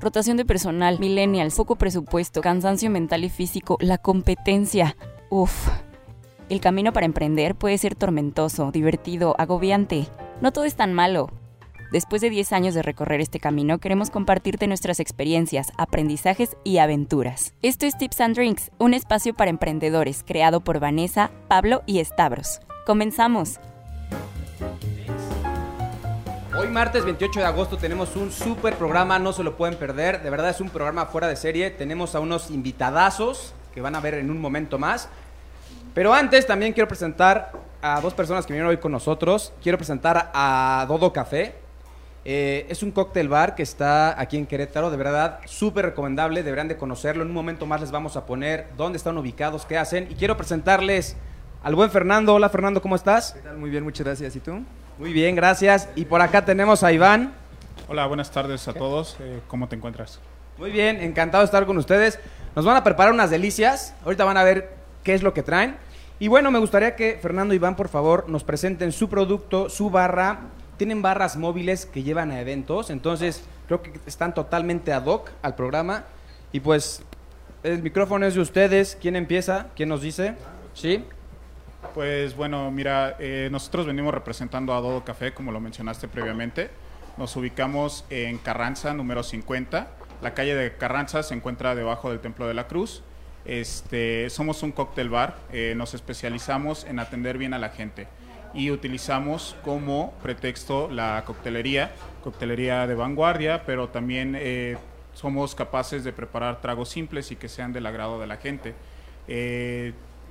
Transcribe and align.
rotación 0.00 0.36
de 0.36 0.44
personal, 0.44 0.98
millennials, 0.98 1.56
poco 1.56 1.76
presupuesto, 1.76 2.40
cansancio 2.40 2.90
mental 2.90 3.24
y 3.24 3.28
físico, 3.28 3.78
la 3.80 3.98
competencia. 3.98 4.96
Uf. 5.30 5.68
El 6.48 6.60
camino 6.60 6.92
para 6.92 7.06
emprender 7.06 7.54
puede 7.54 7.76
ser 7.76 7.94
tormentoso, 7.94 8.70
divertido, 8.70 9.34
agobiante. 9.38 10.06
No 10.40 10.52
todo 10.52 10.64
es 10.64 10.76
tan 10.76 10.94
malo. 10.94 11.28
Después 11.92 12.20
de 12.20 12.28
10 12.28 12.52
años 12.52 12.74
de 12.74 12.82
recorrer 12.82 13.20
este 13.20 13.40
camino, 13.40 13.78
queremos 13.78 14.10
compartirte 14.10 14.66
nuestras 14.66 15.00
experiencias, 15.00 15.72
aprendizajes 15.78 16.56
y 16.62 16.78
aventuras. 16.78 17.54
Esto 17.62 17.86
es 17.86 17.96
Tips 17.96 18.20
and 18.20 18.36
Drinks, 18.36 18.70
un 18.78 18.92
espacio 18.92 19.34
para 19.34 19.50
emprendedores 19.50 20.22
creado 20.26 20.60
por 20.60 20.80
Vanessa, 20.80 21.30
Pablo 21.48 21.82
y 21.86 22.04
Stavros. 22.04 22.60
Comenzamos. 22.86 23.58
Hoy 26.58 26.66
martes 26.66 27.04
28 27.04 27.38
de 27.38 27.46
agosto 27.46 27.76
tenemos 27.76 28.16
un 28.16 28.32
super 28.32 28.74
programa, 28.74 29.20
no 29.20 29.32
se 29.32 29.44
lo 29.44 29.56
pueden 29.56 29.76
perder, 29.76 30.24
de 30.24 30.28
verdad 30.28 30.50
es 30.50 30.60
un 30.60 30.70
programa 30.70 31.06
fuera 31.06 31.28
de 31.28 31.36
serie, 31.36 31.70
tenemos 31.70 32.16
a 32.16 32.20
unos 32.20 32.50
invitadazos 32.50 33.54
que 33.72 33.80
van 33.80 33.94
a 33.94 34.00
ver 34.00 34.14
en 34.14 34.28
un 34.28 34.40
momento 34.40 34.76
más. 34.76 35.08
Pero 35.94 36.12
antes 36.12 36.48
también 36.48 36.72
quiero 36.72 36.88
presentar 36.88 37.52
a 37.80 38.00
dos 38.00 38.12
personas 38.12 38.44
que 38.44 38.54
vienen 38.54 38.68
hoy 38.68 38.78
con 38.78 38.90
nosotros. 38.90 39.52
Quiero 39.62 39.78
presentar 39.78 40.32
a 40.34 40.84
Dodo 40.88 41.12
Café. 41.12 41.54
Eh, 42.24 42.66
es 42.68 42.82
un 42.82 42.90
cóctel 42.90 43.28
bar 43.28 43.54
que 43.54 43.62
está 43.62 44.20
aquí 44.20 44.36
en 44.36 44.44
Querétaro, 44.44 44.90
de 44.90 44.96
verdad 44.96 45.38
súper 45.46 45.84
recomendable, 45.84 46.42
deberán 46.42 46.66
de 46.66 46.76
conocerlo. 46.76 47.22
En 47.22 47.28
un 47.28 47.34
momento 47.34 47.66
más 47.66 47.80
les 47.80 47.92
vamos 47.92 48.16
a 48.16 48.26
poner 48.26 48.66
dónde 48.76 48.96
están 48.96 49.16
ubicados, 49.16 49.64
qué 49.64 49.78
hacen. 49.78 50.08
Y 50.10 50.16
quiero 50.16 50.36
presentarles 50.36 51.16
al 51.62 51.76
buen 51.76 51.92
Fernando. 51.92 52.34
Hola 52.34 52.48
Fernando, 52.48 52.82
¿cómo 52.82 52.96
estás? 52.96 53.36
Muy 53.56 53.70
bien, 53.70 53.84
muchas 53.84 54.04
gracias. 54.04 54.34
¿Y 54.34 54.40
tú? 54.40 54.64
Muy 54.98 55.12
bien, 55.12 55.36
gracias. 55.36 55.88
Y 55.94 56.06
por 56.06 56.20
acá 56.20 56.44
tenemos 56.44 56.82
a 56.82 56.90
Iván. 56.90 57.32
Hola, 57.86 58.06
buenas 58.06 58.32
tardes 58.32 58.66
a 58.66 58.72
todos. 58.72 59.16
Eh, 59.20 59.40
¿Cómo 59.46 59.68
te 59.68 59.76
encuentras? 59.76 60.18
Muy 60.58 60.72
bien, 60.72 61.00
encantado 61.00 61.42
de 61.42 61.44
estar 61.44 61.66
con 61.66 61.78
ustedes. 61.78 62.18
Nos 62.56 62.64
van 62.64 62.76
a 62.76 62.82
preparar 62.82 63.12
unas 63.12 63.30
delicias. 63.30 63.94
Ahorita 64.04 64.24
van 64.24 64.36
a 64.36 64.42
ver 64.42 64.74
qué 65.04 65.14
es 65.14 65.22
lo 65.22 65.32
que 65.32 65.44
traen. 65.44 65.76
Y 66.18 66.26
bueno, 66.26 66.50
me 66.50 66.58
gustaría 66.58 66.96
que 66.96 67.16
Fernando 67.22 67.54
y 67.54 67.58
Iván, 67.58 67.76
por 67.76 67.88
favor, 67.88 68.28
nos 68.28 68.42
presenten 68.42 68.90
su 68.90 69.08
producto, 69.08 69.68
su 69.68 69.88
barra. 69.88 70.40
Tienen 70.78 71.00
barras 71.00 71.36
móviles 71.36 71.86
que 71.86 72.02
llevan 72.02 72.32
a 72.32 72.40
eventos, 72.40 72.90
entonces 72.90 73.44
creo 73.68 73.82
que 73.82 73.92
están 74.06 74.34
totalmente 74.34 74.92
ad 74.92 75.06
hoc 75.06 75.30
al 75.42 75.54
programa. 75.54 76.06
Y 76.50 76.58
pues, 76.58 77.02
el 77.62 77.84
micrófono 77.84 78.26
es 78.26 78.34
de 78.34 78.40
ustedes. 78.40 78.98
¿Quién 79.00 79.14
empieza? 79.14 79.68
¿Quién 79.76 79.90
nos 79.90 80.02
dice? 80.02 80.34
¿Sí? 80.74 81.04
Pues 81.94 82.36
bueno, 82.36 82.70
mira, 82.70 83.16
eh, 83.18 83.48
nosotros 83.52 83.86
venimos 83.86 84.12
representando 84.12 84.74
a 84.74 84.80
Dodo 84.80 85.04
Café, 85.04 85.32
como 85.32 85.52
lo 85.52 85.60
mencionaste 85.60 86.08
previamente. 86.08 86.70
Nos 87.16 87.34
ubicamos 87.36 88.04
en 88.10 88.38
Carranza, 88.38 88.94
número 88.94 89.22
50. 89.22 89.88
La 90.20 90.34
calle 90.34 90.54
de 90.54 90.76
Carranza 90.76 91.22
se 91.22 91.34
encuentra 91.34 91.74
debajo 91.74 92.10
del 92.10 92.20
Templo 92.20 92.46
de 92.48 92.54
la 92.54 92.66
Cruz. 92.66 93.02
Este, 93.44 94.28
somos 94.30 94.62
un 94.62 94.72
cóctel 94.72 95.08
bar, 95.08 95.36
eh, 95.52 95.74
nos 95.76 95.94
especializamos 95.94 96.84
en 96.84 96.98
atender 96.98 97.38
bien 97.38 97.54
a 97.54 97.58
la 97.58 97.70
gente 97.70 98.08
y 98.54 98.70
utilizamos 98.70 99.56
como 99.64 100.12
pretexto 100.22 100.90
la 100.90 101.22
coctelería, 101.24 101.92
coctelería 102.22 102.86
de 102.86 102.94
vanguardia, 102.94 103.64
pero 103.64 103.88
también 103.88 104.34
eh, 104.36 104.76
somos 105.14 105.54
capaces 105.54 106.04
de 106.04 106.12
preparar 106.12 106.60
tragos 106.60 106.88
simples 106.88 107.30
y 107.30 107.36
que 107.36 107.48
sean 107.48 107.72
del 107.72 107.86
agrado 107.86 108.20
de 108.20 108.26
la 108.26 108.36
gente. 108.36 108.74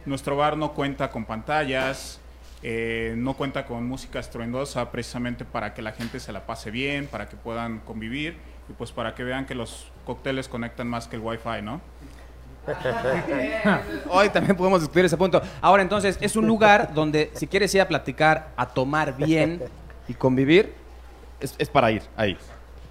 Nuestro 0.07 0.37
bar 0.37 0.57
no 0.57 0.73
cuenta 0.73 1.11
con 1.11 1.25
pantallas, 1.25 2.19
eh, 2.63 3.13
no 3.17 3.35
cuenta 3.35 3.65
con 3.65 3.85
música 3.85 4.19
estruendosa 4.19 4.89
precisamente 4.89 5.45
para 5.45 5.73
que 5.73 5.81
la 5.81 5.91
gente 5.91 6.19
se 6.19 6.31
la 6.31 6.45
pase 6.45 6.71
bien, 6.71 7.07
para 7.07 7.29
que 7.29 7.35
puedan 7.35 7.79
convivir 7.79 8.37
y 8.69 8.73
pues 8.73 8.91
para 8.91 9.13
que 9.13 9.23
vean 9.23 9.45
que 9.45 9.53
los 9.53 9.91
cócteles 10.05 10.47
conectan 10.47 10.87
más 10.87 11.07
que 11.07 11.17
el 11.17 11.21
wifi, 11.21 11.61
¿no? 11.61 11.81
Hoy 14.09 14.29
también 14.29 14.55
podemos 14.57 14.81
discutir 14.81 15.05
ese 15.05 15.15
punto. 15.15 15.41
Ahora 15.61 15.83
entonces, 15.83 16.17
es 16.19 16.35
un 16.35 16.47
lugar 16.47 16.93
donde 16.93 17.31
si 17.33 17.47
quieres 17.47 17.73
ir 17.75 17.81
a 17.81 17.87
platicar, 17.87 18.49
a 18.57 18.65
tomar 18.65 19.15
bien 19.15 19.61
y 20.07 20.13
convivir, 20.13 20.73
es, 21.39 21.69
para 21.69 21.91
ir 21.91 22.01
ahí. 22.17 22.37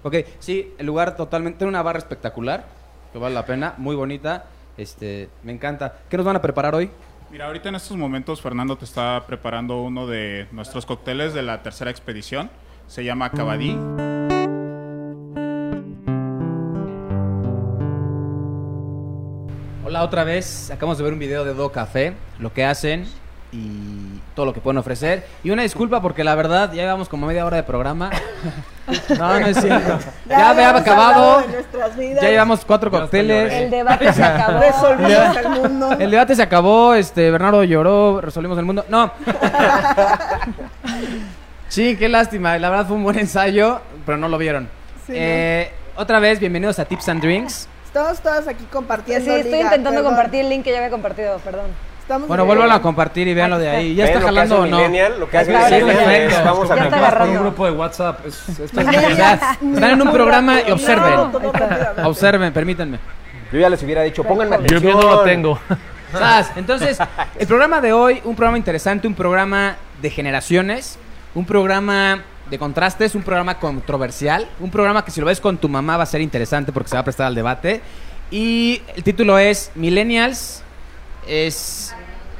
Ok, 0.01 0.15
sí, 0.39 0.73
el 0.77 0.85
lugar 0.85 1.15
totalmente, 1.15 1.59
tiene 1.59 1.69
una 1.69 1.83
barra 1.83 1.99
espectacular, 1.99 2.65
que 3.11 3.19
vale 3.19 3.35
la 3.35 3.45
pena, 3.45 3.75
muy 3.77 3.95
bonita, 3.95 4.45
este, 4.77 5.29
me 5.43 5.51
encanta. 5.51 5.99
¿Qué 6.09 6.17
nos 6.17 6.25
van 6.25 6.35
a 6.35 6.41
preparar 6.41 6.73
hoy? 6.73 6.89
Mira, 7.29 7.47
ahorita 7.47 7.67
en 7.67 7.75
estos 7.75 7.97
momentos 7.97 8.41
Fernando 8.41 8.77
te 8.77 8.85
está 8.85 9.25
preparando 9.27 9.81
uno 9.81 10.07
de 10.07 10.47
nuestros 10.53 10.85
cócteles 10.85 11.33
de 11.33 11.41
la 11.43 11.61
tercera 11.61 11.91
expedición. 11.91 12.49
Se 12.87 13.03
llama 13.03 13.31
Cabadí. 13.31 13.77
Hola 19.85 20.03
otra 20.03 20.23
vez, 20.23 20.71
acabamos 20.71 20.97
de 20.97 21.03
ver 21.03 21.11
un 21.11 21.19
video 21.19 21.43
de 21.43 21.53
Do 21.53 21.69
Café, 21.69 22.13
lo 22.39 22.53
que 22.53 22.63
hacen 22.63 23.05
y 23.51 24.21
todo 24.33 24.45
lo 24.45 24.53
que 24.53 24.61
pueden 24.61 24.77
ofrecer. 24.77 25.27
Y 25.43 25.49
una 25.49 25.63
disculpa 25.63 26.01
porque 26.01 26.23
la 26.23 26.33
verdad 26.33 26.71
ya 26.71 26.83
llevamos 26.83 27.09
como 27.09 27.27
media 27.27 27.45
hora 27.45 27.57
de 27.57 27.63
programa. 27.63 28.09
No, 29.17 29.39
no 29.39 29.47
es 29.47 29.57
cierto. 29.59 29.99
Ya, 30.27 30.49
había 30.49 30.69
habíamos 30.69 30.81
acabado. 30.81 31.13
hablado 31.33 31.41
de 31.41 31.47
nuestras 31.53 31.95
vidas. 31.97 32.23
Ya 32.23 32.29
llevamos 32.29 32.65
cuatro 32.65 32.91
cócteles. 32.91 33.53
El 33.53 33.69
debate 33.71 34.13
se 34.13 34.23
acabó. 34.23 34.59
Resolvimos 34.59 35.37
el 35.37 35.49
mundo. 35.49 35.91
El 35.99 36.11
debate 36.11 36.35
se 36.35 36.43
acabó, 36.43 36.93
este 36.95 37.31
Bernardo 37.31 37.63
lloró, 37.63 38.21
resolvimos 38.21 38.57
el 38.57 38.65
mundo. 38.65 38.85
No. 38.89 39.11
sí, 41.69 41.95
qué 41.97 42.09
lástima. 42.09 42.57
La 42.57 42.69
verdad 42.69 42.85
fue 42.87 42.95
un 42.95 43.03
buen 43.03 43.19
ensayo, 43.19 43.81
pero 44.05 44.17
no 44.17 44.27
lo 44.27 44.37
vieron. 44.37 44.69
Sí, 45.05 45.13
Eh, 45.15 45.71
Otra 45.95 46.19
vez, 46.19 46.39
bienvenidos 46.39 46.77
a 46.79 46.85
Tips 46.85 47.09
and 47.09 47.21
Drinks. 47.21 47.67
Estamos 47.85 48.19
todas 48.19 48.47
aquí 48.47 48.59
Sí, 48.61 48.67
compartiendo. 48.71 49.31
estoy 49.35 49.51
liga, 49.51 49.63
intentando 49.63 49.99
perdón. 50.01 50.13
compartir 50.13 50.41
el 50.41 50.49
link 50.49 50.63
que 50.63 50.71
ya 50.71 50.77
había 50.77 50.89
compartido, 50.91 51.39
perdón. 51.39 51.65
Estamos 52.07 52.29
Bueno, 52.29 52.45
vuelvan 52.45 52.71
a 52.71 52.81
compartir 52.81 53.27
y 53.27 53.33
veanlo 53.33 53.59
de 53.59 53.67
ahí. 53.67 53.93
¿Ya 53.93 54.05
está 54.05 54.19
¿Ven 54.19 54.21
lo 54.21 54.27
jalando 54.27 54.61
o 54.61 54.65
no? 54.65 54.79
Lo 55.19 55.29
que 55.29 55.37
hace 55.39 55.51
Sí, 55.51 55.57
Millennial 55.57 55.97
perfecto. 55.97 56.35
es 56.37 56.45
vamos 56.45 56.71
a 56.71 56.73
agarrando. 56.75 57.33
un 57.33 57.39
grupo 57.41 57.65
de 57.65 57.71
WhatsApp. 57.71 58.25
Es, 58.25 58.47
es 58.47 58.59
Están 58.61 59.89
en 59.91 60.01
un 60.01 60.11
programa 60.13 60.61
y 60.65 60.71
observen. 60.71 61.13
No. 61.13 62.07
Observen, 62.07 62.53
permítanme. 62.53 62.99
Yo 63.51 63.59
ya 63.59 63.67
les 63.69 63.83
hubiera 63.83 64.03
dicho, 64.03 64.23
pónganme 64.23 64.51
Yo 64.51 64.55
atención. 64.55 64.81
bien 64.83 64.97
no 64.97 65.01
lo 65.03 65.23
tengo. 65.23 65.59
Entonces, 66.55 66.97
el 67.37 67.45
programa 67.45 67.81
de 67.81 67.91
hoy, 67.91 68.21
un 68.23 68.37
programa 68.37 68.57
interesante, 68.57 69.05
un 69.05 69.13
programa 69.13 69.75
de 70.01 70.09
generaciones, 70.09 70.97
un 71.35 71.45
programa 71.45 72.23
de 72.49 72.57
contrastes, 72.57 73.15
un 73.15 73.23
programa 73.23 73.59
controversial, 73.59 74.47
un 74.61 74.71
programa 74.71 75.03
que 75.03 75.11
si 75.11 75.19
lo 75.19 75.27
ves 75.27 75.41
con 75.41 75.57
tu 75.57 75.67
mamá 75.67 75.97
va 75.97 76.03
a 76.03 76.05
ser 76.05 76.21
interesante 76.21 76.71
porque 76.71 76.87
se 76.87 76.95
va 76.95 77.01
a 77.01 77.03
prestar 77.03 77.27
al 77.27 77.35
debate. 77.35 77.81
Y 78.31 78.81
el 78.95 79.03
título 79.03 79.37
es 79.37 79.71
Millennials 79.75 80.63
es 81.27 81.93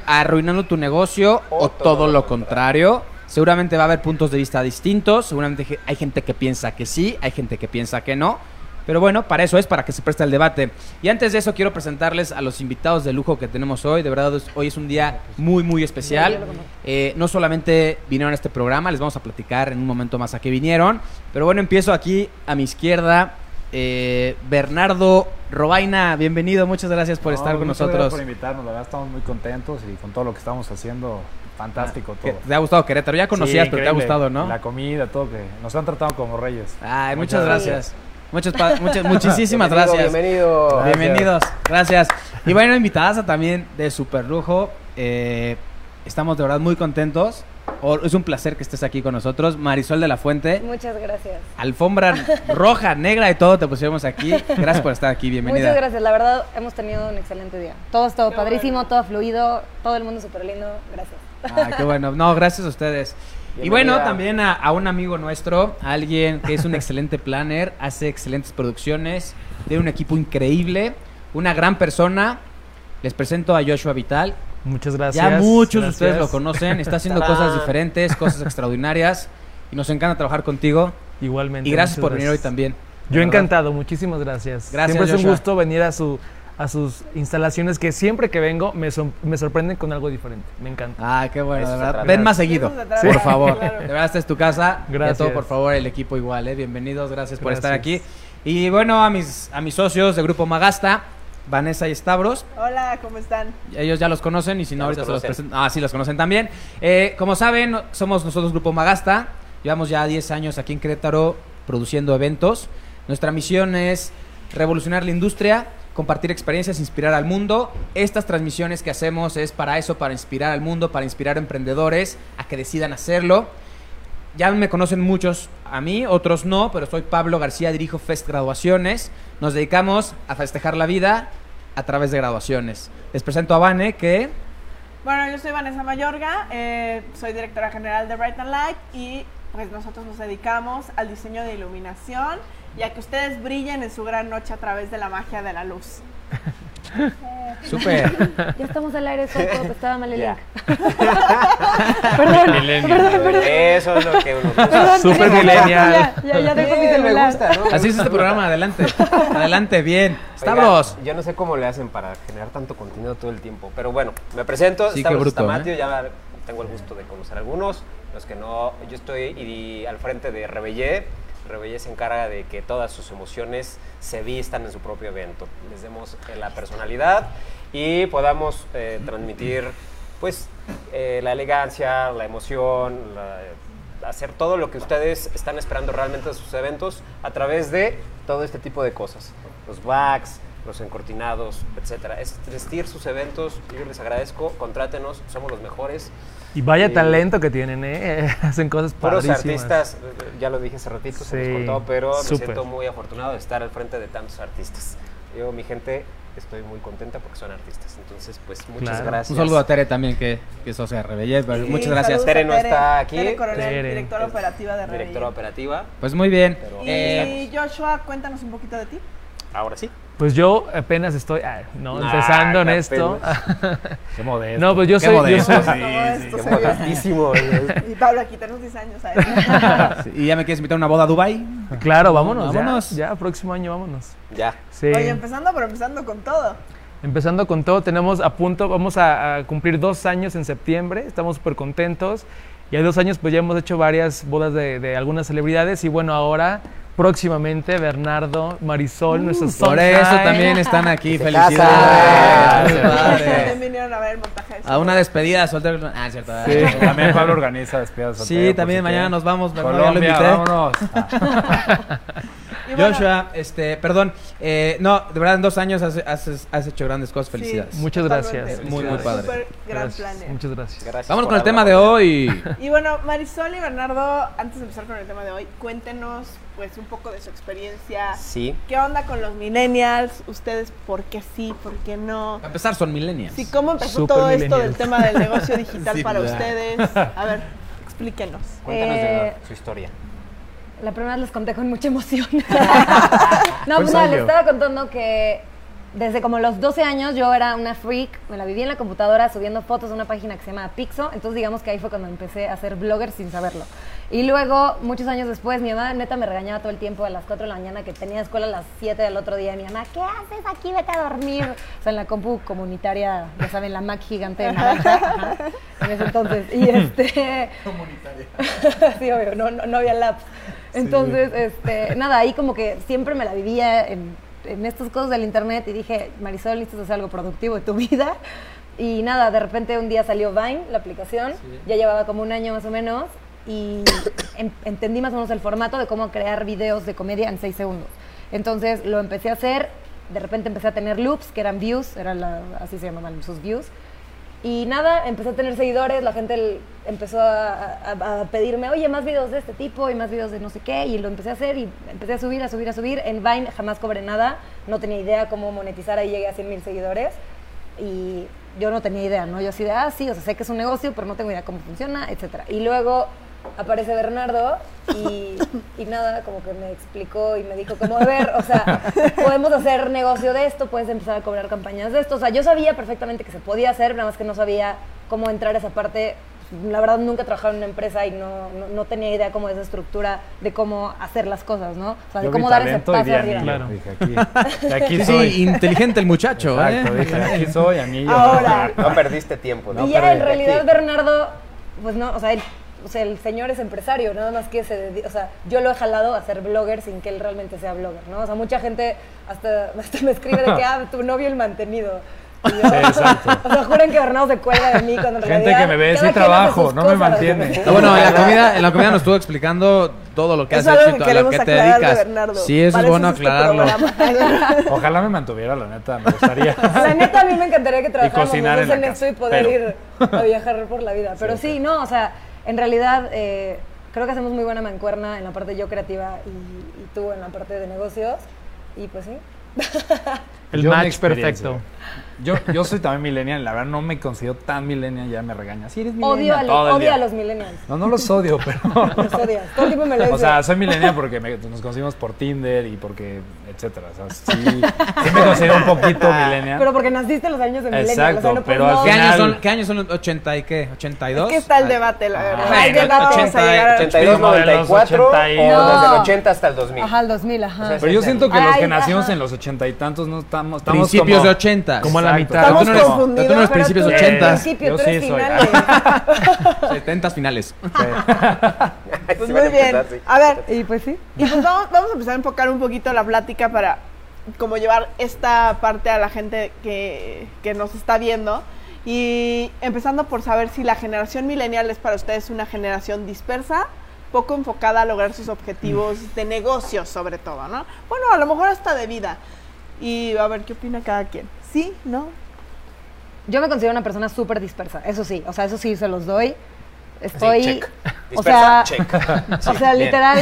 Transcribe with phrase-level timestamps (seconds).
[0.08, 3.02] arruinando tu negocio o, todo, lo contrario.
[3.26, 7.16] Seguramente va a haber puntos de vista distintos, seguramente hay gente que piensa que sí,
[7.20, 8.38] hay gente que piensa que no.
[8.86, 10.70] Pero bueno, para eso es, para que se preste el debate.
[11.02, 14.02] Y antes de eso quiero presentarles a los invitados de lujo que tenemos hoy.
[14.02, 16.38] De verdad, hoy es un día muy, muy especial.
[16.84, 20.32] Eh, no solamente vinieron a este programa, les vamos a platicar en un momento más
[20.32, 21.02] a qué vinieron.
[21.34, 23.34] Pero bueno, empiezo aquí a mi izquierda.
[23.72, 28.12] Eh, Bernardo Robaina, bienvenido, muchas gracias por No, estar con muchas gracias nosotros.
[28.12, 31.20] por invitarnos, la verdad estamos muy contentos y con todo lo que estamos haciendo,
[31.56, 32.40] fantástico Que todo.
[32.46, 33.16] ¿Te ha gustado Querétaro?
[33.16, 34.46] Ya conocías, Sí, pero te ha gustado, ¿no?
[34.46, 36.74] La comida, todo que nos han tratado como reyes.
[36.82, 37.94] Ay, muchas, Muchas gracias.
[38.30, 40.12] Muchas, pa- muchas, muchísimas gracias.
[40.12, 40.68] Bienvenido.
[40.68, 40.98] Gracias.
[40.98, 42.08] Bienvenidos, gracias.
[42.44, 44.70] Y bueno, invitadas también de super lujo.
[44.96, 45.56] Eh,
[46.04, 47.44] estamos de verdad muy contentos.
[48.04, 49.56] Es un placer que estés aquí con nosotros.
[49.56, 51.36] Marisol de la Fuente, Muchas gracias.
[51.56, 52.14] alfombra
[52.48, 54.30] roja, negra y todo te pusimos aquí.
[54.56, 55.66] Gracias por estar aquí, bienvenida.
[55.68, 57.74] Muchas gracias, la verdad hemos tenido un excelente día.
[57.92, 61.16] Todo ha estado padrísimo, todo fluido, todo el mundo súper lindo, gracias.
[61.56, 62.12] Ay, qué bueno.
[62.12, 63.14] No, gracias a ustedes.
[63.62, 68.08] Y bueno, también a, a un amigo nuestro, alguien que es un excelente planner, hace
[68.08, 69.34] excelentes producciones,
[69.66, 70.94] tiene un equipo increíble,
[71.34, 72.38] una gran persona.
[73.02, 74.34] Les presento a Joshua Vital.
[74.64, 75.24] Muchas gracias.
[75.30, 75.94] Ya muchos de Gracias.
[75.94, 77.36] ustedes lo conocen, está haciendo ¡Tarán!
[77.36, 79.28] cosas diferentes, cosas extraordinarias
[79.72, 80.92] y nos encanta trabajar contigo.
[81.20, 81.68] Igualmente.
[81.68, 82.72] Y gracias por venir hoy también.
[83.10, 83.22] Yo verdad.
[83.28, 84.70] encantado, muchísimas gracias.
[84.72, 85.30] Gracias, Siempre es un Joshua.
[85.32, 86.18] gusto venir a su
[86.58, 90.44] a sus instalaciones que siempre que vengo me, son- me sorprenden con algo diferente.
[90.60, 91.00] Me encanta.
[91.22, 92.04] Ah, qué bueno, de verdad.
[92.04, 93.58] Ven más seguido, por favor.
[93.60, 93.78] Claro.
[93.80, 94.80] De verdad, esta es tu casa.
[94.88, 95.18] Y a Gracias.
[95.18, 96.56] todo, por favor, el equipo igual, ¿eh?
[96.56, 97.98] Bienvenidos, gracias, por estar aquí.
[97.98, 98.12] Gracias.
[98.44, 101.04] Y bueno, a mis, a mis socios de Grupo Magasta,
[101.48, 102.44] Vanessa y Stavros.
[102.56, 103.54] Hola, ¿cómo están?
[103.76, 105.56] Ellos ya los conocen y si no, Ya los ahorita se los presento.
[105.56, 106.48] Ah, sí, los conocen también.
[106.80, 109.28] Eh, como saben, somos nosotros Grupo Magasta.
[109.62, 111.36] Llevamos ya 10 años aquí en Querétaro
[111.66, 112.68] produciendo eventos.
[113.08, 114.12] Nuestra misión es
[114.52, 117.72] revolucionar la industria, compartir experiencias, inspirar al mundo.
[117.94, 122.18] Estas transmisiones que hacemos es para eso, para inspirar al mundo, para inspirar a emprendedores
[122.36, 123.48] a que decidan hacerlo.
[124.36, 129.10] Ya me conocen muchos a mí, otros no, pero soy Pablo García, dirijo Fest Graduaciones.
[129.40, 131.30] Nos dedicamos a festejar la vida
[131.74, 132.90] a través de graduaciones.
[133.12, 134.30] Les presento a Vane, que
[135.04, 139.70] Bueno, yo soy Vanessa Mayorga, eh, soy directora general de Bright and Light y pues
[139.72, 142.38] nosotros nos dedicamos al diseño de iluminación
[142.76, 145.52] y a que ustedes brillen en su gran noche a través de la magia de
[145.52, 146.00] la luz.
[147.68, 148.56] súper.
[148.58, 150.36] Ya estamos al aire, Soco, te estaba mal el link.
[152.16, 153.42] perdón, perdón, perdón.
[153.46, 154.52] Eso es lo que uno
[155.30, 155.92] millennial.
[155.92, 157.64] Ya, ya, ya dejo mi me gusta, ¿no?
[157.72, 158.86] Así es este programa, adelante.
[159.34, 160.12] Adelante, bien.
[160.12, 160.96] Oigan, Stavros.
[161.04, 164.12] yo no sé cómo le hacen para generar tanto contenido todo el tiempo, pero bueno,
[164.36, 165.78] me presento, Sí, qué Stavros bruto, Stamatio, ¿eh?
[165.78, 166.04] ya
[166.46, 167.82] tengo el gusto de conocer a algunos,
[168.14, 171.06] los que no, yo estoy y- al frente de Rebellé,
[171.48, 175.82] Rebellé se encarga de que todas sus emociones se vistan en su propio evento, les
[175.82, 177.28] demos eh, la personalidad
[177.72, 179.64] y podamos eh, transmitir
[180.20, 180.48] pues
[180.92, 182.98] eh, la elegancia, la emoción,
[184.04, 188.44] hacer todo lo que ustedes están esperando realmente de sus eventos a través de todo
[188.44, 189.32] este tipo de cosas.
[189.66, 192.20] Los backs, los encortinados, etcétera.
[192.20, 196.10] Es vestir sus eventos, yo les agradezco, contrátenos, somos los mejores.
[196.54, 196.94] Y vaya Sí.
[196.94, 198.34] talento que tienen, ¿eh?
[198.42, 199.62] Hacen cosas Puros padrísimas.
[199.62, 202.38] artistas, eh, ya lo dije hace ratito, se Sí, nos contó, pero me súper.
[202.46, 204.96] siento muy afortunado de estar al frente de tantos artistas.
[205.36, 206.04] Yo, mi gente,
[206.36, 207.96] estoy muy contenta porque son artistas.
[208.02, 209.04] Entonces, pues muchas Claro.
[209.06, 209.30] gracias.
[209.30, 211.44] Un saludo a Tere también, que, que es socia de Rebellez.
[211.46, 212.24] pero Sí, Muchas gracias.
[212.24, 213.16] Tere no está aquí.
[213.16, 213.88] Tere Coronel, Tere.
[213.90, 214.86] directora Es operativa de.
[214.92, 215.84] Directora operativa.
[216.00, 216.56] Pues muy bien.
[216.60, 218.98] Pero Eh, Y Joshua, cuéntanos un poquito de ti.
[219.52, 219.90] Ahora sí.
[220.18, 223.20] Pues yo apenas estoy, ah, no, Ah, empezando en esto.
[224.16, 224.60] Qué modesto.
[224.66, 225.52] No, pues yo Qué soy, yo modesto.
[225.62, 225.80] soy- sí,
[226.24, 226.56] esto Qué se ve.
[226.56, 227.32] modestísimo.
[227.88, 229.00] Y Pablo, aquí tenemos 10 años.
[229.00, 229.24] ¿sabes?
[230.04, 231.46] sí, ¿Y ya me quieres invitar a una boda a Dubai?
[231.78, 232.90] claro, vámonos, ya, Vámonos.
[232.90, 234.10] ya, próximo año vámonos.
[234.34, 234.54] ya.
[234.70, 234.88] Sí.
[234.88, 236.56] Oye, empezando, pero empezando con todo.
[237.04, 241.36] Empezando con todo, tenemos a punto, vamos a, a cumplir dos años en septiembre, estamos
[241.36, 242.26] súper contentos.
[242.72, 245.88] Y hay dos años pues ya hemos hecho varias bodas de, de algunas celebridades y
[245.88, 246.60] bueno, ahora
[246.98, 251.16] próximamente Bernardo, Marisol, nuestros Uh, Por eso también están aquí.
[251.16, 252.82] Felicidades.
[252.82, 255.90] También vinieron a ver el montaje de A una despedida soltero.
[255.94, 256.32] Ah, cierto.
[256.46, 256.58] Sí.
[256.80, 259.54] También Pablo organiza despidas Sí, también mañana nos vamos.
[259.54, 260.24] no, ya lo Colombia, invité.
[260.24, 260.72] vámonos.
[262.70, 266.66] Ah, bueno, Joshua, este, perdón, eh, no, de verdad en dos años has, has- has
[266.66, 267.74] hecho grandes cosas, sí, felicidades.
[267.76, 268.62] Muchas gracias.
[268.64, 269.22] Muy, muy padre.
[269.22, 270.28] Súper gran Gracias, planner.
[270.28, 270.84] Muchas gracias.
[270.84, 271.16] Gracias.
[271.16, 272.42] Por con el tema de hoy.
[272.60, 276.26] Y bueno, Marisol y Bernardo, antes de empezar con el tema de hoy, cuéntenos
[276.58, 278.16] pues un poco de su experiencia.
[278.16, 278.52] Sí.
[278.66, 280.24] ¿Qué onda con los millennials?
[280.26, 282.38] ¿Ustedes por qué sí, por qué no?
[282.38, 283.32] Para empezar, son millennials.
[283.36, 286.34] Sí, ¿cómo empezó Super todo esto del tema del negocio digital Sí, para ¿verdad?
[286.36, 286.96] ustedes?
[286.96, 287.42] A ver,
[287.84, 288.42] explíquenos.
[288.64, 289.88] Cuéntanos Eh, de su historia.
[290.82, 292.26] La primera vez les conté con mucha emoción.
[292.32, 294.10] no, pues nada, ensayo.
[294.10, 295.40] les estaba contando que
[295.94, 299.32] desde como los 12 años yo era una freak, me la vivía en la computadora
[299.32, 302.08] subiendo fotos de una página que se llama Pixo, entonces digamos que ahí fue cuando
[302.08, 303.64] empecé a ser blogger sin saberlo.
[304.10, 307.24] Y luego, muchos años después, mi mamá neta me regañaba todo el tiempo a las
[307.26, 309.52] 4 de la mañana que tenía escuela a las 7 del otro día.
[309.52, 310.72] Y mi mamá, ¿qué haces aquí?
[310.72, 311.44] Vete a dormir.
[311.44, 315.36] O sea, en la compu comunitaria, ya saben, la Mac gigante de naranja,
[315.82, 316.46] en ese entonces.
[316.54, 317.06] Y este...
[318.98, 320.22] sí, obvio, no, no, no había labs.
[320.72, 324.16] Entonces, este, nada, ahí como que siempre me la vivía en,
[324.52, 328.14] en estas cosas del internet y dije, Marisol, necesitas hacer algo productivo de tu vida.
[328.78, 331.32] Y nada, de repente un día salió Vine, la aplicación,
[331.66, 333.06] ya llevaba como un año más o menos,
[333.46, 333.82] y
[334.36, 337.56] en- entendí más o menos el formato de cómo crear videos de comedia en seis
[337.56, 337.88] segundos.
[338.30, 339.68] Entonces lo empecé a hacer,
[340.12, 343.42] de repente empecé a tener loops, que eran views, era la- así se llamaban sus
[343.42, 343.66] views.
[344.42, 349.38] Y nada, empecé a tener seguidores, la gente empezó a, pedirme, oye, más videos de
[349.38, 351.68] este tipo y más videos de no sé qué, y lo empecé a hacer y
[351.90, 353.02] empecé a subir, a subir, a subir.
[353.04, 356.62] En Vine jamás cobré nada, no tenía idea cómo monetizar, ahí llegué a 100 mil
[356.62, 357.12] seguidores
[357.80, 358.26] y
[358.60, 359.40] yo no tenía idea, ¿no?
[359.40, 361.30] Yo así de, ah, sí, o sea, sé que es un negocio, pero no tengo
[361.30, 362.44] idea cómo funciona, etcétera.
[362.48, 363.08] Y luego
[363.56, 364.56] aparece Bernardo
[364.94, 365.36] y,
[365.78, 368.80] y nada, como que me explicó y me dijo como, a ver, o sea,
[369.22, 372.16] podemos hacer negocio de esto, puedes empezar a cobrar campañas de esto.
[372.16, 374.76] O sea, yo sabía perfectamente que se podía hacer, nada más que no sabía
[375.08, 376.14] cómo entrar a esa parte
[376.70, 379.48] la verdad nunca he trabajado en una empresa y no, no, no tenía idea como
[379.48, 381.90] de esa estructura de cómo hacer las cosas, ¿no?
[381.90, 383.42] O sea, de Yo cómo dar ese paso arriba.
[383.42, 383.68] Claro.
[383.68, 385.30] Dije, aquí, de aquí Sí, soy.
[385.30, 387.00] sí, inteligente el muchacho, Exacto, ¿eh?
[387.00, 388.10] dije, aquí soy, anillo.
[388.12, 388.70] Ahora.
[388.78, 389.86] No perdiste tiempo, ¿no?
[389.86, 390.66] y ya en realidad aquí.
[390.66, 391.28] Bernardo,
[391.82, 392.40] pues no, o sea, él-
[392.84, 395.70] o sea, el señor es empresario, nada más que se dedi- o sea, yo lo
[395.70, 398.20] he jalado a ser blogger sin que él realmente sea blogger, ¿no?
[398.20, 398.96] O sea, mucha gente
[399.28, 402.00] hasta, hasta me escribe de que, ah, tu novio el mantenido.
[402.44, 403.30] Y yo- exacto.
[403.48, 405.76] O sea, juran que Bernardo se cuelga de mí cuando en Gente realidad que me
[405.76, 407.62] ve, sí trabajo, no me mantiene.
[407.66, 410.64] Ah, bueno, en la comida, en la comida nos estuvo explicando todo lo que has
[410.66, 412.06] hecho y a lo que te de dedicas.
[412.46, 413.64] Sí, eso es bueno aclararlo.
[414.70, 416.54] Ojalá me mantuviera, la neta, me gustaría.
[416.62, 420.12] La neta, a mí me encantaría que trabajáramos en en esto y poder pero- ir
[420.14, 421.14] a viajar por la vida.
[421.18, 422.12] Pero sí, no, o sea,
[422.48, 423.58] en realidad eh,
[423.92, 427.20] creo que hacemos muy buena mancuerna en la parte yo creativa y, y tú en
[427.20, 428.16] la parte de negocios.
[428.76, 429.16] Y pues sí.
[430.52, 431.60] El Yo, match perfecto.
[432.24, 435.68] Yo, yo soy también millennial, la verdad no me considero tan millennial, ya me regaña.
[435.68, 437.52] Sí, eres Odio, millennial a, lo- el odio a los millennials.
[437.68, 438.58] No, no los odio, pero...
[438.96, 439.42] Los odias.
[439.54, 442.66] Todo el tiempo me lo O sea, soy millennial porque me- nos conocimos por Tinder
[442.66, 443.86] y porque, etcétera.
[443.92, 446.58] O sea, sí, sí me considero un poquito millennial.
[446.58, 447.90] Pero porque naciste en los años de millennial.
[447.90, 448.84] Exacto, o sea, no, pues, pero al.
[448.84, 449.38] ¿Qué años son?
[449.40, 449.88] ¿Qué años son?
[449.88, 450.68] ¿80 y qué?
[450.76, 451.22] ¿82?
[451.24, 452.44] Es que está el debate, la verdad.
[452.72, 455.56] Que no vamos a 80, llegar a- 82, Como de los 94 80 y- o
[455.56, 455.72] No.
[455.72, 456.82] desde el 80 hasta el 2000.
[456.82, 457.62] Ajá, el 2000, ajá.
[457.64, 460.08] O sea, Pero yo siento que los Ay, que nacimos en los ochenta y tantos
[460.08, 460.62] no estamos...
[460.62, 461.80] estamos Principios como- de 80.
[461.80, 462.40] Como a la mitad.
[462.40, 463.26] Estamos Tú no eres- confundidos.
[463.28, 464.26] tú no eres principios tú eres 80.
[464.28, 465.20] principio, Yo tú eres sí soy.
[465.20, 465.48] finales.
[466.70, 467.54] 70 finales.
[469.06, 469.54] Pues Sí, muy bien.
[469.66, 470.00] empezar, sí.
[470.06, 470.98] A ver, Y pues sí.
[471.16, 473.78] y pues vamos, vamos a empezar a enfocar un poquito la plática para
[474.38, 478.42] como llevar esta parte a la gente que, que nos está viendo.
[478.84, 483.66] Y empezando por saber si la generación millennial es para ustedes una generación dispersa,
[484.12, 487.64] poco enfocada a lograr sus objetivos de negocios sobre todo, ¿no?
[487.88, 489.16] Bueno, a lo mejor hasta de vida.
[489.80, 491.28] Y a ver qué opina cada quien.
[491.52, 491.72] ¿Sí?
[491.84, 492.08] ¿No?
[493.26, 496.06] Yo me considero una persona súper dispersa, eso sí, o sea, eso sí se los
[496.06, 496.34] doy.
[497.00, 497.42] Estoy.
[497.42, 497.70] check.
[498.14, 499.38] O sea, Dispersa, check.
[499.48, 499.84] o sea, bien.
[499.84, 500.18] literal,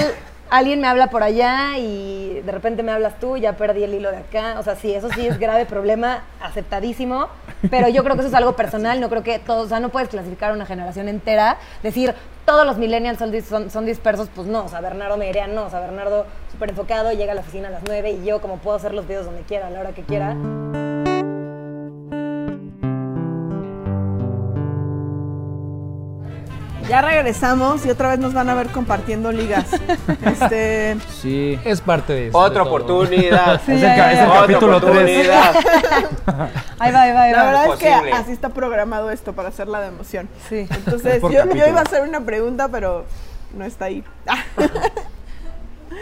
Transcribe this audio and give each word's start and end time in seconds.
alguien 0.50 0.80
me 0.80 0.88
habla 0.88 1.09
por 1.09 1.23
allá 1.23 1.78
y 1.78 2.40
de 2.45 2.52
repente 2.52 2.83
me 2.83 2.92
hablas 2.92 3.18
tú, 3.18 3.37
ya 3.37 3.54
perdí 3.54 3.85
el 3.85 3.95
hilo 3.95 4.11
de 4.11 4.18
acá. 4.18 4.56
O 4.59 4.62
sea, 4.62 4.76
sí, 4.76 4.92
eso 4.92 5.09
sí 5.14 5.26
es 5.26 5.38
grave 5.38 5.66
problema, 5.66 6.25
aceptadísimo. 6.40 7.28
Pero 7.71 7.88
yo 7.88 8.04
creo 8.04 8.16
que 8.16 8.21
eso 8.21 8.28
es 8.28 8.35
algo 8.35 8.54
personal, 8.54 9.00
no 9.00 9.09
creo 9.09 9.23
que 9.23 9.38
todos, 9.38 9.66
o 9.66 9.68
sea, 9.68 9.80
no 9.80 9.88
puedes 9.88 10.09
clasificar 10.09 10.50
a 10.50 10.54
una 10.54 10.66
generación 10.66 11.09
entera, 11.09 11.56
decir 11.83 12.14
todos 12.45 12.66
los 12.66 12.76
millennials 12.76 13.18
son, 13.18 13.42
son, 13.42 13.71
son 13.71 13.87
dispersos, 13.87 14.28
pues 14.35 14.47
no, 14.47 14.64
o 14.64 14.68
sea, 14.68 14.80
Bernardo 14.80 15.16
me 15.16 15.26
diría 15.26 15.47
no, 15.47 15.64
o 15.64 15.71
sea, 15.71 15.80
Bernardo 15.80 16.26
súper 16.56 16.70
enfocado, 16.70 17.12
llega 17.12 17.32
a 17.32 17.34
la 17.34 17.42
oficina 17.42 17.68
a 17.68 17.70
las 17.70 17.82
9 17.86 18.10
y 18.12 18.25
yo 18.25 18.40
como 18.40 18.56
puedo 18.56 18.76
hacer 18.78 18.94
los 18.94 19.06
videos 19.06 19.26
donde 19.26 19.42
quiera, 19.42 19.66
a 19.66 19.70
la 19.70 19.80
hora 19.80 19.92
que 19.92 20.02
quiera. 20.02 20.34
Ya 26.88 27.02
regresamos 27.02 27.84
y 27.84 27.90
otra 27.90 28.10
vez 28.10 28.20
nos 28.20 28.32
van 28.32 28.48
a 28.48 28.54
ver 28.54 28.68
compartiendo 28.68 29.32
ligas. 29.32 29.66
Este, 30.25 30.96
Sí. 31.20 31.58
Es 31.64 31.80
parte 31.80 32.12
de 32.12 32.28
eso. 32.28 32.38
Otra 32.38 32.62
de 32.62 32.68
oportunidad. 32.68 33.60
Sí, 33.66 33.72
Es 33.72 33.80
ya, 33.80 33.90
el, 33.92 33.96
ya, 33.96 34.12
es 34.12 34.18
ya. 34.18 34.25
el 34.25 34.30
Otra 34.30 34.40
capítulo 34.42 34.80
3. 34.80 34.90
oportunidad. 34.92 35.54
Ahí 36.78 36.92
va, 36.92 37.02
ahí 37.02 37.12
va, 37.12 37.22
ahí 37.22 37.32
la 37.32 37.38
va. 37.38 37.44
verdad 37.46 37.64
es 37.72 37.78
que 37.78 37.90
posible. 37.90 38.12
así 38.12 38.32
está 38.32 38.48
programado 38.50 39.10
esto 39.10 39.32
para 39.32 39.48
hacer 39.48 39.66
la 39.66 39.80
de 39.80 39.88
emoción. 39.88 40.28
Sí. 40.48 40.66
Entonces, 40.70 41.20
yo, 41.22 41.30
yo 41.54 41.66
iba 41.66 41.80
a 41.80 41.82
hacer 41.82 42.02
una 42.08 42.20
pregunta, 42.20 42.68
pero 42.68 43.04
no 43.56 43.64
está 43.64 43.86
ahí. 43.86 44.04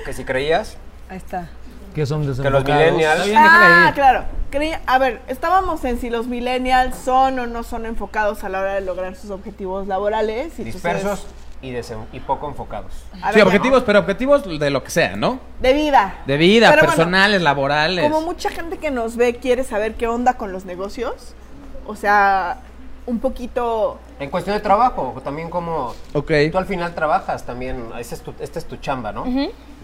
Que 0.04 0.12
si 0.12 0.24
creías 0.24 0.76
Ahí 1.08 1.16
está. 1.18 1.48
Que 1.94 2.06
son 2.06 2.22
que 2.22 2.26
los 2.28 2.38
desenfocados. 2.38 2.64
millennials 2.96 3.30
Ah, 3.36 3.92
claro. 3.94 4.24
Creía- 4.50 4.80
a 4.86 4.98
ver, 4.98 5.20
estábamos 5.28 5.84
en 5.84 5.98
si 6.00 6.10
los 6.10 6.26
millennials 6.26 6.96
son 6.96 7.38
o 7.38 7.46
no 7.46 7.62
son 7.62 7.86
enfocados 7.86 8.42
a 8.44 8.48
la 8.48 8.60
hora 8.60 8.74
de 8.74 8.80
lograr 8.80 9.14
sus 9.16 9.30
objetivos 9.30 9.86
laborales. 9.86 10.58
Y 10.58 10.64
dispersos 10.64 11.26
y, 11.62 11.72
desen- 11.72 12.04
y 12.12 12.20
poco 12.20 12.48
enfocados. 12.48 12.92
A 13.22 13.30
Sí, 13.32 13.36
ver, 13.38 13.46
objetivos, 13.46 13.82
pero 13.84 14.00
objetivos 14.00 14.58
de 14.58 14.70
lo 14.70 14.82
que 14.84 14.90
sea, 14.90 15.16
¿no? 15.16 15.40
De 15.60 15.72
vida. 15.72 16.14
De 16.26 16.36
vida, 16.36 16.68
Pero 16.70 16.82
bueno, 16.82 16.94
personales, 16.94 17.42
laborales. 17.42 18.04
Como 18.04 18.20
mucha 18.22 18.50
gente 18.50 18.78
que 18.78 18.90
nos 18.90 19.16
ve 19.16 19.36
quiere 19.36 19.62
saber 19.64 19.94
qué 19.94 20.06
onda 20.08 20.34
con 20.34 20.52
los 20.52 20.64
negocios, 20.64 21.34
o 21.86 21.96
sea, 21.96 22.58
un 23.06 23.18
poquito... 23.18 23.98
En 24.18 24.30
cuestión 24.30 24.56
de 24.56 24.60
trabajo, 24.62 25.20
también 25.22 25.50
como 25.50 25.94
Ok. 26.14 26.32
tú 26.50 26.58
al 26.58 26.66
final 26.66 26.94
trabajas, 26.94 27.44
también, 27.44 27.90
esa 27.98 28.14
es 28.14 28.22
tu, 28.22 28.34
esta 28.40 28.58
es 28.58 28.64
tu 28.64 28.76
chamba, 28.76 29.12
¿no? 29.12 29.24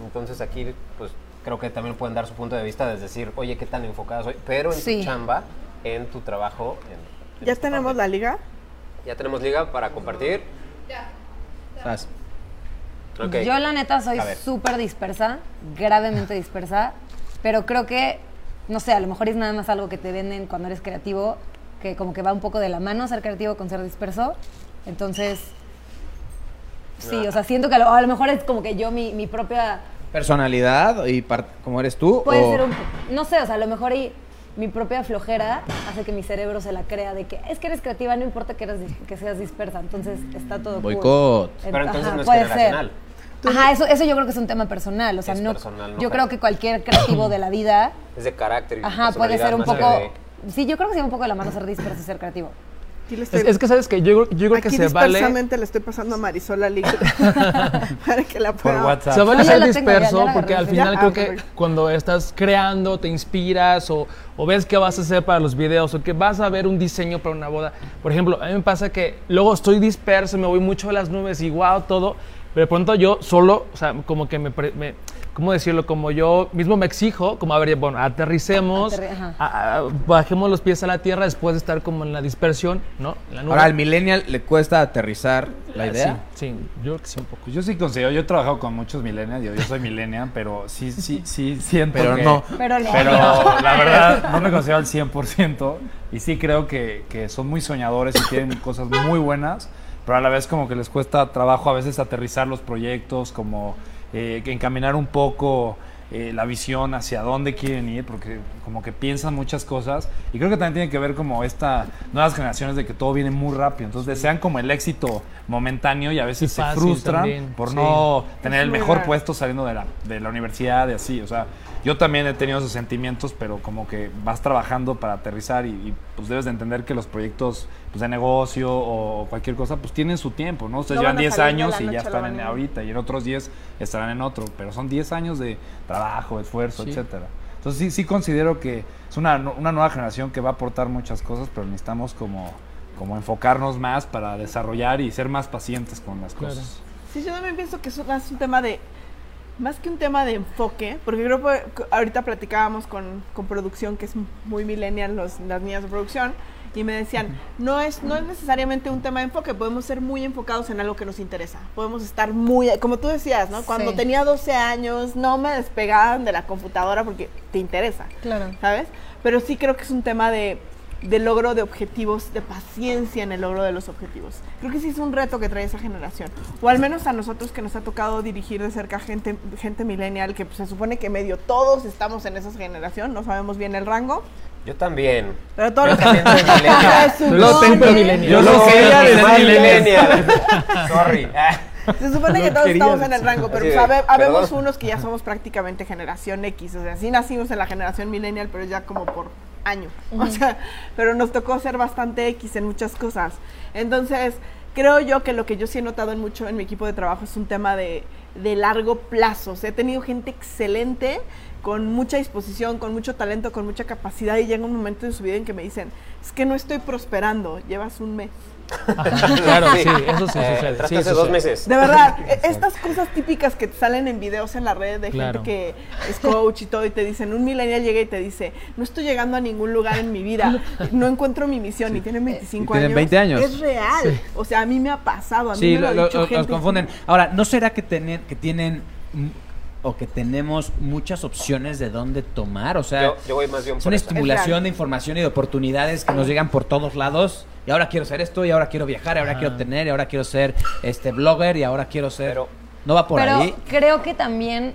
Entonces 0.03 0.41
aquí, 0.41 0.73
pues 0.97 1.11
creo 1.43 1.59
que 1.59 1.69
también 1.69 1.95
pueden 1.95 2.15
dar 2.15 2.25
su 2.27 2.33
punto 2.33 2.55
de 2.55 2.63
vista, 2.63 2.91
es 2.93 3.01
decir, 3.01 3.31
oye, 3.35 3.57
qué 3.57 3.65
tan 3.65 3.85
enfocada 3.85 4.23
soy, 4.23 4.35
pero 4.45 4.71
en 4.73 4.79
Sí. 4.79 4.99
tu 4.99 5.03
chamba, 5.05 5.43
en 5.83 6.07
tu 6.07 6.21
trabajo. 6.21 6.77
en- 6.87 7.41
en 7.41 7.45
¿Ya 7.45 7.53
esta 7.53 7.67
tenemos 7.67 7.85
parte. 7.91 7.97
la 7.97 8.07
liga? 8.07 8.37
Ya 9.05 9.15
tenemos 9.15 9.41
liga 9.41 9.71
para 9.71 9.89
compartir. 9.91 10.41
Sas. 11.83 12.07
Ok. 13.19 13.35
Yo 13.43 13.57
la 13.59 13.71
neta 13.73 14.01
soy 14.01 14.19
súper 14.43 14.77
dispersa, 14.77 15.39
gravemente 15.77 16.33
dispersa, 16.33 16.93
pero 17.41 17.65
creo 17.65 17.85
que, 17.85 18.19
no 18.67 18.79
sé, 18.79 18.93
a 18.93 18.99
lo 18.99 19.07
mejor 19.07 19.27
es 19.29 19.35
nada 19.35 19.53
más 19.53 19.69
algo 19.69 19.89
que 19.89 19.97
te 19.97 20.11
venden 20.11 20.45
cuando 20.47 20.67
eres 20.67 20.81
creativo, 20.81 21.37
que 21.81 21.95
como 21.95 22.13
que 22.13 22.21
va 22.21 22.31
un 22.33 22.39
poco 22.39 22.59
de 22.59 22.69
la 22.69 22.79
mano 22.79 23.07
ser 23.07 23.21
creativo 23.21 23.55
con 23.55 23.69
ser 23.69 23.83
disperso. 23.83 24.33
Entonces, 24.85 25.39
sí, 26.99 27.27
o 27.27 27.31
sea, 27.31 27.43
siento 27.43 27.69
que 27.69 27.75
a 27.75 27.79
lo, 27.79 27.89
a 27.89 28.01
lo 28.01 28.07
mejor 28.07 28.29
es 28.29 28.43
como 28.43 28.61
que 28.61 28.75
yo 28.75 28.91
mi, 28.91 29.13
mi 29.13 29.27
propia... 29.27 29.79
Personalidad 30.11 31.05
y 31.05 31.23
como 31.63 31.79
eres 31.79 31.95
tú. 31.97 32.21
Puede 32.23 32.43
o- 32.43 32.51
ser 32.51 32.61
un... 32.61 32.71
No 33.11 33.25
sé, 33.25 33.39
o 33.41 33.45
sea, 33.45 33.55
a 33.55 33.57
lo 33.57 33.67
mejor 33.67 33.93
y 33.93 34.11
mi 34.57 34.67
propia 34.67 35.03
flojera 35.03 35.61
hace 35.89 36.03
que 36.03 36.11
mi 36.11 36.23
cerebro 36.23 36.59
se 36.59 36.71
la 36.73 36.83
crea 36.83 37.13
de 37.13 37.25
que 37.25 37.39
es 37.49 37.57
que 37.59 37.67
eres 37.67 37.81
creativa, 37.81 38.15
no 38.17 38.23
importa 38.25 38.55
que, 38.55 38.65
eres, 38.65 38.81
que 39.07 39.15
seas 39.17 39.39
dispersa, 39.39 39.79
entonces 39.79 40.19
está 40.35 40.59
todo 40.59 40.75
cool. 40.81 40.95
Boicot. 40.95 41.51
En- 41.65 41.71
Pero 41.71 41.85
entonces 41.85 42.07
ajá, 42.07 42.15
no 42.15 42.21
es 42.21 42.25
puede 42.27 42.39
generacional. 42.43 42.87
ser. 42.87 43.11
Ajá, 43.43 43.71
eso, 43.71 43.85
eso 43.87 44.03
yo 44.03 44.13
creo 44.13 44.25
que 44.25 44.31
es 44.33 44.37
un 44.37 44.45
tema 44.47 44.67
personal. 44.67 45.17
O 45.17 45.21
sea, 45.23 45.33
Es 45.33 45.41
no, 45.41 45.53
personal, 45.53 45.93
no 45.95 45.99
yo 45.99 46.11
creo 46.11 46.27
que 46.29 46.37
cualquier 46.37 46.83
creativo 46.83 47.27
de 47.29 47.39
la 47.39 47.49
vida, 47.49 47.91
Es 48.15 48.25
de 48.25 48.33
carácter 48.35 48.79
y 48.79 48.83
ajá, 48.83 49.11
puede 49.13 49.37
ser 49.37 49.55
un 49.55 49.63
poco. 49.63 50.11
Sí, 50.49 50.65
yo 50.65 50.77
creo 50.77 50.89
que 50.89 50.95
sí, 50.95 51.01
un 51.01 51.09
poco 51.09 51.23
de 51.23 51.29
la 51.29 51.35
mano 51.35 51.51
ser 51.51 51.65
disperso 51.65 51.99
y 52.01 52.03
ser 52.03 52.17
creativo. 52.17 52.51
Es, 53.11 53.33
es 53.33 53.59
que 53.59 53.67
sabes 53.67 53.89
que 53.89 54.01
yo, 54.01 54.29
yo 54.29 54.47
creo 54.47 54.53
aquí 54.53 54.69
que 54.69 54.69
se 54.69 54.87
vale. 54.87 55.09
dispersamente 55.09 55.57
le 55.57 55.65
estoy 55.65 55.81
pasando 55.81 56.15
a 56.15 56.17
Marisol 56.17 56.61
la 56.61 56.69
liga 56.69 56.93
para 58.05 58.23
que 58.23 58.39
la 58.39 58.53
Por 58.53 58.61
pueda... 58.61 58.85
WhatsApp. 58.85 59.13
Se 59.15 59.21
vale 59.21 59.41
Ah, 59.41 59.43
ser 59.43 59.59
la 59.59 59.65
tengo, 59.65 59.73
ya- 59.91 59.99
disperso 59.99 60.25
ya 60.25 60.33
porque 60.33 60.55
al 60.55 60.67
final 60.67 60.93
Ya, 60.93 60.99
creo 60.99 61.09
ah, 61.09 61.13
que 61.13 61.25
perfecto. 61.25 61.51
cuando 61.55 61.89
estás 61.89 62.33
creando, 62.33 62.97
te 62.99 63.09
inspiras 63.09 63.89
o, 63.91 64.07
o 64.37 64.45
ves 64.45 64.65
qué 64.65 64.77
vas 64.77 64.97
a 64.97 65.01
hacer 65.01 65.25
para 65.25 65.41
los 65.41 65.55
videos 65.55 65.93
o 65.93 66.01
que 66.01 66.13
vas 66.13 66.39
a 66.39 66.47
ver 66.47 66.65
un 66.67 66.79
diseño 66.79 67.19
para 67.19 67.35
una 67.35 67.49
boda. 67.49 67.73
Por 68.01 68.13
ejemplo, 68.13 68.41
a 68.41 68.47
mí 68.47 68.53
me 68.53 68.61
pasa 68.61 68.89
que 68.89 69.19
luego 69.27 69.53
estoy 69.53 69.79
disperso, 69.79 70.37
me 70.37 70.47
voy 70.47 70.61
mucho 70.61 70.89
a 70.89 70.93
las 70.93 71.09
nubes 71.09 71.41
y 71.41 71.49
wow, 71.49 71.81
todo, 71.81 72.15
pero 72.53 72.63
de 72.63 72.67
pronto 72.67 72.95
yo 72.95 73.17
solo, 73.21 73.65
o 73.73 73.77
sea, 73.77 73.93
como 74.05 74.29
que 74.29 74.39
me, 74.39 74.51
pre- 74.51 74.71
me- 74.71 74.95
¿cómo 75.33 75.51
decirlo? 75.53 75.85
Como 75.85 76.11
yo 76.11 76.49
mismo 76.53 76.77
me 76.77 76.85
exijo, 76.85 77.39
como 77.39 77.53
a 77.53 77.59
ver, 77.59 77.75
bueno, 77.75 77.97
aterricemos, 77.97 78.93
Aterri- 78.99 79.11
ajá. 79.11 79.35
a- 79.39 79.77
a- 79.77 79.81
bajemos 80.07 80.49
los 80.49 80.61
pies 80.61 80.83
a 80.83 80.87
la 80.87 80.97
tierra 80.99 81.25
después 81.25 81.53
de 81.53 81.57
estar 81.59 81.81
como 81.81 82.03
en 82.03 82.13
la 82.13 82.21
dispersión, 82.21 82.81
¿no? 82.99 83.15
En 83.29 83.35
la 83.37 83.43
nube. 83.43 83.51
Ahora, 83.53 83.63
al 83.65 83.73
millennial 83.73 84.23
le 84.27 84.41
cuesta 84.41 84.81
aterrizar 84.81 85.49
la 85.75 85.87
idea. 85.87 86.23
Sí, 86.35 86.49
sí, 86.49 86.55
yo 86.77 86.81
creo 86.83 86.97
que 86.99 87.05
sí 87.05 87.19
un 87.19 87.25
poco. 87.25 87.49
Yo 87.49 87.61
sí 87.61 87.75
considero, 87.75 88.11
yo 88.11 88.19
he 88.21 88.23
trabajado 88.23 88.59
con 88.59 88.73
muchos 88.73 89.01
millennials, 89.03 89.43
yo, 89.43 89.55
yo 89.55 89.61
soy 89.63 89.79
millennial, 89.79 90.29
pero 90.33 90.63
sí, 90.67 90.91
sí, 90.91 91.21
sí 91.23 91.57
siento 91.61 91.97
Pero 91.97 92.15
que- 92.15 92.23
no. 92.23 92.43
Pero 92.57 92.79
no. 92.79 92.91
Pero 92.91 93.11
la 93.61 93.77
verdad 93.77 94.31
no 94.31 94.41
me 94.41 94.51
considero 94.51 94.77
al 94.77 94.85
100% 94.85 95.77
y 96.11 96.19
sí 96.19 96.37
creo 96.37 96.67
que, 96.67 97.05
que 97.09 97.29
son 97.29 97.47
muy 97.47 97.61
soñadores 97.61 98.15
y 98.15 98.29
tienen 98.29 98.57
cosas 98.59 98.87
muy 98.89 99.19
buenas, 99.19 99.69
pero 100.05 100.17
a 100.17 100.21
la 100.21 100.29
vez 100.29 100.47
como 100.47 100.67
que 100.67 100.75
les 100.75 100.89
cuesta 100.89 101.31
trabajo 101.31 101.69
a 101.69 101.73
veces 101.73 101.99
aterrizar 101.99 102.47
los 102.47 102.59
proyectos, 102.59 103.31
como 103.31 103.75
eh, 104.13 104.41
que 104.43 104.51
encaminar 104.51 104.95
un 104.95 105.05
poco 105.05 105.77
eh, 106.13 106.33
la 106.33 106.43
visión 106.43 106.93
hacia 106.93 107.21
dónde 107.21 107.55
quieren 107.55 107.87
ir, 107.87 108.03
porque 108.03 108.39
como 108.65 108.83
que 108.83 108.91
piensan 108.91 109.33
muchas 109.33 109.63
cosas. 109.63 110.09
Y 110.33 110.39
creo 110.39 110.49
que 110.49 110.57
también 110.57 110.73
tiene 110.73 110.89
que 110.89 110.99
ver 110.99 111.15
como 111.15 111.45
esta 111.45 111.85
nuevas 112.11 112.35
generaciones 112.35 112.75
de 112.75 112.85
que 112.85 112.93
todo 112.93 113.13
viene 113.13 113.31
muy 113.31 113.55
rápido. 113.55 113.85
Entonces 113.85 114.07
desean 114.17 114.37
como 114.37 114.59
el 114.59 114.69
éxito 114.69 115.23
momentáneo 115.47 116.11
y 116.11 116.19
a 116.19 116.25
veces 116.25 116.51
Y 116.51 116.55
se 116.55 116.63
frustran 116.73 117.21
también, 117.21 117.53
por 117.55 117.69
sí. 117.69 117.75
no 117.75 118.25
tener 118.41 118.59
Es 118.59 118.65
el 118.65 118.71
mejor 118.71 119.03
puesto 119.03 119.33
saliendo 119.33 119.65
de 119.65 119.73
la, 119.73 119.85
de 120.03 120.19
la 120.19 120.27
universidad 120.27 120.89
y 120.89 120.93
así. 120.93 121.21
O 121.21 121.27
sea, 121.27 121.45
yo 121.83 121.97
también 121.97 122.27
he 122.27 122.33
tenido 122.33 122.59
esos 122.59 122.71
sentimientos, 122.71 123.33
pero 123.37 123.57
como 123.61 123.87
que 123.87 124.11
vas 124.23 124.41
trabajando 124.41 124.95
para 124.95 125.13
aterrizar 125.13 125.65
y, 125.65 125.69
y, 125.69 125.93
pues 126.15 126.27
debes 126.27 126.45
de 126.45 126.51
entender 126.51 126.85
que 126.85 126.93
los 126.93 127.07
proyectos 127.07 127.67
pues, 127.91 128.01
de 128.01 128.07
negocio 128.07 128.71
o 128.71 129.25
cualquier 129.29 129.55
cosa 129.55 129.77
pues 129.77 129.91
tienen 129.93 130.17
su 130.17 130.31
tiempo, 130.31 130.69
¿no? 130.69 130.79
Ustedes 130.79 130.97
No 130.97 131.01
llevan 131.01 131.15
van 131.15 131.19
a 131.19 131.21
10 131.21 131.35
salir 131.35 131.55
de 131.57 131.63
años 131.63 131.81
y 131.81 131.85
ya 131.91 131.99
están 132.01 132.25
en 132.25 132.39
ahorita 132.39 132.83
y 132.83 132.91
en 132.91 132.97
otros 132.97 133.23
10 133.23 133.49
estarán 133.79 134.09
en 134.11 134.21
otro, 134.21 134.45
pero 134.57 134.71
son 134.71 134.89
10 134.89 135.11
años 135.11 135.39
de 135.39 135.57
trabajo, 135.87 136.39
esfuerzo, 136.39 136.83
Sí. 136.83 136.89
etcétera. 136.91 137.27
Entonces 137.57 137.79
sí, 137.79 137.91
sí 137.91 138.05
considero 138.05 138.59
que 138.59 138.83
es 139.09 139.17
una, 139.17 139.35
una 139.37 139.71
nueva 139.71 139.89
generación 139.89 140.31
que 140.31 140.41
va 140.41 140.49
a 140.49 140.53
aportar 140.53 140.87
muchas 140.89 141.21
cosas, 141.21 141.47
pero 141.53 141.65
necesitamos 141.65 142.13
como, 142.13 142.51
como 142.97 143.15
enfocarnos 143.17 143.77
más 143.77 144.05
para 144.05 144.37
desarrollar 144.37 144.99
y 145.01 145.11
ser 145.11 145.29
más 145.29 145.47
pacientes 145.47 145.99
con 145.99 146.21
las 146.21 146.33
Claro. 146.33 146.55
cosas. 146.55 146.79
Sí, 147.13 147.23
yo 147.23 147.31
también 147.33 147.55
pienso 147.55 147.81
que 147.81 147.89
es 147.89 147.97
un, 147.97 148.09
es 148.09 148.31
un 148.31 148.37
tema 148.37 148.61
de, 148.61 148.79
más 149.61 149.79
que 149.79 149.89
un 149.89 149.97
tema 149.97 150.25
de 150.25 150.33
enfoque, 150.35 150.97
porque 151.05 151.23
creo 151.23 151.41
que 151.41 151.61
ahorita 151.91 152.23
platicábamos 152.23 152.87
con, 152.87 153.23
con 153.33 153.45
producción, 153.45 153.95
que 153.97 154.05
es 154.05 154.13
muy 154.45 154.65
millennial, 154.65 155.15
los, 155.15 155.39
las 155.41 155.61
niñas 155.61 155.83
de 155.83 155.89
producción, 155.89 156.33
y 156.73 156.83
me 156.85 156.93
decían, 156.93 157.37
no 157.57 157.81
es, 157.81 158.01
no 158.01 158.15
es 158.15 158.23
necesariamente 158.23 158.89
un 158.89 159.01
tema 159.01 159.19
de 159.19 159.25
enfoque, 159.25 159.53
podemos 159.53 159.83
ser 159.85 159.99
muy 159.99 160.23
enfocados 160.23 160.69
en 160.69 160.79
algo 160.79 160.95
que 160.95 161.05
nos 161.05 161.19
interesa, 161.19 161.59
podemos 161.75 162.01
estar 162.01 162.31
muy, 162.33 162.69
como 162.79 162.97
tú 162.97 163.07
decías, 163.09 163.49
¿no? 163.49 163.61
Cuando 163.63 163.91
Sí. 163.91 163.97
tenía 163.97 164.23
12 164.23 164.53
años 164.53 165.15
no 165.17 165.37
me 165.37 165.49
despegaban 165.51 166.23
de 166.23 166.31
la 166.31 166.47
computadora 166.47 167.03
porque 167.03 167.29
te 167.51 167.59
interesa. 167.59 168.05
Claro. 168.21 168.55
¿sabes? 168.61 168.87
Pero 169.21 169.39
sí 169.41 169.57
creo 169.57 169.75
que 169.75 169.83
es 169.83 169.91
un 169.91 170.01
tema 170.01 170.31
de, 170.31 170.59
de 171.01 171.17
logro 171.19 171.55
de 171.55 171.61
objetivos, 171.63 172.31
de 172.33 172.41
paciencia 172.41 173.23
en 173.23 173.31
el 173.31 173.41
logro 173.41 173.63
de 173.63 173.71
los 173.71 173.89
objetivos. 173.89 174.35
Creo 174.59 174.71
que 174.71 174.79
sí 174.79 174.89
es 174.89 174.99
un 174.99 175.11
reto 175.13 175.39
que 175.39 175.49
trae 175.49 175.63
esa 175.63 175.79
generación. 175.79 176.29
O 176.61 176.69
al 176.69 176.77
menos 176.79 177.07
a 177.07 177.13
nosotros 177.13 177.51
que 177.51 177.61
nos 177.63 177.75
ha 177.75 177.81
tocado 177.81 178.21
dirigir 178.21 178.61
de 178.61 178.69
cerca 178.69 178.99
gente, 178.99 179.35
gente 179.59 179.83
millennial, 179.83 180.35
que 180.35 180.45
pues, 180.45 180.57
se 180.57 180.67
supone 180.67 180.97
que 180.97 181.09
medio 181.09 181.37
todos 181.37 181.85
estamos 181.85 182.25
en 182.25 182.37
esa 182.37 182.51
generación, 182.51 183.13
no 183.13 183.23
sabemos 183.23 183.57
bien 183.57 183.73
el 183.75 183.85
rango, 183.87 184.21
Yo 184.65 184.75
también. 184.75 185.33
pero 185.55 185.73
todo 185.73 185.87
Yo 185.87 185.93
lo 185.93 185.97
tengo. 187.61 187.85
Yo 188.21 188.41
lo 188.41 188.65
quería 188.65 189.03
millennial. 189.37 190.25
Sorry. 190.87 191.27
Se 191.99 192.13
supone 192.13 192.41
que 192.43 192.51
todos 192.51 192.67
estamos 192.67 193.01
en 193.01 193.13
el 193.13 193.23
rango, 193.23 193.49
pero 193.49 193.65
de, 193.65 193.73
sabe- 193.73 194.03
habemos 194.07 194.41
perdón. 194.49 194.59
unos 194.59 194.77
que 194.77 194.87
ya 194.87 195.01
somos 195.01 195.23
prácticamente 195.23 195.83
generación 195.85 196.45
X. 196.45 196.75
O 196.75 196.83
sea, 196.83 196.95
sí 196.95 197.09
nacimos 197.09 197.49
en 197.49 197.57
la 197.57 197.65
generación 197.65 198.11
millennial, 198.11 198.49
pero 198.51 198.65
ya 198.65 198.81
como 198.81 199.05
por 199.05 199.25
año. 199.63 199.89
O 200.17 200.27
sea, 200.27 200.57
pero 200.95 201.15
nos 201.15 201.31
tocó 201.31 201.59
ser 201.59 201.77
bastante 201.77 202.27
X 202.29 202.55
en 202.55 202.65
muchas 202.65 202.95
cosas. 202.95 203.33
Entonces, 203.73 204.35
creo 204.73 204.99
yo 204.99 205.23
que 205.23 205.33
lo 205.33 205.45
que 205.45 205.57
yo 205.57 205.67
sí 205.67 205.79
he 205.79 205.81
notado 205.81 206.11
en 206.11 206.19
mucho 206.19 206.47
en 206.47 206.55
mi 206.55 206.63
equipo 206.63 206.85
de 206.85 206.93
trabajo 206.93 207.23
es 207.25 207.35
un 207.37 207.45
tema 207.45 207.75
de, 207.75 208.03
de 208.35 208.55
largo 208.55 208.97
plazo. 208.97 209.51
O 209.51 209.55
sea, 209.55 209.69
he 209.69 209.73
tenido 209.73 210.01
gente 210.01 210.31
excelente 210.31 211.21
con 211.61 211.93
mucha 211.93 212.17
disposición, 212.17 212.79
con 212.79 212.93
mucho 212.93 213.15
talento, 213.15 213.51
con 213.51 213.65
mucha 213.65 213.83
capacidad 213.83 214.37
y 214.37 214.47
llega 214.47 214.65
un 214.65 214.75
momento 214.75 215.05
en 215.05 215.13
su 215.13 215.23
vida 215.23 215.35
en 215.35 215.45
que 215.45 215.53
me 215.53 215.63
dicen, 215.63 215.91
es 216.21 216.31
que 216.31 216.45
no 216.45 216.55
estoy 216.55 216.79
prosperando, 216.79 217.59
llevas 217.67 217.99
un 217.99 218.15
mes. 218.15 218.29
Claro, 219.43 219.67
sí, 219.73 219.79
eso 219.79 220.27
sí 220.27 220.39
Eh, 220.39 220.55
sucede. 220.57 220.75
sí 220.87 220.95
hace 220.95 220.95
sucede. 220.97 221.13
dos 221.13 221.29
meses. 221.29 221.67
De 221.67 221.75
verdad, 221.75 222.15
e- 222.27 222.39
estas 222.47 222.73
cosas 222.77 223.07
típicas 223.13 223.55
que 223.55 223.67
te 223.67 223.77
salen 223.77 224.07
en 224.07 224.19
videos 224.19 224.55
en 224.55 224.63
la 224.65 224.73
red 224.73 224.99
de 224.99 225.09
Claro. 225.09 225.43
gente 225.43 225.73
que 226.05 226.09
es 226.09 226.19
coach 226.19 226.63
y 226.63 226.65
todo 226.65 226.85
y 226.85 226.89
te 226.89 227.03
dicen, 227.03 227.33
un 227.33 227.43
millennial 227.43 227.83
llega 227.83 227.99
y 228.01 228.05
te 228.05 228.17
dice, 228.19 228.53
no 228.77 228.83
estoy 228.83 229.03
llegando 229.03 229.37
a 229.37 229.41
ningún 229.41 229.73
lugar 229.73 229.97
en 229.99 230.11
mi 230.11 230.23
vida, 230.23 230.61
no 230.91 231.07
encuentro 231.07 231.47
mi 231.47 231.59
misión 231.59 231.95
y 231.95 232.01
tienen 232.01 232.23
25 232.25 232.73
Y 232.73 232.79
tienen 232.79 232.85
años. 232.85 232.95
20 232.95 233.17
años. 233.17 233.41
Es 233.41 233.59
real. 233.59 234.19
O 234.35 234.45
sea, 234.45 234.61
a 234.61 234.65
mí 234.65 234.79
me 234.79 234.89
ha 234.89 234.97
pasado, 234.97 235.51
a 235.51 235.53
mí 235.53 235.59
Sí, 235.59 235.73
me 235.75 235.79
lo, 235.79 235.81
lo- 235.81 235.87
ha 235.87 235.93
lo- 235.93 236.05
dicho 236.05 236.19
los 236.19 236.29
gente. 236.29 236.47
confunden. 236.51 236.87
Ahora, 237.07 237.31
¿no 237.33 237.45
será 237.45 237.71
que, 237.71 237.81
tienen 237.81 238.21
que 238.27 238.35
tienen 238.35 238.81
o 239.83 239.97
que 239.97 240.05
tenemos 240.07 240.71
muchas 240.79 241.23
opciones 241.23 241.79
de 241.79 241.89
dónde 241.89 242.21
tomar? 242.21 242.77
O 242.77 242.83
sea, 242.83 243.01
Yo, 243.03 243.17
yo 243.27 243.35
voy 243.35 243.47
más 243.47 243.65
bien 243.65 243.77
es 243.77 243.85
una 243.85 243.95
eso. 243.95 244.05
estimulación 244.05 244.63
de 244.63 244.69
información 244.69 245.17
y 245.17 245.21
de 245.21 245.25
oportunidades 245.27 246.05
que 246.05 246.13
nos 246.13 246.27
llegan 246.27 246.49
por 246.49 246.63
todos 246.63 246.95
lados. 246.95 247.45
Y 247.67 247.71
ahora 247.71 247.89
quiero 247.89 248.05
ser 248.05 248.21
esto, 248.21 248.43
y 248.43 248.51
ahora 248.51 248.69
quiero 248.69 248.85
viajar, 248.87 249.17
y 249.17 249.19
ahora 249.19 249.33
Ah. 249.33 249.39
quiero 249.39 249.55
tener, 249.55 249.85
y 249.87 249.89
ahora 249.91 250.07
quiero 250.07 250.23
ser 250.23 250.55
este 250.81 251.11
blogger, 251.11 251.57
y 251.57 251.63
ahora 251.63 251.85
quiero 251.85 252.09
ser. 252.09 252.29
Pero- 252.29 252.49
no 252.85 252.95
va 252.95 253.07
por 253.07 253.19
Pero 253.21 253.35
ahí. 253.37 253.55
creo 253.69 254.01
que 254.01 254.13
también 254.15 254.73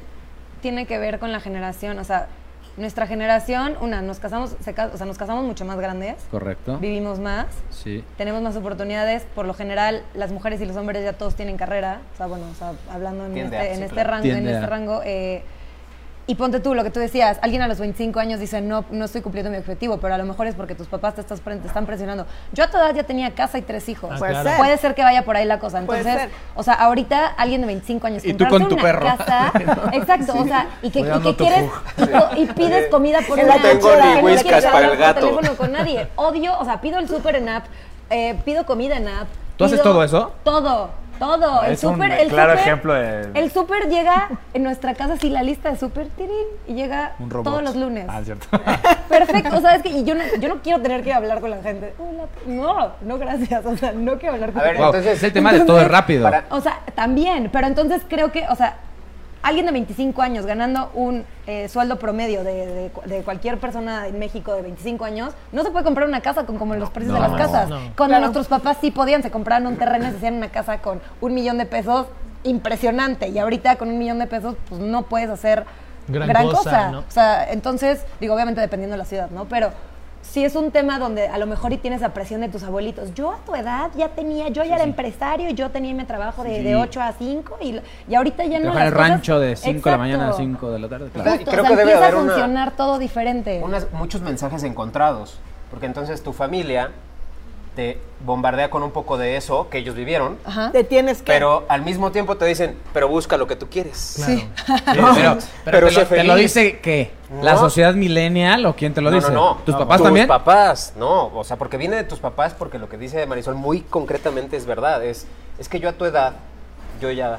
tiene 0.63 0.87
que 0.87 0.97
ver 0.99 1.19
con 1.19 1.33
la 1.33 1.41
generación, 1.41 1.99
o 1.99 2.05
sea, 2.05 2.29
nuestra 2.77 3.07
generación, 3.07 3.75
una, 3.81 4.03
nos 4.03 4.19
casamos, 4.19 4.57
se 4.61 4.71
o 4.73 4.97
sea, 4.97 5.07
nos 5.07 5.17
casamos 5.19 5.45
mucho 5.45 5.65
más 5.65 5.79
grandes, 5.79 6.17
Correcto. 6.31 6.79
vivimos 6.79 7.19
más, 7.19 7.47
Sí. 7.71 8.05
tenemos 8.19 8.43
más 8.43 8.55
oportunidades, 8.57 9.25
por 9.35 9.47
lo 9.47 9.55
general 9.55 10.03
las 10.15 10.31
mujeres 10.33 10.61
y 10.61 10.67
los 10.67 10.77
hombres 10.77 11.03
ya 11.03 11.15
todos 11.15 11.35
tienen 11.37 11.57
carrera, 11.57 12.01
o 12.13 12.17
sea, 12.17 12.27
bueno, 12.27 12.45
o 12.51 12.55
sea, 12.55 12.73
hablando 12.93 13.27
en 13.27 13.35
Tiende 13.35 13.57
este, 13.57 13.69
a, 13.69 13.71
en 13.73 13.77
sí, 13.79 13.83
este 13.85 13.95
claro. 13.95 14.11
rango, 14.11 14.23
Tiende 14.23 14.41
en 14.41 14.49
este 14.49 14.65
a. 14.65 14.69
rango, 14.69 15.01
eh, 15.05 15.43
y 16.29 16.35
ponte 16.35 16.59
tú 16.59 16.75
lo 16.75 16.83
que 16.83 16.91
tú 16.91 16.99
decías, 16.99 17.39
alguien 17.41 17.63
a 17.63 17.69
los 17.69 17.79
25 17.79 18.19
años 18.19 18.41
dice, 18.41 18.61
no, 18.61 18.85
no 18.91 19.05
estoy 19.05 19.21
cumpliendo 19.23 19.49
mi 19.51 19.59
objetivo, 19.59 19.99
pero 19.99 20.15
a 20.15 20.19
lo 20.19 20.25
mejor 20.25 20.49
es 20.49 20.57
porque 20.57 20.75
tus 20.75 20.89
papás 20.89 21.15
te, 21.15 21.21
estás, 21.21 21.41
te 21.41 21.67
están 21.67 21.87
presionando. 21.87 22.27
Yo 22.53 22.65
a 22.65 22.69
tu 22.71 22.77
edad 22.77 22.93
ya 22.95 23.05
tenía 23.05 23.33
casa 23.35 23.59
y 23.59 23.63
tres 23.63 23.89
hijos. 23.89 24.11
Ah, 24.13 24.17
Puede 24.19 24.33
claro. 24.33 24.49
ser. 24.49 24.59
Puede 24.59 24.79
ser 24.79 24.95
que 24.97 25.03
vaya 25.03 25.25
por 25.25 25.37
ahí 25.37 25.45
la 25.45 25.61
cosa. 25.61 25.79
Entonces, 25.79 26.29
o 26.57 26.63
sea, 26.65 26.75
ahorita 26.75 27.27
alguien 27.29 27.61
de 27.61 27.69
25 27.69 28.07
años 28.09 28.25
Y 28.25 28.35
tú 28.35 28.47
con 28.49 28.69
tu 28.69 28.75
una 28.75 28.83
perro. 28.83 29.07
casa, 29.07 29.53
exacto, 29.93 30.35
o 30.37 30.45
sea, 30.45 30.69
y 30.83 30.91
que, 30.91 31.01
y 31.01 31.05
que 31.05 31.37
quieres 31.37 31.71
y, 32.37 32.41
y 32.43 32.47
pides 32.47 32.89
comida 32.91 33.21
por 33.27 33.39
una 33.39 33.57
no 33.57 33.63
tengo 33.63 33.91
ni 33.95 34.15
no 34.15 34.21
whiskas 34.21 34.43
quieres 34.43 34.67
para 34.67 34.87
el 34.93 34.97
gato. 34.97 35.21
teléfono 35.21 35.57
con 35.57 35.73
nadie. 35.73 36.09
Odio, 36.17 36.59
o 36.59 36.65
sea, 36.65 36.81
pido 36.81 36.99
el 36.99 37.09
súper 37.09 37.37
en 37.37 37.49
app, 37.51 37.67
eh, 38.11 38.37
pido 38.45 38.67
comida 38.67 38.97
en 38.97 39.07
app. 39.09 39.29
¿Tú 39.57 39.65
haces 39.65 39.81
todo 39.81 40.03
eso? 40.03 40.33
Todo, 40.45 40.91
todo. 41.19 41.63
El 41.65 41.73
Es 41.73 41.85
un 41.85 41.95
súper, 41.95 42.13
el 42.13 42.29
claro 42.29 42.53
súper- 42.53 42.61
ejemplo 42.67 42.95
de- 42.95 43.31
El 43.35 43.51
súper 43.51 43.89
llega 43.89 44.29
en 44.55 44.63
nuestra 44.63 44.95
casa, 44.95 45.17
sí, 45.17 45.29
la 45.31 45.43
lista 45.43 45.71
de 45.71 45.79
súper, 45.79 46.09
tirín, 46.09 46.47
y 46.67 46.75
llega 46.75 47.13
Un 47.19 47.31
robot. 47.31 47.45
todos 47.45 47.63
los 47.63 47.77
lunes. 47.77 48.07
Ah, 48.09 48.21
es 48.21 48.27
cierto. 48.27 48.47
Perfecto, 49.09 49.61
¿sabes 49.61 49.83
qué? 49.83 49.89
Y 49.91 50.05
yo 50.05 50.15
no, 50.15 50.23
yo 50.39 50.49
no 50.49 50.63
quiero 50.63 50.81
tener 50.83 51.03
que 51.03 51.13
hablar 51.13 51.41
con 51.41 51.51
la 51.51 51.63
gente. 51.63 51.95
No, 52.47 52.93
no, 53.03 53.19
gracias. 53.19 53.65
O 53.67 53.77
sea, 53.77 53.93
no 53.93 54.19
quiero 54.19 54.35
hablar 54.35 54.53
con 54.53 54.61
A 54.61 54.65
ver, 54.65 54.75
la 54.75 54.81
Wow, 54.81 54.93
gente. 54.93 54.99
entonces- 55.09 55.19
es 55.19 55.25
el 55.25 55.33
tema 55.33 55.53
de 55.53 55.61
todo 55.61 55.81
es 55.81 55.89
rápido. 55.89 56.23
Para- 56.25 56.45
O 56.51 56.61
sea, 56.61 56.81
también, 56.95 57.49
pero 57.53 57.67
entonces 57.67 58.03
creo 58.09 58.31
que, 58.33 58.47
o 58.49 58.55
sea, 58.57 58.77
alguien 59.49 59.67
de 59.67 59.73
25 59.73 60.23
años 60.23 60.47
ganando 60.47 60.91
un 60.95 61.25
eh, 61.47 61.69
sueldo 61.69 61.99
promedio 61.99 62.43
de, 62.45 62.67
de 62.67 62.89
cu- 62.91 63.03
de 63.09 63.23
cualquier 63.23 63.59
persona 63.59 64.07
en 64.09 64.19
México 64.19 64.55
de 64.55 64.63
25 64.63 65.05
años, 65.05 65.33
no 65.53 65.63
se 65.63 65.71
puede 65.71 65.85
comprar 65.85 66.09
una 66.09 66.21
casa 66.21 66.45
con 66.47 66.59
como 66.59 66.75
los 66.75 66.91
precios 66.91 67.15
de 67.15 67.21
no, 67.21 67.29
las 67.29 67.37
casas. 67.41 67.69
no. 67.69 67.77
Cuando 67.97 68.13
Claro. 68.15 68.21
nuestros 68.23 68.49
papás 68.49 68.79
sí 68.81 68.91
podían, 68.91 69.23
se 69.23 69.31
compraban 69.31 69.67
un 69.67 69.77
terreno 69.77 70.07
y 70.07 70.11
se 70.11 70.17
hacían 70.17 70.35
una 70.35 70.49
casa 70.51 70.79
con 70.83 71.01
un 71.21 71.35
millón 71.35 71.59
de 71.59 71.67
pesos, 71.67 72.07
impresionante. 72.45 73.29
Y 73.29 73.39
ahorita 73.39 73.77
con 73.77 73.89
un 73.89 73.99
millón 73.99 74.19
de 74.19 74.27
pesos, 74.27 74.57
pues 74.69 74.81
no 74.81 75.03
puedes 75.03 75.31
hacer 75.31 75.65
Gran 76.09 76.29
gran, 76.29 76.47
cosa, 76.47 76.59
cosa. 76.59 76.91
¿no? 76.91 76.99
O 77.01 77.05
sea, 77.11 77.51
entonces, 77.53 78.05
digo, 78.21 78.35
obviamente 78.35 78.61
dependiendo 78.61 78.95
de 78.95 78.99
la 78.99 79.05
ciudad, 79.05 79.31
¿no? 79.31 79.47
Pero 79.47 79.71
sí 80.37 80.45
es 80.45 80.55
un 80.55 80.71
tema 80.71 80.99
donde 80.99 81.29
a 81.29 81.39
lo 81.39 81.47
mejor 81.47 81.73
y 81.73 81.79
tienes 81.79 82.03
la 82.03 82.11
presión 82.13 82.43
de 82.43 82.51
tus 82.51 82.63
abuelitos. 82.63 83.15
Yo 83.15 83.33
a 83.33 83.39
tu 83.47 83.55
edad 83.55 83.91
ya 83.97 84.09
tenía, 84.11 84.51
yo 84.51 84.65
ya 84.65 84.75
era 84.75 84.85
empresario 84.85 85.49
y 85.49 85.55
yo 85.55 85.71
tenía 85.71 85.95
mi 85.95 86.05
trabajo 86.05 86.45
de, 86.45 86.63
de 86.63 86.77
8 86.77 87.01
a 87.01 87.13
5 87.13 87.57
y, 87.63 87.81
y 88.07 88.15
ahorita 88.15 88.45
ya 88.45 88.59
no. 88.59 88.73
En 88.73 88.79
el 88.83 88.93
cosas- 88.93 89.09
rancho 89.09 89.41
de 89.41 89.57
5 89.57 89.89
de 89.89 89.91
la 89.93 89.97
mañana 89.99 90.25
a 90.25 90.27
Exacto. 90.33 90.43
5 90.43 90.71
de 90.73 90.79
la 90.79 90.89
tarde. 90.91 91.09
claro. 91.09 91.31
Justo, 91.31 91.51
Creo 91.51 91.63
o 91.63 91.67
sea, 91.67 91.71
que 91.71 91.77
debe 91.79 91.93
empieza 91.93 92.05
haber 92.07 92.19
a 92.19 92.23
una- 92.23 92.33
funcionar 92.35 92.71
todo 92.77 92.99
diferente. 92.99 93.63
unas- 93.65 93.91
muchos 93.93 94.21
mensajes 94.21 94.63
encontrados. 94.65 95.39
Porque 95.71 95.87
entonces 95.87 96.23
tu 96.23 96.35
familia 96.35 96.91
te 97.77 97.99
bombardea 98.25 98.71
con 98.71 98.83
un 98.83 98.91
poco 98.91 99.17
de 99.19 99.37
eso 99.37 99.69
que 99.71 99.79
ellos 99.79 99.95
vivieron. 99.95 100.39
Ajá. 100.45 100.73
Te 100.73 100.83
tienes 100.83 101.19
que... 101.19 101.31
Pero 101.31 101.65
al 101.69 101.83
mismo 101.83 102.11
tiempo 102.11 102.37
te 102.37 102.47
dicen, 102.47 102.75
pero 102.93 103.07
busca 103.07 103.37
lo 103.37 103.47
que 103.47 103.55
tú 103.55 103.69
quieres. 103.69 104.15
Claro. 104.17 104.41
Pero, 104.87 105.15
pero, 105.15 105.37
Pero 105.65 105.89
te, 105.89 105.93
lo, 105.95 106.07
te 106.07 106.25
lo 106.25 106.33
feliz. 106.35 106.55
dice 106.55 106.79
qué? 106.81 107.11
¿La 107.43 107.53
No. 107.53 107.59
sociedad 107.61 107.95
millennial 107.95 108.65
o 108.67 108.75
quién 108.75 108.95
te 108.95 109.01
lo 109.03 109.11
no, 109.11 109.17
dice? 109.17 109.29
no, 109.31 109.55
no. 109.55 109.59
¿Tus 109.65 109.75
No, 109.75 109.81
papás 109.81 109.99
tus 109.99 110.05
también? 110.07 110.27
papás, 110.27 110.95
no. 110.97 111.27
O 111.35 111.45
sea, 111.45 111.57
porque 111.57 111.77
viene 111.77 111.97
de 111.97 112.05
tus 112.05 112.19
papás, 112.19 112.55
porque 112.59 112.79
lo 112.79 112.89
que 112.89 112.97
dice 112.97 113.25
Marisol 113.27 113.55
muy 113.55 113.83
concretamente 113.83 114.57
es 114.57 114.65
verdad. 114.67 115.05
Es, 115.05 115.27
es 115.59 115.69
que 115.69 115.79
yo 115.79 115.89
a 115.89 115.93
tu 115.93 116.05
edad, 116.07 116.33
yo 117.01 117.11
ya 117.11 117.39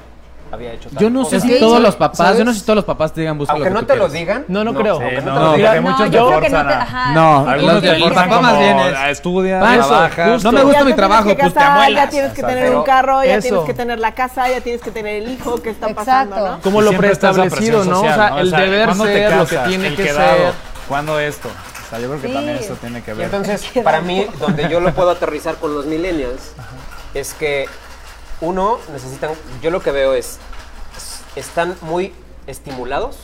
había 0.52 0.74
hecho 0.74 0.90
tal 0.90 1.00
Yo 1.00 1.10
no 1.10 1.26
sé 1.26 1.36
cosa. 1.38 1.48
si 1.48 1.54
Sí, 1.54 1.60
todos 1.60 1.72
¿sabes? 1.74 1.86
los 1.88 1.96
papás, 1.96 2.38
yo 2.38 2.46
no 2.46 2.54
sé 2.54 2.60
si 2.60 2.66
todos 2.66 2.76
los 2.78 2.86
papás 2.86 3.14
te 3.14 3.22
digan 3.22 3.38
busca 3.38 3.54
Aunque 3.54 3.70
lo 3.70 3.70
que 3.70 3.74
no 3.74 3.80
tú 3.82 3.86
te 3.88 3.96
lo 3.96 4.08
quieres. 4.08 4.20
digan. 4.28 4.46
No, 4.48 4.64
no 4.64 4.74
creo. 4.74 4.94
aunque 4.96 5.22
no, 5.22 5.22
no, 5.22 5.34
te 5.34 5.40
lo 5.40 5.46
porque 5.48 5.58
digan. 5.62 5.84
muchos 5.84 6.00
yo 6.00 6.06
te 6.06 6.10
creo 6.10 6.28
que 6.28 6.34
no 6.50 6.58
forzan 6.58 6.68
te. 6.68 6.74
a- 6.74 6.82
Ajá. 6.82 7.12
No, 7.14 7.48
algunos 7.50 7.74
los 7.76 7.84
te 7.84 7.90
de- 7.90 8.00
forzan 8.00 8.16
Papá 8.16 8.28
como 8.30 8.42
más 8.42 8.60
bien 8.60 8.80
es- 8.80 8.94
es, 8.94 9.10
estudia, 9.10 9.60
Pa' 9.60 9.76
eso, 9.76 9.88
trabaja. 9.88 10.32
justo. 10.32 10.52
No 10.52 10.58
me 10.58 10.64
gusta 10.64 10.80
mi 10.80 10.84
tienes 10.86 10.96
trabajo, 10.96 11.30
que 11.30 11.36
pues 11.36 11.54
te 11.54 11.60
casar, 11.60 11.72
amuelas. 11.72 12.04
Ya 12.04 12.10
tienes 12.10 12.34
que 12.34 12.44
tener 12.44 12.76
un 12.76 12.84
carro, 12.84 13.24
ya 13.24 13.36
eso. 13.36 13.42
tienes 13.48 13.64
que 13.66 13.74
tener 13.74 14.00
la 14.00 14.12
casa, 14.14 14.50
ya 14.50 14.62
tienes 14.62 14.82
que 14.82 14.92
tener 14.92 15.24
el 15.24 15.32
hijo 15.32 15.62
que 15.62 15.70
está 15.70 15.90
Exacto. 15.90 16.06
pasando, 16.12 16.36
¿no? 16.52 16.62
Como 16.62 16.82
lo 16.82 16.90
Siempre 16.90 17.12
está 17.12 17.30
esa 17.32 17.42
preestablecido, 17.42 17.78
presión 17.82 17.90
¿no? 17.94 18.02
social, 18.02 18.20
o 18.20 18.36
sea, 18.36 18.42
el 18.42 18.52
deber 18.52 18.86
¿cuándo 18.88 19.04
te 19.06 19.14
ser, 19.14 19.36
lo 19.36 19.46
que 19.46 19.56
casas? 19.56 19.70
tiene 19.70 19.88
El 19.88 19.96
que 19.96 20.04
quedado, 20.04 20.38
ser. 20.38 20.54
¿Cuándo 20.88 21.20
esto? 21.20 21.50
O 21.50 21.90
sea, 21.90 22.00
yo 22.00 22.08
creo 22.10 22.22
que 22.22 22.28
Sí. 22.28 22.34
también 22.34 22.58
eso 22.58 22.74
tiene 22.76 23.02
que 23.02 23.12
Y 23.12 23.14
ver. 23.16 23.26
entonces, 23.26 23.66
para 23.84 24.02
mí, 24.02 24.26
donde 24.40 24.70
yo 24.70 24.80
lo 24.80 24.94
puedo 24.94 25.10
aterrizar 25.12 25.56
con 25.56 25.74
los 25.74 25.86
millennials, 25.86 26.54
es 27.14 27.34
que 27.34 27.66
Uno, 28.42 28.78
necesitan, 28.92 29.32
yo 29.62 29.72
lo 29.72 29.82
que 29.82 29.92
veo 29.92 30.14
es, 30.14 30.40
están 31.36 31.76
muy 31.82 32.14
estimulados, 32.46 33.18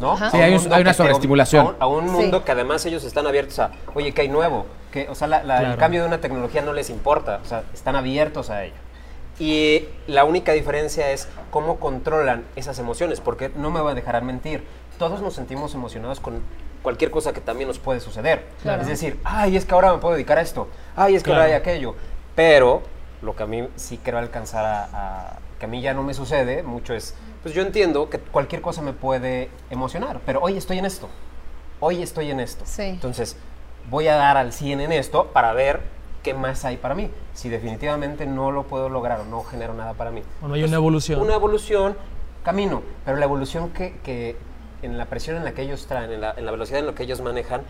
¿no? 0.00 0.12
Ajá. 0.12 0.30
Sí, 0.30 0.38
hay 0.38 0.54
un- 0.54 0.72
hay 0.72 0.82
una 0.82 0.94
sobreestimulación. 0.94 1.76
A 1.78 1.86
un, 1.86 2.00
a 2.02 2.04
un 2.04 2.08
Sí. 2.08 2.14
mundo 2.22 2.44
que 2.44 2.52
además 2.52 2.84
ellos 2.86 3.04
están 3.04 3.26
abiertos 3.26 3.58
a, 3.60 3.70
oye, 3.94 4.12
que 4.12 4.22
hay 4.22 4.28
nuevo, 4.28 4.66
que, 4.90 5.08
o 5.08 5.14
sea, 5.14 5.28
la- 5.28 5.44
la- 5.44 5.58
el 5.58 5.64
Claro. 5.64 5.78
cambio 5.78 6.00
de 6.02 6.08
una 6.08 6.20
tecnología 6.20 6.62
no 6.62 6.72
les 6.72 6.90
importa, 6.90 7.40
o 7.44 7.46
sea, 7.48 7.62
están 7.72 7.94
abiertos 7.96 8.50
a 8.50 8.64
ello. 8.64 8.74
Y 9.38 9.84
la 10.08 10.24
única 10.24 10.52
diferencia 10.52 11.10
es 11.12 11.28
cómo 11.50 11.78
controlan 11.80 12.44
esas 12.56 12.78
emociones, 12.78 13.20
porque 13.20 13.50
no 13.56 13.70
me 13.70 13.80
voy 13.80 13.92
a 13.92 13.94
dejar 13.94 14.20
mentir. 14.22 14.64
Todos 14.98 15.22
nos 15.22 15.34
sentimos 15.34 15.74
emocionados 15.74 16.20
con 16.20 16.42
cualquier 16.82 17.10
cosa 17.10 17.32
que 17.32 17.40
también 17.40 17.68
nos 17.68 17.78
puede 17.78 18.00
suceder. 18.00 18.44
Claro. 18.62 18.82
Es 18.82 18.88
decir, 18.88 19.18
ay, 19.24 19.56
es 19.56 19.64
que 19.64 19.72
ahora 19.74 19.92
me 19.92 19.98
puedo 19.98 20.14
dedicar 20.14 20.38
a 20.38 20.42
esto, 20.42 20.68
ay, 20.96 21.14
es 21.14 21.22
que 21.22 21.30
Claro. 21.30 21.42
ahora 21.42 21.54
hay 21.54 21.58
aquello. 21.60 21.94
Pero 22.34 22.82
lo 23.22 23.34
que 23.36 23.42
a 23.44 23.46
mí 23.46 23.68
sí 23.76 23.98
quiero 24.02 24.18
alcanzar 24.18 24.64
a, 24.64 24.84
a- 24.92 25.38
que 25.58 25.66
a 25.66 25.68
mí 25.68 25.80
ya 25.80 25.94
no 25.94 26.02
me 26.02 26.12
sucede 26.14 26.62
mucho 26.62 26.92
es, 26.94 27.14
pues 27.42 27.54
yo 27.54 27.62
entiendo 27.62 28.10
que 28.10 28.18
cualquier 28.18 28.60
cosa 28.62 28.82
me 28.82 28.92
puede 28.92 29.48
emocionar, 29.70 30.20
pero 30.26 30.40
hoy 30.40 30.56
estoy 30.56 30.78
en 30.78 30.86
esto, 30.86 31.08
hoy 31.80 32.02
estoy 32.02 32.30
en 32.30 32.40
esto. 32.40 32.64
Sí. 32.66 32.82
Entonces, 32.82 33.36
voy 33.90 34.08
a 34.08 34.14
dar 34.16 34.36
al 34.36 34.52
100 34.52 34.80
en 34.80 34.92
esto 34.92 35.28
para 35.32 35.52
ver 35.52 35.80
qué 36.22 36.34
más 36.34 36.64
hay 36.64 36.76
para 36.76 36.94
mí. 36.94 37.10
Si 37.34 37.48
definitivamente 37.48 38.26
no 38.26 38.50
lo 38.52 38.64
puedo 38.64 38.88
lograr 38.88 39.20
o 39.20 39.24
no 39.24 39.42
genero 39.44 39.74
nada 39.74 39.94
para 39.94 40.10
mí. 40.10 40.22
Bueno, 40.40 40.54
hay 40.56 40.64
una 40.64 40.76
evolución. 40.76 41.20
Una 41.20 41.34
evolución, 41.34 41.96
camino, 42.44 42.82
pero 43.04 43.16
la 43.16 43.24
evolución 43.24 43.70
que, 43.70 43.96
que 44.04 44.36
en 44.82 44.98
la 44.98 45.06
presión 45.06 45.36
en 45.36 45.44
la 45.44 45.52
que 45.52 45.62
ellos 45.62 45.86
traen, 45.86 46.10
en 46.12 46.20
la, 46.20 46.34
en 46.36 46.44
la 46.44 46.50
velocidad 46.52 46.80
en 46.80 46.86
la 46.86 46.94
que 46.94 47.04
ellos 47.04 47.20
manejan, 47.20 47.62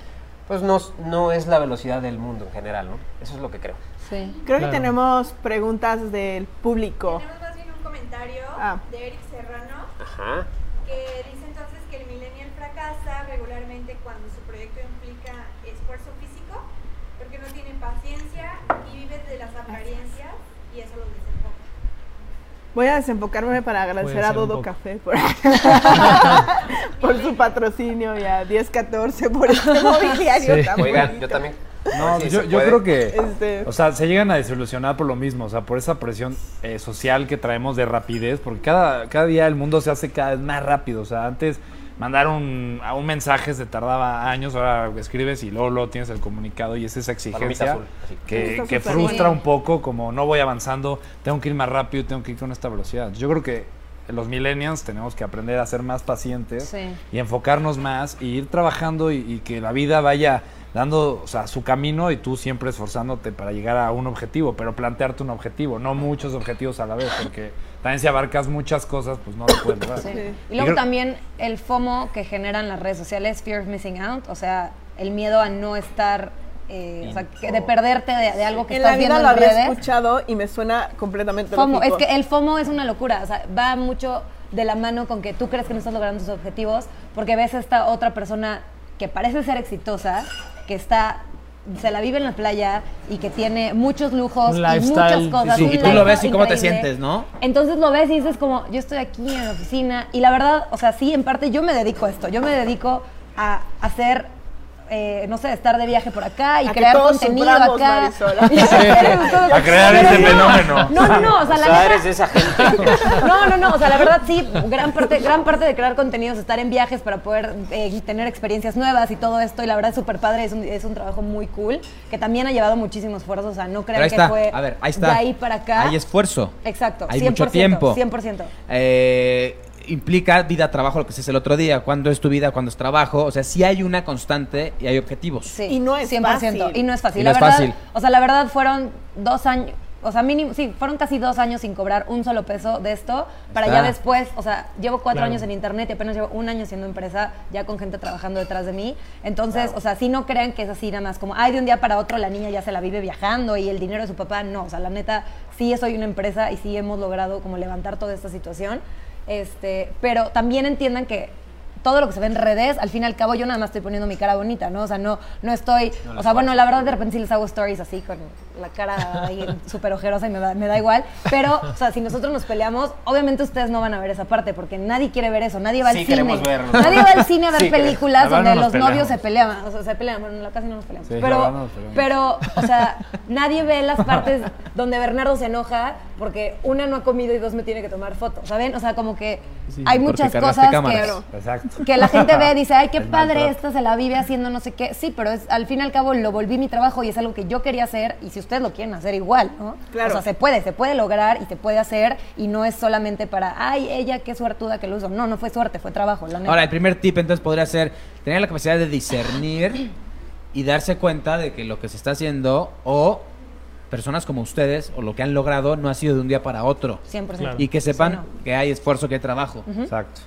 pues 0.48 0.60
no, 0.62 0.80
no 1.06 1.32
es 1.32 1.46
la 1.46 1.58
velocidad 1.58 2.02
del 2.02 2.18
mundo 2.18 2.46
en 2.46 2.52
general, 2.52 2.90
¿no? 2.90 2.96
Eso 3.22 3.34
es 3.34 3.40
lo 3.40 3.50
que 3.50 3.58
creo. 3.58 3.74
Sí. 4.08 4.42
Creo 4.44 4.58
Claro. 4.58 4.70
que 4.72 4.76
tenemos 4.78 5.32
preguntas 5.42 6.12
del 6.12 6.46
público. 6.46 7.18
Tenemos 7.18 7.40
más 7.40 7.54
bien 7.54 7.68
un 7.76 7.82
comentario 7.82 8.42
Ah. 8.58 8.76
de 8.90 9.06
Eric 9.08 9.20
Serrano 9.30 9.74
Ajá. 10.00 10.46
que 10.86 11.30
dice 11.30 11.46
entonces 11.46 11.78
que 11.90 11.96
el 12.02 12.06
millennial 12.06 12.48
fracasa 12.58 13.24
regularmente 13.28 13.96
cuando 14.04 14.28
su 14.28 14.40
proyecto 14.42 14.80
implica 14.80 15.32
esfuerzo 15.64 16.10
físico 16.20 16.60
porque 17.18 17.38
no 17.38 17.46
tiene 17.54 17.70
paciencia 17.80 18.52
y 18.92 18.96
vive 18.98 19.18
de 19.28 19.38
las 19.38 19.54
apariencias 19.54 20.34
y 20.76 20.80
eso 20.80 20.96
los 20.96 21.06
desenfoca. 21.08 21.62
Voy 22.74 22.86
a 22.86 22.94
desenfocarme 22.96 23.62
para 23.62 23.82
agradecer 23.82 24.24
a 24.24 24.32
Dodo. 24.32 24.62
Café 24.62 24.96
por, 24.96 25.14
por 27.00 27.20
su 27.22 27.36
patrocinio 27.36 28.18
y 28.18 28.24
a 28.24 28.44
1014 28.44 29.30
por 29.30 29.50
este 29.50 29.74
mobiliario 29.82 30.56
Sí. 30.56 30.64
tan 30.64 30.80
Oigan, 30.80 31.06
bonito. 31.08 31.26
yo 31.26 31.28
también. 31.28 31.54
No, 31.98 32.20
Sí, 32.20 32.30
yo, 32.30 32.42
yo 32.44 32.60
creo 32.60 32.82
que, 32.82 33.08
Este- 33.08 33.64
o 33.66 33.72
sea, 33.72 33.92
se 33.92 34.06
llegan 34.06 34.30
a 34.30 34.36
desilusionar 34.36 34.96
por 34.96 35.06
lo 35.06 35.16
mismo, 35.16 35.46
o 35.46 35.48
sea, 35.48 35.62
por 35.62 35.78
esa 35.78 35.98
presión 35.98 36.36
eh, 36.62 36.78
social 36.78 37.26
que 37.26 37.36
traemos 37.36 37.76
de 37.76 37.84
rapidez, 37.86 38.40
porque 38.40 38.60
cada, 38.60 39.08
cada 39.08 39.26
día 39.26 39.46
el 39.46 39.54
mundo 39.56 39.80
se 39.80 39.90
hace 39.90 40.10
cada 40.10 40.30
vez 40.30 40.40
más 40.40 40.62
rápido, 40.62 41.02
o 41.02 41.04
sea, 41.04 41.26
antes 41.26 41.58
mandar 41.98 42.26
un, 42.26 42.80
a 42.82 42.94
un 42.94 43.04
mensaje 43.06 43.52
se 43.54 43.66
tardaba 43.66 44.30
años, 44.30 44.54
ahora 44.54 44.90
escribes 44.98 45.42
y 45.44 45.50
luego, 45.50 45.70
luego 45.70 45.88
tienes 45.90 46.08
el 46.10 46.20
comunicado 46.20 46.76
y 46.76 46.84
es 46.84 46.96
esa 46.96 47.12
exigencia 47.12 47.72
azul, 47.72 47.84
que, 48.26 48.62
que 48.68 48.80
frustra 48.80 49.28
bien. 49.28 49.38
un 49.38 49.40
poco, 49.40 49.82
como 49.82 50.10
no 50.12 50.24
voy 50.26 50.40
avanzando, 50.40 51.00
tengo 51.22 51.40
que 51.40 51.48
ir 51.50 51.54
más 51.54 51.68
rápido, 51.68 52.04
tengo 52.04 52.22
que 52.22 52.32
ir 52.32 52.38
con 52.38 52.50
esta 52.52 52.68
velocidad. 52.68 53.12
Yo 53.12 53.28
creo 53.28 53.42
que 53.42 53.81
los 54.08 54.28
millennials 54.28 54.82
tenemos 54.82 55.14
que 55.14 55.24
aprender 55.24 55.58
a 55.58 55.66
ser 55.66 55.82
más 55.82 56.02
pacientes 56.02 56.64
Sí. 56.64 56.78
y 57.12 57.18
enfocarnos 57.18 57.78
más 57.78 58.16
y 58.20 58.26
ir 58.38 58.46
trabajando 58.48 59.10
y, 59.12 59.16
y 59.18 59.38
que 59.44 59.60
la 59.60 59.72
vida 59.72 60.00
vaya 60.00 60.42
dando 60.74 61.20
o 61.22 61.26
sea, 61.26 61.46
su 61.46 61.62
camino 61.62 62.10
y 62.10 62.16
tú 62.16 62.36
siempre 62.38 62.70
esforzándote 62.70 63.30
para 63.30 63.52
llegar 63.52 63.76
a 63.76 63.92
un 63.92 64.06
objetivo, 64.06 64.54
pero 64.54 64.74
plantearte 64.74 65.22
un 65.22 65.28
objetivo, 65.30 65.78
no 65.78 65.94
muchos 65.94 66.32
objetivos 66.34 66.80
a 66.80 66.86
la 66.86 66.94
vez, 66.94 67.10
porque 67.22 67.52
también 67.82 68.00
si 68.00 68.06
abarcas 68.06 68.48
muchas 68.48 68.86
cosas, 68.86 69.18
pues 69.22 69.36
no 69.36 69.46
lo 69.46 69.54
puedes 69.62 69.80
lograr. 69.80 69.98
Sí. 70.00 70.08
Y 70.50 70.54
luego 70.54 70.66
creo- 70.68 70.74
también 70.76 71.16
el 71.38 71.58
FOMO 71.58 72.10
que 72.12 72.24
generan 72.24 72.68
las 72.70 72.80
redes 72.80 72.96
sociales, 72.96 73.42
Fear 73.42 73.60
of 73.62 73.66
Missing 73.66 74.00
Out, 74.00 74.28
o 74.28 74.34
sea, 74.34 74.72
el 74.96 75.10
miedo 75.10 75.40
a 75.40 75.50
no 75.50 75.76
estar, 75.76 76.32
eh, 76.74 77.06
o 77.10 77.12
sea, 77.12 77.24
que 77.24 77.52
de 77.52 77.60
perderte 77.60 78.12
de, 78.12 78.32
de 78.32 78.44
algo 78.44 78.66
que 78.66 78.76
en 78.76 78.80
estás 78.80 78.92
la 78.92 78.98
vida 78.98 79.08
viendo 79.18 79.28
lo 79.28 79.36
en 79.36 79.50
había 79.50 79.66
escuchado 79.66 80.22
y 80.26 80.34
me 80.36 80.48
suena 80.48 80.88
completamente 80.98 81.54
FOMO, 81.54 81.82
es 81.82 81.90
lógico. 81.90 82.08
que 82.08 82.16
el 82.16 82.24
FOMO 82.24 82.58
es 82.58 82.68
una 82.68 82.86
locura, 82.86 83.20
o 83.22 83.26
sea, 83.26 83.44
va 83.56 83.76
mucho 83.76 84.22
de 84.52 84.64
la 84.64 84.74
mano 84.74 85.06
con 85.06 85.20
que 85.20 85.34
tú 85.34 85.48
crees 85.48 85.66
que 85.66 85.74
no 85.74 85.78
estás 85.78 85.92
logrando 85.92 86.24
tus 86.24 86.32
objetivos 86.32 86.86
porque 87.14 87.36
ves 87.36 87.52
a 87.52 87.58
esta 87.58 87.86
otra 87.86 88.14
persona 88.14 88.62
que 88.98 89.08
parece 89.08 89.42
ser 89.42 89.58
exitosa, 89.58 90.24
que 90.66 90.74
está 90.74 91.22
se 91.80 91.90
la 91.90 92.00
vive 92.00 92.18
en 92.18 92.24
la 92.24 92.32
playa 92.32 92.82
y 93.08 93.18
que 93.18 93.30
tiene 93.30 93.72
muchos 93.72 94.12
lujos 94.12 94.56
y 94.56 94.80
muchas 94.80 95.28
cosas. 95.28 95.56
sí, 95.56 95.70
y 95.72 95.78
tú 95.78 95.92
lo 95.92 96.04
ves 96.04 96.24
y 96.24 96.30
cómo 96.30 96.46
te 96.46 96.56
sientes, 96.56 96.98
¿no? 96.98 97.24
Entonces 97.40 97.76
lo 97.78 97.90
ves 97.90 98.10
y 98.10 98.14
dices 98.14 98.36
como, 98.36 98.64
yo 98.70 98.78
estoy 98.78 98.98
aquí 98.98 99.28
en 99.28 99.44
la 99.44 99.52
oficina 99.52 100.08
y 100.12 100.20
la 100.20 100.30
verdad, 100.30 100.66
o 100.70 100.76
sea, 100.76 100.92
sí, 100.92 101.12
en 101.12 101.22
parte 101.22 101.50
yo 101.50 101.62
me 101.62 101.72
dedico 101.74 102.06
a 102.06 102.10
esto, 102.10 102.28
yo 102.28 102.40
me 102.40 102.50
dedico 102.50 103.02
a 103.36 103.60
hacer, 103.80 104.26
eh, 104.90 105.26
no 105.28 105.38
sé, 105.38 105.52
estar 105.52 105.78
de 105.78 105.86
viaje 105.86 106.10
por 106.10 106.22
acá 106.24 106.62
y 106.62 106.66
A 106.68 106.72
que 106.72 106.80
crear 106.80 106.96
todos 106.96 107.18
contenido 107.18 107.50
acá. 107.50 108.00
Marisol. 108.02 108.34
A 109.52 109.62
crear 109.62 109.94
Pero 109.94 110.08
este 110.08 110.18
no, 110.18 110.26
fenómeno. 110.28 110.88
No, 110.90 111.06
no, 111.08 111.20
no, 111.20 111.36
o 111.42 111.46
sea, 111.46 111.56
O 111.56 111.58
la 111.58 111.64
sea, 111.64 111.66
neta- 111.68 111.84
eres 111.86 112.04
de 112.04 112.10
esa 112.10 112.26
gente. 112.28 112.62
no, 113.26 113.46
no, 113.46 113.56
no, 113.56 113.74
o 113.74 113.78
sea, 113.78 113.88
la 113.88 113.96
verdad 113.98 114.20
sí, 114.26 114.48
gran 114.66 114.92
parte, 114.92 115.18
gran 115.20 115.44
parte 115.44 115.64
de 115.64 115.74
crear 115.74 115.94
contenidos, 115.94 116.38
estar 116.38 116.58
en 116.58 116.70
viajes 116.70 117.00
para 117.00 117.18
poder 117.18 117.54
eh, 117.70 118.00
tener 118.04 118.26
experiencias 118.26 118.76
nuevas 118.76 119.10
y 119.10 119.16
todo 119.16 119.40
esto, 119.40 119.62
y 119.62 119.66
la 119.66 119.74
verdad 119.76 119.90
es 119.90 119.94
súper 119.94 120.18
padre, 120.18 120.44
es 120.44 120.52
un, 120.52 120.64
es 120.64 120.84
un 120.84 120.94
trabajo 120.94 121.22
muy 121.22 121.46
cool, 121.46 121.80
que 122.10 122.18
también 122.18 122.46
ha 122.46 122.52
llevado 122.52 122.76
muchísimo 122.76 123.16
esfuerzo, 123.16 123.48
o 123.48 123.54
sea, 123.54 123.66
no 123.68 123.84
crean 123.84 124.02
que 124.02 124.06
está, 124.08 124.28
fue 124.28 124.50
a 124.52 124.60
ver, 124.60 124.76
ahí 124.80 124.90
está. 124.90 125.06
de 125.08 125.12
ahí 125.12 125.32
para 125.34 125.56
acá. 125.56 125.82
Hay 125.82 125.96
esfuerzo. 125.96 126.52
Exacto, 126.64 127.06
Hay 127.08 127.20
100%, 127.20 127.24
mucho 127.24 127.46
tiempo. 127.46 127.94
100%. 127.94 128.42
Eh, 128.68 129.56
implica 129.88 130.42
vida, 130.42 130.70
trabajo, 130.70 130.98
lo 130.98 131.06
que 131.06 131.12
se 131.12 131.20
es 131.22 131.28
el 131.28 131.36
otro 131.36 131.56
día. 131.56 131.80
¿Cuándo 131.80 132.10
es 132.10 132.20
tu 132.20 132.28
vida? 132.28 132.50
¿Cuándo 132.50 132.68
es 132.70 132.76
trabajo? 132.76 133.24
O 133.24 133.30
sea, 133.30 133.42
sí 133.44 133.64
hay 133.64 133.82
una 133.82 134.04
constante 134.04 134.72
y 134.80 134.86
hay 134.86 134.98
objetivos. 134.98 135.46
Sí, 135.46 135.64
Y 135.64 135.78
no 135.80 135.96
es 135.96 136.10
100%, 136.10 136.22
fácil. 136.22 136.62
Y 136.74 136.82
no 136.82 136.92
es 136.92 137.00
fácil. 137.00 137.20
Y 137.22 137.24
no 137.24 137.30
la 137.30 137.36
es 137.36 137.40
verdad, 137.40 137.56
fácil. 137.56 137.74
O 137.92 138.00
sea, 138.00 138.10
la 138.10 138.20
verdad 138.20 138.48
fueron 138.48 138.90
dos 139.16 139.46
años, 139.46 139.72
o 140.04 140.10
sea, 140.10 140.22
mínimo, 140.24 140.52
sí, 140.52 140.74
fueron 140.76 140.96
casi 140.96 141.18
dos 141.20 141.38
años 141.38 141.60
sin 141.60 141.74
cobrar 141.76 142.06
un 142.08 142.24
solo 142.24 142.42
peso 142.42 142.80
de 142.80 142.90
esto, 142.90 143.28
para 143.54 143.66
Está. 143.66 143.82
ya 143.82 143.86
después, 143.86 144.28
o 144.34 144.42
sea, 144.42 144.66
llevo 144.80 144.98
cuatro 144.98 145.20
Claro. 145.20 145.30
años 145.30 145.42
en 145.42 145.52
internet 145.52 145.88
y 145.90 145.92
apenas 145.92 146.16
llevo 146.16 146.28
un 146.32 146.48
año 146.48 146.66
siendo 146.66 146.86
empresa, 146.88 147.32
ya 147.52 147.64
con 147.66 147.78
gente 147.78 147.98
trabajando 147.98 148.40
detrás 148.40 148.66
de 148.66 148.72
mí. 148.72 148.96
Entonces, 149.22 149.70
o 149.76 149.80
sea, 149.80 149.94
sí 149.94 150.08
no 150.08 150.26
crean 150.26 150.54
que 150.54 150.62
es 150.62 150.68
así 150.68 150.90
nada 150.90 151.02
más 151.02 151.18
como, 151.20 151.34
ay, 151.36 151.52
de 151.52 151.60
un 151.60 151.66
día 151.66 151.80
para 151.80 151.98
otro 151.98 152.18
la 152.18 152.30
niña 152.30 152.50
ya 152.50 152.62
se 152.62 152.72
la 152.72 152.80
vive 152.80 153.00
viajando 153.00 153.56
y 153.56 153.68
el 153.68 153.78
dinero 153.78 154.02
de 154.02 154.08
su 154.08 154.14
papá, 154.14 154.42
no, 154.42 154.64
o 154.64 154.70
sea, 154.70 154.80
la 154.80 154.90
neta, 154.90 155.24
sí 155.56 155.72
soy 155.78 155.94
una 155.94 156.04
empresa 156.06 156.50
y 156.50 156.56
sí 156.56 156.76
hemos 156.76 156.98
logrado 156.98 157.38
como 157.40 157.56
levantar 157.56 157.96
toda 157.96 158.12
esta 158.12 158.28
situación. 158.28 158.80
Este, 159.26 159.90
pero 160.00 160.28
también 160.30 160.66
entiendan 160.66 161.06
que 161.06 161.28
todo 161.82 162.00
lo 162.00 162.06
que 162.06 162.12
se 162.12 162.20
ve 162.20 162.26
en 162.26 162.34
redes, 162.36 162.78
al 162.78 162.88
fin 162.90 163.02
y 163.02 163.06
al 163.06 163.16
cabo 163.16 163.34
yo 163.34 163.44
nada 163.46 163.58
más 163.58 163.68
estoy 163.70 163.80
poniendo 163.80 164.06
mi 164.06 164.16
cara 164.16 164.36
bonita, 164.36 164.70
¿no? 164.70 164.82
O 164.82 164.86
sea, 164.86 164.98
no, 164.98 165.18
no 165.42 165.52
estoy, 165.52 165.92
o 166.16 166.22
sea, 166.22 166.32
bueno, 166.32 166.54
la 166.54 166.64
verdad 166.64 166.84
de 166.84 166.90
repente 166.92 167.12
sí 167.14 167.18
les 167.18 167.32
hago 167.32 167.44
stories 167.44 167.80
así 167.80 168.00
con 168.02 168.18
la 168.60 168.68
cara 168.68 169.24
ahí 169.26 169.44
súper 169.66 169.92
ojerosa 169.92 170.26
y 170.26 170.30
me 170.30 170.38
da, 170.38 170.54
me 170.54 170.66
da 170.68 170.78
igual, 170.78 171.04
pero, 171.30 171.60
o 171.62 171.74
sea, 171.76 171.90
si 171.92 172.00
nosotros 172.00 172.32
nos 172.32 172.44
peleamos, 172.44 172.92
obviamente 173.04 173.42
ustedes 173.42 173.70
no 173.70 173.80
van 173.80 173.94
a 173.94 174.00
ver 174.00 174.10
esa 174.10 174.24
parte 174.26 174.54
porque 174.54 174.78
nadie 174.78 175.10
quiere 175.10 175.30
ver 175.30 175.42
eso, 175.42 175.58
nadie 175.60 175.82
va 175.82 175.92
Sí 175.92 175.98
al 175.98 176.04
cine. 176.06 176.16
queremos 176.16 176.42
verlo. 176.42 176.72
Nadie 176.72 177.02
va 177.02 177.10
al 177.10 177.24
cine 177.24 177.46
a 177.46 177.50
ver 177.50 177.60
Sí, 177.62 177.70
películas 177.70 178.30
La 178.30 178.36
donde 178.36 178.54
no 178.54 178.60
los 178.62 178.72
novios 178.74 179.08
peleamos. 179.08 179.08
se 179.08 179.18
pelean, 179.18 179.50
o 179.66 179.70
sea, 179.70 179.82
se 179.82 179.94
pelean, 179.94 180.20
bueno, 180.20 180.48
casi 180.52 180.66
no 180.68 180.76
nos 180.76 180.84
peleamos, 180.84 181.08
Sí, 181.08 181.14
la 181.14 181.20
pero, 181.20 181.38
no 181.50 181.58
nos 181.62 181.70
peleamos. 181.70 181.94
pero, 181.96 182.38
o 182.56 182.66
sea, 182.66 182.96
nadie 183.28 183.62
ve 183.64 183.82
las 183.82 183.98
partes 184.04 184.42
donde 184.74 184.98
Bernardo 184.98 185.36
se 185.36 185.46
enoja 185.46 185.94
porque 186.18 186.56
una 186.62 186.86
no 186.86 186.96
ha 186.96 187.02
comido 187.04 187.34
y 187.34 187.38
dos 187.38 187.52
me 187.54 187.62
tiene 187.64 187.82
que 187.82 187.88
tomar 187.88 188.14
fotos, 188.14 188.48
¿saben? 188.48 188.74
O 188.76 188.80
sea, 188.80 188.94
como 188.94 189.16
que 189.16 189.40
Sí, 189.74 189.82
hay 189.86 189.98
muchas 189.98 190.32
cosas 190.32 190.68
cámaras. 190.70 191.22
que, 191.30 191.36
Exacto. 191.38 191.71
Que 191.86 191.96
la 191.96 192.08
gente 192.08 192.36
ve, 192.36 192.54
dice, 192.54 192.74
ay, 192.74 192.88
qué 192.88 192.98
El 192.98 193.04
padre 193.04 193.34
maltrato. 193.40 193.50
esta 193.56 193.72
se 193.72 193.80
la 193.80 193.96
vive 193.96 194.16
haciendo 194.16 194.50
no 194.50 194.60
sé 194.60 194.72
qué. 194.72 194.94
Sí, 194.94 195.12
pero 195.16 195.30
es, 195.30 195.42
al 195.50 195.66
fin 195.66 195.78
y 195.80 195.82
al 195.82 195.92
cabo 195.92 196.14
lo 196.14 196.30
volví 196.32 196.58
mi 196.58 196.68
trabajo 196.68 197.02
y 197.02 197.08
es 197.08 197.18
algo 197.18 197.34
que 197.34 197.46
yo 197.46 197.62
quería 197.62 197.84
hacer 197.84 198.16
y 198.22 198.30
si 198.30 198.40
ustedes 198.40 198.62
lo 198.62 198.72
quieren 198.72 198.94
hacer 198.94 199.14
igual, 199.14 199.52
¿no? 199.58 199.76
Claro. 199.92 200.10
O 200.10 200.12
sea, 200.12 200.22
se 200.22 200.34
puede, 200.34 200.62
se 200.62 200.72
puede 200.72 200.94
lograr 200.94 201.40
y 201.42 201.46
se 201.46 201.56
puede 201.56 201.78
hacer 201.78 202.16
y 202.36 202.48
no 202.48 202.64
es 202.64 202.74
solamente 202.74 203.26
para, 203.26 203.54
ay, 203.56 203.88
ella 203.90 204.18
qué 204.20 204.34
suertuda 204.34 204.78
que 204.78 204.86
lo 204.86 204.96
hizo. 204.98 205.08
No, 205.08 205.26
no 205.26 205.36
fue 205.38 205.50
suerte, 205.50 205.78
fue 205.78 205.90
trabajo, 205.90 206.26
la 206.26 206.38
neta. 206.38 206.50
Ahora, 206.50 206.62
el 206.64 206.68
primer 206.70 206.96
tip 207.00 207.18
entonces 207.18 207.42
podría 207.42 207.66
ser 207.66 207.92
tener 208.24 208.40
la 208.40 208.46
capacidad 208.46 208.76
de 208.78 208.88
discernir 208.88 209.90
y 210.54 210.62
darse 210.64 210.96
cuenta 210.98 211.38
de 211.38 211.52
que 211.54 211.64
lo 211.64 211.80
que 211.80 211.88
se 211.88 211.96
está 211.96 212.10
haciendo 212.10 212.72
o 212.84 213.20
personas 213.90 214.24
como 214.24 214.40
ustedes 214.40 214.90
o 214.96 215.02
lo 215.02 215.14
que 215.14 215.22
han 215.22 215.34
logrado 215.34 215.76
no 215.76 215.88
ha 215.90 215.94
sido 215.94 216.14
de 216.14 216.20
un 216.22 216.28
día 216.28 216.42
para 216.42 216.64
otro. 216.64 216.98
100%. 217.10 217.26
Claro. 217.36 217.56
Y 217.58 217.68
que 217.68 217.80
sepan 217.80 218.12
Sí, 218.12 218.16
no. 218.18 218.44
que 218.44 218.54
hay 218.54 218.70
esfuerzo, 218.70 219.08
que 219.08 219.16
hay 219.16 219.20
trabajo. 219.20 219.64
Exacto. 219.78 220.22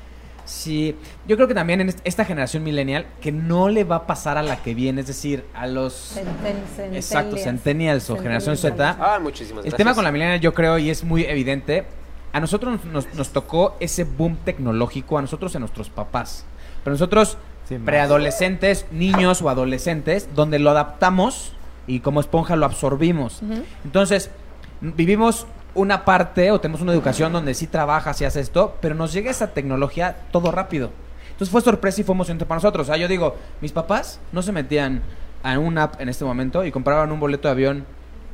Sí, 0.46 0.96
yo 1.28 1.36
creo 1.36 1.48
que 1.48 1.54
también 1.56 1.82
en 1.82 1.90
est- 1.90 2.00
esta 2.04 2.24
generación 2.24 2.64
millennial 2.64 3.06
que 3.22 3.32
no 3.32 3.68
le 3.70 3.84
va 3.84 3.96
a 3.98 4.08
pasar 4.08 4.38
a 4.38 4.44
la 4.44 4.58
que 4.58 4.74
viene, 4.76 5.02
es 5.02 5.08
decir, 5.08 5.44
a 5.54 5.68
los... 5.68 6.16
Centen- 6.18 6.94
Exacto, 6.96 7.36
centennials. 7.38 8.10
o 8.10 8.16
generación. 8.18 8.56
Z. 8.56 8.98
Ah, 9.00 9.20
muchísimas 9.22 9.66
El 9.66 9.72
gracias. 9.72 9.78
tema 9.78 9.94
con 9.96 10.04
la 10.04 10.12
millennial 10.12 10.40
yo 10.40 10.54
creo, 10.54 10.78
y 10.78 10.90
es 10.90 11.04
muy 11.04 11.24
evidente, 11.26 11.86
a 12.32 12.40
nosotros 12.40 12.84
nos, 12.86 13.14
nos 13.16 13.30
tocó 13.30 13.76
ese 13.80 14.04
boom 14.04 14.38
tecnológico, 14.46 15.18
a 15.18 15.22
nosotros 15.22 15.54
y 15.54 15.58
a 15.58 15.60
nuestros 15.60 15.90
papás. 15.90 16.46
Pero 16.84 16.94
nosotros, 16.94 17.38
Sí, 17.68 17.78
preadolescentes, 17.80 18.86
niños 18.92 19.42
o 19.42 19.50
adolescentes, 19.50 20.30
donde 20.36 20.60
lo 20.60 20.70
adaptamos 20.70 21.54
y 21.88 22.02
como 22.02 22.20
esponja 22.20 22.56
lo 22.56 22.66
absorbimos. 22.68 23.42
Entonces, 23.84 24.30
vivimos 24.82 25.48
una 25.76 26.04
parte 26.06 26.52
o 26.52 26.60
tenemos 26.60 26.82
una 26.82 26.94
educación 26.94 27.32
donde 27.34 27.54
sí 27.54 27.68
trabajas 27.68 28.20
y 28.22 28.26
haces 28.26 28.44
esto, 28.48 28.76
pero 28.82 28.96
nos 28.96 29.14
llega 29.14 29.30
esa 29.30 29.48
tecnología 29.54 30.16
todo 30.32 30.52
rápido. 30.52 30.90
Entonces 31.32 31.50
fue 31.52 31.62
sorpresa 31.62 32.02
y 32.02 32.04
fue 32.04 32.16
emocionante 32.16 32.46
para 32.46 32.58
nosotros. 32.58 32.88
O 32.88 32.92
sea, 32.92 32.98
yo 32.98 33.08
digo, 33.08 33.36
mis 33.62 33.72
papás 33.74 34.20
no 34.32 34.42
se 34.42 34.52
metían 34.54 35.02
a 35.44 35.60
una 35.60 35.84
app 35.84 36.02
en 36.02 36.10
este 36.10 36.24
momento 36.26 36.64
y 36.66 36.72
compraban 36.72 37.12
un 37.12 37.20
boleto 37.20 37.48
de 37.48 37.52
avión 37.52 37.86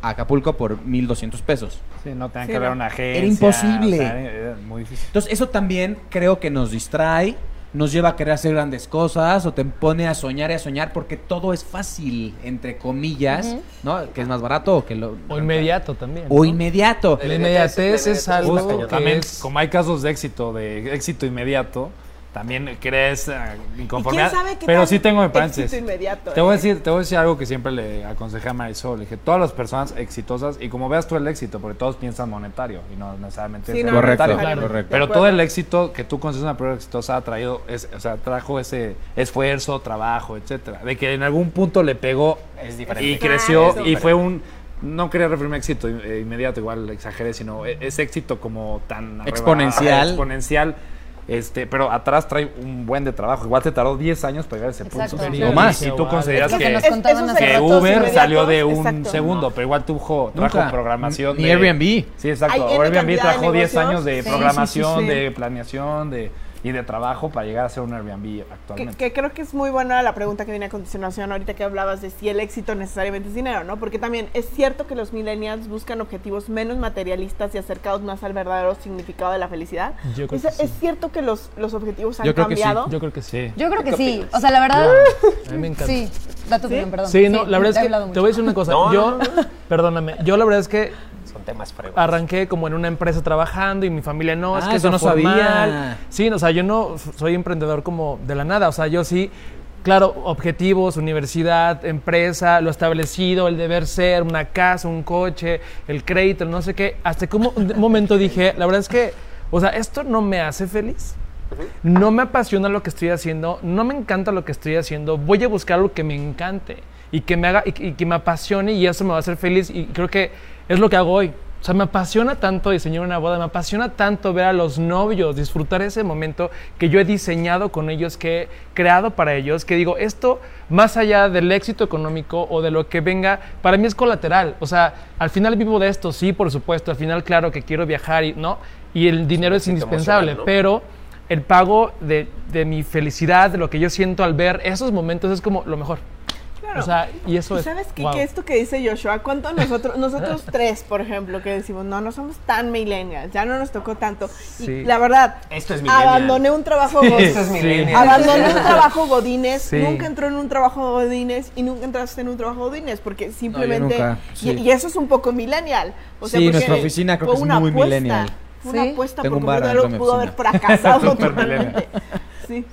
a 0.04 0.10
Acapulco 0.10 0.56
por 0.56 0.82
1200 0.84 1.41
pesos. 1.41 1.80
Sí, 2.04 2.12
no 2.15 2.30
tengan 2.30 2.47
Sí, 2.47 2.54
que 2.54 2.60
ver 2.60 2.71
una 2.71 2.86
agencia. 2.86 3.17
Era 3.17 3.27
imposible. 3.27 3.95
o 3.95 3.99
sea, 3.99 4.19
era 4.21 4.56
muy 4.67 4.82
difícil. 4.82 5.06
Entonces 5.08 5.34
eso 5.34 5.49
también 5.49 5.97
creo 6.10 6.39
que 6.39 6.49
nos 6.51 6.71
distrae, 6.71 7.36
nos 7.73 7.91
lleva 7.91 8.10
a 8.10 8.15
querer 8.17 8.34
hacer 8.34 8.53
grandes 8.53 8.88
cosas 8.88 9.45
o 9.45 9.53
te 9.53 9.63
pone 9.63 10.07
a 10.07 10.13
soñar 10.13 10.51
y 10.51 10.55
a 10.55 10.60
soñar 10.60 10.91
porque 10.91 11.15
todo 11.15 11.53
es 11.53 11.63
fácil, 11.63 12.36
entre 12.43 12.77
comillas, 12.77 13.55
¿no? 13.84 14.12
Que 14.13 14.21
es 14.21 14.27
más 14.27 14.41
barato 14.41 14.75
o 14.75 14.86
que 14.86 14.95
lo... 14.95 15.15
O 15.29 15.38
inmediato 15.38 15.95
también. 15.95 16.25
O 16.29 16.39
¿no? 16.39 16.45
inmediato. 16.45 17.17
La 17.23 17.36
inmediatez 17.36 18.07
es 18.07 18.27
algo 18.27 18.57
Justo, 18.57 18.77
que 18.79 18.86
también, 18.88 19.19
es- 19.19 19.39
como 19.41 19.57
hay 19.60 19.69
casos 19.69 20.01
de 20.01 20.10
éxito, 20.12 20.51
de 20.51 20.93
éxito 20.93 21.25
inmediato, 21.25 21.89
también 22.34 22.78
crees 22.80 23.28
¿Y 23.28 23.32
quién 23.32 23.84
inconformidad. 23.86 24.32
sabe 24.32 24.58
qué 24.58 24.65
Pero 24.65 24.86
sí 24.86 25.00
tengo 25.00 25.20
mi 25.20 25.26
éxito 25.26 25.34
paréntesis. 25.39 25.80
inmediato, 25.80 26.32
Te 26.32 26.39
voy 26.41 26.52
a 26.52 26.54
eh? 26.54 26.58
decir, 26.58 26.82
te 26.82 26.89
voy 26.89 26.98
a 26.98 27.00
decir 27.02 27.17
algo 27.17 27.38
que 27.38 27.46
siempre 27.46 27.72
le 27.74 28.06
aconsejé 28.06 28.48
a 28.50 28.54
Marisol. 28.54 29.00
Le 29.00 29.06
dije, 29.06 29.17
todas 29.17 29.39
las 29.41 29.52
personas 29.52 29.94
exitosas, 29.98 30.58
y 30.62 30.70
como 30.70 30.88
veas 30.88 31.08
tú 31.08 31.17
el 31.17 31.28
éxito, 31.28 31.60
porque 31.60 31.78
todos 31.78 31.98
piensan 31.98 32.30
monetario 32.30 32.80
y 32.94 32.96
no 32.96 33.17
necesariamente 33.17 33.74
Sí, 33.74 33.80
es 33.80 33.86
no, 33.86 33.91
Correcto, 33.91 34.28
monetario. 34.28 34.62
correcto. 34.62 34.88
Pero 34.91 35.10
todo 35.10 35.28
el 35.28 35.39
éxito 35.41 35.91
que 35.91 36.04
tú 36.06 36.20
consideras 36.20 36.52
una 36.52 36.58
persona 36.58 36.76
exitosa 36.76 37.15
ha 37.17 37.22
traído, 37.22 37.62
es, 37.67 37.89
o 37.96 38.00
sea, 38.00 38.15
trajo 38.17 38.60
ese 38.60 38.96
esfuerzo, 39.17 39.80
trabajo, 39.82 40.38
etcétera. 40.38 40.80
De 40.86 40.96
que 40.96 41.13
en 41.13 41.24
algún 41.24 41.52
punto 41.52 41.84
le 41.84 41.96
pegó 41.96 42.39
Es 42.63 42.78
diferente. 42.78 43.10
y 43.10 43.15
Ah, 43.15 43.20
creció 43.20 43.70
eso. 43.72 43.86
y 43.86 43.96
fue 43.98 44.13
un 44.13 44.41
no 44.82 45.12
quería 45.12 45.28
referirme 45.28 45.58
a 45.58 45.60
éxito 45.60 45.88
eh, 45.88 46.22
inmediato, 46.24 46.60
igual 46.60 46.89
exageré, 46.89 47.36
sino 47.36 47.67
e- 47.67 47.78
ese 47.82 48.02
éxito 48.02 48.39
como 48.39 48.82
tan 48.88 49.22
arreba- 49.22 49.30
Exponencial. 49.30 50.08
exponencial. 50.08 50.76
Este, 51.27 51.67
pero 51.67 51.91
atrás 51.91 52.27
trae 52.27 52.51
un 52.62 52.86
buen 52.86 53.03
de 53.03 53.13
trabajo. 53.13 53.45
Igual 53.45 53.62
te 53.63 53.71
tardó 53.71 53.95
10 53.95 54.23
años 54.25 54.45
para 54.47 54.57
llegar 54.57 54.67
a 54.69 54.71
ese 54.71 54.86
punto. 54.86 55.17
Sí. 55.31 55.43
O 55.43 55.53
más. 55.53 55.81
Y 55.81 55.91
tú 55.91 56.07
consideras 56.07 56.51
Es 56.51 56.57
que 57.38 57.60
Uber 57.60 58.10
salió 58.10 58.45
de 58.45 58.63
un 58.63 58.77
exacto. 58.77 59.10
segundo, 59.10 59.51
pero 59.51 59.63
igual 59.63 59.86
tuvo, 59.86 60.31
trajo 60.36 60.57
Nunca. 60.57 60.71
programación. 60.71 61.38
Ni 61.38 61.43
de- 61.45 61.51
Airbnb. 61.51 62.05
Sí, 62.17 62.29
exacto. 62.29 62.67
Airbnb 62.81 63.17
trajo 63.19 63.51
10 63.51 63.73
negocios. 63.73 63.75
años 63.77 64.05
de 64.05 64.15
Sí, 64.17 64.23
sí, 64.23 64.29
programación, 64.29 64.99
sí, 64.99 65.01
sí. 65.01 65.07
de 65.10 65.31
planeación 65.31 66.10
de, 66.10 66.31
y 66.63 66.71
de 66.71 66.84
trabajo 66.84 67.30
para 67.30 67.47
llegar 67.47 67.65
a 67.65 67.69
ser 67.69 67.84
un 67.84 67.93
Airbnb 67.93 68.24
Que, 68.24 68.45
actualmente. 68.54 68.97
que 68.97 69.13
creo 69.13 69.32
que 69.32 69.41
es 69.41 69.54
muy 69.54 69.69
buena 69.71 70.02
la 70.04 70.13
pregunta 70.13 70.45
que 70.45 70.52
viene 70.52 70.67
a 70.67 70.69
continuación 70.69 71.32
ahorita 71.32 71.54
que 71.56 71.63
hablabas 71.63 72.02
de 72.02 72.10
si 72.12 72.30
el 72.30 72.39
éxito 72.39 72.76
necesariamente 72.76 73.30
es 73.30 73.36
dinero, 73.36 73.63
¿no? 73.63 73.78
Porque 73.78 73.97
también 74.00 74.30
es 74.34 74.47
cierto 74.50 74.86
que 74.86 74.95
los 74.95 75.13
millennials 75.13 75.67
buscan 75.67 76.02
objetivos 76.02 76.50
menos 76.50 76.78
materialistas 76.78 77.56
y 77.56 77.58
acercados 77.58 78.02
más 78.02 78.24
al 78.24 78.34
verdadero 78.34 78.76
significado 78.76 79.32
de 79.32 79.39
la 79.39 79.47
felicidad. 79.47 79.93
Yo 80.15 80.28
creo 80.28 80.38
es, 80.38 80.45
que 80.45 80.52
sí. 80.52 80.63
es 80.63 80.71
cierto 80.80 81.12
que 81.12 81.21
los, 81.21 81.50
los 81.58 81.74
objetivos 81.74 82.19
han 82.19 82.26
Yo 82.28 82.36
creo 82.36 82.47
que 82.47 82.56
sí. 82.56 82.62
cambiado. 82.62 82.89
Yo 82.89 83.00
creo 83.00 83.13
que 83.13 83.21
sí. 83.21 83.52
Yo 83.58 83.69
creo 83.69 83.84
que 83.84 83.91
¿Qué 83.91 83.97
sí. 83.97 84.26
O 84.34 84.39
sea, 84.39 84.52
la 84.52 84.60
verdad. 84.60 84.89
A 85.50 85.52
mí 85.52 85.58
me 85.58 85.67
encanta. 85.67 85.88
Sí, 85.88 86.10
da 86.50 86.60
tu 86.60 86.67
opinión, 86.67 86.91
perdón. 86.91 87.08
Sí, 87.10 87.28
no, 87.30 87.45
la 87.45 87.58
verdad 87.58 87.84
es 87.84 87.89
que 87.89 88.13
te 88.13 88.19
voy 88.19 88.28
a 88.28 88.32
decir 88.32 88.43
una 88.43 88.54
cosa. 88.54 88.71
No, 88.71 88.93
yo, 88.93 89.19
perdóname, 89.67 90.15
yo 90.24 90.38
la 90.38 90.45
verdad 90.45 90.60
es 90.60 90.67
que 90.67 90.91
Son 91.41 91.45
temas 91.45 91.73
fregos. 91.73 91.97
arranqué 91.97 92.47
como 92.47 92.67
en 92.67 92.73
una 92.73 92.88
empresa 92.88 93.21
trabajando 93.23 93.86
y 93.86 93.89
mi 93.89 94.01
familia 94.01 94.36
no, 94.36 94.58
es 94.58 94.65
Ah, 94.65 94.69
que 94.69 94.77
eso 94.77 94.91
no 94.91 94.99
sabía. 94.99 95.97
Sí, 96.10 96.30
o 96.30 96.38
sea, 96.39 96.51
yo 96.51 96.63
no 96.63 96.95
soy 97.17 97.34
emprendedor 97.36 97.84
como 97.84 98.19
de 98.27 98.36
la 98.36 98.43
nada, 98.43 98.69
o 98.69 98.71
sea, 98.71 98.88
yo 98.88 99.04
sí, 99.04 99.32
claro, 99.84 100.13
objetivos, 100.25 100.97
universidad, 100.97 101.84
empresa, 101.86 102.62
lo 102.62 102.69
establecido, 102.69 103.47
el 103.47 103.58
deber 103.58 103.88
ser, 103.88 104.21
una 104.23 104.45
casa, 104.45 104.88
un 104.88 105.01
coche, 105.04 105.62
el 105.88 106.04
crédito, 106.04 106.45
no 106.45 106.62
sé 106.62 106.73
qué, 106.75 106.97
hasta 107.04 107.27
que 107.27 107.36
un 107.38 107.43
mo- 107.43 107.54
un 107.56 107.73
momento 107.80 108.17
dije, 108.17 108.54
la 108.58 108.65
verdad 108.65 108.82
es 108.82 108.89
que, 108.89 109.13
o 109.49 109.60
sea, 109.60 109.69
esto 109.69 110.04
no 110.04 110.21
me 110.21 110.39
hace 110.41 110.67
feliz. 110.67 111.15
No 111.84 112.12
me 112.12 112.21
apasiona 112.23 112.69
lo 112.69 112.82
que 112.82 112.89
estoy 112.89 113.10
haciendo, 113.10 113.60
no 113.62 113.84
me 113.84 113.93
encanta 113.93 114.32
lo 114.32 114.45
que 114.45 114.54
estoy 114.54 114.77
haciendo, 114.77 115.17
voy 115.17 115.43
a 115.43 115.49
buscar 115.49 115.75
algo 115.77 115.91
que 115.91 116.04
me 116.04 116.15
encante 116.15 116.77
y 117.12 117.21
que 117.21 117.38
me 117.38 117.47
haga 117.47 117.63
y, 117.65 117.88
y 117.88 117.91
que 117.93 118.06
me 118.06 118.15
apasione 118.15 118.74
y 118.74 118.88
eso 118.88 119.04
me 119.04 119.12
va 119.12 119.17
a 119.17 119.19
hacer 119.19 119.38
feliz 119.38 119.69
y 119.69 119.86
creo 119.86 120.08
que 120.08 120.32
es 120.67 120.80
lo 120.80 120.89
que 120.89 120.95
hago 120.95 121.12
hoy. 121.12 121.32
O 121.62 121.63
sea, 121.63 121.76
me 121.76 121.84
apasiona 121.84 122.38
tanto 122.38 122.71
diseñar 122.71 123.04
una 123.04 123.19
boda, 123.19 123.38
me 123.38 123.43
apasiona 123.43 123.89
tanto 123.89 124.34
ver 124.34 124.45
a 124.45 124.54
los 124.54 124.80
novios, 124.80 125.36
disfrutar 125.36 125.84
ese 125.84 126.04
momento 126.04 126.50
que 126.80 126.89
yo 126.89 127.00
he 127.00 127.06
diseñado 127.06 127.71
con 127.71 127.91
ellos, 127.91 128.17
que 128.17 128.41
he 128.41 128.50
creado 128.74 129.12
para 129.12 129.36
ellos, 129.36 129.63
que 129.63 129.76
digo, 129.76 129.95
esto 129.97 130.41
más 130.69 130.97
allá 130.97 131.30
del 131.30 131.52
éxito 131.52 131.84
económico 131.84 132.47
o 132.50 132.63
de 132.63 132.71
lo 132.71 132.89
que 132.89 133.00
venga, 133.00 133.39
para 133.62 133.78
mí 133.78 133.86
es 133.86 133.93
colateral. 133.93 134.56
O 134.60 134.65
sea, 134.65 134.95
al 135.19 135.30
final 135.30 135.56
vivo 135.56 135.78
de 135.78 135.89
esto, 135.89 136.12
sí, 136.12 136.34
por 136.34 136.50
supuesto, 136.50 136.89
al 136.89 136.97
final 136.97 137.24
claro 137.24 137.52
que 137.52 137.62
quiero 137.62 137.86
viajar 137.86 138.24
y 138.24 138.34
no, 138.34 138.58
y 138.95 139.08
el 139.08 139.28
dinero 139.28 139.56
es 139.56 139.67
éxito 139.67 139.86
indispensable, 139.86 140.34
¿no? 140.34 140.45
pero 140.45 140.82
el 141.30 141.43
pago 141.43 141.91
de, 142.02 142.28
de 142.52 142.65
mi 142.65 142.82
felicidad, 142.82 143.52
de 143.52 143.60
lo 143.60 143.69
que 143.69 143.80
yo 143.80 143.91
siento 143.91 144.24
al 144.24 144.34
ver 144.34 144.62
esos 144.63 144.91
momentos 144.91 145.30
es 145.30 145.41
como 145.41 145.62
lo 145.67 145.78
mejor. 145.78 146.00
Claro. 146.71 146.81
O 146.81 146.86
sea, 146.86 147.10
y 147.27 147.38
eso 147.38 147.55
¿Y 147.55 147.60
es. 147.60 147.65
sabes 147.65 147.88
qué? 147.93 148.03
wow. 148.03 148.13
Que 148.13 148.23
esto 148.23 148.45
que 148.45 148.55
dice 148.55 148.88
Joshua, 148.88 149.19
¿cuánto 149.19 149.51
nosotros, 149.53 149.97
nosotros 149.97 150.43
tres, 150.51 150.84
por 150.88 151.01
ejemplo, 151.01 151.41
que 151.41 151.49
decimos, 151.51 151.84
no, 151.86 151.99
no 152.01 152.12
somos 152.12 152.38
tan 152.45 152.71
millennials, 152.71 153.31
ya 153.34 153.45
no 153.45 153.57
nos 153.60 153.71
tocó 153.71 153.95
tanto? 153.95 154.29
Y 154.60 154.65
Sí. 154.65 154.84
la 154.84 154.97
verdad, 154.97 155.36
Esto 155.49 155.73
es 155.73 155.81
millennial. 155.81 156.07
abandoné 156.07 156.51
un 156.51 156.63
trabajo 156.63 157.01
Sí. 157.01 157.10
godines. 157.10 157.27
Esto 157.29 157.39
es 157.41 157.47
Sí. 157.47 157.53
millennial. 157.53 158.07
Abandoné 158.10 158.47
un 158.47 158.53
trabajo 158.63 159.07
godines, 159.07 159.62
Sí. 159.63 159.77
nunca 159.77 160.05
entró 160.05 160.27
en 160.27 160.36
un 160.36 160.49
trabajo 160.49 160.91
godines 160.91 161.51
y 161.55 161.63
nunca 161.63 161.86
entraste 161.86 162.21
en 162.21 162.29
un 162.29 162.38
trabajo 162.38 162.60
godines 162.62 162.99
porque 163.01 163.31
simplemente 163.31 163.95
nunca, 163.97 164.17
y, 164.36 164.38
sí. 164.38 164.51
y 164.51 164.71
eso 164.71 164.88
es 164.88 164.95
un 164.95 165.07
poco 165.07 165.31
millennial. 165.31 165.93
O 166.19 166.27
sea, 166.27 166.39
Sí, 166.39 166.45
porque 166.45 166.57
nuestra 166.57 166.75
oficina 166.75 167.17
creo 167.17 167.27
fue 167.27 167.36
que 167.36 167.39
es 167.39 167.43
una 167.43 167.60
muy 167.60 167.69
apuesta, 167.71 167.86
millennial. 167.95 168.29
Fue 168.63 168.71
una 168.73 168.84
Sí. 168.84 168.89
apuesta 168.91 169.21
Tengo 169.23 169.36
por 169.36 169.41
un 169.41 169.45
bar 169.47 169.89
mi 169.89 169.97
pudo 169.97 170.13
haber 170.13 170.31
fracasado 170.34 171.15
totalmente. 171.17 171.88
Sí. 172.47 172.65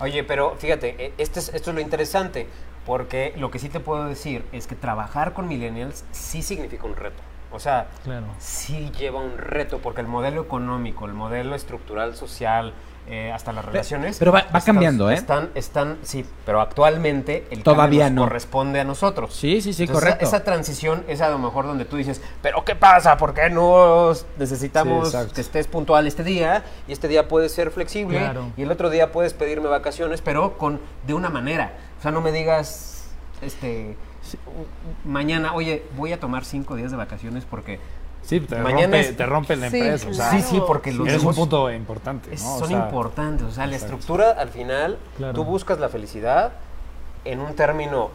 Oye, 0.00 0.24
pero 0.24 0.54
fíjate, 0.58 0.94
eh, 0.98 1.12
este 1.18 1.40
es- 1.40 1.50
esto 1.52 1.70
es 1.70 1.74
lo 1.74 1.80
interesante, 1.80 2.46
porque 2.86 3.34
lo 3.36 3.50
que 3.50 3.58
sí 3.58 3.68
te 3.68 3.80
puedo 3.80 4.04
decir 4.06 4.44
es 4.52 4.66
que 4.66 4.74
trabajar 4.76 5.32
con 5.34 5.48
millennials 5.48 6.04
sí 6.12 6.42
significa 6.42 6.86
un 6.86 6.96
reto. 6.96 7.22
O 7.52 7.58
sea, 7.60 7.86
Claro. 8.04 8.26
sí 8.38 8.90
lleva 8.98 9.20
un 9.20 9.38
reto, 9.38 9.78
porque 9.78 10.00
el 10.00 10.06
modelo 10.08 10.42
económico, 10.42 11.06
el 11.06 11.12
modelo 11.14 11.54
estructural, 11.54 12.14
social, 12.16 12.72
eh, 13.08 13.30
hasta 13.32 13.52
las 13.52 13.64
relaciones... 13.64 14.18
pero 14.18 14.32
va- 14.32 14.46
va 14.54 14.60
cambiando, 14.60 15.08
¿eh? 15.08 15.14
Están, 15.14 15.50
están, 15.54 15.96
sí, 16.02 16.26
pero 16.44 16.60
actualmente 16.60 17.46
el 17.52 17.62
Todavía 17.62 18.10
no. 18.10 18.22
corresponde 18.22 18.80
a 18.80 18.84
nosotros. 18.84 19.32
Sí, 19.32 19.60
sí, 19.60 19.72
sí, 19.72 19.84
Entonces, 19.84 20.02
correcto. 20.04 20.24
Esa, 20.26 20.38
esa 20.38 20.44
transición 20.44 21.04
es 21.06 21.20
a 21.20 21.28
lo 21.28 21.38
mejor 21.38 21.66
donde 21.66 21.84
tú 21.84 21.96
dices, 21.96 22.20
pero 22.42 22.64
¿qué 22.64 22.74
pasa? 22.74 23.16
¿Por 23.16 23.32
qué 23.32 23.48
no 23.48 24.10
necesitamos 24.38 25.12
Sí, 25.12 25.18
que 25.34 25.40
estés 25.40 25.68
puntual 25.68 26.06
este 26.08 26.24
día? 26.24 26.64
Y 26.88 26.92
este 26.92 27.06
día 27.06 27.28
puede 27.28 27.48
ser 27.48 27.70
flexible 27.70 28.18
Claro. 28.18 28.46
y 28.56 28.62
el 28.62 28.70
otro 28.72 28.90
día 28.90 29.12
puedes 29.12 29.34
pedirme 29.34 29.68
vacaciones, 29.68 30.20
pero 30.20 30.58
con 30.58 30.80
de 31.06 31.14
una 31.14 31.28
manera. 31.30 31.74
O 32.06 32.08
sea, 32.08 32.12
no 32.12 32.20
me 32.20 32.30
digas, 32.30 33.08
este, 33.42 33.96
mañana, 35.04 35.54
oye, 35.54 35.82
voy 35.96 36.12
a 36.12 36.20
tomar 36.20 36.44
cinco 36.44 36.76
días 36.76 36.92
de 36.92 36.96
vacaciones 36.96 37.44
porque 37.50 37.80
Sí, 38.22 38.38
te, 38.38 38.54
Mañana 38.58 38.82
rompe, 38.82 39.00
es- 39.00 39.16
te 39.16 39.26
rompe 39.26 39.56
la 39.56 39.70
Sí, 39.70 39.76
empresa. 39.80 40.08
O 40.08 40.14
sea, 40.14 40.30
sí, 40.30 40.40
sí, 40.40 40.62
porque 40.64 40.92
los 40.92 41.08
eres 41.08 41.24
un 41.24 41.34
punto 41.34 41.68
importante. 41.72 42.32
es- 42.32 42.44
¿no? 42.44 42.54
O 42.54 42.58
son 42.60 42.68
sea, 42.68 42.78
importantes. 42.78 43.44
O 43.46 43.50
sea, 43.50 43.66
la 43.66 43.74
exacto. 43.74 43.94
estructura 43.96 44.30
al 44.40 44.50
final, 44.50 44.98
Claro. 45.16 45.32
tú 45.32 45.42
buscas 45.44 45.80
la 45.80 45.88
felicidad 45.88 46.52
en 47.24 47.40
un 47.40 47.54
término 47.56 48.10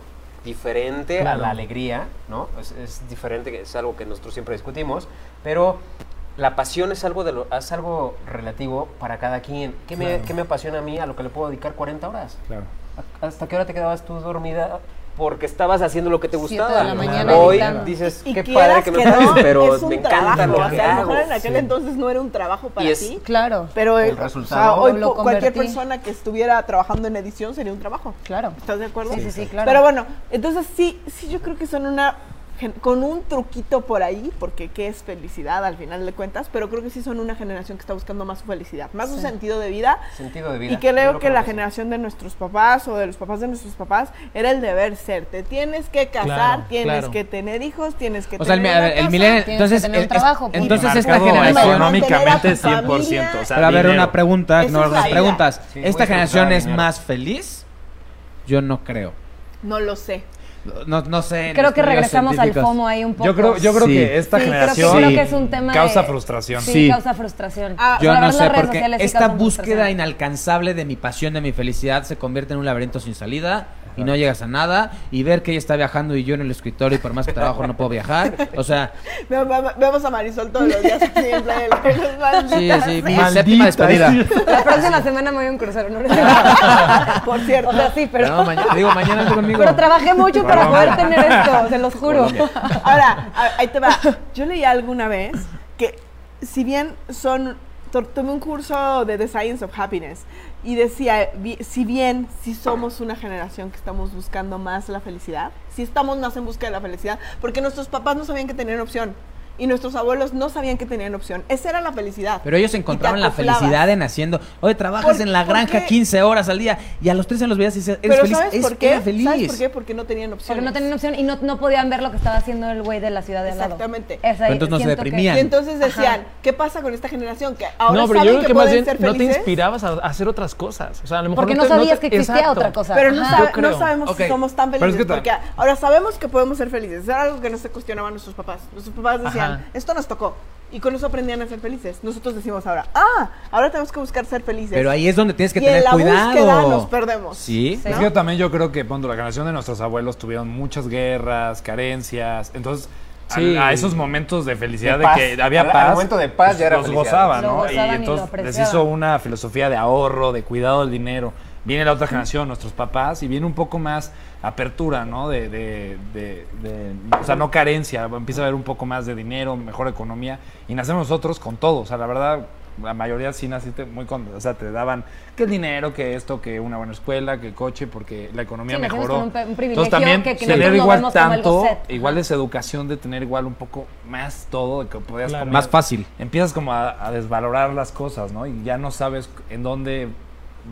diferente 0.46 1.20
a 1.22 1.36
la 1.36 1.50
alegría, 1.50 2.06
¿no? 2.30 2.48
Es, 2.62 2.72
es 2.72 3.02
diferente, 3.10 3.52
que 3.52 3.62
es 3.64 3.76
algo 3.76 3.98
que 3.98 4.06
nosotros 4.06 4.34
siempre 4.34 4.56
discutimos, 4.56 5.10
pero 5.44 5.80
la 6.38 6.56
pasión 6.56 6.94
es 6.94 7.04
algo, 7.04 7.26
de 7.26 7.34
lo, 7.34 7.48
es 7.54 7.72
algo 7.74 8.16
relativo 8.26 8.88
para 9.02 9.18
cada 9.18 9.42
quien. 9.42 9.76
¿Qué, 9.86 9.98
me, 9.98 10.22
qué 10.22 10.34
me 10.34 10.44
apasiona 10.44 10.80
a 10.80 10.82
mí 10.82 10.98
a 10.98 11.06
lo 11.06 11.18
que 11.18 11.24
le 11.24 11.30
puedo 11.30 11.50
dedicar 11.50 11.74
40 11.74 12.08
horas? 12.08 12.38
Claro. 12.48 12.64
¿A- 13.22 13.28
¿Hasta 13.28 13.48
qué 13.48 13.56
hora 13.56 13.66
te 13.66 13.74
quedabas 13.74 14.04
tú 14.06 14.14
dormida? 14.16 14.80
Porque 15.18 15.46
estabas 15.46 15.82
haciendo 15.82 16.10
lo 16.10 16.20
que 16.22 16.30
te 16.30 16.38
gustaba. 16.38 16.80
de 16.80 16.84
la 16.86 16.94
mañana 16.96 17.36
Hoy 17.36 17.58
editando. 17.58 17.84
dices, 17.84 18.22
Y 18.24 18.34
qué 18.34 18.44
padre 18.54 18.82
que 18.82 18.92
me 18.92 19.04
pagues, 19.04 19.22
no, 19.28 19.34
pero 19.36 19.76
es 19.76 19.82
un 19.84 19.90
me 19.90 19.96
encanta 19.96 20.36
trabajo. 20.36 20.48
lo 20.60 20.66
o 20.66 20.70
que 20.70 20.76
sea, 20.78 20.86
a 20.86 20.88
lo 20.88 20.96
mejor 21.02 21.16
hago. 21.18 21.26
en 21.26 21.32
aquel 21.34 21.52
Sí. 21.54 21.58
entonces 21.60 21.96
no 21.98 22.10
era 22.10 22.22
un 22.22 22.32
trabajo 22.32 22.70
para 22.70 22.90
es- 22.90 23.00
ti. 23.00 23.20
Claro, 23.24 23.68
Pero 23.76 24.00
El 24.00 24.14
o 24.14 24.16
sea, 24.16 24.24
resultado- 24.24 24.82
hoy 24.82 24.94
Lo 24.94 25.14
cualquier 25.14 25.52
convertí. 25.52 25.60
persona 25.60 26.02
que 26.02 26.10
estuviera 26.12 26.66
trabajando 26.66 27.10
en 27.10 27.18
edición 27.18 27.54
sería 27.54 27.74
un 27.74 27.80
trabajo. 27.80 28.14
claro. 28.24 28.54
¿Estás 28.58 28.80
de 28.80 28.86
acuerdo? 28.86 29.14
Sí, 29.14 29.22
sí, 29.22 29.32
sí, 29.32 29.46
claro. 29.48 29.68
Pero 29.70 29.82
bueno, 29.82 30.06
entonces 30.32 30.66
sí, 30.78 31.00
sí, 31.14 31.28
yo 31.28 31.42
creo 31.42 31.58
que 31.58 31.68
son 31.68 31.86
una 31.86 32.16
con 32.70 33.04
un 33.04 33.24
truquito 33.24 33.82
por 33.82 34.04
ahí, 34.04 34.32
porque 34.40 34.68
qué 34.70 34.88
es 34.88 35.04
felicidad 35.04 35.66
al 35.66 35.78
final 35.78 36.06
de 36.06 36.14
cuentas, 36.14 36.48
pero 36.54 36.70
creo 36.70 36.84
que 36.84 36.90
sí 36.90 37.02
son 37.02 37.20
una 37.20 37.36
generación 37.36 37.78
que 37.78 37.82
está 37.82 37.94
buscando 37.94 38.24
más 38.26 38.40
su 38.40 38.46
felicidad, 38.46 38.90
más 38.94 39.10
su 39.10 39.16
Sí. 39.16 39.22
sentido 39.22 39.60
de 39.60 39.70
vida. 39.70 40.00
Sentido 40.16 40.52
de 40.54 40.60
vida. 40.60 40.74
Y 40.74 40.78
creo 40.78 41.20
que 41.20 41.30
la 41.30 41.40
que 41.42 41.46
sí. 41.46 41.52
generación 41.52 41.90
de 41.90 41.98
nuestros 41.98 42.36
papás 42.36 42.88
o 42.88 42.96
de 42.98 43.08
los 43.08 43.18
papás 43.18 43.40
de 43.40 43.48
nuestros 43.48 43.74
papás 43.74 44.10
era 44.34 44.52
el 44.52 44.62
deber 44.62 44.96
ser. 44.96 45.26
Te 45.26 45.44
tienes 45.44 45.90
que 45.90 46.08
casar, 46.08 46.26
Claro, 46.26 46.64
tienes 46.70 46.86
claro. 47.00 47.12
que 47.12 47.24
tener 47.24 47.62
hijos, 47.64 47.96
tienes 47.96 48.28
que 48.28 48.38
O 48.40 48.46
sea, 48.46 48.56
el, 48.56 48.62
tener 48.62 48.98
el 48.98 49.08
tienes 49.10 49.46
que 49.46 49.52
entonces, 49.54 49.82
tener 49.82 50.02
un 50.02 50.08
trabajo, 50.08 50.50
es- 50.54 50.62
entonces 50.62 50.96
esta 50.96 51.20
generación, 51.20 51.58
económicamente 51.72 52.48
económicamente 52.48 52.48
Mantener 52.50 52.76
a 52.76 52.82
tu 52.82 52.88
100%. 52.88 53.04
familia. 53.04 53.42
O 53.42 53.46
sea, 53.46 53.56
pero 53.58 53.68
a 53.68 53.72
ver, 53.72 53.82
dinero. 53.86 54.04
una 54.04 54.12
pregunta, 54.12 54.64
no, 54.70 54.88
unas 54.88 55.08
preguntas. 55.08 55.62
Sí, 55.74 55.82
¿Esta 55.84 56.06
generación 56.06 56.52
es 56.52 56.64
dinero. 56.66 56.78
más 56.84 57.00
feliz? 57.00 57.66
Yo 58.48 58.62
no 58.62 58.84
creo. 58.84 59.14
No 59.64 59.80
lo 59.80 59.96
sé. 59.96 60.24
No, 60.86 61.02
no 61.02 61.22
sé. 61.22 61.54
Creo 61.56 61.74
que 61.74 61.82
regresamos 61.82 62.38
al. 62.38 62.54
FOMO 62.54 62.88
ahí 62.88 63.04
un 63.04 63.14
poco. 63.16 63.26
Yo 63.26 63.36
creo, 63.36 63.58
yo 63.58 63.74
creo 63.74 63.88
Sí. 63.88 63.94
que 63.94 64.18
esta 64.18 64.38
Sí, 64.38 64.44
creo 64.44 64.52
que- 64.54 64.58
generación 64.60 64.98
creo 64.98 65.10
que 65.10 65.22
es 65.22 65.34
un 65.34 65.50
tema 65.50 65.74
causa 65.74 66.02
de- 66.02 66.08
frustración. 66.08 66.62
Sí, 66.62 66.72
Sí. 66.74 66.90
causa 66.90 67.14
frustración. 67.14 67.76
Ah, 67.78 67.98
Yo 68.02 68.20
no 68.20 68.32
sé, 68.32 68.50
porque 68.54 68.86
esta 69.00 69.28
búsqueda 69.30 69.90
inalcanzable 69.90 70.74
de 70.74 70.86
mi 70.86 70.96
pasión, 70.96 71.34
de 71.34 71.42
mi 71.42 71.52
felicidad, 71.52 72.04
se 72.04 72.18
convierte 72.18 72.54
en 72.54 72.60
un 72.60 72.66
laberinto 72.66 73.00
sin 73.00 73.16
salida 73.16 73.68
y 73.98 74.04
no 74.04 74.16
llegas 74.16 74.42
a 74.42 74.48
nada. 74.48 74.92
Y 75.12 75.24
ver 75.24 75.44
que 75.44 75.52
ella 75.52 75.58
está 75.60 75.76
viajando 75.76 76.16
y 76.16 76.24
yo 76.24 76.36
en 76.36 76.42
el 76.42 76.52
escritorio 76.52 76.98
y 76.98 77.02
por 77.02 77.14
más 77.14 77.26
que 77.26 77.34
trabajo 77.34 77.66
no 77.68 77.76
puedo 77.76 77.90
viajar. 77.90 78.34
O 78.58 78.64
sea, 78.64 78.92
Ve- 79.30 79.44
ve- 79.44 79.72
Vemos 79.78 80.04
a 80.06 80.10
Marisol 80.10 80.52
todos 80.52 80.68
los 80.68 80.82
días 80.82 81.02
así 81.02 81.30
en 81.30 81.44
Playa 81.44 81.60
del 81.62 81.70
Carmen, 81.70 82.50
sí, 82.50 82.68
maldita 82.68 82.82
sí, 82.82 83.02
mi 83.04 83.16
séptima 83.32 83.66
despedida. 83.66 84.12
La 84.48 84.64
próxima 84.64 85.02
semana 85.02 85.32
me 85.32 85.38
voy 85.38 85.48
a 85.48 85.52
un 85.52 85.58
crucero, 85.58 85.90
¿no? 85.90 86.00
Por 87.26 87.40
cierto. 87.42 87.70
O 87.70 87.74
sea, 87.74 87.92
sí, 87.94 88.10
pero... 88.12 88.28
No, 88.28 88.44
mañana, 88.44 88.76
digo, 88.76 88.92
mañana 88.92 89.22
ando 89.22 89.36
conmigo. 89.36 89.60
Pero 89.60 89.76
trabajé 89.76 90.14
mucho 90.14 90.44
para 90.44 90.68
poder 90.68 90.96
tener 90.96 91.20
esto, 91.20 91.70
se 91.70 91.78
los 91.78 91.94
juro. 91.96 92.28
Ahora, 92.84 93.30
ahí 93.58 93.68
te 93.68 93.80
va. 93.80 93.98
Yo 94.34 94.46
leí 94.46 94.64
alguna 94.64 95.08
vez 95.08 95.32
que 95.78 95.96
si 96.42 96.64
bien 96.64 96.96
son 97.10 97.58
to- 97.92 98.04
tomé 98.04 98.32
un 98.32 98.40
curso 98.40 99.06
de 99.06 99.18
The 99.18 99.28
Science 99.28 99.64
of 99.66 99.78
Happiness 99.78 100.22
y 100.64 100.76
decía, 100.76 101.32
si 101.62 101.86
bien 101.86 102.28
si 102.44 102.54
somos 102.54 103.02
una 103.02 103.16
generación 103.16 103.72
que 103.72 103.78
estamos 103.78 104.14
buscando 104.14 104.58
más 104.60 104.90
la 104.90 105.00
felicidad, 105.00 105.52
si 105.74 105.82
estamos 105.82 106.20
más 106.20 106.38
en 106.38 106.46
busca 106.46 106.68
de 106.68 106.72
la 106.72 106.82
felicidad, 106.82 107.20
porque 107.40 107.62
nuestros 107.62 107.88
papás 107.88 108.16
no 108.16 108.26
sabían 108.26 108.48
que 108.48 108.54
tenían 108.54 108.80
opción 108.80 109.16
y 109.58 109.68
nuestros 109.68 109.96
abuelos 109.96 110.34
no 110.34 110.50
sabían 110.50 110.78
que 110.78 110.86
tenían 110.86 111.14
opción. 111.16 111.44
Esa 111.50 111.70
era 111.70 111.82
la 111.82 111.92
felicidad. 111.92 112.42
Pero 112.44 112.58
ellos 112.58 112.74
encontraron 112.74 113.20
la 113.20 113.32
felicidad 113.32 113.90
en 113.90 114.02
haciendo. 114.02 114.40
Oye, 114.60 114.76
trabajas 114.76 115.18
¿Por- 115.18 115.22
en 115.22 115.32
la 115.32 115.44
granja 115.44 115.82
qué? 115.82 115.86
15 115.86 116.24
horas 116.24 116.50
al 116.50 116.58
día 116.60 116.80
y 117.02 117.10
a 117.10 117.14
los 117.14 117.28
tres 117.28 117.42
en 117.42 117.50
los 117.50 117.58
veías 117.58 117.76
y 117.76 117.80
dices, 117.80 118.00
¿eres 118.02 118.10
Pero 118.18 118.22
feliz? 118.24 118.38
¿sabes 118.38 118.54
Es- 118.56 118.62
por 118.62 118.78
qué? 118.78 118.90
era 118.92 119.02
feliz. 119.02 119.24
¿Sabes 119.26 119.48
por 119.48 119.58
qué? 119.58 119.70
Porque 119.70 119.94
no 119.94 120.06
tenían 120.06 120.34
opción. 120.34 120.56
Porque 120.58 120.66
no 120.66 120.74
tenían 120.74 120.94
opción 120.94 121.16
y 121.16 121.24
no, 121.24 121.38
no 121.42 121.58
podían 121.60 121.90
ver 121.90 122.02
lo 122.02 122.12
que 122.12 122.18
estaba 122.18 122.38
haciendo 122.38 122.70
el 122.70 122.82
güey 122.82 123.00
de 123.00 123.10
la 123.12 123.22
ciudad 123.22 123.44
de 123.44 123.52
al 123.52 123.58
lado. 123.58 123.74
Exactamente. 123.76 124.20
Esa- 124.24 124.48
entonces 124.50 124.70
no 124.72 124.78
se 124.78 124.84
que- 124.84 124.90
deprimían. 124.90 125.38
Y 125.38 125.40
entonces 125.40 125.80
decían, 125.80 126.22
Ajá. 126.22 126.30
¿qué 126.42 126.54
pasa 126.54 126.82
con 126.82 126.94
esta 126.94 127.08
generación? 127.10 127.56
Que 127.56 127.66
ahora 127.78 128.02
No, 128.02 128.08
pero 128.08 128.20
yo 128.24 128.30
creo 128.32 128.42
que, 128.42 128.48
que 128.48 128.54
más 128.54 128.64
pueden 128.64 128.84
bien 128.84 128.86
ser 128.86 129.02
no 129.02 129.12
te 129.12 129.18
felices, 129.18 129.38
inspirabas 129.38 129.84
a, 129.84 129.94
hacer 129.94 130.28
otras 130.28 130.56
cosas. 130.56 131.02
O 131.04 131.08
sea, 131.08 131.20
a 131.20 131.22
lo 131.22 131.30
mejor 131.30 131.44
Porque 131.46 131.56
no 131.56 131.64
te- 131.64 131.70
sabías 131.70 132.00
te- 132.00 132.10
que 132.10 132.16
existía 132.18 132.36
Exacto. 132.42 132.60
otra 132.60 132.74
cosa. 132.74 132.96
Pero 132.96 133.12
no, 133.12 133.24
creo. 133.52 133.72
no 133.72 133.78
sabemos 133.80 134.10
Ok. 134.10 134.18
si 134.18 134.28
somos 134.28 134.54
tan 134.56 134.72
felices. 134.72 135.06
porque 135.06 135.32
ahora 135.58 135.76
sabemos 135.76 136.16
que 136.18 136.28
podemos 136.28 136.58
ser 136.58 136.70
felices. 136.70 137.06
Era 137.08 137.24
algo 137.24 137.42
que 137.42 137.50
no 137.50 137.58
se 137.58 137.70
cuestionaban 137.70 138.12
nuestros 138.14 138.36
papás. 138.36 138.60
Nuestros 138.74 138.96
papás 138.96 139.24
decían, 139.24 139.51
Esto 139.74 139.94
nos 139.94 140.08
tocó. 140.08 140.36
Y 140.74 140.80
con 140.80 140.96
eso 140.96 141.06
aprendían 141.08 141.42
a 141.42 141.48
ser 141.48 141.60
felices. 141.60 142.00
Nosotros 142.02 142.34
decimos 142.34 142.66
ahora, 142.66 142.86
ah, 142.96 143.30
ahora 143.52 143.70
tenemos 143.72 143.92
que 143.92 144.00
buscar 144.00 144.26
ser 144.26 144.42
felices. 144.42 144.72
Pero 144.72 144.90
ahí 144.90 145.06
es 145.08 145.18
donde 145.18 145.34
tienes 145.34 145.52
que 145.52 145.60
y 145.60 145.64
tener 145.64 145.80
en 145.80 145.84
la 145.84 145.92
cuidado. 145.92 146.26
búsqueda 146.28 146.62
nos 146.62 146.86
perdemos. 146.86 147.38
Sí. 147.38 147.78
Sí. 147.84 147.90
Es 147.90 147.98
que 147.98 148.04
yo 148.04 148.14
también 148.14 148.38
yo 148.40 148.50
creo 148.52 148.72
que 148.72 148.86
cuando 148.86 149.10
la 149.10 149.16
generación 149.16 149.46
de 149.48 149.52
nuestros 149.52 149.82
abuelos 149.82 150.18
tuvieron 150.18 150.48
muchas 150.48 150.88
guerras, 150.88 151.62
carencias, 151.62 152.52
entonces 152.54 152.88
a- 153.30 153.36
Sí. 153.36 153.58
a, 153.58 153.74
esos 153.74 153.96
momentos 153.96 154.46
de 154.46 154.56
felicidad 154.56 154.94
De 154.94 155.00
de, 155.00 155.04
paz. 155.04 155.18
que 155.18 155.42
había 155.42 155.62
Al- 155.62 155.68
al 155.68 155.74
paz, 155.74 155.92
momento 155.94 156.16
de 156.18 156.30
paz 156.30 156.58
ya 156.58 156.68
era 156.68 156.78
los 156.78 156.86
felicidad. 156.86 157.04
gozaban, 157.12 157.42
Lo 157.42 157.48
¿no? 157.50 157.56
gozaban 157.58 157.76
y 157.76 157.88
lo 157.90 157.94
entonces 157.96 158.22
les 158.24 158.30
apreciaban. 158.30 158.70
hizo 158.70 158.84
una 158.86 159.20
filosofía 159.20 159.70
de 159.70 159.76
ahorro, 159.76 160.32
de 160.32 160.44
cuidado 160.44 160.82
del 160.82 160.92
dinero. 160.92 161.34
Viene 161.64 161.86
la 161.86 161.94
otra 161.94 162.08
generación, 162.08 162.48
nuestros 162.48 162.74
papás, 162.74 163.22
y 163.22 163.28
viene 163.28 163.46
un 163.46 163.54
poco 163.54 163.78
más 163.78 164.12
apertura, 164.42 165.06
¿no? 165.06 165.30
De, 165.30 165.48
de, 165.50 165.98
de- 166.14 166.46
de- 166.64 166.92
o 167.20 167.24
sea, 167.24 167.36
no 167.36 167.52
carencia, 167.52 168.06
empieza 168.06 168.42
a 168.42 168.46
haber 168.46 168.56
un 168.56 168.64
poco 168.64 168.86
más 168.88 169.06
de 169.06 169.14
dinero, 169.14 169.56
mejor 169.56 169.88
economía, 169.88 170.40
y 170.68 170.74
nacemos 170.74 171.08
nosotros 171.10 171.40
con 171.40 171.58
todo, 171.58 171.82
o 171.82 171.86
sea, 171.86 171.98
la 171.98 172.08
verdad, 172.08 172.48
la 172.82 172.94
mayoría 172.96 173.32
sí 173.34 173.48
naciste 173.48 173.86
muy 173.86 174.06
con, 174.06 174.28
o 174.36 174.40
sea, 174.42 174.56
te 174.56 174.72
daban 174.72 175.04
que 175.36 175.44
el 175.44 175.50
dinero, 175.52 175.94
que 175.94 176.16
esto, 176.16 176.42
que 176.42 176.60
una 176.60 176.78
buena 176.78 176.94
escuela, 176.94 177.40
que 177.40 177.50
el 177.50 177.54
coche, 177.54 177.86
porque 177.86 178.32
la 178.34 178.42
economía 178.42 178.78
Sí, 178.78 178.82
mejoró. 178.82 179.08
con 179.08 179.16
un 179.18 179.24
un 179.26 179.32
privilegio 179.32 179.68
Entonces 179.84 179.92
también 179.92 180.24
que- 180.24 180.36
que 180.38 180.48
tener 180.48 180.74
igual 180.74 181.12
tanto, 181.14 181.66
igual 181.90 182.14
Ajá. 182.16 182.22
es 182.22 182.32
educación 182.32 182.88
de 182.88 182.98
tener 182.98 183.22
igual 183.22 183.46
un 183.46 183.54
poco 183.54 183.86
más 184.10 184.48
todo, 184.50 184.82
de 184.84 184.90
que 184.90 184.98
podías 184.98 185.30
Claro. 185.30 185.42
comer 185.44 185.54
Más 185.54 185.68
fácil. 185.68 186.08
empiezas 186.18 186.54
como 186.54 186.74
a, 186.74 187.06
a 187.06 187.12
desvalorar 187.12 187.72
las 187.74 187.92
cosas, 187.92 188.32
¿no? 188.32 188.48
Y 188.48 188.64
ya 188.64 188.80
no 188.80 188.90
sabes 188.90 189.30
en 189.52 189.62
dónde 189.62 190.08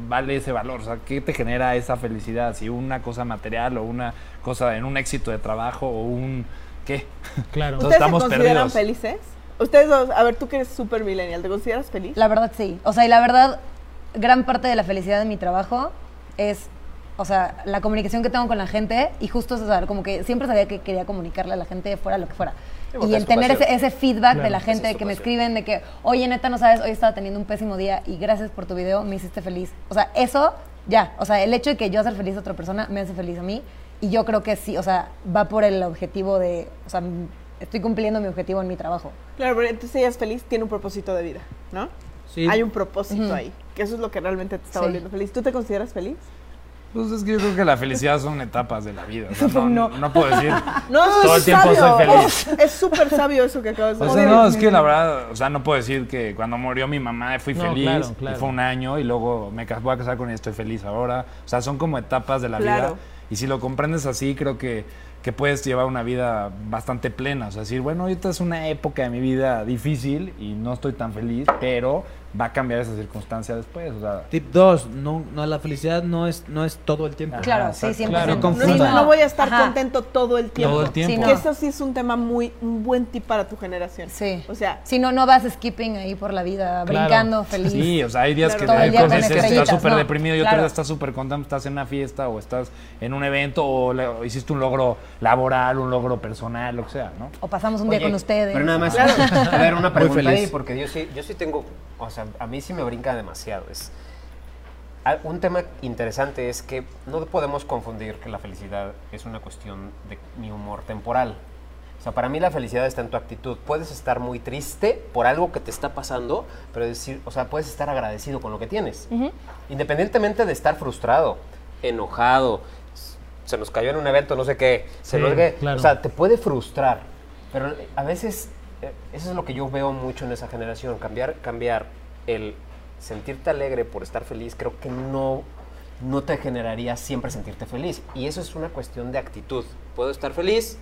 vale 0.08 0.36
ese 0.36 0.52
valor, 0.52 0.82
o 0.82 0.84
sea, 0.84 0.97
qué 1.06 1.21
te 1.21 1.34
genera 1.34 1.75
esa 1.75 1.97
felicidad, 1.97 2.56
si 2.56 2.69
una 2.69 3.02
cosa 3.02 3.25
material 3.25 3.78
o 3.78 3.84
una 3.84 4.13
cosa 4.43 4.75
en 4.78 4.86
un 4.86 4.97
éxito 4.97 5.32
de 5.32 5.38
trabajo 5.38 5.88
o 5.88 6.04
un 6.04 6.45
qué. 6.86 7.06
Claro. 7.52 7.75
Entonces, 7.78 7.78
¿Ustedes 7.78 7.93
estamos 7.93 8.23
se 8.23 8.30
consideran 8.30 8.69
perdidos. 8.69 8.73
felices? 8.73 9.17
Ustedes 9.60 9.89
dos, 9.89 10.10
a 10.10 10.23
ver, 10.23 10.36
tú 10.36 10.47
que 10.47 10.58
eres 10.58 10.69
super 10.69 11.04
millennial, 11.04 11.41
¿te 11.41 11.49
consideras 11.49 11.89
feliz? 11.91 12.15
La 12.15 12.28
verdad 12.28 12.52
sí. 12.56 12.80
O 12.84 12.93
sea, 12.93 13.06
y 13.06 13.10
la 13.10 13.19
verdad, 13.19 13.60
gran 14.13 14.45
parte 14.45 14.67
de 14.67 14.75
la 14.75 14.84
felicidad 14.84 15.19
de 15.19 15.25
mi 15.25 15.36
trabajo 15.38 15.91
es, 16.38 16.67
o 17.17 17.25
sea, 17.25 17.62
la 17.65 17.82
comunicación 17.82 18.23
que 18.23 18.30
tengo 18.30 18.47
con 18.47 18.58
la 18.58 18.67
gente 18.67 19.10
y 19.19 19.28
justo, 19.28 19.56
o 19.56 19.58
sea, 19.58 19.86
como 19.86 20.02
que 20.04 20.23
siempre 20.23 20.47
sabía 20.47 20.65
que 20.67 20.80
quería 20.80 21.06
comunicarle 21.06 21.54
a 21.54 21.58
la 21.58 21.65
gente 21.65 21.97
fuera 21.97 22.17
lo 22.17 22.28
que 22.28 22.34
fuera. 22.34 22.54
Y 23.08 23.13
el 23.13 23.25
tener 23.25 23.52
ese, 23.52 23.91
feedback 23.91 24.41
de 24.41 24.49
la 24.49 24.60
gente 24.60 24.89
es 24.89 24.97
que 24.97 25.06
me 25.06 25.13
escriben 25.13 25.54
de 25.54 25.63
que, 25.63 25.82
oye, 26.04 26.28
neta, 26.28 26.49
no 26.49 26.58
sabes, 26.58 26.82
hoy 26.82 26.91
estaba 26.91 27.13
teniendo 27.13 27.39
un 27.39 27.45
pésimo 27.45 27.78
día 27.78 28.02
y 28.06 28.17
gracias 28.17 28.49
por 28.49 28.65
tu 28.65 28.75
video, 28.75 29.04
me 29.04 29.15
hiciste 29.15 29.41
feliz. 29.41 29.71
O 29.89 29.93
sea, 29.93 30.12
eso, 30.15 30.54
ya. 30.88 31.13
O 31.19 31.25
sea, 31.25 31.43
el 31.43 31.54
hecho 31.54 31.69
de 31.69 31.78
que 31.78 31.89
yo 31.89 31.99
hacer 31.99 32.15
feliz 32.15 32.36
a 32.36 32.39
otra 32.39 32.54
persona 32.54 32.88
me 32.89 33.02
hace 33.02 33.13
feliz 33.13 33.38
a 33.39 33.43
mí. 33.43 33.62
Y 34.02 34.10
yo 34.10 34.23
creo 34.25 34.43
que 34.43 34.56
sí, 34.56 34.78
o 34.78 34.84
sea, 34.84 35.10
va 35.36 35.49
por 35.49 35.63
el 35.63 35.84
objetivo 35.84 36.39
de, 36.39 36.69
o 36.86 36.89
sea, 36.89 37.04
estoy 37.60 37.82
cumpliendo 37.82 38.21
mi 38.21 38.28
objetivo 38.28 38.62
en 38.62 38.67
mi 38.67 38.78
trabajo. 38.78 39.12
Claro, 39.36 39.56
pero 39.56 39.67
entonces 39.67 39.95
ella 39.97 40.08
es 40.08 40.17
feliz, 40.17 40.43
tiene 40.43 40.63
un 40.63 40.69
propósito 40.69 41.13
de 41.13 41.23
vida, 41.23 41.41
¿no? 41.71 41.89
Sí. 42.34 42.47
Hay 42.49 42.63
un 42.63 42.69
propósito 42.69 43.34
ahí, 43.34 43.52
que 43.75 43.82
eso 43.82 43.95
es 43.95 43.99
lo 43.99 44.12
que 44.12 44.19
realmente 44.21 44.58
te 44.58 44.65
está 44.65 44.80
Sí. 44.80 44.86
volviendo 44.86 45.10
feliz. 45.10 45.34
¿Tú 45.34 45.41
te 45.41 45.52
consideras 45.52 45.93
feliz? 45.93 46.15
Pues 46.93 47.12
es 47.12 47.23
que 47.23 47.34
yo 47.34 47.38
creo 47.38 47.56
que 47.56 47.65
la 47.65 47.78
felicidad 47.78 48.19
son 48.19 48.41
etapas 48.41 48.84
de 48.84 48.93
la 48.93 49.06
vida, 49.06 49.28
o 49.32 49.36
sea, 49.36 49.47
no, 49.54 49.69
No. 49.69 49.89
no 49.89 50.12
puedo 50.12 50.28
decir 50.36 50.52
No, 50.89 51.06
todo 51.21 51.36
es 51.36 51.39
el 51.39 51.45
tiempo 51.45 51.75
sabio. 51.75 51.97
soy 51.97 52.06
feliz. 52.08 52.47
Es 52.60 52.71
súper 52.71 53.10
sabio 53.10 53.43
eso 53.43 53.62
que 53.62 53.69
acabas 53.69 53.99
de 53.99 54.06
O 54.06 54.08
decir. 54.08 54.21
sea, 54.23 54.32
no, 54.32 54.47
es 54.47 54.58
que 54.58 54.71
la 54.71 54.82
verdad, 54.82 55.32
o 55.32 55.36
sea, 55.36 55.49
no 55.49 55.63
puedo 55.63 55.78
decir 55.78 56.08
que 56.08 56.34
cuando 56.36 56.58
murió 56.58 56.88
mi 56.88 56.99
mamá 56.99 57.38
fui 57.39 57.54
No, 57.54 57.62
feliz, 57.62 57.84
claro, 57.86 58.13
claro. 58.17 58.36
y 58.36 58.39
fue 58.39 58.49
un 58.49 58.60
año, 58.60 58.97
y 58.97 59.04
luego 59.04 59.52
me 59.52 59.65
voy 59.65 59.93
a 59.93 59.97
casar 59.97 60.17
con 60.17 60.30
ella, 60.30 60.36
estoy 60.36 60.54
feliz 60.54 60.84
ahora. 60.84 61.25
O 61.45 61.47
sea, 61.47 61.62
son 61.62 61.78
como 61.78 61.97
etapas 61.97 62.41
de 62.41 62.49
la 62.49 62.58
Claro. 62.58 62.88
vida. 62.88 62.95
Y 63.30 63.36
si 63.36 63.45
lo 63.45 63.60
comprendes 63.60 64.08
así, 64.08 64.34
creo 64.34 64.58
que, 64.58 64.86
que 65.21 65.32
puedes 65.32 65.63
llevar 65.63 65.86
una 65.86 66.02
vida 66.02 66.49
bastante 66.69 67.12
plena. 67.12 67.49
O 67.49 67.52
sea, 67.52 67.60
decir, 67.62 67.82
bueno, 67.82 68.04
ahorita 68.04 68.30
es 68.30 68.39
una 68.39 68.67
época 68.69 69.04
de 69.04 69.12
mi 69.12 69.19
vida 69.19 69.63
difícil 69.65 70.34
y 70.39 70.54
no 70.54 70.73
estoy 70.73 70.93
tan 70.93 71.13
feliz, 71.13 71.45
pero 71.60 72.04
va 72.39 72.46
a 72.46 72.54
cambiar 72.54 72.80
esa 72.82 72.96
circunstancia 72.96 73.56
después. 73.56 73.92
O 73.94 74.00
sea, 74.02 74.24
Tip 74.30 74.52
2, 74.52 74.88
no, 74.88 75.24
no, 75.34 75.46
la 75.46 75.60
felicidad 75.60 76.04
no 76.04 76.28
es, 76.28 76.44
no 76.48 76.63
es 76.65 76.78
todo 76.78 77.08
el 77.08 77.15
tiempo. 77.15 77.38
Claro, 77.42 77.74
sí, 77.74 77.94
siempre. 77.94 78.18
Claro. 78.20 78.28
No 78.30 78.36
No, 78.36 78.42
confundan. 78.42 78.94
no 78.96 79.06
voy 79.06 79.18
a 79.20 79.26
estar 79.26 79.48
Ajá. 79.52 79.63
contento 79.63 80.04
todo 80.04 80.38
el 80.38 80.52
tiempo. 80.52 80.76
Todo 80.76 80.86
el 80.86 80.92
tiempo. 80.92 81.12
Sí, 81.15 81.20
Que 81.22 81.26
no. 81.34 81.39
eso 81.39 81.54
sí 81.56 81.68
es 81.68 81.82
un 81.82 81.94
tema 81.94 82.15
muy, 82.15 82.54
un 82.62 82.84
buen 82.84 83.06
tip 83.08 83.24
para 83.26 83.48
tu 83.48 83.58
generación. 83.58 84.10
Sí. 84.12 84.44
O 84.48 84.54
sea, 84.56 84.80
Si 84.84 85.00
no, 85.00 85.12
no 85.12 85.26
vas 85.26 85.44
skipping 85.52 85.98
ahí 85.98 86.15
por 86.15 86.34
la 86.34 86.44
vida, 86.44 86.84
Claro. 86.86 87.08
brincando, 87.08 87.44
feliz. 87.46 87.72
Sí, 87.72 88.04
o 88.04 88.10
sea, 88.10 88.22
hay 88.22 88.36
días 88.36 88.56
Claro. 88.56 88.74
que 88.84 88.92
que 88.92 88.98
estrellitas, 89.18 89.52
estás 89.52 89.70
súper 89.70 89.92
no, 89.94 89.98
deprimido 89.98 90.36
y 90.36 90.39
otro 90.42 90.50
claro. 90.50 90.62
día 90.63 90.68
estás 90.68 90.88
súper 90.88 91.13
contento, 91.13 91.44
estás 91.44 91.65
en 91.65 91.74
una 91.74 91.86
fiesta 91.86 92.30
o 92.30 92.38
estás 92.39 92.72
en 93.02 93.13
un 93.13 93.24
evento 93.24 93.65
o, 93.65 93.94
le- 93.94 94.08
o 94.08 94.24
hiciste 94.24 94.54
un 94.54 94.60
logro 94.60 94.98
laboral, 95.22 95.80
un 95.80 95.89
logro 95.89 96.22
personal, 96.22 96.76
lo 96.76 96.86
que 96.86 96.92
sea, 96.92 97.12
¿no? 97.18 97.30
O 97.39 97.48
pasamos 97.48 97.82
un 97.82 97.89
día 97.89 98.02
con 98.02 98.13
ustedes. 98.13 98.54
Pero 98.54 98.65
nada 98.65 98.78
más, 98.78 98.96
a 98.98 99.58
ver, 99.58 99.74
una 99.74 99.94
pregunta 99.94 100.22
feliz. 100.24 100.39
ahí, 100.42 100.48
porque 100.48 100.80
yo 100.80 100.88
sí, 100.88 101.10
yo 101.15 101.24
sí 101.24 101.34
tengo, 101.34 101.63
o 101.98 102.10
sea, 102.10 102.19
a 102.40 102.48
mí 102.48 102.62
sí 102.62 102.74
me 102.74 102.84
brinca 102.84 103.16
demasiado. 103.16 103.66
Es, 103.72 103.92
a- 105.06 105.18
un 105.24 105.40
tema 105.40 105.64
interesante 105.82 106.50
es 106.50 106.62
que 106.62 106.84
no 107.06 107.26
podemos 107.26 107.66
confundir 107.66 108.16
que 108.16 108.30
la 108.30 108.40
felicidad 108.40 108.92
es 109.12 109.26
una 109.26 109.40
cuestión 109.40 109.92
de 110.10 110.18
mi 110.38 110.52
humor 110.52 110.82
temporal. 110.84 111.36
O 112.00 112.02
sea, 112.02 112.14
para 112.14 112.30
mí 112.30 112.40
la 112.40 112.50
felicidad 112.50 112.86
está 112.86 113.02
en 113.02 113.10
tu 113.10 113.18
actitud. 113.18 113.58
Puedes 113.68 113.92
estar 113.92 114.22
muy 114.22 114.40
triste 114.40 115.04
por 115.14 115.28
algo 115.28 115.52
que 115.52 115.60
te 115.60 115.70
está 115.70 115.94
pasando, 115.94 116.46
pero 116.74 116.86
decir, 116.86 117.22
o 117.26 117.32
sea, 117.32 117.50
puedes 117.50 117.68
estar 117.68 117.90
agradecido 117.90 118.40
con 118.40 118.52
lo 118.54 118.60
que 118.60 118.68
tienes. 118.68 119.10
Independientemente 119.70 120.46
de 120.46 120.54
estar 120.54 120.78
frustrado, 120.78 121.38
enojado, 121.84 122.62
se 123.46 123.58
nos 123.58 123.70
cayó 123.72 123.90
en 123.90 123.98
un 123.98 124.08
evento, 124.08 124.36
no 124.36 124.46
sé 124.46 124.56
qué, 124.58 124.88
se 125.02 125.18
Sí, 125.18 125.24
nos 125.24 125.34
claro. 125.60 125.78
o 125.78 125.82
sea, 125.82 126.02
te 126.02 126.08
puede 126.10 126.38
frustrar, 126.38 127.02
pero 127.52 127.74
a 127.96 128.04
veces 128.04 128.48
eh, 128.82 128.92
eso 129.12 129.30
es 129.32 129.36
lo 129.36 129.44
que 129.44 129.54
yo 129.54 129.70
veo 129.70 129.92
mucho 129.92 130.24
en 130.26 130.32
esa 130.32 130.48
generación, 130.48 131.00
cambiar, 131.00 131.36
cambiar 131.42 131.88
el 132.36 132.56
sentirte 133.00 133.50
alegre 133.50 133.86
por 133.86 134.04
estar 134.04 134.23
feliz, 134.23 134.56
creo 134.58 134.80
que 134.80 134.90
no, 134.90 135.44
no 136.02 136.21
te 136.23 136.38
generaría 136.38 136.96
siempre 136.98 137.32
sentirte 137.32 137.65
feliz. 137.65 138.02
Y 138.13 138.27
eso 138.27 138.42
es 138.42 138.56
una 138.56 138.69
cuestión 138.69 139.12
de 139.12 139.17
actitud. 139.17 139.65
Puedo 139.96 140.12
estar 140.12 140.34
feliz 140.34 140.77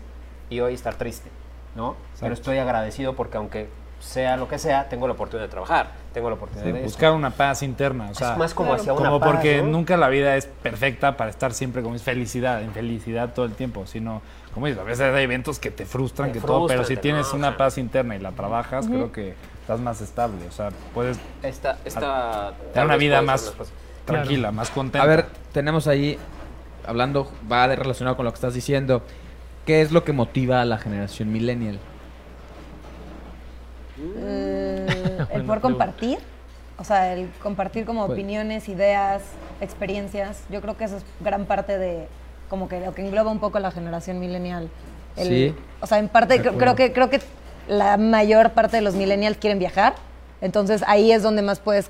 y 0.50 0.60
hoy 0.60 0.74
estar 0.74 0.96
triste, 0.96 1.30
¿no? 1.76 1.96
Pero 2.20 2.34
estoy 2.34 2.58
agradecido 2.58 3.16
porque 3.16 3.38
aunque 3.38 3.70
sea 4.00 4.38
lo 4.38 4.48
que 4.48 4.60
sea, 4.60 4.90
tengo 4.90 5.08
la 5.08 5.14
oportunidad 5.14 5.48
de 5.48 5.52
trabajar, 5.52 5.92
tengo 6.14 6.30
la 6.30 6.36
oportunidad 6.36 6.72
de 6.72 6.84
Buscar 6.84 7.14
una 7.14 7.32
paz 7.32 7.64
interna, 7.64 8.10
o 8.12 8.14
sea, 8.14 8.34
es 8.34 8.38
más 8.38 8.54
como 8.54 8.74
hacia 8.74 8.94
una 8.94 9.06
como 9.06 9.20
paz, 9.20 9.32
porque 9.32 9.62
¿no? 9.62 9.70
nunca 9.70 9.98
la 9.98 10.08
vida 10.10 10.36
es 10.36 10.46
perfecta 10.46 11.18
para 11.18 11.32
estar 11.32 11.54
siempre 11.54 11.84
es 11.96 12.04
felicidad, 12.04 12.62
en 12.62 12.72
felicidad 12.72 13.34
todo 13.34 13.46
el 13.46 13.54
tiempo, 13.54 13.88
sino, 13.88 14.22
como 14.54 14.68
dices, 14.68 14.82
a 14.82 14.86
veces 14.86 15.14
hay 15.14 15.24
eventos 15.24 15.58
que 15.58 15.72
te 15.72 15.86
frustran, 15.86 16.32
Te 16.32 16.40
que 16.40 16.46
todo, 16.46 16.68
pero 16.68 16.84
si 16.84 16.96
tienes 16.98 17.22
enojan. 17.22 17.40
una 17.40 17.58
paz 17.58 17.80
interna 17.80 18.16
y 18.16 18.20
la 18.20 18.34
trabajas, 18.34 18.88
creo 18.88 19.12
que 19.12 19.34
estás 19.68 19.82
más 19.82 20.00
estable, 20.00 20.48
o 20.48 20.52
sea, 20.54 20.70
puedes 20.94 21.20
Esta, 21.44 21.78
esta, 21.84 22.54
tener 22.58 22.74
tal 22.74 22.86
una 22.86 22.96
vida 22.96 23.22
más 23.22 23.54
tranquila, 24.06 24.54
más 24.54 24.70
contenta. 24.70 25.04
A 25.04 25.06
ver, 25.06 25.26
tenemos 25.52 25.88
ahí 25.88 26.18
hablando, 26.86 27.30
va 27.52 27.68
de 27.68 27.76
relacionado 27.76 28.16
con 28.16 28.24
lo 28.24 28.32
que 28.32 28.36
estás 28.36 28.54
diciendo. 28.54 29.02
¿Qué 29.66 29.82
es 29.82 29.92
lo 29.92 30.06
que 30.06 30.14
motiva 30.14 30.62
a 30.62 30.66
la 30.66 30.78
generación 30.78 31.34
millennial? 31.34 31.80
Eh, 34.20 35.18
el 35.34 35.44
poder 35.44 35.60
compartir, 35.60 36.20
o 36.78 36.86
sea, 36.86 37.12
el 37.14 37.30
compartir 37.44 37.84
como 37.86 38.06
Pues- 38.06 38.16
opiniones, 38.18 38.70
ideas, 38.70 39.22
experiencias. 39.60 40.46
Yo 40.50 40.62
creo 40.62 40.78
que 40.78 40.86
eso 40.86 40.96
es 40.96 41.04
gran 41.20 41.44
parte 41.44 41.78
de 41.78 42.08
como 42.50 42.70
que 42.70 42.80
lo 42.80 42.94
que 42.94 43.06
engloba 43.06 43.32
un 43.32 43.40
poco 43.42 43.60
la 43.60 43.72
generación 43.72 44.22
millennial. 44.22 44.70
El- 45.18 45.28
Sí. 45.28 45.56
O 45.82 45.88
sea, 45.88 46.00
en 46.00 46.08
parte 46.08 46.42
creo 46.42 46.76
que 46.78 46.94
creo 46.94 47.10
que 47.10 47.20
la 47.68 47.98
mayor 47.98 48.52
parte 48.52 48.78
de 48.78 48.82
los 48.82 48.96
millennials 48.96 49.38
quieren 49.38 49.60
viajar, 49.60 49.96
entonces 50.42 50.84
ahí 50.88 51.12
es 51.12 51.24
donde 51.24 51.42
más 51.42 51.60
puedes 51.60 51.90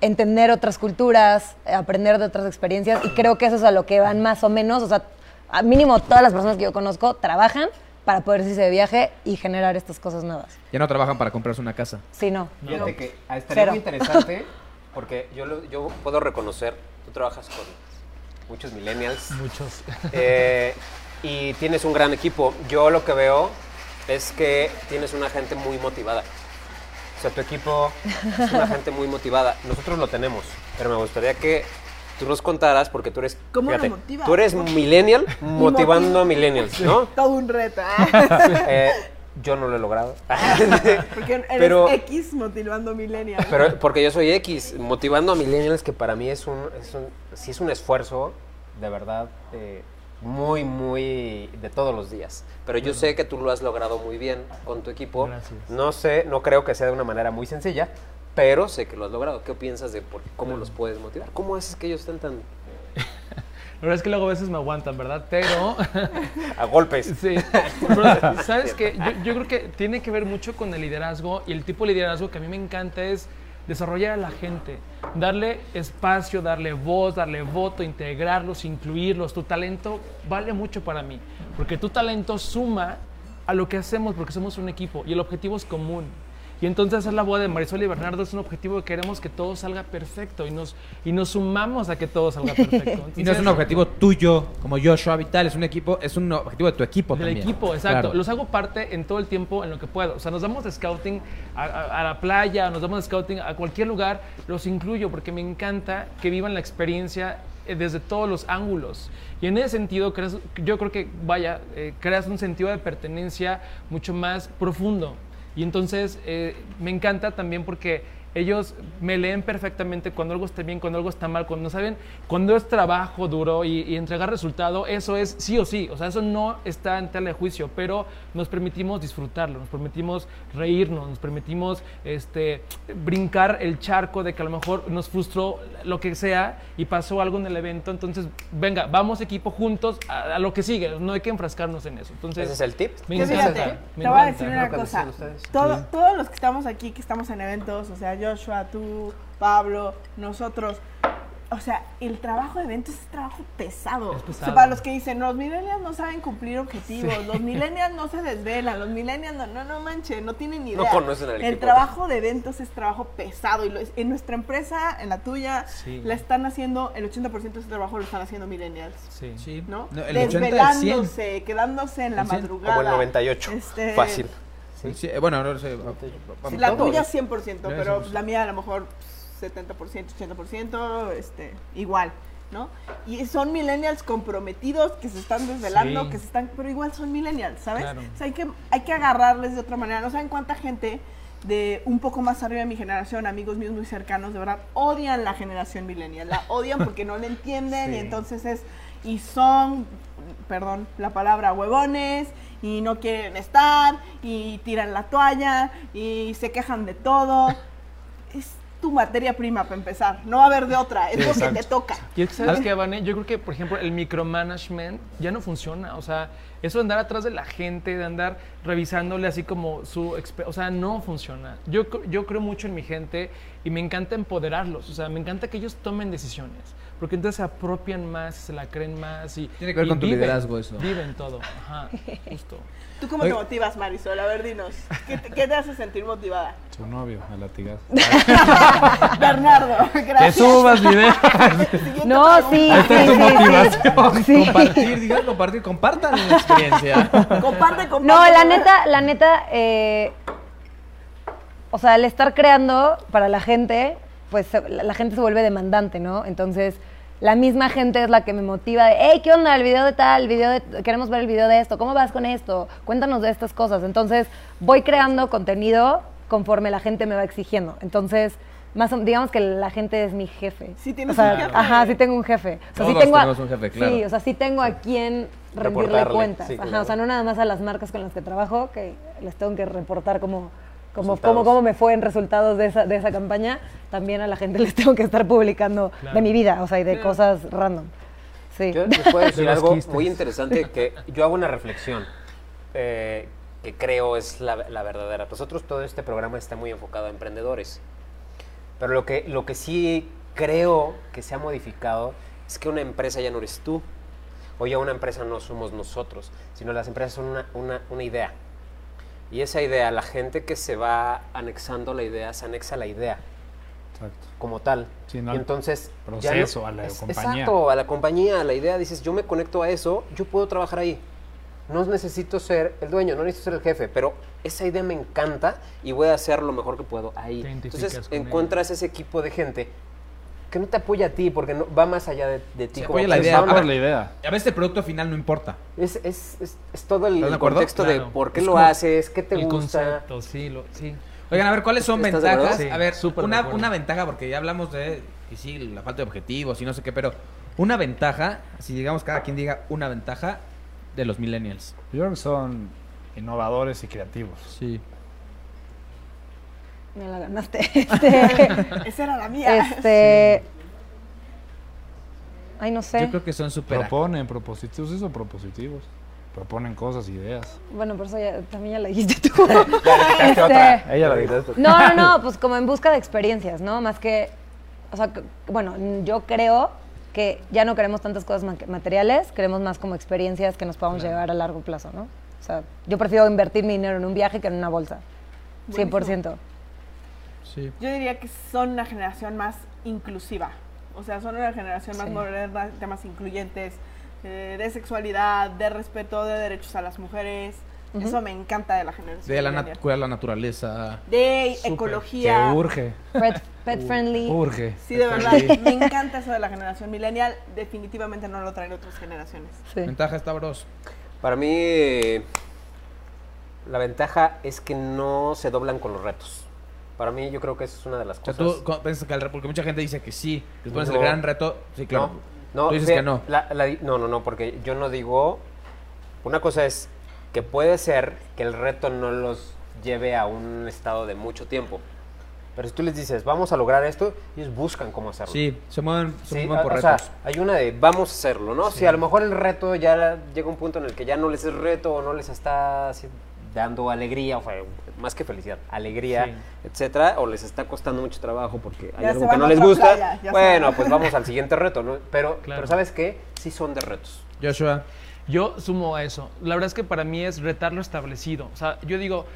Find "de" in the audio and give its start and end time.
2.18-2.24, 8.60-8.70, 48.80-48.88, 51.60-51.70, 56.88-56.92, 59.92-60.02, 71.86-71.94, 87.42-87.48, 96.70-96.76, 100.64-100.72, 102.98-103.02, 112.70-112.78, 127.28-127.32, 134.22-134.34, 152.58-152.66, 162.06-162.18, 167.54-167.60, 189.54-189.60, 191.44-191.82, 192.60-192.66, 194.32-194.38, 206.86-206.94, 210.66-210.76, 216.78-216.82, 217.24-217.30, 217.96-218.04, 258.86-258.96, 259.84-259.92, 260.50-260.60, 261.48-261.60, 263.22-263.30, 282.58-282.66, 282.86-282.96, 286.12-286.20, 286.84-287.00, 329.20-329.30, 332.26-332.40, 332.56-332.68, 337.84-338.00, 344.72-345.02, 345.98-346.08, 350.96-351.04, 372.90-372.96, 394.58-394.70, 395.50-395.68, 396.24-396.38, 398.76-398.84, 399.34-399.40, 401.08-401.56, 404.96-405.06, 406.30-406.38, 417.98-418.04, 431.06-431.14, 437.54-437.70, 453.74-453.80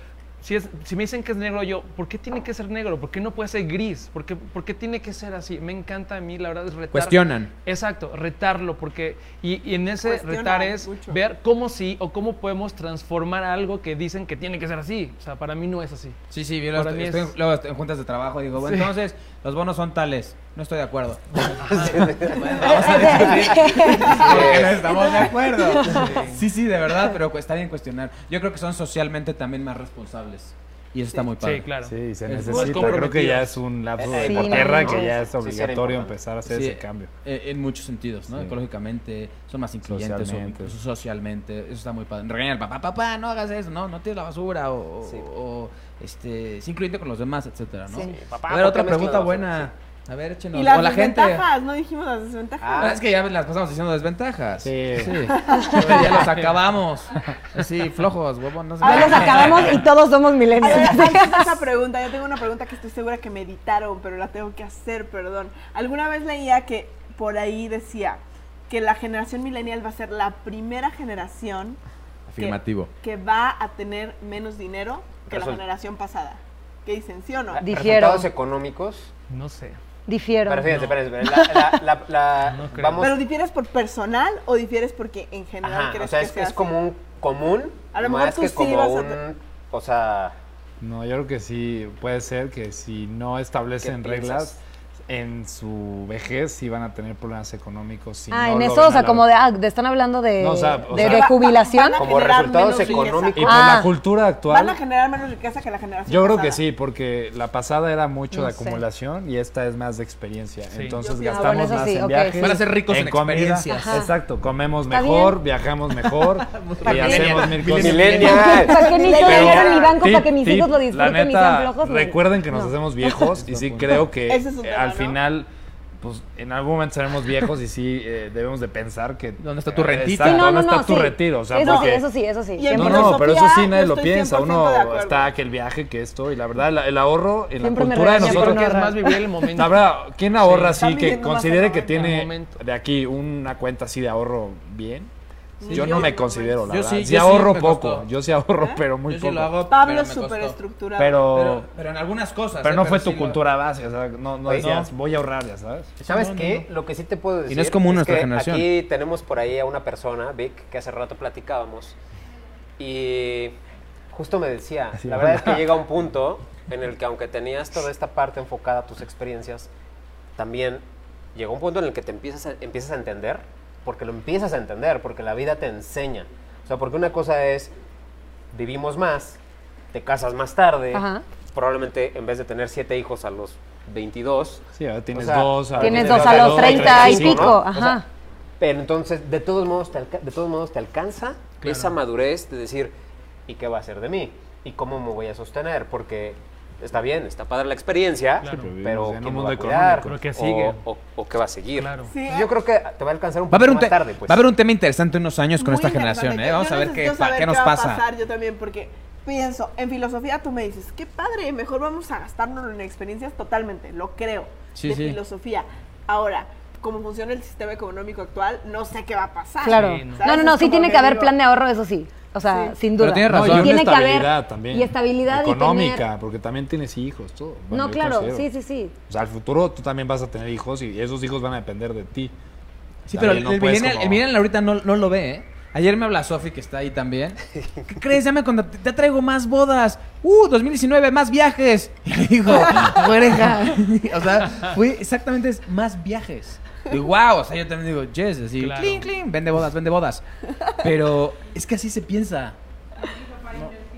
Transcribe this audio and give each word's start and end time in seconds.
si, 0.43 0.57
es, 0.57 0.69
si 0.85 0.97
me 0.97 1.05
dicen 1.05 1.23
que 1.23 1.33
es 1.33 1.39
negro, 1.39 1.63
yo, 1.63 1.83
¿por 1.97 2.09
qué 2.09 2.19
tiene 2.19 2.43
que 2.43 2.53
ser 2.53 2.69
negro? 2.69 2.99
¿Por 3.01 3.11
qué 3.11 3.21
no 3.21 3.31
puede 3.31 3.49
ser 3.49 3.67
gris? 3.67 4.11
¿Por 4.13 4.25
qué, 4.25 4.35
por 4.37 4.65
qué 4.65 4.75
tiene 4.75 5.01
que 5.01 5.13
ser 5.13 5.33
así? 5.35 5.59
Me 5.59 5.73
encanta 5.73 6.17
a 6.17 6.21
mí, 6.21 6.37
la 6.37 6.49
verdad, 6.49 6.67
es 6.67 6.75
retar. 6.75 6.91
Cuestionan. 6.91 7.51
Exacto, 7.65 8.11
retarlo, 8.15 8.77
porque. 8.77 9.17
Y, 9.43 9.63
y 9.65 9.77
en 9.77 9.87
ese 9.89 10.09
Cuestionan 10.09 10.39
retar 10.39 10.63
es 10.63 10.89
mucho. 10.89 11.13
ver 11.13 11.39
cómo 11.43 11.69
sí 11.69 11.97
o 12.01 12.13
cómo 12.13 12.35
podemos 12.37 12.75
transformar 12.75 13.45
algo 13.45 13.81
que 13.83 13.95
dicen 13.97 14.27
que 14.27 14.37
tiene 14.37 14.59
que 14.59 14.67
ser 14.69 14.79
así. 14.79 15.13
O 15.17 15.23
sea, 15.23 15.37
para 15.37 15.55
mí 15.55 15.67
no 15.69 15.83
es 15.83 15.93
así. 15.93 16.11
Sí, 16.29 16.45
sí, 16.45 16.61
yo 16.61 16.73
Para 16.73 16.91
estoy, 16.91 16.95
mí 16.99 17.05
estoy 17.05 17.21
es- 17.21 17.37
luego 17.39 17.53
estoy 17.55 17.71
en 17.71 17.77
juntas 17.77 17.99
de 17.99 18.05
trabajo 18.05 18.41
y 18.41 18.45
digo, 18.45 18.61
bueno, 18.61 18.77
Sí. 18.77 18.83
entonces 18.83 19.15
los 19.45 19.55
bonos 19.55 19.77
son 19.77 19.95
tales. 19.95 20.37
No 20.55 20.63
estoy 20.63 20.79
de 20.79 20.85
acuerdo. 20.85 21.19
No 21.33 21.41
estamos 24.69 25.13
de 25.13 25.19
acuerdo. 25.19 25.83
Sí, 26.37 26.51
sí, 26.51 26.65
de 26.65 26.79
verdad, 26.79 27.11
pero 27.13 27.37
está 27.39 27.55
bien 27.55 27.69
cuestionar. 27.69 28.11
Yo 28.31 28.41
creo 28.41 28.53
que 28.53 28.59
son 28.59 28.75
socialmente 28.75 29.35
también 29.35 29.65
más 29.65 29.77
responsables. 29.77 30.55
Y 30.95 31.01
eso 31.01 31.09
está 31.09 31.23
muy 31.23 31.37
padre. 31.37 31.57
Sí, 31.57 31.63
claro. 31.63 31.87
Sí, 31.87 32.15
se 32.15 32.27
Es 32.27 32.47
necesita. 32.47 32.81
Creo 32.91 33.09
que 33.09 33.25
ya 33.25 33.41
es 33.41 33.57
un 33.57 33.83
lapso 33.83 34.11
de 34.11 34.27
Sí, 34.27 34.37
tierra 34.37 34.83
no, 34.83 34.91
que 34.91 35.03
ya 35.07 35.23
es 35.23 35.31
sí, 35.31 35.37
obligatorio 35.39 36.01
empezar 36.01 36.37
a 36.37 36.41
hacer 36.41 36.59
Sí, 36.59 36.67
ese 36.69 36.77
cambio. 36.77 37.09
eh, 37.25 37.45
En 37.47 37.63
muchos 37.63 37.87
sentidos, 37.87 38.29
¿no? 38.29 38.39
Sí. 38.41 38.45
Ecológicamente, 38.45 39.31
son 39.51 39.63
más 39.63 39.75
incluyentes, 39.75 40.21
o 40.21 40.25
Socialmente. 40.27 40.63
incluso 40.65 40.79
socialmente. 40.83 41.61
Eso 41.61 41.73
está 41.73 41.93
muy 41.93 42.05
padre. 42.05 42.29
Regañar 42.29 42.53
al 42.53 42.59
papá, 42.59 42.79
papá, 42.83 43.17
no 43.17 43.31
hagas 43.31 43.51
eso, 43.51 43.71
no, 43.71 43.89
no 43.89 44.01
tires 44.01 44.17
la 44.17 44.25
basura, 44.25 44.71
o, 44.71 45.01
o- 45.01 45.09
Sí. 45.11 45.17
o, 45.35 45.71
este, 46.03 46.59
es 46.59 46.69
incluyente 46.69 46.99
con 46.99 47.09
los 47.09 47.19
demás, 47.19 47.47
etcétera, 47.47 47.89
¿no? 47.89 47.99
Sí. 47.99 48.15
Papá, 48.29 48.49
a 48.51 48.55
ver, 48.57 48.65
¿por 48.65 48.69
otra 48.69 48.85
pregunta 48.85 49.19
basura? 49.21 49.73
A 50.09 50.15
ver, 50.17 50.33
échenos. 50.33 50.61
Y 50.61 50.65
las 50.65 50.79
o 50.79 50.83
la 50.83 50.91
gente. 50.91 51.21
desventajas, 51.21 51.63
no 51.63 51.73
dijimos 51.75 52.05
las 52.07 52.23
desventajas. 52.25 52.69
Ah, 52.69 52.93
es 52.93 53.01
que 53.01 53.11
ya 53.11 53.23
las 53.23 53.47
pasamos 53.47 53.69
diciendo 53.69 53.93
desventajas. 53.93 54.63
Sí. 54.63 54.71
ya 55.07 56.11
los 56.11 56.29
acabamos. 56.29 57.05
Sí, 57.63 57.89
flojos, 57.91 58.39
huevón. 58.39 58.69
No 58.69 58.77
se 58.77 58.85
Ya 58.85 58.97
los 58.97 59.13
acabamos 59.13 59.63
y 59.73 59.79
todos 59.79 60.11
somos 60.11 60.33
de 60.39 60.57
esa 61.41 61.57
pregunta, 61.61 62.03
yo 62.03 62.11
tengo 62.11 62.25
una 62.25 62.37
pregunta 62.37 62.67
que 62.67 62.75
estoy 62.75 62.91
segura 62.91 63.19
que 63.19 63.31
me 63.31 63.43
editaron, 63.43 64.01
pero 64.01 64.17
la 64.17 64.29
tengo 64.29 64.55
que 64.55 64.65
hacer, 64.65 65.09
perdón. 65.09 65.49
Alguna 65.73 66.09
vez 66.09 66.23
leía 66.23 66.67
que 66.67 66.89
por 67.17 67.39
ahí 67.39 67.69
decía 67.69 68.17
que 68.69 68.81
la 68.81 68.95
generación 68.95 69.43
millennial 69.43 69.85
va 69.85 69.91
a 69.91 69.93
ser 69.93 70.11
la 70.11 70.31
primera 70.45 70.91
generación 70.91 71.77
que- 72.35 72.43
Afirmativo. 72.43 72.89
que, 73.03 73.17
va 73.17 73.55
a 73.59 73.69
tener 73.69 74.15
menos 74.23 74.59
dinero 74.59 75.03
que 75.29 75.39
la 75.39 75.45
generación 75.45 75.97
pasada. 75.97 76.35
¿Qué 76.87 76.95
dicen, 76.95 77.23
sí 77.25 77.37
o 77.37 77.43
no? 77.43 77.55
Difiero. 77.61 78.09
Resultados 78.09 78.25
económicos. 78.25 79.13
No 79.31 79.49
sé. 79.49 79.73
Difiero. 80.07 80.51
Pero 80.51 80.63
fíjense, 80.63 80.85
espérense, 80.85 81.17
espérense, 81.17 81.55
la- 81.55 81.71
la- 81.81 81.81
la- 81.83 82.05
la- 82.09 82.51
No 82.57 82.83
vamos, 82.83 83.03
¿Pero 83.05 83.17
difieres 83.17 83.51
por 83.51 83.67
personal 83.67 84.33
o 84.47 84.55
difieres 84.57 84.93
porque 84.93 85.29
en 85.31 85.47
general 85.47 85.81
ajá, 85.81 85.91
crees 85.93 86.05
o 86.07 86.09
sea, 86.09 86.19
que 86.21 86.27
es, 86.27 86.33
sea 86.33 86.43
es 86.45 86.53
como 86.53 86.79
un 86.81 86.97
común, 87.21 87.71
A 87.93 88.01
lo 88.01 88.09
mejor 88.09 88.27
más 88.27 88.35
tú 88.35 88.41
que 88.43 88.49
sí 88.49 88.55
como 88.55 88.81
a 88.81 88.87
un, 88.89 89.37
o 89.71 89.81
sea, 89.81 90.33
No, 90.81 91.05
yo 91.05 91.13
creo 91.13 91.27
que 91.29 91.39
sí 91.41 91.89
puede 92.01 92.21
ser 92.21 92.51
que 92.51 92.73
si 92.73 93.07
no 93.07 93.39
establecen 93.39 94.03
¿Qué 94.03 94.09
reglas, 94.09 94.59
en 95.09 95.47
su 95.49 96.07
vejez 96.09 96.53
sí 96.53 96.69
van 96.69 96.83
a 96.83 96.95
tener 96.95 97.15
problemas 97.15 97.53
económicos. 97.55 98.17
Si 98.17 98.31
ah, 98.33 98.49
no 98.49 98.57
en 98.57 98.63
eso, 98.63 98.81
o 98.81 98.85
a 98.85 98.91
sea, 98.93 99.03
la- 99.03 99.07
como 99.07 99.27
de, 99.27 99.33
ah, 99.35 99.51
de- 99.51 99.67
están 99.67 99.85
hablando 99.87 100.23
de, 100.23 100.43
No, 100.43 100.53
o 100.53 100.57
sea, 100.57 100.85
o 100.89 100.95
de, 100.97 101.03
sea- 101.03 101.13
de 101.13 101.23
jubilación. 101.23 101.85
Van 101.85 101.95
a 101.95 101.99
Como 101.99 102.21
resultados 102.21 102.81
económicos. 102.81 103.37
Y 103.37 103.41
por 103.43 103.51
Ah. 103.53 103.75
la 103.77 103.83
cultura 103.83 104.27
actual. 104.27 104.65
Van 104.65 104.75
a 104.75 104.79
generar 104.79 105.11
menos 105.11 105.31
riqueza 105.31 105.61
que 105.61 105.71
la 105.71 105.79
generación 105.79 106.13
Yo 106.13 106.25
creo 106.25 106.39
que 106.39 106.53
sí, 106.53 106.73
porque 106.73 107.31
la 107.35 107.49
pasada 107.49 107.93
era 107.93 108.09
mucho 108.09 108.41
No 108.41 108.47
de 108.47 108.53
sé. 108.53 108.63
acumulación 108.63 109.29
y 109.29 109.37
esta 109.37 109.67
es 109.67 109.77
más 109.77 109.97
de 109.99 110.05
experiencia. 110.05 110.65
Sí. 110.65 110.83
Entonces 110.83 111.19
Yo 111.19 111.25
gastamos 111.33 111.45
Ah, 111.45 111.49
bueno, 111.49 111.65
eso 111.65 111.75
más 111.75 111.85
sí, 111.85 111.97
en 111.97 112.07
viajes. 112.07 112.41
Van 112.43 112.51
a 112.51 112.57
ser 112.57 112.71
ricos 112.71 112.97
en 112.97 113.09
comida. 113.11 113.33
experiencias. 113.35 113.97
Exacto, 113.97 114.41
comemos 114.41 114.87
mejor, 114.87 115.35
bien. 115.35 115.45
viajamos 115.45 115.95
mejor 115.95 116.39
y 116.95 116.99
hacemos 116.99 117.49
mil 117.49 117.65
cosas. 117.69 117.85
Millennial. 117.85 118.67
Para 118.67 118.89
que 118.89 118.99
ni 118.99 119.11
yo 119.11 119.17
Pero- 119.27 119.43
diera 119.43 119.65
mi 119.75 119.81
banco, 119.81 120.05
Tip, 120.05 120.13
para 120.13 120.25
que 120.25 120.33
mis 120.33 120.45
tip, 120.45 120.55
hijos 120.57 120.69
lo 120.71 120.79
la 120.79 120.85
disfruten 120.85 121.13
y 121.13 121.15
sean 121.17 121.27
neta, 121.29 121.61
flojos. 121.73 121.89
Recuerden 121.91 122.43
que 122.43 122.51
nos 122.51 122.63
no. 122.63 122.69
hacemos 122.69 122.95
viejos 122.95 123.45
y 123.49 123.57
sí 123.57 123.71
creo 123.79 124.11
que 124.11 124.33
al. 124.79 124.93
Final 125.07 125.47
pues 126.01 126.21
en 126.37 126.51
algún 126.51 126.73
momento 126.73 126.95
seremos 126.97 127.25
viejos 127.25 127.61
y 127.61 127.69
sí 127.69 128.03
eh, 128.05 128.29
debemos 128.35 128.59
de 128.59 128.67
pensar 128.67 129.17
que 129.17 129.31
¿Dónde 129.31 129.61
está 129.61 129.73
tu 129.73 129.85
rentita? 129.85 130.25
Sí, 130.25 130.31
no, 130.33 130.37
no, 130.39 130.45
¿dónde 130.47 130.61
está 130.63 130.77
no, 130.79 130.85
tu 130.85 130.95
sí. 130.97 131.01
retiro? 131.01 131.39
O 131.41 131.45
sea, 131.45 131.61
eso 131.61 131.81
sí, 131.81 131.89
eso 131.89 132.11
sí, 132.11 132.25
eso 132.25 132.43
sí. 132.43 132.53
Y 132.55 132.77
no, 132.77 132.87
100%. 132.89 132.91
no, 132.91 133.17
pero 133.19 133.33
eso 133.35 133.49
sí 133.55 133.69
nadie 133.69 133.87
lo 133.87 133.95
piensa. 133.95 134.39
100% 134.39 134.43
Uno 134.43 134.99
está 134.99 135.33
que 135.33 135.43
el 135.43 135.51
viaje, 135.51 135.87
que 135.87 136.03
esto, 136.03 136.33
y 136.33 136.37
la 136.37 136.49
verdad, 136.49 136.73
la- 136.73 136.89
el 136.89 136.99
ahorro 136.99 137.47
en 137.51 137.61
Siempre 137.61 137.85
la 137.85 137.95
cultura 137.95 138.15
de 138.15 138.21
nosotros. 138.21 138.57
que 138.57 138.65
es 138.65 138.75
más 138.75 138.95
vivir 138.95 139.15
el 139.15 139.29
momento. 139.29 139.63
La 139.63 139.69
verdad, 139.69 139.95
¿quién 140.19 140.35
ahorra 140.35 140.71
así 140.71 140.97
que 140.97 141.21
considere 141.21 141.71
que 141.71 141.83
tiene 141.83 142.47
de 142.65 142.73
aquí 142.73 143.07
una 143.07 143.57
cuenta 143.59 143.85
así 143.85 144.01
de 144.01 144.09
ahorro 144.09 144.49
bien? 144.77 145.05
Sí, 145.69 145.75
yo 145.75 145.85
yo 145.87 145.95
no 145.95 146.01
me 146.01 146.15
considero, 146.15 146.67
la 146.67 146.75
Yo 146.75 146.81
verdad. 146.83 146.91
sí, 146.91 146.97
Sí, 147.07 147.13
yo 147.15 147.21
sí 147.21 147.27
ahorro 147.27 147.55
poco, 147.55 147.81
costó. 147.81 148.07
yo 148.09 148.23
sí 148.23 148.33
ahorro, 148.33 148.67
¿Eh? 148.67 148.75
pero 148.77 148.99
muy 148.99 149.15
Yo 149.15 149.21
poco. 149.21 149.31
sí 149.31 149.35
lo 149.35 149.43
hago, 149.43 149.69
Pablo 149.69 149.93
pero 149.95 150.03
es 150.03 150.09
me 150.09 150.15
súper 150.15 150.31
costó. 150.41 150.47
estructurado. 150.47 151.01
Pero, 151.01 151.35
Pero, 151.37 151.65
pero 151.77 151.91
en 151.91 151.97
algunas 151.97 152.33
cosas. 152.33 152.61
pero 152.63 152.75
¿eh? 152.75 152.77
no 152.77 152.85
fue 152.85 153.01
tu 153.01 153.17
cultura 153.17 153.57
base, 153.57 153.87
o 153.87 153.91
sea, 153.91 154.09
no, 154.09 154.39
no 154.39 154.51
decías, 154.51 154.91
no. 154.93 154.99
voy 154.99 155.15
a 155.15 155.19
ahorrar, 155.19 155.47
ya 155.47 155.57
sabes. 155.57 155.87
¿Sabes 156.03 156.29
No, 156.29 156.35
no, 156.35 156.41
qué? 156.41 156.67
Lo 156.71 156.85
que 156.85 156.95
sí 156.95 157.05
te 157.05 157.17
puedo 157.17 157.43
decir. 157.43 157.57
no 157.57 157.63
es 157.63 157.71
común 157.71 157.95
nuestra 157.95 158.15
que 158.17 158.21
generación. 158.23 158.57
Aquí 158.57 158.83
tenemos 158.89 159.23
por 159.23 159.39
ahí 159.39 159.59
a 159.59 159.65
una 159.65 159.85
persona, 159.85 160.33
Vic, 160.33 160.53
que 160.71 160.79
hace 160.79 160.91
rato 160.91 161.15
platicábamos. 161.17 161.95
Y 162.79 163.51
justo 164.13 164.39
me 164.39 164.49
decía, 164.49 164.91
Así, 164.95 165.09
la 165.09 165.17
verdad 165.17 165.35
es 165.37 165.43
que 165.43 165.55
llega 165.55 165.75
un 165.75 165.85
punto 165.87 166.39
en 166.71 166.83
el 166.83 166.97
que 166.97 167.05
aunque 167.05 167.29
tenías 167.29 167.71
toda 167.71 167.91
esta 167.91 168.09
parte 168.09 168.41
enfocada 168.41 168.81
a 168.81 168.87
tus 168.87 169.01
experiencias, 169.01 169.69
también 170.37 170.81
llegó 171.37 171.53
un 171.53 171.61
punto 171.61 171.79
en 171.79 171.87
el 171.87 171.93
que 171.93 172.03
te 172.03 172.11
empiezas 172.11 172.47
a, 172.47 172.55
empiezas 172.61 172.91
a 172.93 172.95
entender, 172.97 173.39
porque 173.85 174.05
lo 174.05 174.13
empiezas 174.13 174.53
a 174.53 174.57
entender, 174.59 175.01
porque 175.03 175.23
la 175.23 175.35
vida 175.35 175.57
te 175.57 175.67
enseña. 175.67 176.27
O 176.65 176.69
sea, 176.69 176.77
porque 176.77 176.97
una 176.97 177.13
cosa 177.13 177.45
es, 177.47 177.71
vivimos 178.57 178.97
más, 178.97 179.37
te 179.93 180.03
casas 180.03 180.35
más 180.35 180.55
tarde, 180.55 180.95
Ajá. 180.95 181.23
probablemente 181.55 182.17
en 182.17 182.27
vez 182.27 182.39
de 182.39 182.45
tener 182.45 182.69
siete 182.69 182.97
hijos 182.99 183.25
a 183.25 183.31
los 183.31 183.55
22, 183.95 184.63
Sí, 184.79 184.87
ahora 184.87 185.03
tienes 185.03 185.25
O 185.25 185.27
sea, 185.27 185.37
dos. 185.43 185.71
ahora 185.73 185.83
Tienes 185.83 186.09
dos 186.09 186.25
a 186.27 186.37
los 186.37 186.57
30 186.57 187.11
y 187.11 187.17
35, 187.17 187.31
pico. 187.33 187.45
¿no? 187.45 187.57
O 187.59 187.61
Ajá. 187.67 187.81
sea, 187.81 188.05
pero 188.61 188.79
entonces, 188.81 189.29
de 189.31 189.41
todos 189.41 189.67
modos, 189.67 189.91
te 189.91 189.99
alca- 189.99 190.21
de 190.23 190.31
todos 190.31 190.49
modos 190.49 190.73
te 190.73 190.79
alcanza 190.79 191.35
esa 191.65 191.91
madurez 191.91 192.49
de 192.51 192.57
decir, 192.59 192.93
¿y 193.49 193.55
qué 193.57 193.67
va 193.69 193.79
a 193.79 193.83
ser 193.83 194.01
de 194.01 194.09
mí? 194.09 194.31
¿Y 194.65 194.73
cómo 194.73 195.01
me 195.01 195.11
voy 195.13 195.27
a 195.27 195.35
sostener? 195.35 195.87
Porque 195.87 196.35
está 196.83 197.01
bien, 197.01 197.27
está 197.27 197.45
padre 197.45 197.67
la 197.69 197.75
experiencia, 197.75 198.41
Claro. 198.41 198.63
Pero 198.83 199.09
un 199.09 199.21
¿quién 199.23 199.37
va 199.39 199.53
a 199.53 199.57
cuidar? 199.57 199.99
económico. 200.01 200.03
Pero 200.03 200.21
¿qué 200.21 200.31
O- 200.31 200.35
sigue? 200.35 200.75
O, 200.85 200.99
o 201.17 201.29
qué 201.29 201.39
va 201.39 201.45
a 201.45 201.49
seguir? 201.49 201.81
Claro. 201.83 202.05
Sí, 202.13 202.29
Yo 202.39 202.49
creo 202.49 202.65
que 202.65 202.81
te 202.99 203.05
va 203.05 203.11
a 203.11 203.15
alcanzar 203.15 203.43
un 203.43 203.47
Va 203.47 203.51
a 203.51 203.51
poco 203.51 203.57
haber 203.57 203.71
un, 203.71 203.77
más 203.77 203.89
tarde, 203.89 204.15
pues. 204.19 204.31
va 204.31 204.33
a 204.33 204.37
haber 204.37 204.47
un 204.47 204.57
tema 204.57 204.73
interesante 204.73 205.17
en 205.17 205.23
unos 205.23 205.39
años 205.39 205.63
con 205.63 205.73
Muy 205.73 205.77
esta 205.79 205.91
generación, 205.91 206.39
¿eh? 206.41 206.51
Vamos 206.53 206.71
a 206.73 206.77
ver 206.77 206.93
qué, 206.93 207.15
saber 207.15 207.39
qué 207.39 207.47
nos 207.47 207.57
va 207.57 207.63
a 207.63 207.65
pasa. 207.65 207.97
pasar 207.97 208.17
yo 208.17 208.27
también, 208.27 208.57
porque 208.57 208.89
pienso, 209.25 209.71
en 209.77 209.89
filosofía 209.89 210.41
tú 210.43 210.51
me 210.51 210.65
dices, 210.65 210.93
qué 210.97 211.07
padre, 211.07 211.53
mejor 211.53 211.81
vamos 211.81 212.11
a 212.11 212.19
gastarnos 212.19 212.73
en 212.73 212.81
experiencias 212.81 213.33
totalmente, 213.35 213.93
lo 213.93 214.11
creo, 214.17 214.47
Sí, 214.75 214.89
de 214.89 214.95
sí. 214.97 215.09
filosofía. 215.09 215.65
Ahora, 216.07 216.47
como 216.81 217.01
funciona 217.01 217.33
el 217.33 217.43
sistema 217.45 217.73
económico 217.73 218.23
actual, 218.23 218.61
no 218.65 218.85
sé 218.85 219.05
qué 219.05 219.15
va 219.15 219.25
a 219.25 219.33
pasar. 219.33 219.63
Claro. 219.65 219.97
Sí, 219.97 220.05
no. 220.05 220.37
no, 220.37 220.43
no, 220.43 220.59
sí 220.59 220.69
tiene 220.69 220.91
que 220.91 220.97
haber 220.99 221.13
digo, 221.13 221.21
plan 221.21 221.39
de 221.39 221.45
ahorro, 221.45 221.69
eso 221.69 221.85
sí. 221.85 222.09
O 222.35 222.41
sea, 222.41 222.71
Sí. 222.75 222.81
sin 222.81 222.97
Pero 222.97 223.13
duda. 223.13 223.29
No, 223.29 223.61
y 223.61 223.63
tiene 223.63 223.85
que 223.85 223.91
haber 223.91 224.49
también. 224.49 224.79
y 224.79 224.83
estabilidad 224.83 225.45
y 225.47 225.51
económica, 225.51 225.97
tener- 225.97 226.19
porque 226.19 226.39
también 226.39 226.67
tienes 226.67 226.97
hijos, 226.97 227.33
todo. 227.33 227.57
Bueno, 227.69 227.85
No, 227.87 227.91
claro, 227.91 228.21
considero. 228.21 228.37
sí, 228.39 228.51
sí, 228.51 228.63
sí. 228.63 228.91
O 229.09 229.13
sea, 229.13 229.21
al 229.23 229.27
futuro 229.29 229.71
tú 229.71 229.83
también 229.83 230.09
vas 230.09 230.23
a 230.23 230.31
tener 230.31 230.49
hijos 230.49 230.81
y 230.83 230.99
esos 231.01 231.23
hijos 231.25 231.43
van 231.43 231.53
a 231.53 231.57
depender 231.57 231.93
de 231.93 232.05
ti. 232.05 232.31
Sí, 233.07 233.19
pero 233.19 233.33
el, 233.33 233.43
no 233.45 233.51
puedes 233.51 233.63
millennial, 233.63 233.93
como- 233.95 234.03
el 234.05 234.09
millennial 234.11 234.37
ahorita 234.37 234.61
no, 234.61 234.75
no 234.77 234.97
lo 234.97 235.11
ve, 235.11 235.31
¿eh? 235.31 235.43
Ayer 235.75 235.97
me 235.97 236.05
habla 236.05 236.23
Sofi, 236.23 236.51
que 236.51 236.61
está 236.61 236.79
ahí 236.79 236.91
también. 236.91 237.35
¿Qué 237.87 237.95
crees? 237.99 238.25
Ya 238.25 238.33
me 238.33 238.43
ya 238.85 238.95
traigo 238.95 239.23
más 239.23 239.47
bodas. 239.49 239.99
¡Uh! 240.23 240.47
2019, 240.49 241.11
más 241.11 241.31
viajes. 241.31 241.91
Y 242.05 242.15
le 242.15 242.27
digo, 242.29 242.53
oreja. 243.09 243.75
o 244.15 244.21
sea, 244.21 244.49
fue 244.75 244.99
exactamente 245.01 245.49
es 245.49 245.67
más 245.69 246.03
viajes. 246.05 246.61
Y 246.91 246.99
wow, 246.99 247.37
o 247.39 247.45
sea, 247.45 247.57
yo 247.57 247.67
también 247.67 247.95
digo, 247.95 248.11
yes, 248.13 248.41
así, 248.41 248.63
Claro. 248.63 248.81
clean, 248.81 249.01
clean, 249.01 249.31
vende 249.33 249.51
bodas, 249.51 249.73
vende 249.75 249.91
bodas. 249.91 250.23
Pero 250.83 251.35
es 251.55 251.67
que 251.67 251.77
así 251.77 251.91
se 251.91 252.03
piensa. 252.03 252.55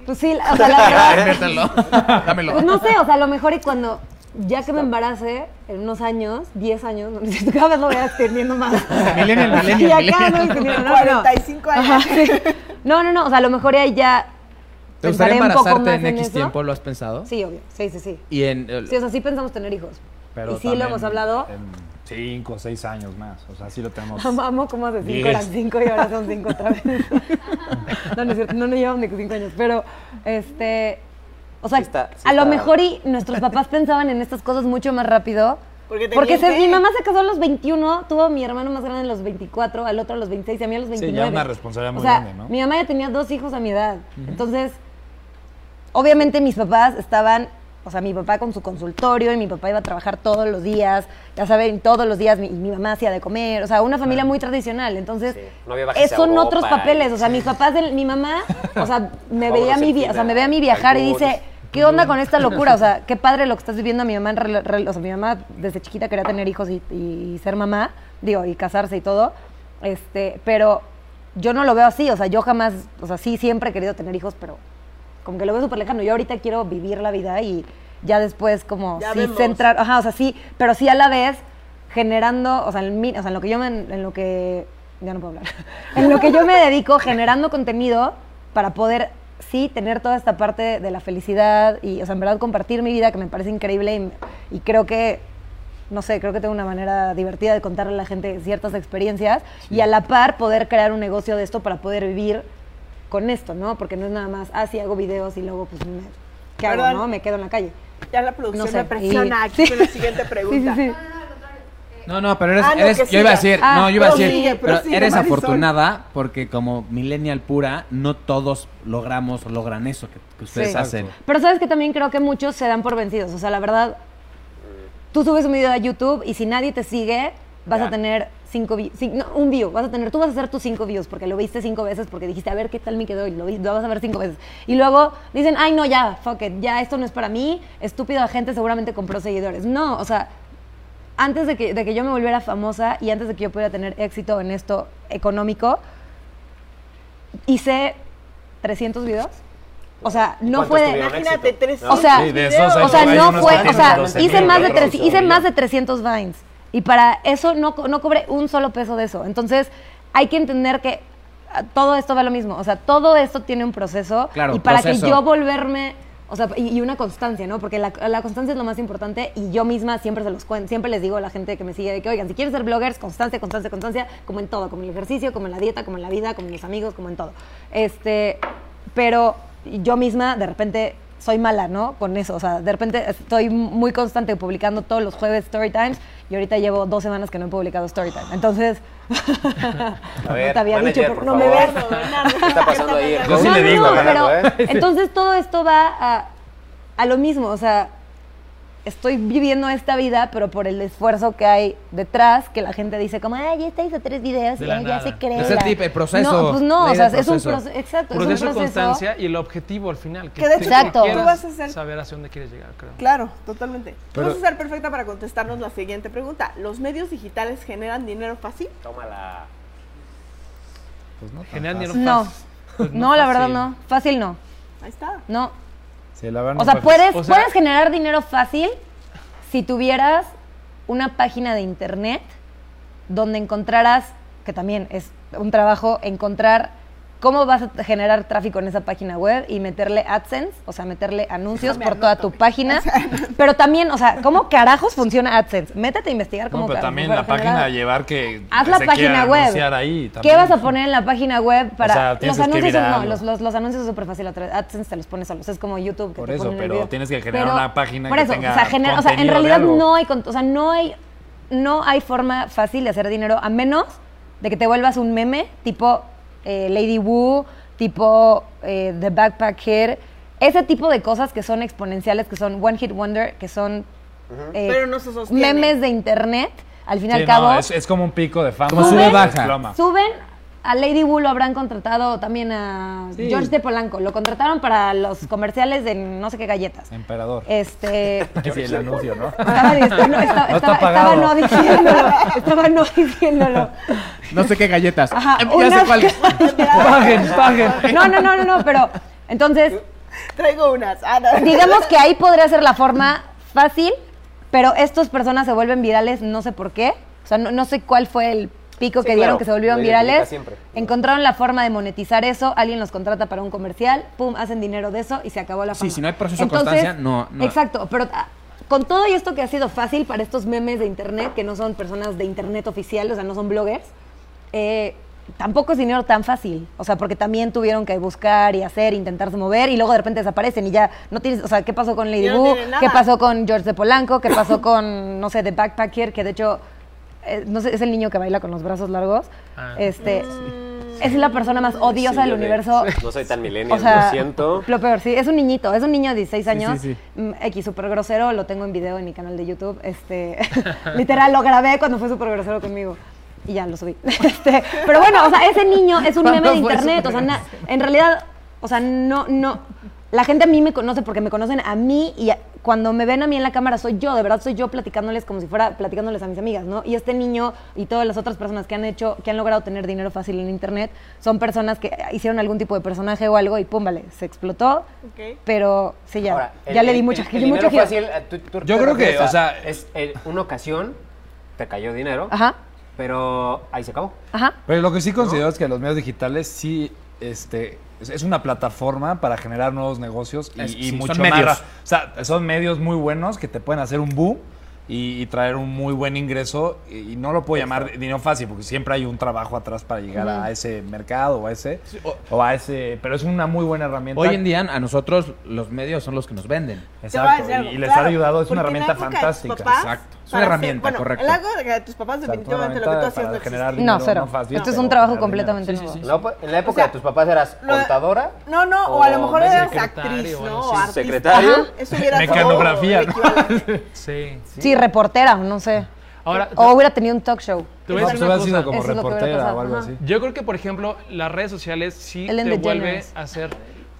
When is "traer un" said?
395.27-395.71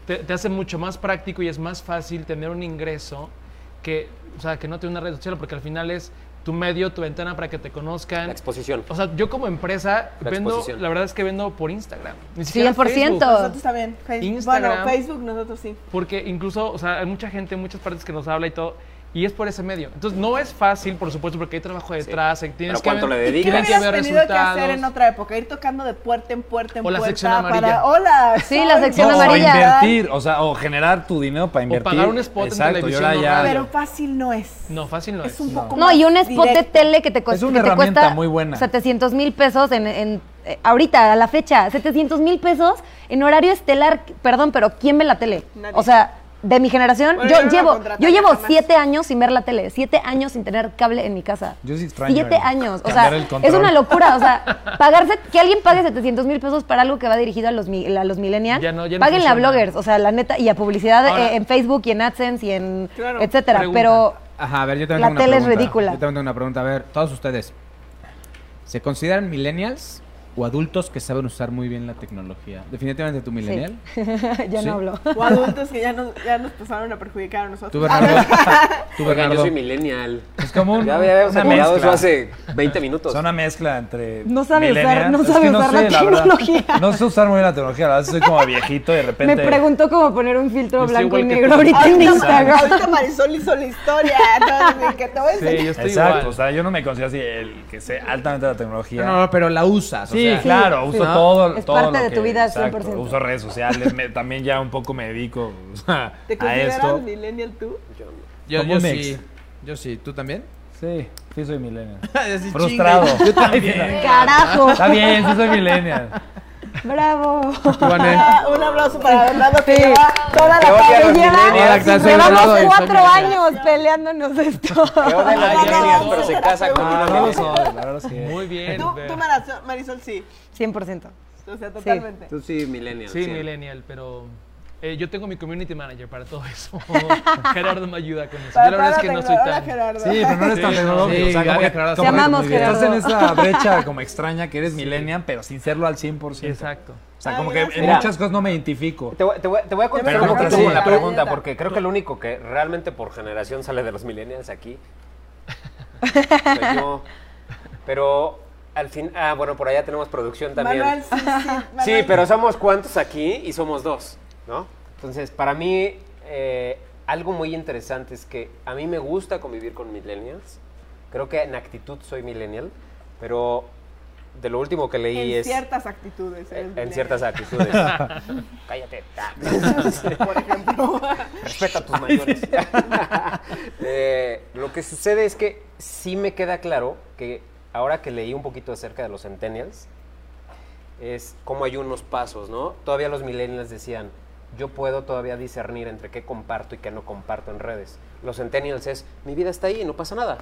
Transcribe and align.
te, 0.07 0.17
te 0.17 0.33
hace 0.33 0.49
mucho 0.49 0.79
más 0.79 0.97
práctico 0.97 1.43
y 1.43 1.49
es 1.49 1.59
más 1.59 1.83
fácil 1.83 2.25
tener 2.25 2.49
un 2.49 2.63
ingreso 2.63 3.29
que, 3.85 4.09
o 4.37 4.41
sea, 4.41 4.59
que 4.59 4.67
no 4.67 4.81
tener 4.81 4.91
una 4.91 5.01
red 5.01 5.15
social, 5.15 5.37
porque 5.39 5.55
al 5.55 5.61
final 5.61 5.93
es 5.93 6.11
tu 6.43 6.53
medio, 6.53 6.93
tu 6.93 7.03
ventana 7.03 7.35
para 7.37 7.49
que 7.49 7.59
te 7.59 7.71
conozcan. 7.71 8.27
La 8.27 8.33
exposición. 8.33 8.83
O 8.89 8.97
sea, 8.97 9.15
yo 9.15 9.31
como 9.31 9.47
empresa 9.47 10.11
La 10.21 10.31
vendo, 10.31 10.51
exposición. 10.51 10.83
la 10.83 10.89
verdad 10.89 11.05
es 11.05 11.15
que 11.15 11.23
vendo 11.23 11.51
por 11.51 11.71
Instagram. 11.71 12.17
Ni 12.37 12.45
siquiera 12.45 12.75
100%. 12.75 12.75
Facebook. 12.75 13.21
Nosotros 13.21 13.63
también. 13.63 13.97
Facebook. 14.07 14.33
Instagram. 14.33 14.83
Bueno, 14.85 14.91
Facebook 14.91 15.23
nosotros 15.23 15.61
sí. 15.61 15.77
Porque 15.93 16.23
incluso, 16.27 16.73
o 16.73 16.79
sea, 16.79 16.99
hay 16.99 17.07
mucha 17.07 17.31
gente 17.31 17.55
en 17.55 17.61
muchas 17.61 17.81
partes 17.81 18.05
que 18.05 18.13
nos 18.13 18.27
habla 18.29 18.47
y 18.47 18.51
todo, 18.51 18.77
y 19.15 19.25
es 19.25 19.33
por 19.33 19.47
ese 19.49 19.63
medio. 19.63 19.91
Entonces, 19.95 20.19
no 20.19 20.37
es 20.39 20.53
fácil, 20.53 20.97
por 20.97 21.11
supuesto, 21.13 21.39
porque 21.39 21.57
hay 21.57 21.63
trabajo 21.63 21.95
detrás, 21.95 22.41
tienes 22.41 22.57
Pero 22.59 22.75
que 22.81 22.83
¿cuánto 22.83 23.07
ver- 23.09 23.19
le 23.19 23.25
dedicas? 23.31 23.53
¿Qué 23.53 23.63
tienen 23.63 23.65
que 23.65 23.87
ver 23.91 24.03
tenido 24.03 24.21
que 24.21 24.27
resultados. 24.27 24.59
hacer 24.59 24.71
en 24.71 24.85
otra 24.85 25.09
época? 25.09 25.39
Ir 25.39 25.49
tocando 25.49 25.85
de 25.85 25.95
puerta 25.95 26.33
en 26.33 26.43
puerta 26.43 26.81
en 26.81 26.85
O 26.87 26.91
la 26.91 26.99
puerta 26.99 27.11
sección 27.17 27.33
amarilla. 27.33 27.61
para... 27.61 27.85
Hola, 27.87 28.35
Sí, 28.45 28.57
soy 28.59 28.67
la 28.67 28.81
sección 28.81 29.09
No, 29.09 29.17
o 29.17 29.21
amarilla. 29.23 29.55
invertir, 29.55 30.11
o 30.11 30.21
sea, 30.21 30.43
o 30.43 30.55
generar 30.57 31.07
tu 31.07 31.21
dinero 31.21 31.49
para 31.49 31.63
invertir. 31.63 31.85
pagar 31.85 32.09
un 32.09 32.19
spot 32.19 32.43
en 32.47 32.49
Exacto, 32.49 32.71
y 32.79 32.83
televisión 32.83 33.05
o 33.19 33.23
ya- 33.23 33.35
radio. 33.37 33.49
Pero 33.49 33.67
fácil 33.67 34.19
no 34.19 34.33
es. 34.33 34.51
No, 34.69 34.89
fácil 34.89 35.17
no 35.17 35.25
es. 35.25 35.33
Es 35.35 35.41
un 35.41 35.55
poco 35.55 35.77
No, 35.77 35.87
más 35.87 35.95
y 35.95 36.05
un 36.05 36.17
spot 36.17 36.49
de 36.49 36.63
tele 36.65 37.01
que 37.01 37.11
te, 37.13 37.23
cuesta- 37.23 37.37
Es 37.37 37.43
una 37.45 37.61
que 37.61 37.63
te 37.63 37.67
herramienta 37.69 38.01
cuesta 38.01 38.15
muy 38.17 38.27
buena. 38.27 38.57
700 38.57 39.13
mil 39.15 39.33
pesos 39.33 39.71
en, 39.73 39.87
en- 39.87 40.21
eh, 40.45 40.59
ahorita, 40.63 41.13
a 41.13 41.17
la 41.17 41.29
fecha, 41.29 41.71
700 41.71 42.21
mil 42.21 42.39
pesos 42.41 42.81
en 43.09 43.23
horario 43.23 43.53
estelar, 43.53 44.01
perdón, 44.23 44.51
pero 44.53 44.71
¿quién 44.79 44.99
ve 44.99 45.05
la 45.05 45.19
tele? 45.19 45.45
Nadie. 45.55 45.73
O 45.79 45.83
sea, 45.83 46.15
de 46.45 46.61
mi 46.61 46.69
generación, 46.71 47.17
Bueno, 47.17 47.31
yo 47.31 47.49
llevo, 47.49 47.81
yo 47.99 48.09
llevo 48.11 48.29
siete 48.47 48.77
años 48.77 49.07
sin 49.07 49.19
ver 49.19 49.33
la 49.33 49.43
tele, 49.43 49.71
siete 49.71 50.01
años 50.05 50.33
sin 50.33 50.45
tener 50.45 50.73
cable 50.77 51.05
en 51.07 51.15
mi 51.15 51.23
casa. 51.23 51.57
Yo 51.63 51.77
sí 51.77 51.85
extraño 51.85 52.15
Siete 52.15 52.37
el- 52.37 52.43
años, 52.43 52.83
o 52.85 52.91
sea, 52.91 53.11
es 53.43 53.55
una 53.55 53.73
locura, 53.73 54.15
o 54.17 54.19
sea, 54.19 54.45
pagarse, 54.79 55.19
que 55.33 55.41
alguien 55.41 55.59
pague 55.63 55.83
700 55.83 56.27
mil 56.27 56.39
pesos 56.41 56.63
para 56.65 56.83
algo 56.83 56.99
que 56.99 57.09
va 57.09 57.17
dirigido 57.17 57.49
a 57.49 57.51
los, 57.51 57.67
a 57.69 58.05
los 58.05 58.19
millennials, 58.19 58.63
Ya 58.63 58.73
no- 58.73 58.87
ya 58.87 58.99
no 58.99 59.05
páguenle 59.05 59.27
a 59.29 59.35
bloggers, 59.35 59.75
o 59.75 59.83
sea, 59.83 59.99
la 59.99 60.13
neta, 60.13 60.39
y 60.39 60.49
a 60.49 60.55
publicidad 60.55 61.07
Ahora- 61.07 61.33
eh, 61.33 61.37
en 61.37 61.47
Facebook 61.47 61.83
y 61.87 61.91
en 61.93 62.03
AdSense 62.03 62.47
y 62.47 62.51
en 62.53 62.91
Claro. 62.95 63.21
etcétera, 63.23 63.59
Pregunta. 63.61 63.79
pero 63.81 64.15
Ajá, 64.37 64.63
a 64.63 64.67
ver, 64.67 64.79
yo 64.79 64.87
también 64.87 65.01
La 65.01 65.07
tengo 65.09 65.21
una 65.23 65.25
tele 65.25 65.37
es 65.39 65.45
ridícula. 65.59 65.93
Yo 65.93 65.99
también 65.99 66.15
tengo 66.15 66.21
una 66.21 66.35
pregunta. 66.35 66.61
A 66.61 66.65
ver, 66.65 66.83
todos 66.93 67.11
ustedes, 67.13 67.53
¿se 68.65 68.81
consideran 68.81 69.31
millennials 69.31 70.03
o 70.37 70.45
adultos 70.45 70.91
que 70.91 71.01
saben 71.01 71.27
usar 71.27 71.51
muy 71.51 71.69
bien 71.69 71.87
la 71.87 71.95
tecnología? 71.95 72.63
Definitivamente 72.71 73.21
tú, 73.23 73.31
millennial. 73.33 73.75
ya 74.51 74.61
Sí. 74.61 74.67
no 74.67 74.73
hablo. 74.75 74.99
O 75.17 75.23
adultos 75.23 75.69
que 75.69 75.81
ya 75.81 75.93
nos, 75.93 76.09
ya 76.25 76.39
nos 76.39 76.53
pasaron 76.53 76.93
a 76.93 76.97
perjudicar 76.99 77.47
a 77.47 77.49
nosotros. 77.51 77.73
Tú, 77.73 77.81
Bernardo. 77.81 78.07
Tú, 78.97 79.03
Oigan, 79.03 79.07
yo 79.07 79.07
Bernardo. 79.07 79.41
soy 79.43 79.51
millennial. 79.51 80.21
Es 80.39 80.53
como 80.53 80.75
un, 80.75 80.85
Ya 80.85 80.97
habíamos 80.97 81.35
mezcla. 81.35 81.77
eso 81.77 81.91
hace 81.91 82.31
20 82.55 82.81
minutos. 82.81 83.13
Son 83.13 83.21
una 83.21 83.33
mezcla 83.33 83.79
entre. 83.79 84.25
No 84.25 84.45
sabe 84.45 84.73
usar- 84.73 85.11
no 85.11 85.23
Es 85.23 85.29
sabe 85.29 85.51
no 85.51 85.59
usar 85.59 85.71
sé, 85.71 85.91
la 85.91 85.99
tecnología. 86.01 86.65
No 86.81 86.93
sé 86.93 87.05
usar 87.05 87.27
muy 87.29 87.35
bien 87.37 87.45
la 87.47 87.55
tecnología, 87.55 87.89
la 87.89 87.95
verdad 87.97 88.11
soy 88.11 88.21
como 88.21 88.45
viejito 88.47 88.93
y 88.93 88.97
de 88.97 89.03
repente. 89.03 89.37
Me 89.37 89.43
preguntó 89.45 89.89
cómo 89.89 90.15
poner 90.15 90.37
un 90.37 90.51
filtro 90.51 90.81
Yo 90.83 90.87
blanco 90.89 91.19
y 91.19 91.25
negro 91.25 91.49
tú. 91.49 91.55
ahorita 91.55 91.79
en 91.87 91.93
Ahorita, 91.95 92.13
Instagram. 92.13 92.59
ahorita 92.59 92.87
Marisol 92.89 93.35
hizo 93.35 93.55
la 93.57 93.65
historia. 93.67 94.17
entonces, 94.41 94.95
que 94.97 95.09
te 95.09 95.21
voy 95.21 95.29
a 95.29 95.33
Sí, 95.33 95.45
enseñar. 95.45 95.65
yo 95.65 95.71
estoy 95.71 95.87
Exacto, 95.91 96.19
igual. 96.19 96.27
o 96.29 96.33
sea, 96.33 96.51
yo 96.51 96.63
no 96.63 96.71
me 96.71 96.83
considero 96.85 97.09
así 97.09 97.19
el 97.19 97.65
que 97.71 97.81
sé 97.81 98.01
altamente 98.01 98.47
la 98.47 98.55
tecnología. 98.55 99.05
No, 99.05 99.21
no, 99.21 99.31
pero 99.31 99.49
la 99.49 99.65
usas. 99.65 100.11
o 100.13 100.15
Sí, 100.25 100.33
sea, 100.33 100.43
claro, 100.43 100.85
uso 100.87 100.99
sí. 100.99 101.05
todo, 101.05 101.57
Es 101.57 101.65
todo 101.65 101.77
parte 101.77 101.99
lo 101.99 102.05
de 102.05 102.11
que- 102.11 102.17
tu 102.17 102.23
vida, 102.23 102.47
exacto, 102.47 102.79
100%. 102.79 102.99
Uso 103.01 103.19
redes 103.19 103.43
sociales, 103.43 103.95
me- 103.95 104.09
también 104.09 104.45
ya 104.45 104.61
un 104.61 104.71
poco 104.71 104.95
me 104.95 105.07
dedico 105.09 105.53
o 105.73 105.77
sea, 105.77 106.13
¿Te 106.27 106.37
a 106.41 106.57
esto. 106.57 106.99
millennial 106.99 107.53
tú? 107.59 107.77
Yo, 108.49 108.63
yo 108.63 108.81
mix. 108.81 108.83
sí. 108.83 109.17
Yo 109.65 109.77
sí. 109.77 109.97
¿Tú 110.03 110.13
también? 110.13 110.45
Sí, 110.79 111.09
sí 111.35 111.45
soy 111.45 111.59
millennial. 111.59 111.99
Frustrado. 112.53 113.07
Yo 113.25 113.33
también. 113.33 114.01
Carajo. 114.03 114.71
Está 114.73 114.89
bien, 114.89 115.25
sí 115.27 115.33
soy 115.37 115.49
millennial. 115.49 116.11
Bravo. 116.83 117.53
Ah, 117.81 118.45
un 118.55 118.63
aplauso 118.63 118.99
para 119.01 119.25
Bernardo 119.25 119.65
que 119.65 119.77
Sí. 119.77 119.83
lleva 119.83 120.13
toda 120.37 120.59
Que 120.61 120.67
la 120.67 121.01
los 121.01 121.17
Lleva, 121.17 121.99
Llevamos 121.99 122.59
cuatro 122.67 122.99
años 122.99 123.53
peleándonos 123.63 124.39
esto. 124.39 124.85
Que 124.93 125.15
odia 125.15 125.37
millennials, 125.37 126.05
no, 126.05 126.11
pero 126.11 126.25
se 126.25 126.41
casa 126.41 126.71
con 126.73 126.87
una 126.87 127.07
que. 127.07 128.09
Muy 128.31 128.47
bien. 128.47 128.79
Tú, 128.79 128.95
tú 129.07 129.17
Marisol, 129.17 129.63
Marisol, 129.67 130.01
sí. 130.01 130.25
100%. 130.59 131.03
O 131.47 131.57
sea, 131.59 131.71
totalmente. 131.71 132.27
Tú 132.27 132.41
sí, 132.41 132.67
millennial. 132.67 133.11
Sí, 133.11 133.25
sí. 133.25 133.31
millennial, 133.31 133.85
pero 133.87 134.25
eh, 134.87 134.97
yo 134.99 135.09
tengo 135.09 135.27
mi 135.27 135.37
community 135.37 135.75
manager 135.75 136.07
para 136.09 136.25
todo 136.27 136.45
eso. 136.45 136.79
Gerardo 137.55 137.87
me 137.87 137.97
ayuda 137.97 138.29
con 138.29 138.39
eso. 138.43 138.53
Para 138.53 138.67
Yo 138.67 138.71
la 138.73 138.77
verdad 138.77 138.93
es 138.93 138.99
que 139.09 139.13
no 139.15 139.23
soy 139.23 139.37
tan... 139.37 139.65
Gerardo. 139.65 140.01
Sí, 140.01 140.23
pero 140.23 140.37
no 140.37 140.45
eres 140.47 140.61
tan 140.61 140.71
Sí, 140.71 140.77
tecnológico. 140.77 141.17
sí, 141.17 141.23
o 141.23 141.33
sea, 141.33 141.41
como 141.41 141.45
Gabriel 141.53 141.73
que, 141.73 141.79
Gerardo, 141.79 141.97
como 141.97 142.09
amamos, 142.09 142.47
que 142.47 142.55
estás 142.57 142.79
Gerardo. 142.79 142.95
en 142.95 142.99
esa 143.01 143.33
brecha 143.43 143.85
como 143.85 144.01
extraña 144.03 144.51
que 144.51 144.59
eres 144.59 144.75
millennial, 144.75 145.23
pero 145.27 145.43
sin 145.43 145.61
serlo 145.61 145.87
al 145.87 145.97
100%. 145.97 146.45
Exacto. 146.45 146.93
O 147.19 147.21
sea, 147.25 147.33
Ay, 147.33 147.39
como 147.39 147.51
que 147.53 147.63
en 147.63 147.69
Mira. 147.81 147.95
muchas 147.97 148.17
cosas 148.19 148.31
no 148.33 148.43
me 148.43 148.51
identifico. 148.53 149.15
Te 149.17 149.25
voy, 149.25 149.39
te 149.41 149.49
voy- 149.49 149.61
te 149.67 149.75
voy 149.75 149.87
a 149.87 149.89
contestar 149.89 150.21
un 150.23 150.29
poquito 150.37 150.57
con 150.63 150.75
la 150.75 150.85
pregunta, 150.85 151.25
porque 151.27 151.57
creo 151.57 151.73
que 151.73 151.79
el 151.79 151.87
único 151.87 152.19
que 152.21 152.39
realmente 152.39 152.93
por 152.93 153.11
generación 153.13 153.65
sale 153.65 153.83
de 153.83 153.91
los 153.93 154.05
millennials 154.05 154.51
aquí 154.51 154.79
yo. 156.75 157.03
Pero 157.87 158.39
al 158.75 158.89
fin, 158.89 159.11
ah, 159.15 159.35
bueno, 159.35 159.57
por 159.57 159.69
allá 159.69 159.85
tenemos 159.85 160.09
producción 160.09 160.55
también. 160.55 160.81
Manuel, 160.81 161.03
sí, 161.05 161.17
sí. 161.19 161.25
Sí, 161.25 161.67
Manuel. 161.77 162.05
pero 162.07 162.27
somos 162.27 162.57
cuántos 162.57 162.97
aquí 162.97 163.41
y 163.45 163.53
somos 163.53 163.83
dos, 163.83 164.19
¿no? 164.47 164.67
Entonces, 165.05 165.31
para 165.31 165.53
mí, 165.53 165.99
eh, 166.25 166.79
algo 167.07 167.35
muy 167.35 167.55
interesante 167.55 168.15
es 168.15 168.25
que 168.25 168.49
a 168.65 168.75
mí 168.75 168.87
me 168.87 168.97
gusta 168.97 169.39
convivir 169.39 169.75
con 169.75 169.93
millennials. 169.93 170.59
Creo 171.13 171.29
que 171.29 171.43
en 171.43 171.55
actitud 171.55 171.99
soy 172.01 172.23
millennial, 172.23 172.71
pero 173.21 173.65
de 174.41 174.49
lo 174.49 174.59
último 174.59 174.89
que 174.89 174.97
leí 174.97 175.35
En 175.35 175.41
es... 175.41 175.47
ciertas 175.47 175.85
actitudes. 175.85 176.51
eres 176.51 176.65
en 176.65 176.69
millennial. 176.71 176.95
ciertas 176.95 177.23
actitudes. 177.23 177.69
Cállate. 178.67 179.05
Por 180.25 180.39
ejemplo. 180.39 181.01
Respeta 181.43 181.81
a 181.81 181.85
tus 181.85 182.01
mayores. 182.01 182.41
Eh, 183.81 184.41
lo 184.55 184.73
que 184.73 184.83
sucede 184.83 185.27
es 185.27 185.37
que 185.37 185.63
sí 185.77 186.17
me 186.17 186.33
queda 186.33 186.59
claro 186.59 186.97
que 187.19 187.43
ahora 187.75 188.01
que 188.01 188.11
leí 188.11 188.33
un 188.33 188.43
poquito 188.43 188.73
acerca 188.73 189.03
de 189.03 189.11
los 189.11 189.21
centennials, 189.21 189.87
es 190.99 191.37
como 191.45 191.67
hay 191.67 191.77
unos 191.77 192.03
pasos, 192.03 192.49
¿no? 192.49 192.71
Todavía 192.87 193.11
los 193.11 193.23
millennials 193.23 193.69
decían, 193.69 194.11
yo 194.57 194.69
puedo 194.69 195.03
todavía 195.05 195.37
discernir 195.37 195.89
entre 195.89 196.11
qué 196.11 196.25
comparto 196.25 196.75
y 196.75 196.79
qué 196.79 196.91
no 196.91 197.03
comparto 197.05 197.51
en 197.51 197.59
redes. 197.59 197.99
Los 198.23 198.37
centennials 198.37 198.87
es, 198.87 199.05
mi 199.25 199.35
vida 199.35 199.51
está 199.51 199.67
ahí, 199.69 199.85
no 199.85 199.95
pasa 199.95 200.15
nada. 200.15 200.39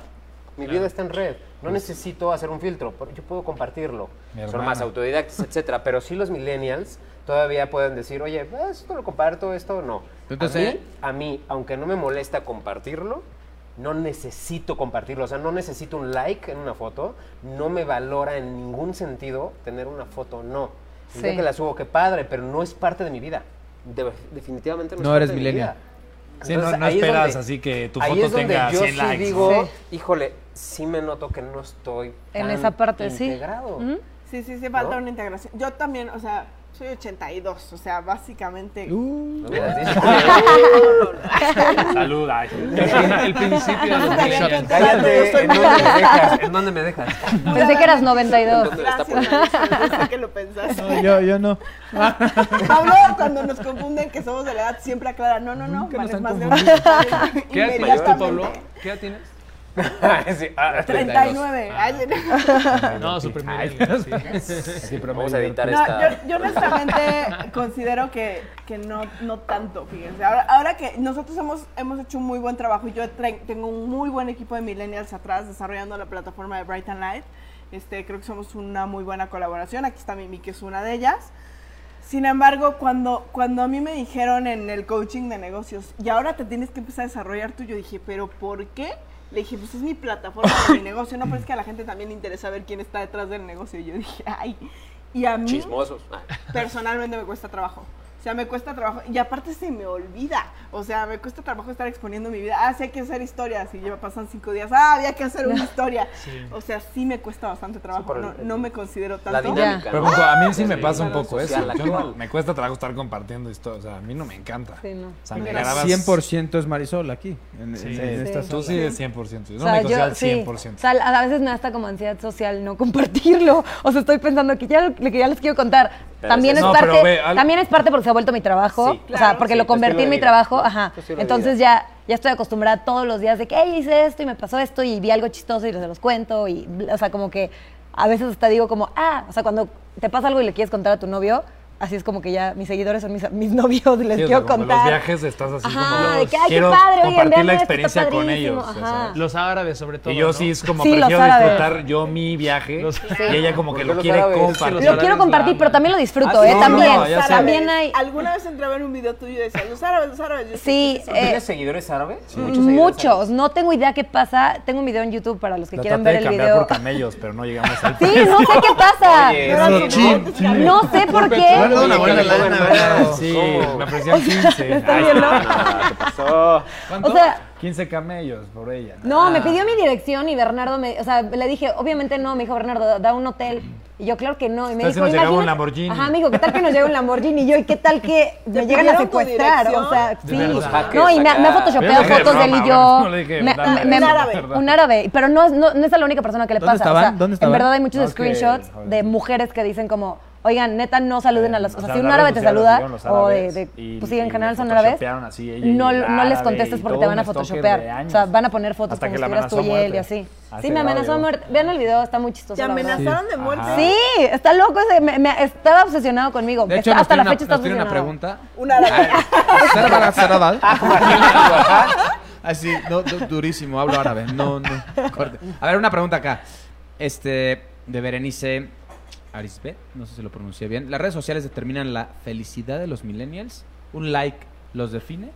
Mi 0.58 0.66
vida 0.66 0.84
está 0.86 1.00
en 1.00 1.08
red. 1.10 1.36
No 1.62 1.70
necesito 1.70 2.30
hacer 2.32 2.50
un 2.50 2.60
filtro, 2.60 2.92
pero 2.98 3.10
yo 3.12 3.22
puedo 3.22 3.42
compartirlo. 3.42 4.10
Son 4.50 4.64
más 4.64 4.82
autodidactas, 4.82 5.40
etcétera. 5.40 5.82
Pero 5.82 6.02
sí 6.02 6.14
los 6.14 6.28
millennials 6.28 6.98
todavía 7.26 7.70
pueden 7.70 7.94
decir, 7.94 8.20
oye, 8.20 8.46
ah, 8.54 8.68
esto 8.70 8.94
lo 8.94 9.02
comparto, 9.02 9.54
esto 9.54 9.80
no. 9.80 10.02
Entonces- 10.28 10.68
a, 10.68 10.72
mí, 10.74 10.80
a 11.00 11.12
mí, 11.38 11.44
aunque 11.48 11.78
no 11.78 11.86
me 11.86 11.96
molesta 11.96 12.44
compartirlo, 12.44 13.22
no 13.78 13.94
necesito 13.94 14.76
compartirlo. 14.76 15.24
O 15.24 15.28
sea, 15.28 15.38
no 15.38 15.52
necesito 15.52 15.96
un 15.96 16.12
like 16.12 16.52
en 16.52 16.58
una 16.58 16.74
foto. 16.74 17.14
No 17.42 17.70
me 17.70 17.84
valora 17.84 18.36
en 18.36 18.54
ningún 18.54 18.92
sentido 18.92 19.52
tener 19.64 19.86
una 19.86 20.04
foto, 20.04 20.42
no. 20.42 20.70
El 21.14 21.22
día 21.22 21.30
Sí. 21.30 21.36
que 21.38 21.42
la 21.42 21.54
subo, 21.54 21.74
qué 21.74 21.86
padre, 21.86 22.26
pero 22.26 22.42
no 22.42 22.62
es 22.62 22.74
parte 22.74 23.04
de 23.04 23.10
mi 23.10 23.20
vida. 23.20 23.42
De- 23.84 24.12
definitivamente 24.32 24.96
no, 24.96 25.02
No 25.02 25.10
es 25.16 25.16
eres 25.22 25.32
millennial. 25.34 25.74
Sí, 26.42 26.52
Entonces, 26.54 26.72
no, 26.72 26.78
no 26.78 26.86
ahí 26.86 26.96
es 26.98 27.02
esperas 27.02 27.22
donde- 27.34 27.38
así 27.40 27.58
que 27.60 27.88
tu 27.92 28.02
ahí 28.02 28.10
foto 28.10 28.26
es 28.26 28.32
donde 28.32 28.46
tenga 28.48 28.70
yo 28.72 28.78
100 28.80 28.90
sí 28.90 28.96
likes. 28.96 29.24
digo, 29.24 29.64
Sí. 29.90 29.96
híjole, 29.96 30.32
sí 30.54 30.86
me 30.86 31.00
noto 31.02 31.28
que 31.28 31.42
no 31.42 31.60
estoy 31.60 32.12
En 32.32 32.42
tan 32.42 32.50
esa 32.50 32.70
parte, 32.72 33.10
sí. 33.10 33.24
integrado. 33.26 33.76
Ujú. 33.76 34.00
Sí, 34.30 34.42
sí, 34.42 34.58
sí, 34.58 34.68
falta 34.68 34.92
¿No? 34.96 34.98
una 35.02 35.10
integración. 35.10 35.52
Yo 35.56 35.72
también, 35.74 36.08
o 36.10 36.18
sea, 36.18 36.46
soy 36.82 36.92
82, 36.92 37.72
o 37.72 37.76
sea, 37.76 38.00
básicamente. 38.00 38.92
Uh, 38.92 39.42
No 39.42 39.48
me 39.50 39.60
das 39.60 39.78
dicho. 39.78 40.00
Salud, 41.92 42.28
ay. 42.30 42.48
El 43.24 43.34
principio 43.34 43.98
de 43.98 44.06
los. 44.06 44.16
Cállate, 44.66 45.42
¿en 45.42 45.48
dónde 45.52 45.62
me 45.82 45.92
dejas? 46.00 46.40
¿En 46.42 46.52
dónde 46.52 46.72
me 46.72 46.82
dejas? 46.82 47.14
Pensé 47.54 47.76
que 47.76 47.84
eras 47.84 48.02
92. 48.02 48.64
¿Dónde 48.64 48.82
está 48.82 49.04
Gracias, 49.68 50.08
que 50.08 50.16
lo 50.18 50.30
pensaste. 50.30 50.82
no, 50.82 51.02
yo, 51.02 51.20
yo 51.20 51.38
no. 51.38 51.58
Pablo, 52.66 52.94
cuando 53.16 53.44
nos 53.44 53.60
confunden 53.60 54.10
que 54.10 54.22
somos 54.22 54.44
de 54.44 54.54
la 54.54 54.62
edad, 54.62 54.78
siempre 54.80 55.08
aclara, 55.10 55.38
no, 55.38 55.54
no, 55.54 55.68
no, 55.68 55.80
Nunca 55.84 55.98
nos 55.98 56.10
Vane 56.10 56.10
es 56.10 56.14
han 56.16 56.22
más 56.22 56.38
grande. 56.38 57.44
¿Qué 57.52 57.62
edad 57.64 57.76
tienes. 57.76 58.00
Pablo? 58.02 58.52
¿Qué 58.82 58.88
edad 58.88 58.98
tienes? 58.98 59.20
Sí, 60.38 60.48
ah, 60.56 60.82
39. 60.84 61.70
Ay, 61.74 61.94
No, 63.00 63.20
super 63.20 63.44
millennial, 63.44 64.04
sí. 64.40 64.52
Sí, 64.62 64.98
pero 65.00 65.14
Vamos 65.14 65.32
a 65.32 65.40
editar 65.40 65.70
No, 65.70 65.80
esta. 65.80 66.10
yo, 66.22 66.28
yo 66.28 66.36
honestamente 66.36 67.50
considero 67.52 68.10
que, 68.10 68.42
que 68.66 68.78
no, 68.78 69.02
no 69.22 69.38
tanto, 69.38 69.86
fíjense. 69.86 70.22
Ahora, 70.24 70.42
ahora 70.42 70.76
que 70.76 70.94
nosotros 70.98 71.36
hemos, 71.38 71.66
hemos 71.76 71.98
hecho 72.00 72.18
un 72.18 72.24
muy 72.24 72.38
buen 72.38 72.56
trabajo 72.56 72.88
y 72.88 72.92
yo 72.92 73.08
tengo 73.10 73.66
un 73.66 73.88
muy 73.88 74.10
buen 74.10 74.28
equipo 74.28 74.54
de 74.54 74.60
millennials 74.60 75.12
atrás 75.12 75.48
desarrollando 75.48 75.96
la 75.96 76.06
plataforma 76.06 76.58
de 76.58 76.64
Bright 76.64 76.88
and 76.88 77.00
Light, 77.00 77.24
este, 77.70 78.04
creo 78.04 78.18
que 78.18 78.26
somos 78.26 78.54
una 78.54 78.86
muy 78.86 79.04
buena 79.04 79.30
colaboración. 79.30 79.84
Aquí 79.86 79.98
está 79.98 80.14
Mimi, 80.14 80.38
que 80.38 80.50
es 80.50 80.62
una 80.62 80.82
de 80.82 80.92
ellas. 80.92 81.32
Sin 82.06 82.26
embargo, 82.26 82.76
cuando, 82.78 83.26
cuando 83.32 83.62
a 83.62 83.68
mí 83.68 83.80
me 83.80 83.92
dijeron 83.92 84.46
en 84.46 84.68
el 84.68 84.84
coaching 84.84 85.28
de 85.30 85.38
negocios, 85.38 85.94
y 86.02 86.08
ahora 86.10 86.36
te 86.36 86.44
tienes 86.44 86.68
que 86.70 86.80
empezar 86.80 87.04
a 87.04 87.08
desarrollar 87.08 87.52
tú, 87.52 87.62
yo 87.62 87.76
dije, 87.76 88.00
¿pero 88.04 88.28
por 88.28 88.66
qué? 88.66 88.92
Le 89.32 89.38
dije, 89.38 89.56
pues 89.56 89.74
es 89.74 89.80
mi 89.80 89.94
plataforma 89.94 90.52
de 90.68 90.74
mi 90.74 90.80
negocio, 90.82 91.16
no, 91.16 91.24
pero 91.24 91.38
es 91.38 91.44
que 91.44 91.54
a 91.54 91.56
la 91.56 91.64
gente 91.64 91.84
también 91.84 92.10
le 92.10 92.14
interesa 92.14 92.50
ver 92.50 92.64
quién 92.64 92.80
está 92.80 93.00
detrás 93.00 93.30
del 93.30 93.46
negocio. 93.46 93.80
Y 93.80 93.84
yo 93.84 93.94
dije, 93.94 94.22
ay, 94.26 94.56
y 95.14 95.24
a 95.24 95.38
mí 95.38 95.50
Chismosos. 95.50 96.02
Ah. 96.10 96.20
personalmente 96.52 97.16
me 97.16 97.24
cuesta 97.24 97.48
trabajo. 97.48 97.84
O 98.22 98.24
O 98.24 98.24
sea, 98.24 98.34
me 98.34 98.46
cuesta 98.46 98.72
trabajo. 98.72 99.00
Y 99.12 99.18
aparte 99.18 99.52
se 99.52 99.72
me 99.72 99.84
olvida. 99.84 100.46
O 100.70 100.84
sea, 100.84 101.06
me 101.06 101.18
cuesta 101.18 101.42
trabajo 101.42 101.72
estar 101.72 101.88
exponiendo 101.88 102.30
mi 102.30 102.40
vida. 102.40 102.54
Ah, 102.56 102.72
sí 102.72 102.84
hay 102.84 102.90
que 102.90 103.00
hacer 103.00 103.20
historias. 103.20 103.74
Y 103.74 103.80
ya 103.80 103.96
pasan 103.96 104.28
cinco 104.30 104.52
días. 104.52 104.70
Ah, 104.72 104.94
había 104.94 105.12
que 105.12 105.24
hacer 105.24 105.48
una 105.48 105.64
historia. 105.64 106.06
O 106.52 106.60
sea, 106.60 106.80
sí 106.94 107.04
me 107.04 107.18
cuesta 107.18 107.48
bastante 107.48 107.80
trabajo. 107.80 108.14
el- 108.14 108.22
no, 108.22 108.34
no 108.44 108.58
me 108.58 108.70
considero 108.70 109.18
tanto. 109.18 109.32
La 109.32 109.42
dinámica. 109.42 109.90
Pero 109.90 110.06
a 110.06 110.36
mí 110.36 110.54
sí 110.54 110.64
me 110.64 110.78
pasa 110.78 111.02
un 111.02 111.10
poco 111.10 111.40
eso. 111.40 111.56
Yo 111.74 111.84
no- 111.86 112.14
me 112.14 112.28
cuesta 112.28 112.54
trabajo 112.54 112.74
estar 112.74 112.94
compartiendo 112.94 113.50
esto. 113.50 113.74
O 113.74 113.82
sea, 113.82 113.96
a 113.96 114.00
mí 114.00 114.14
no 114.14 114.24
me 114.24 114.36
encanta. 114.36 114.76
Sí, 114.82 114.94
no. 114.94 115.08
O 115.08 115.12
sea, 115.24 115.36
me 115.38 115.50
grabas... 115.52 115.84
100% 115.84 116.58
es 116.60 116.66
Marisol 116.68 117.10
aquí. 117.10 117.36
En, 117.58 117.76
Sí, 117.76 117.88
en- 117.88 118.00
en 118.00 118.26
esta 118.28 118.42
tú 118.42 118.62
sí 118.62 118.78
es 118.78 119.00
100%. 119.00 119.48
Yo 119.48 119.56
O 119.56 119.58
no 119.58 119.64
sea, 119.64 119.72
me 119.72 119.78
considero 119.82 120.04
al 120.04 120.14
sí. 120.14 120.44
100%. 120.46 120.74
O 120.76 120.78
sea, 120.78 120.90
a 120.92 121.22
veces 121.24 121.40
me 121.40 121.46
da 121.46 121.54
hasta 121.54 121.72
como 121.72 121.88
ansiedad 121.88 122.20
social 122.20 122.62
no 122.64 122.76
compartirlo. 122.76 123.64
O 123.82 123.90
sea, 123.90 124.02
estoy 124.02 124.18
pensando 124.18 124.56
que 124.56 124.68
ya, 124.68 124.94
que 124.94 125.10
ya 125.18 125.26
les 125.26 125.40
quiero 125.40 125.56
contar. 125.56 125.90
Pero 126.20 126.34
También 126.34 126.56
es 126.56 126.60
es, 126.62 126.64
eso. 126.64 126.68
No, 126.68 126.72
parte, 126.72 126.88
pero 126.92 127.02
ve, 127.02 127.20
al- 127.20 127.34
también 127.34 127.58
es 127.58 127.66
parte 127.66 127.90
porque 127.90 128.04
se 128.04 128.11
ha 128.12 128.14
vuelto 128.14 128.32
mi 128.32 128.40
trabajo. 128.40 128.92
Sí, 128.92 129.00
o 129.14 129.16
sea, 129.18 129.36
porque 129.38 129.54
Sí, 129.54 129.58
lo 129.58 129.66
convertí 129.66 130.02
en 130.04 130.08
mi 130.10 130.16
vida. 130.16 130.26
trabajo. 130.28 130.58
Ajá. 130.58 130.92
Entonces 131.08 131.58
ya, 131.58 131.86
ya 132.06 132.14
estoy 132.14 132.30
acostumbrada 132.30 132.84
todos 132.84 133.06
los 133.06 133.20
días 133.20 133.38
de 133.38 133.46
que, 133.48 133.56
hey, 133.56 133.74
hice 133.78 134.06
esto 134.06 134.22
y 134.22 134.26
me 134.26 134.34
pasó 134.34 134.58
esto 134.58 134.82
y 134.82 135.00
vi 135.00 135.10
algo 135.10 135.28
chistoso 135.28 135.66
y 135.66 135.72
se 135.72 135.86
los 135.86 135.98
cuento. 135.98 136.46
Y, 136.48 136.68
o 136.92 136.96
sea, 136.98 137.10
como 137.10 137.30
que 137.30 137.50
a 137.94 138.08
veces 138.08 138.28
hasta 138.30 138.48
digo 138.48 138.68
como, 138.68 138.90
ah, 138.96 139.24
o 139.28 139.32
sea, 139.32 139.42
cuando 139.42 139.68
te 140.00 140.08
pasa 140.08 140.28
algo 140.28 140.40
y 140.40 140.44
le 140.44 140.52
quieres 140.52 140.70
contar 140.70 140.92
a 140.94 140.98
tu 140.98 141.06
novio, 141.06 141.42
así 141.82 141.96
es 141.96 142.04
como 142.04 142.22
que 142.22 142.30
ya 142.32 142.54
mis 142.54 142.68
seguidores 142.68 143.02
son 143.02 143.12
mis, 143.12 143.28
mis 143.32 143.50
novios 143.52 144.00
y 144.00 144.04
les 144.04 144.16
Sí, 144.16 144.24
o 144.24 144.26
sea, 144.28 144.38
quiero 144.38 144.46
contar. 144.46 144.76
Los 144.78 144.86
viajes 144.86 145.22
estás 145.24 145.52
así 145.52 145.66
Ajá, 145.66 145.96
como... 146.04 146.18
de 146.20 146.26
que, 146.26 146.36
ay, 146.36 146.42
qué 146.44 146.48
quiero 146.48 146.70
padre, 146.70 147.02
compartir 147.02 147.44
la 147.44 147.54
experiencia 147.54 148.08
con 148.08 148.30
ellos. 148.30 148.64
Los 149.14 149.34
árabes, 149.34 149.78
sobre 149.78 149.98
todo. 149.98 150.12
Y 150.14 150.16
yo 150.16 150.28
¿no? 150.28 150.32
sí 150.32 150.50
es 150.50 150.62
como 150.62 150.82
Sí, 150.84 150.96
los 150.96 151.08
prefiero 151.08 151.24
disfrutar 151.38 151.84
yo 151.84 152.06
mi 152.06 152.36
viaje 152.36 152.80
Los- 152.80 153.00
y 153.30 153.36
ella 153.36 153.54
como 153.54 153.74
que 153.74 153.80
¿Por 153.80 153.86
lo 153.88 153.94
los 153.94 154.02
quiere 154.02 154.18
árabes? 154.20 154.38
Compartir. 154.38 154.72
los 154.74 154.84
Lo 154.84 154.98
quiero 154.98 155.18
compartir, 155.18 155.58
pero 155.58 155.70
también 155.70 155.92
lo 155.92 155.98
disfruto, 155.98 156.40
Ah, 156.40 156.46
¿eh? 156.48 156.52
sí, 156.54 156.60
también. 156.60 156.94
no, 156.94 157.26
también 157.28 157.68
hay. 157.70 157.92
¿Alguna 157.94 158.32
vez 158.34 158.46
entré 158.46 158.64
a 158.64 158.68
ver 158.68 158.82
un 158.84 158.92
video 158.92 159.14
tuyo 159.14 159.32
y 159.32 159.36
decía, 159.36 159.62
los 159.68 159.82
árabes, 159.82 160.08
los 160.10 160.20
árabes? 160.20 160.50
Yo 160.52 160.56
Sí, 160.58 161.00
eh, 161.08 161.12
¿Tienes 161.12 161.42
seguidores 161.42 161.90
árabes? 161.90 162.18
Muchos, 162.36 163.28
no 163.28 163.48
tengo 163.50 163.72
idea 163.72 163.92
qué 163.92 164.04
pasa. 164.04 164.58
Tengo 164.64 164.78
un 164.80 164.86
video 164.86 165.02
en 165.02 165.10
YouTube 165.12 165.38
para 165.40 165.58
los 165.58 165.68
que 165.68 165.78
quieran 165.78 166.04
ver 166.04 166.16
el 166.16 166.28
video. 166.28 166.58
por 166.58 166.66
camellos, 166.68 167.16
pero 167.20 167.32
no 167.32 167.44
llegamos 167.44 167.82
al 167.82 167.98
Sí, 167.98 168.06
no 168.28 168.38
sé 168.38 168.46
qué 168.62 168.74
pasa. 168.76 169.32
¿no? 170.42 170.54
No 170.54 170.80
sé 170.90 171.06
por 171.06 171.28
qué. 171.28 171.71
Bueno, 171.72 171.86
una 171.86 171.96
buena 171.98 172.22
lana. 172.22 173.04
Sí, 173.16 173.38
me 173.78 173.84
ofrecían 173.84 174.20
15. 174.22 174.76
¿Está 174.76 174.94
Ay, 174.96 175.04
bien, 175.04 175.20
no? 175.20 175.30
¿Qué 175.88 175.94
pasó? 175.98 176.62
O 177.02 177.12
sea, 177.12 177.36
15 177.60 177.88
camellos 177.88 178.46
por 178.54 178.72
ella. 178.72 178.96
no, 179.02 179.30
me 179.30 179.40
pidió 179.40 179.64
mi 179.64 179.74
dirección 179.76 180.28
y 180.28 180.34
Bernardo 180.36 180.78
me, 180.78 180.98
o 181.00 181.04
sea, 181.04 181.22
le 181.22 181.46
dije, 181.46 181.70
obviamente 181.76 182.18
no, 182.18 182.34
me 182.36 182.42
dijo 182.44 182.54
Bernardo, 182.54 182.98
da 182.98 183.14
un 183.14 183.26
hotel. 183.26 183.62
Y 183.98 184.06
yo, 184.06 184.16
claro 184.16 184.36
que 184.36 184.48
no. 184.48 184.68
Y 184.68 184.74
me 184.74 184.86
dijo, 184.86 184.98
nos 185.00 185.10
llegaba 185.10 185.30
un. 185.30 185.46
Lamborghini? 185.46 185.90
Ajá, 185.90 186.10
me 186.10 186.18
dijo, 186.18 186.30
¿qué 186.30 186.38
tal 186.40 186.52
que 186.52 186.60
nos 186.60 186.72
llega 186.72 186.86
un 186.86 186.92
Lamborghini? 186.92 187.42
Y 187.42 187.46
yo, 187.46 187.56
¿y 187.56 187.62
qué 187.64 187.76
tal 187.76 188.00
que 188.00 188.36
me 188.46 188.66
llegan 188.66 188.88
a 188.88 188.96
secuestrar? 188.98 189.68
O 189.76 189.90
sea, 189.90 190.18
sí. 190.26 190.34
No, 190.94 191.08
y 191.10 191.18
me, 191.20 191.22
me 191.38 191.48
ha 191.48 191.52
photoshopeado 191.52 192.02
fotos 192.04 192.34
de 192.38 192.44
él 192.46 192.50
y 192.50 192.58
yo. 192.58 192.64
bueno, 192.64 193.00
no 193.04 193.08
le 193.10 193.18
dije, 193.18 193.42
Me- 193.42 193.54
dale, 193.54 193.84
me- 193.84 193.96
un 193.98 194.02
árabe. 194.04 194.34
verdad. 194.34 194.56
Un 194.56 194.68
árabe. 194.68 195.10
Pero 195.12 195.28
no, 195.28 195.44
es- 195.44 195.52
no, 195.52 195.74
no 195.74 195.86
es 195.86 195.92
la 195.96 196.04
única 196.04 196.20
persona 196.22 196.48
que 196.48 196.54
le 196.54 196.60
¿Dónde 196.60 196.72
pasa. 196.78 196.82
estaban? 196.84 196.98
O 197.04 197.06
sea, 197.06 197.10
¿Dónde 197.12 197.24
en 197.26 197.32
estaban? 197.34 197.52
verdad 197.52 197.72
hay 197.74 197.80
muchos 197.80 198.10
screenshots 198.10 198.70
joder. 198.72 198.88
de 198.88 199.02
mujeres 199.04 199.52
que 199.52 199.62
dicen 199.62 199.86
como, 199.86 200.18
oigan, 200.44 200.76
neta, 200.76 201.00
no 201.00 201.20
saluden 201.20 201.54
a 201.54 201.58
las... 201.60 201.74
O 201.74 201.80
sea, 201.80 201.94
si 201.94 202.00
un 202.00 202.10
árabe 202.10 202.32
te 202.32 202.40
saluda, 202.40 202.80
o 203.08 203.28
de, 203.28 203.34
árabes 203.38 203.54
de- 203.54 203.68
y- 203.76 203.98
pues 203.98 204.10
sí, 204.10 204.18
en 204.18 204.30
general 204.30 204.56
son 204.56 204.70
árabes, 204.70 205.00
así 205.02 205.50
ella 205.50 205.66
no, 205.66 206.24
les 206.24 206.40
contestes 206.42 206.80
porque 206.80 206.98
te 206.98 207.06
van 207.06 207.18
a 207.18 207.24
photoshopear. 207.24 208.06
O 208.06 208.10
sea, 208.10 208.26
van 208.26 208.44
a 208.46 208.50
poner 208.50 208.74
fotos 208.74 208.94
Hasta 208.94 209.06
como 209.06 209.12
que 209.12 209.18
si 209.18 209.22
estuvieras 209.24 209.50
tú 209.50 209.60
y 209.60 209.70
él 209.70 209.94
y 209.94 209.98
así. 209.98 210.26
Sí, 210.60 210.70
me 210.70 210.80
amenazó 210.80 211.14
a 211.14 211.18
muerte. 211.18 211.46
Vean 211.50 211.68
el 211.70 211.78
video, 211.78 212.02
está 212.02 212.18
muy 212.18 212.32
chistoso. 212.32 212.56
¿Te 212.56 212.62
amenazaron 212.62 213.26
de 213.28 213.36
muerte? 213.38 213.62
Ajá. 213.64 213.76
Sí, 213.76 213.94
está 214.30 214.52
loco 214.52 214.78
ese. 214.80 215.00
Me, 215.00 215.18
me- 215.18 215.42
estaba 215.42 215.84
obsesionado 215.84 216.30
conmigo. 216.30 216.66
De 216.66 216.78
hecho, 216.78 216.90
Está- 216.90 217.00
hasta 217.00 217.16
la 217.16 217.22
una, 217.22 217.30
fecha 217.30 217.44
está 217.44 217.54
nos 217.54 217.62
tiene 217.62 217.76
una 217.76 217.84
obsesionado. 217.84 218.18
pregunta. 218.18 218.38
Un 218.56 218.70
árabe. 218.70 219.08
Así, 222.42 222.72
no, 222.90 223.02
du- 223.02 223.26
durísimo, 223.26 223.80
hablo 223.80 223.98
árabe. 224.00 224.26
No, 224.34 224.58
no. 224.60 224.68
corte. 225.14 225.38
A 225.60 225.66
ver, 225.66 225.76
una 225.76 225.90
pregunta 225.90 226.16
acá. 226.16 226.40
Este, 226.98 227.62
de 227.86 228.00
Berenice 228.00 228.68
Arisbet, 229.32 229.76
no 229.94 230.06
sé 230.06 230.16
si 230.16 230.22
lo 230.22 230.30
pronuncié 230.30 230.68
bien. 230.68 230.90
¿Las 230.90 231.00
redes 231.00 231.14
sociales 231.14 231.42
determinan 231.44 231.92
la 231.94 232.08
felicidad 232.24 232.78
de 232.78 232.86
los 232.86 233.04
millennials? 233.04 233.64
¿Un 233.92 234.12
like 234.12 234.38
los 234.74 234.92
define? 234.92 235.30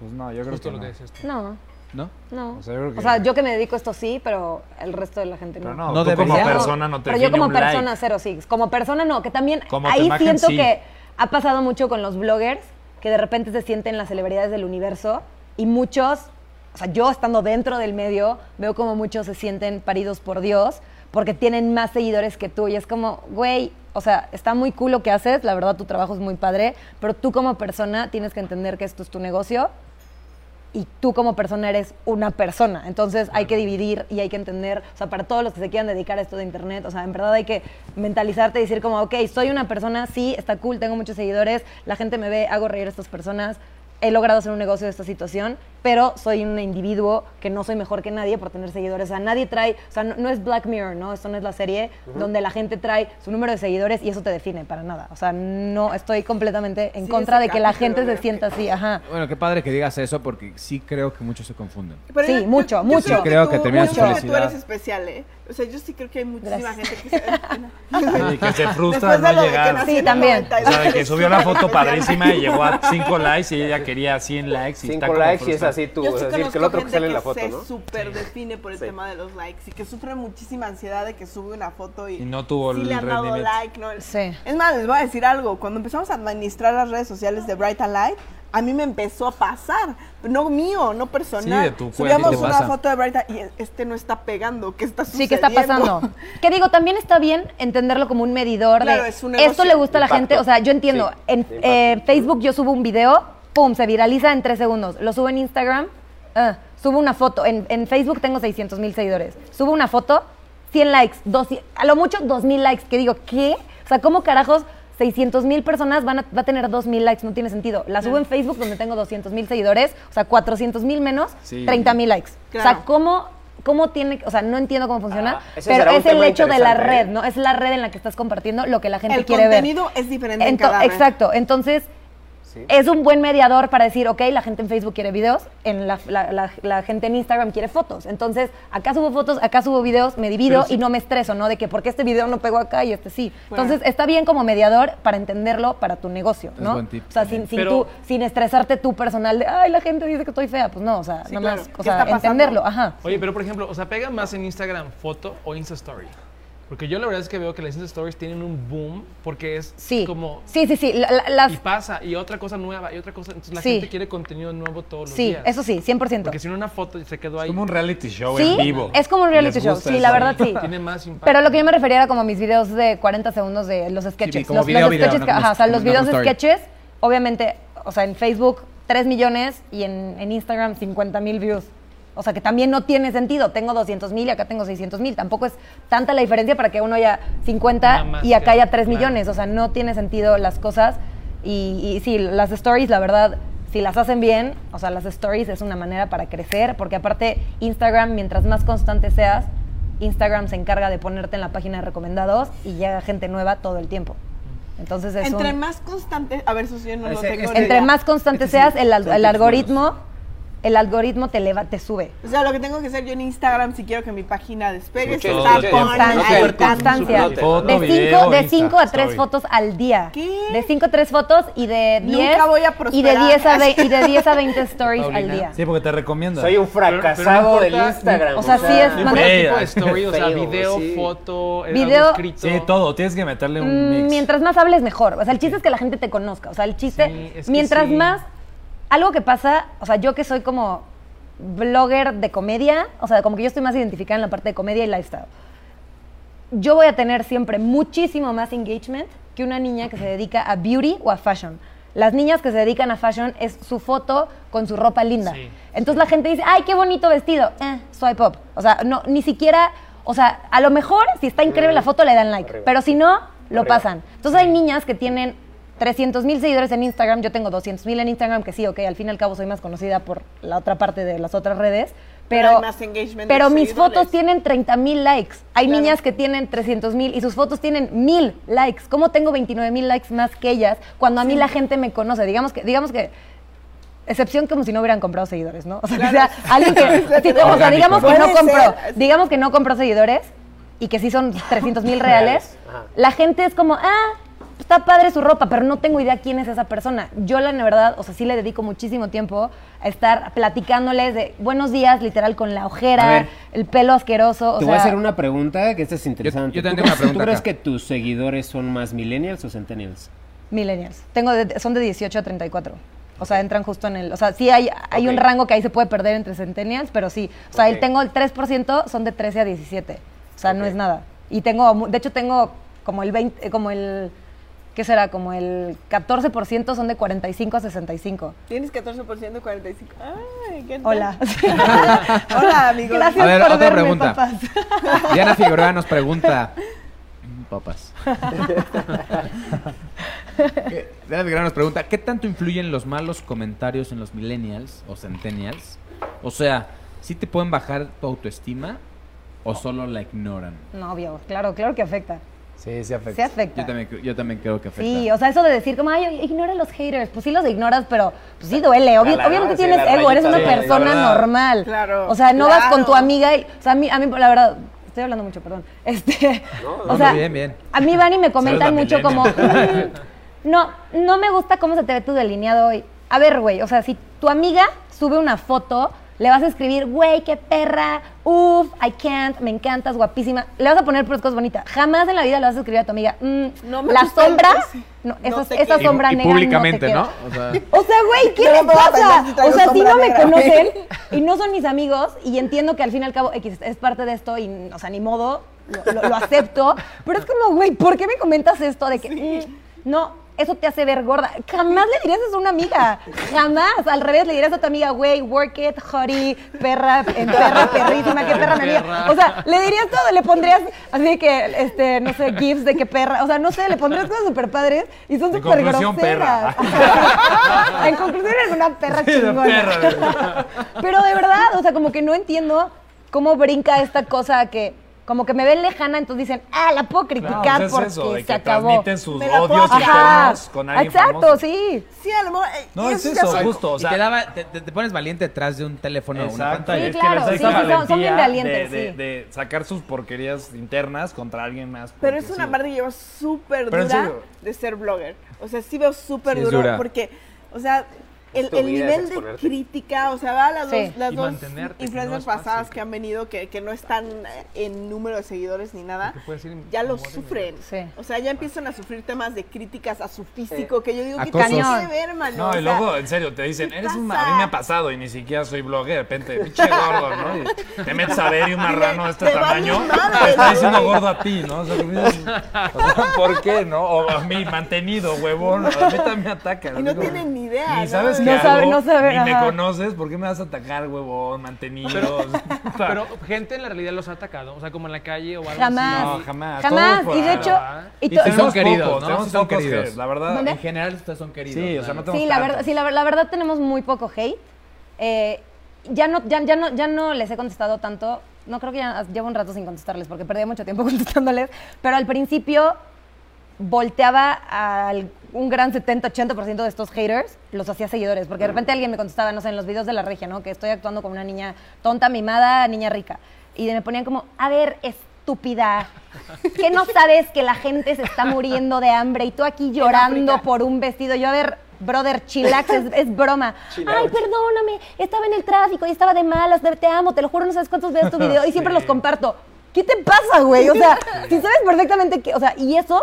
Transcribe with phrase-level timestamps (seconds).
[0.00, 0.82] Pues no, yo creo Justo que lo no.
[0.82, 1.26] que decías tú.
[1.26, 1.56] No,
[1.92, 2.10] ¿No?
[2.30, 2.58] no.
[2.58, 4.92] O sea, yo que- O sea, yo que me dedico a esto sí, pero el
[4.92, 5.88] resto de la gente Pero no.
[5.88, 7.66] no, No tú como persona no te Pero yo como un like.
[7.66, 8.38] persona cero, sí.
[8.48, 10.56] Como persona no, que también Como ahí imagen, siento sí.
[10.56, 10.80] que
[11.16, 12.60] ha pasado mucho con los bloggers,
[13.00, 15.22] que de repente se sienten las celebridades del universo
[15.56, 16.20] y muchos,
[16.74, 20.80] o sea, yo estando dentro del medio, veo como muchos se sienten paridos por Dios
[21.10, 24.92] porque tienen más seguidores que tú y es como, güey, o sea, está muy cool
[24.92, 28.34] lo que haces, la verdad tu trabajo es muy padre, pero tú como persona tienes
[28.34, 29.70] que entender que esto es tu negocio
[30.72, 32.84] y tú como persona eres una persona.
[32.86, 35.70] Entonces hay que dividir y hay que entender, o sea, para todos los que se
[35.70, 37.62] quieran dedicar a esto de internet, o sea, en verdad hay que
[37.96, 41.96] mentalizarte y decir como, ok, soy una persona, sí, está cool, tengo muchos seguidores, la
[41.96, 43.56] gente me ve, hago reír a estas personas,
[44.00, 47.76] he logrado hacer un negocio de esta situación, pero soy un individuo que no soy
[47.76, 49.04] mejor que nadie por tener seguidores.
[49.06, 51.12] O sea, nadie trae, o sea, no, no es Black Mirror, ¿no?
[51.12, 54.22] Esto no es la serie donde la gente trae su número de seguidores y eso
[54.22, 55.08] te define para nada.
[55.12, 58.68] O sea, no estoy completamente en Sí, contra de que la gente se sienta así,
[58.68, 59.02] ajá.
[59.10, 61.96] Bueno, qué padre que digas eso porque sí creo que muchos se confunden.
[62.12, 63.08] Pero Sí, mucho, mucho.
[63.08, 64.42] Sí, creo que termina yo su creo que tú felicidad.
[64.44, 65.24] eres especial, ¿eh?
[65.48, 66.88] O sea, yo sí creo que hay muchísima Gracias.
[66.88, 68.34] gente que se...
[68.34, 69.86] Y que se frustra Después de no llegar.
[69.86, 70.42] Sí, también.
[70.48, 73.56] 92, O sea, de que subió la súper foto padrísima y llegó a 5 likes
[73.56, 74.80] y ella quería 100 likes.
[74.86, 76.04] Y está Cinco como likes y es así tú.
[76.04, 77.48] Yo es sí decir, conozco que el otro que gente sale en la foto, se
[77.48, 77.64] ¿no?
[77.64, 78.84] súper define por el Sí.
[78.84, 82.16] tema de los likes y que sufre muchísima ansiedad de que sube una foto y,
[82.16, 83.80] Y no tuvo sí el le han dado like.
[83.80, 83.88] ¿no?
[84.00, 84.36] Sí.
[84.44, 85.58] Es más, les voy a decir algo.
[85.58, 88.18] Cuando empezamos a administrar las redes sociales de Bright and Light,
[88.50, 89.94] a mí me empezó a pasar.
[90.22, 91.44] No mío, no personal.
[91.64, 91.92] Sí, de tu.
[91.92, 92.66] Subíamos una pasa.
[92.66, 94.74] foto de Bright and y este no está pegando.
[94.76, 95.24] ¿Qué está sucediendo?
[95.24, 96.10] Sí, ¿qué está pasando?
[96.40, 99.74] Que digo, también está bien entenderlo como un medidor Claro, de es un esto le
[99.74, 100.18] gusta a la Impacto.
[100.20, 100.38] gente.
[100.38, 103.22] O sea, yo entiendo, Sí, en eh, Facebook yo subo un video,
[103.52, 104.96] pum, se viraliza en tres segundos.
[105.00, 105.86] Lo subo en Instagram,
[106.34, 107.44] ah, subo una foto.
[107.46, 109.34] En, en Facebook tengo 600 mil seguidores.
[109.50, 110.22] Subo una foto,
[110.72, 112.84] 100 likes, 200 a lo mucho 2 mil likes.
[112.88, 113.56] Que digo, ¿qué?
[113.84, 114.64] O sea, ¿cómo carajos
[114.98, 117.24] 600 mil personas van a, va a tener 2 mil likes?
[117.24, 117.84] No tiene sentido.
[117.86, 121.64] La subo en Facebook donde tengo 200 mil seguidores, o sea, 400 mil menos, Sí.
[121.64, 122.32] 30 mil likes.
[122.32, 122.68] O Claro.
[122.70, 123.28] sea, ¿cómo,
[123.62, 126.58] ¿cómo tiene, o sea, no entiendo cómo funciona, Ah, ese pero es el hecho de
[126.58, 127.06] la red.
[127.06, 127.22] ¿no?
[127.24, 129.58] Es la red en la que estás compartiendo lo que la gente El quiere ver.
[129.58, 130.86] contenido es diferente en Ento- cada red.
[130.90, 131.32] Exacto.
[131.32, 131.84] Entonces,
[132.58, 132.64] Sí.
[132.68, 135.98] es un buen mediador para decir, ok, la gente en Facebook quiere videos, en la,
[136.06, 138.06] la- la- la gente en Instagram quiere fotos.
[138.06, 140.74] Entonces, acá subo fotos, acá subo videos, me divido sí.
[140.74, 141.48] y no me estreso, ¿no?
[141.48, 143.32] De que porque este video no pegó acá y este sí.
[143.48, 143.64] Bueno.
[143.64, 146.74] Entonces, está bien como mediador para entenderlo para tu negocio, Es ¿no?
[146.74, 149.80] buen tip o sea, sin, sin, Pero- tú- sin estresarte tú personal de, ay, la
[149.80, 150.68] gente dice que estoy fea.
[150.70, 151.56] Pues no, o sea, Sí, nada claro.
[151.58, 152.94] más, ¿Qué o sea, entenderlo, ajá.
[153.02, 156.06] Oye, pero por ejemplo, o sea, pega más en Instagram foto o Insta Story.
[156.68, 159.56] Porque yo la verdad es que veo que las Insta Stories tienen un boom porque
[159.56, 160.04] es Sí.
[160.04, 160.42] como...
[160.44, 160.92] Sí, sí, sí.
[160.92, 163.32] la- la- las, Y pasa, y otra cosa nueva, y otra cosa.
[163.32, 163.72] Entonces la Sí.
[163.72, 165.42] gente quiere contenido nuevo todos los sí, días.
[165.46, 166.24] eso sí, 100%.
[166.24, 167.48] Porque si no una foto se quedó Es ahí.
[167.48, 168.90] como un reality show Sí, en vivo.
[168.94, 169.98] es como un reality show, sí, eso.
[169.98, 170.54] la verdad sí.
[170.60, 171.24] Tiene más impacto.
[171.24, 174.04] Pero lo que yo me refería era como mis videos de 40 segundos de los
[174.04, 174.46] sketches.
[174.46, 176.12] como los, video, los video, sketches no que- como- ajá, o sea, los videos de
[176.20, 176.60] sketches,
[177.00, 177.56] obviamente,
[177.86, 181.64] o sea, en Facebook 3 millones y en, en Instagram 50 mil views.
[182.18, 183.52] O sea, que también no tiene sentido.
[183.52, 185.14] Tengo 200 mil y acá tengo 600 mil.
[185.14, 185.52] Tampoco es
[185.88, 188.86] tanta la diferencia para que uno haya 50 Nada más y acá que- haya 3
[188.86, 188.98] claro.
[188.98, 189.28] millones.
[189.28, 190.96] O sea, no tiene sentido las cosas.
[191.44, 193.36] Y, y sí, las stories, la verdad,
[193.72, 197.38] si las hacen bien, o sea, las stories es una manera para crecer, porque aparte
[197.60, 199.44] Instagram, mientras más constante seas,
[200.00, 203.78] Instagram se encarga de ponerte en la página de recomendados y llega gente nueva todo
[203.78, 204.16] el tiempo.
[204.80, 207.52] Entonces es Entre un- más constante, a ver, eso sí, yo no lo tengo.
[207.54, 209.94] entre más constante Este sí, seas, el, son el algoritmo,
[210.62, 212.10] el algoritmo te eleva, te sube.
[212.24, 214.72] O sea, lo que tengo que hacer yo en Instagram si quiero que mi página
[214.72, 219.16] despegue es estar Constancia, De video, 5 de Insta, cinco a 3 story.
[219.16, 220.10] fotos al día.
[220.12, 220.28] ¿Qué?
[220.52, 222.76] De 5 a 3 fotos y de 10 Nunca voy a y de
[223.12, 223.26] prosperar.
[223.26, 225.50] 10 a, ve- y de 10 a 20 stories al día.
[225.54, 226.42] Sí, porque te recomienda.
[226.42, 228.38] Soy un fracasado no del Instagram.
[228.38, 230.92] o sea, sí es No tipo de story, o sea, video, sí.
[230.96, 232.38] foto, eh, Video- escrito.
[232.40, 232.94] Sí, todo.
[232.94, 234.10] Tienes que meterle un Mm, mix.
[234.10, 235.14] Mientras más hables, mejor.
[235.14, 236.50] O sea, el chiste es que la gente te conozca.
[236.50, 237.94] O sea, el chiste, Sí, es que mientras sí.
[237.94, 238.22] más,
[238.90, 240.82] algo que pasa, o sea, yo que soy como
[241.38, 244.54] blogger de comedia, o sea, como que yo estoy más identificada en la parte de
[244.54, 245.26] comedia y lifestyle.
[246.50, 250.56] Yo voy a tener siempre muchísimo más engagement que una niña que se dedica a
[250.56, 251.58] beauty o a fashion.
[251.94, 255.32] Las niñas que se dedican a fashion es su foto con su ropa linda.
[255.32, 257.52] Sí, Entonces la gente dice, ay, qué bonito vestido.
[257.60, 258.36] Eh, swipe up.
[258.54, 259.70] O sea, no, ni siquiera,
[260.04, 262.64] o sea, a lo mejor si está increíble la foto le dan like, Arriba.
[262.64, 263.20] pero si no,
[263.50, 263.76] lo Arriba.
[263.76, 264.02] pasan.
[264.16, 265.34] Entonces hay niñas que tienen
[265.78, 268.96] 300 mil seguidores en Instagram, yo tengo 200 mil en Instagram, que sí, ok, al
[268.96, 271.92] fin y al cabo soy más conocida por la otra parte de las otras redes,
[272.28, 273.94] Pero pero, hay más engagement de pero mis seguidores.
[273.96, 275.36] fotos tienen 30 mil likes.
[275.54, 275.80] Hay Claro.
[275.80, 278.82] niñas que tienen 300 mil y sus fotos tienen mil likes.
[278.90, 282.26] ¿Cómo tengo 29 mil likes más que ellas cuando a mí la gente me conoce?
[282.26, 283.10] Digamos que, digamos que
[284.06, 285.80] Excepción como si no hubieran comprado seguidores, ¿no?
[285.82, 286.80] O sea, alguien que,
[287.22, 288.32] sí, o sea, digamos que ¿no?
[288.32, 290.22] compró, digamos que no compró seguidores
[290.80, 292.56] y que sí son 300 mil reales.
[292.96, 294.12] La gente es como, ah,
[294.58, 297.08] está padre su ropa, pero no tengo idea quién es esa persona.
[297.16, 301.70] Yo la verdad, o sea, sí le dedico muchísimo tiempo a estar platicándoles de buenos
[301.72, 303.28] días, literal con la ojera, ver.
[303.52, 304.54] el pelo asqueroso.
[304.54, 306.56] O Te sea, voy a hacer una pregunta que esta es interesante.
[306.56, 309.44] yo también ¿Tú tengo una crees- pregunta ¿Tú crees que tus seguidores son más millennials
[309.44, 310.10] o centennials?
[310.50, 311.02] Millennials.
[311.12, 312.74] Tengo de- son de 18 a 34.
[313.20, 314.12] O sea, entran justo en el.
[314.12, 317.10] O sea, sí hay, hay un rango que ahí se puede perder entre centennials, pero
[317.10, 317.30] sí.
[317.50, 317.80] O sea, el Ok.
[317.80, 319.98] tengo el 3% son de 13 a 17.
[320.36, 321.02] O sea, no es nada.
[321.28, 321.88] Y tengo.
[321.88, 322.52] De hecho, tengo
[322.84, 323.46] como el 20.
[323.46, 324.10] eh, Como el.
[324.78, 325.08] ¿Qué será?
[325.08, 328.32] Como el 14% son de 45 a 65.
[328.46, 329.92] Tienes 14% de 45.
[330.52, 330.86] Ay, ¿qué tal?
[330.86, 331.18] Hola.
[332.38, 332.96] Hola, amigos.
[332.96, 334.14] Gracias A ver, por otra verme, pregunta.
[334.14, 334.34] papás.
[335.14, 336.52] Diana Figueroa nos pregunta.
[337.50, 337.92] Papas.
[341.08, 345.80] Diana Figueroa nos pregunta: ¿Qué tanto influyen los malos comentarios en los millennials o centennials?
[346.22, 346.68] O sea,
[347.00, 348.78] ¿sí te pueden bajar tu autoestima
[349.42, 350.54] o solo la ignoran?
[350.72, 351.18] No, obvio.
[351.26, 352.20] Claro, claro que afecta.
[352.58, 353.14] Sí, sí afecta.
[353.14, 353.60] Se afecta.
[353.62, 354.82] Yo también, yo también creo que afecta.
[354.82, 357.46] Sí, o sea, eso de decir como, ay, ignora a los haters, pues sí los
[357.46, 358.98] ignoras, pero pues sí duele.
[358.98, 361.62] Obvio- Claro, obviamente sí, tienes ego, eres una persona normal.
[361.64, 364.06] Claro, O sea, no vas con tu amiga y, o sea, a mí, a mí
[364.06, 364.56] la verdad,
[364.88, 365.62] estoy hablando mucho, perdón.
[365.84, 367.54] Este, No, o sea, bien, bien.
[367.72, 369.24] a mí van y me comentan mucho como.
[369.24, 372.84] "Mm, no, no me gusta cómo se te ve tu delineado hoy.
[373.08, 376.86] A ver, güey, o sea, si tu amiga sube una foto, le vas a escribir,
[376.86, 380.46] güey, qué perra, uff, I can't, me encantas, guapísima.
[380.58, 381.64] Le vas a poner puras cosas bonitas.
[381.68, 384.00] Jamás en la vida le vas a escribir a tu amiga, "Mm, No me la
[384.06, 384.48] sombra,
[385.04, 387.62] no, No esa, sombra y, y negra públicamente, no O sea, queda.
[387.70, 389.24] O sea, güey, ¿qué les pasa?
[389.44, 390.86] O sea, si no me negra, conocen güey.
[391.12, 393.76] y no son mis amigos y entiendo que al fin y al cabo X es
[393.76, 397.54] parte de esto y, o sea, ni modo, lo, lo- lo acepto, pero es como,
[397.54, 401.30] güey, ¿por qué me comentas esto de que, mm, no, eso te hace ver gorda?
[401.50, 403.00] Jamás le dirías eso a una amiga,
[403.32, 407.66] jamás, al revés, le dirías a tu amiga, güey, work it, hottie, perra, en perra,
[407.70, 409.06] perrísima, qué perra, mi amiga.
[409.10, 410.62] O sea, le dirías todo, le pondrías
[410.92, 414.06] así que, este, no sé, gifs de que perra, o sea, no sé, le pondrías
[414.06, 416.56] cosas súper padres y son En súper conclusión, groseras.
[417.86, 419.42] en conclusión, eres una perra Sí, chingona.
[419.44, 420.46] perra,
[420.80, 422.70] Pero de verdad, o sea, como que no entiendo
[423.10, 424.74] cómo brinca esta cosa que
[425.08, 427.86] como que me ven lejana, entonces dicen, ah, la puedo criticar No, pues es porque
[427.88, 428.66] eso, de se que acabó.
[428.68, 431.38] transmiten sus Me odios internos con alguien Exacto, famoso.
[431.38, 431.82] sí.
[432.02, 432.46] Sí, a lo mejor.
[432.48, 433.72] eh, No, y es eso, soy- justo.
[433.72, 436.32] O y sea, te, daba, te, te- pones valiente detrás de un teléfono o una
[436.34, 436.78] Exacto, pantalla.
[436.78, 438.96] y Sí, es que claro, sí, sí, son- son bien valientes, de, de- sí.
[438.98, 441.94] de sacar sus porquerías internas contra alguien más.
[442.02, 442.50] Pero es una sí.
[442.50, 444.12] parte que lleva súper dura
[444.42, 445.16] de ser blogger.
[445.40, 446.76] O sea, sí veo súper Sí, duro dura.
[446.76, 447.08] porque,
[447.50, 447.86] o sea,
[448.34, 450.86] el, nivel de crítica, o sea, va a las Sí.
[450.86, 454.06] dos, las dos que influencers no pasadas que- que han venido, que, que no están
[454.54, 456.38] en número de seguidores ni nada, Que
[456.70, 457.56] ya lo sufren.
[457.68, 457.78] Sí.
[457.96, 461.18] O sea, ya empiezan a sufrir temas de críticas a su físico, que yo digo,
[461.22, 461.48] ¿qué Acosos.
[461.48, 462.36] tiene que ver, mano?
[462.36, 464.06] No, O y luego, en serio, te dicen, ¿qué eres un...
[464.08, 464.26] pasa?
[464.26, 467.38] A mí me ha pasado y ni siquiera soy blogger, de repente, pinche gordo, ¿no?
[467.38, 470.50] Y te metes a ver y un marrano de este te tamaño madre, te está
[470.50, 471.60] diciendo gordo a ti, ¿no?
[471.60, 472.18] O sea, que dices,
[472.74, 473.82] o sea, ¿por qué, no?
[473.82, 476.78] O a mí, mantenido, huevón, a mí también me atacan.
[476.78, 477.88] Y no tienen ni idea, Ni ¿no?
[477.88, 479.44] sabes No qué sabe- hago, no sabe, ni me ajá.
[479.46, 481.88] conoces, ¿por qué me vas a atacar, huevón, mantenido?
[482.74, 485.00] O sea, Pero gente en la realidad los ha atacado, o sea, como en la
[485.00, 486.04] calle o algo Jamás.
[486.18, 486.62] No, jamás.
[486.62, 487.02] Jamás.
[487.16, 487.58] Y de hecho,
[488.00, 489.24] y son queridos, pocos, ¿no?
[489.26, 489.96] son queridos.
[489.96, 490.34] la verdad.
[490.34, 490.50] ¿Dónde?
[490.52, 491.60] En general ustedes son queridos.
[491.62, 494.10] Sí, o sea, no tenemos Sí, la verdad, sí, la, la verdad tenemos muy poco
[494.14, 494.36] hate.
[494.98, 495.40] Eh,
[495.90, 498.20] ya, no, ya, ya, no, ya no les he contestado tanto.
[498.46, 501.50] No creo que ya llevo un rato sin contestarles porque perdí mucho tiempo contestándoles.
[501.82, 502.74] Pero al principio
[503.58, 508.26] volteaba al un gran 70-80% de estos haters, los hacía seguidores.
[508.26, 510.42] Porque de repente alguien me contestaba, no sé, en los videos de la regia, ¿no?
[510.42, 513.18] Que estoy actuando como una niña tonta, mimada, niña rica.
[513.54, 515.88] Y me ponían como, a ver, estúpida,
[516.56, 520.40] que no sabes que la gente se está muriendo de hambre y tú aquí llorando
[520.42, 521.14] por un vestido.
[521.16, 523.54] Yo, a ver, brother, chillax, es, es broma.
[523.76, 527.46] Ay, perdóname, estaba en el tráfico y estaba de malas, te amo, te lo juro,
[527.46, 529.36] no sabes cuántos videos tu video y siempre los comparto.
[529.72, 530.68] ¿Qué te pasa, güey?
[530.70, 530.98] O sea,
[531.28, 533.02] si sabes perfectamente que, o sea, y esos,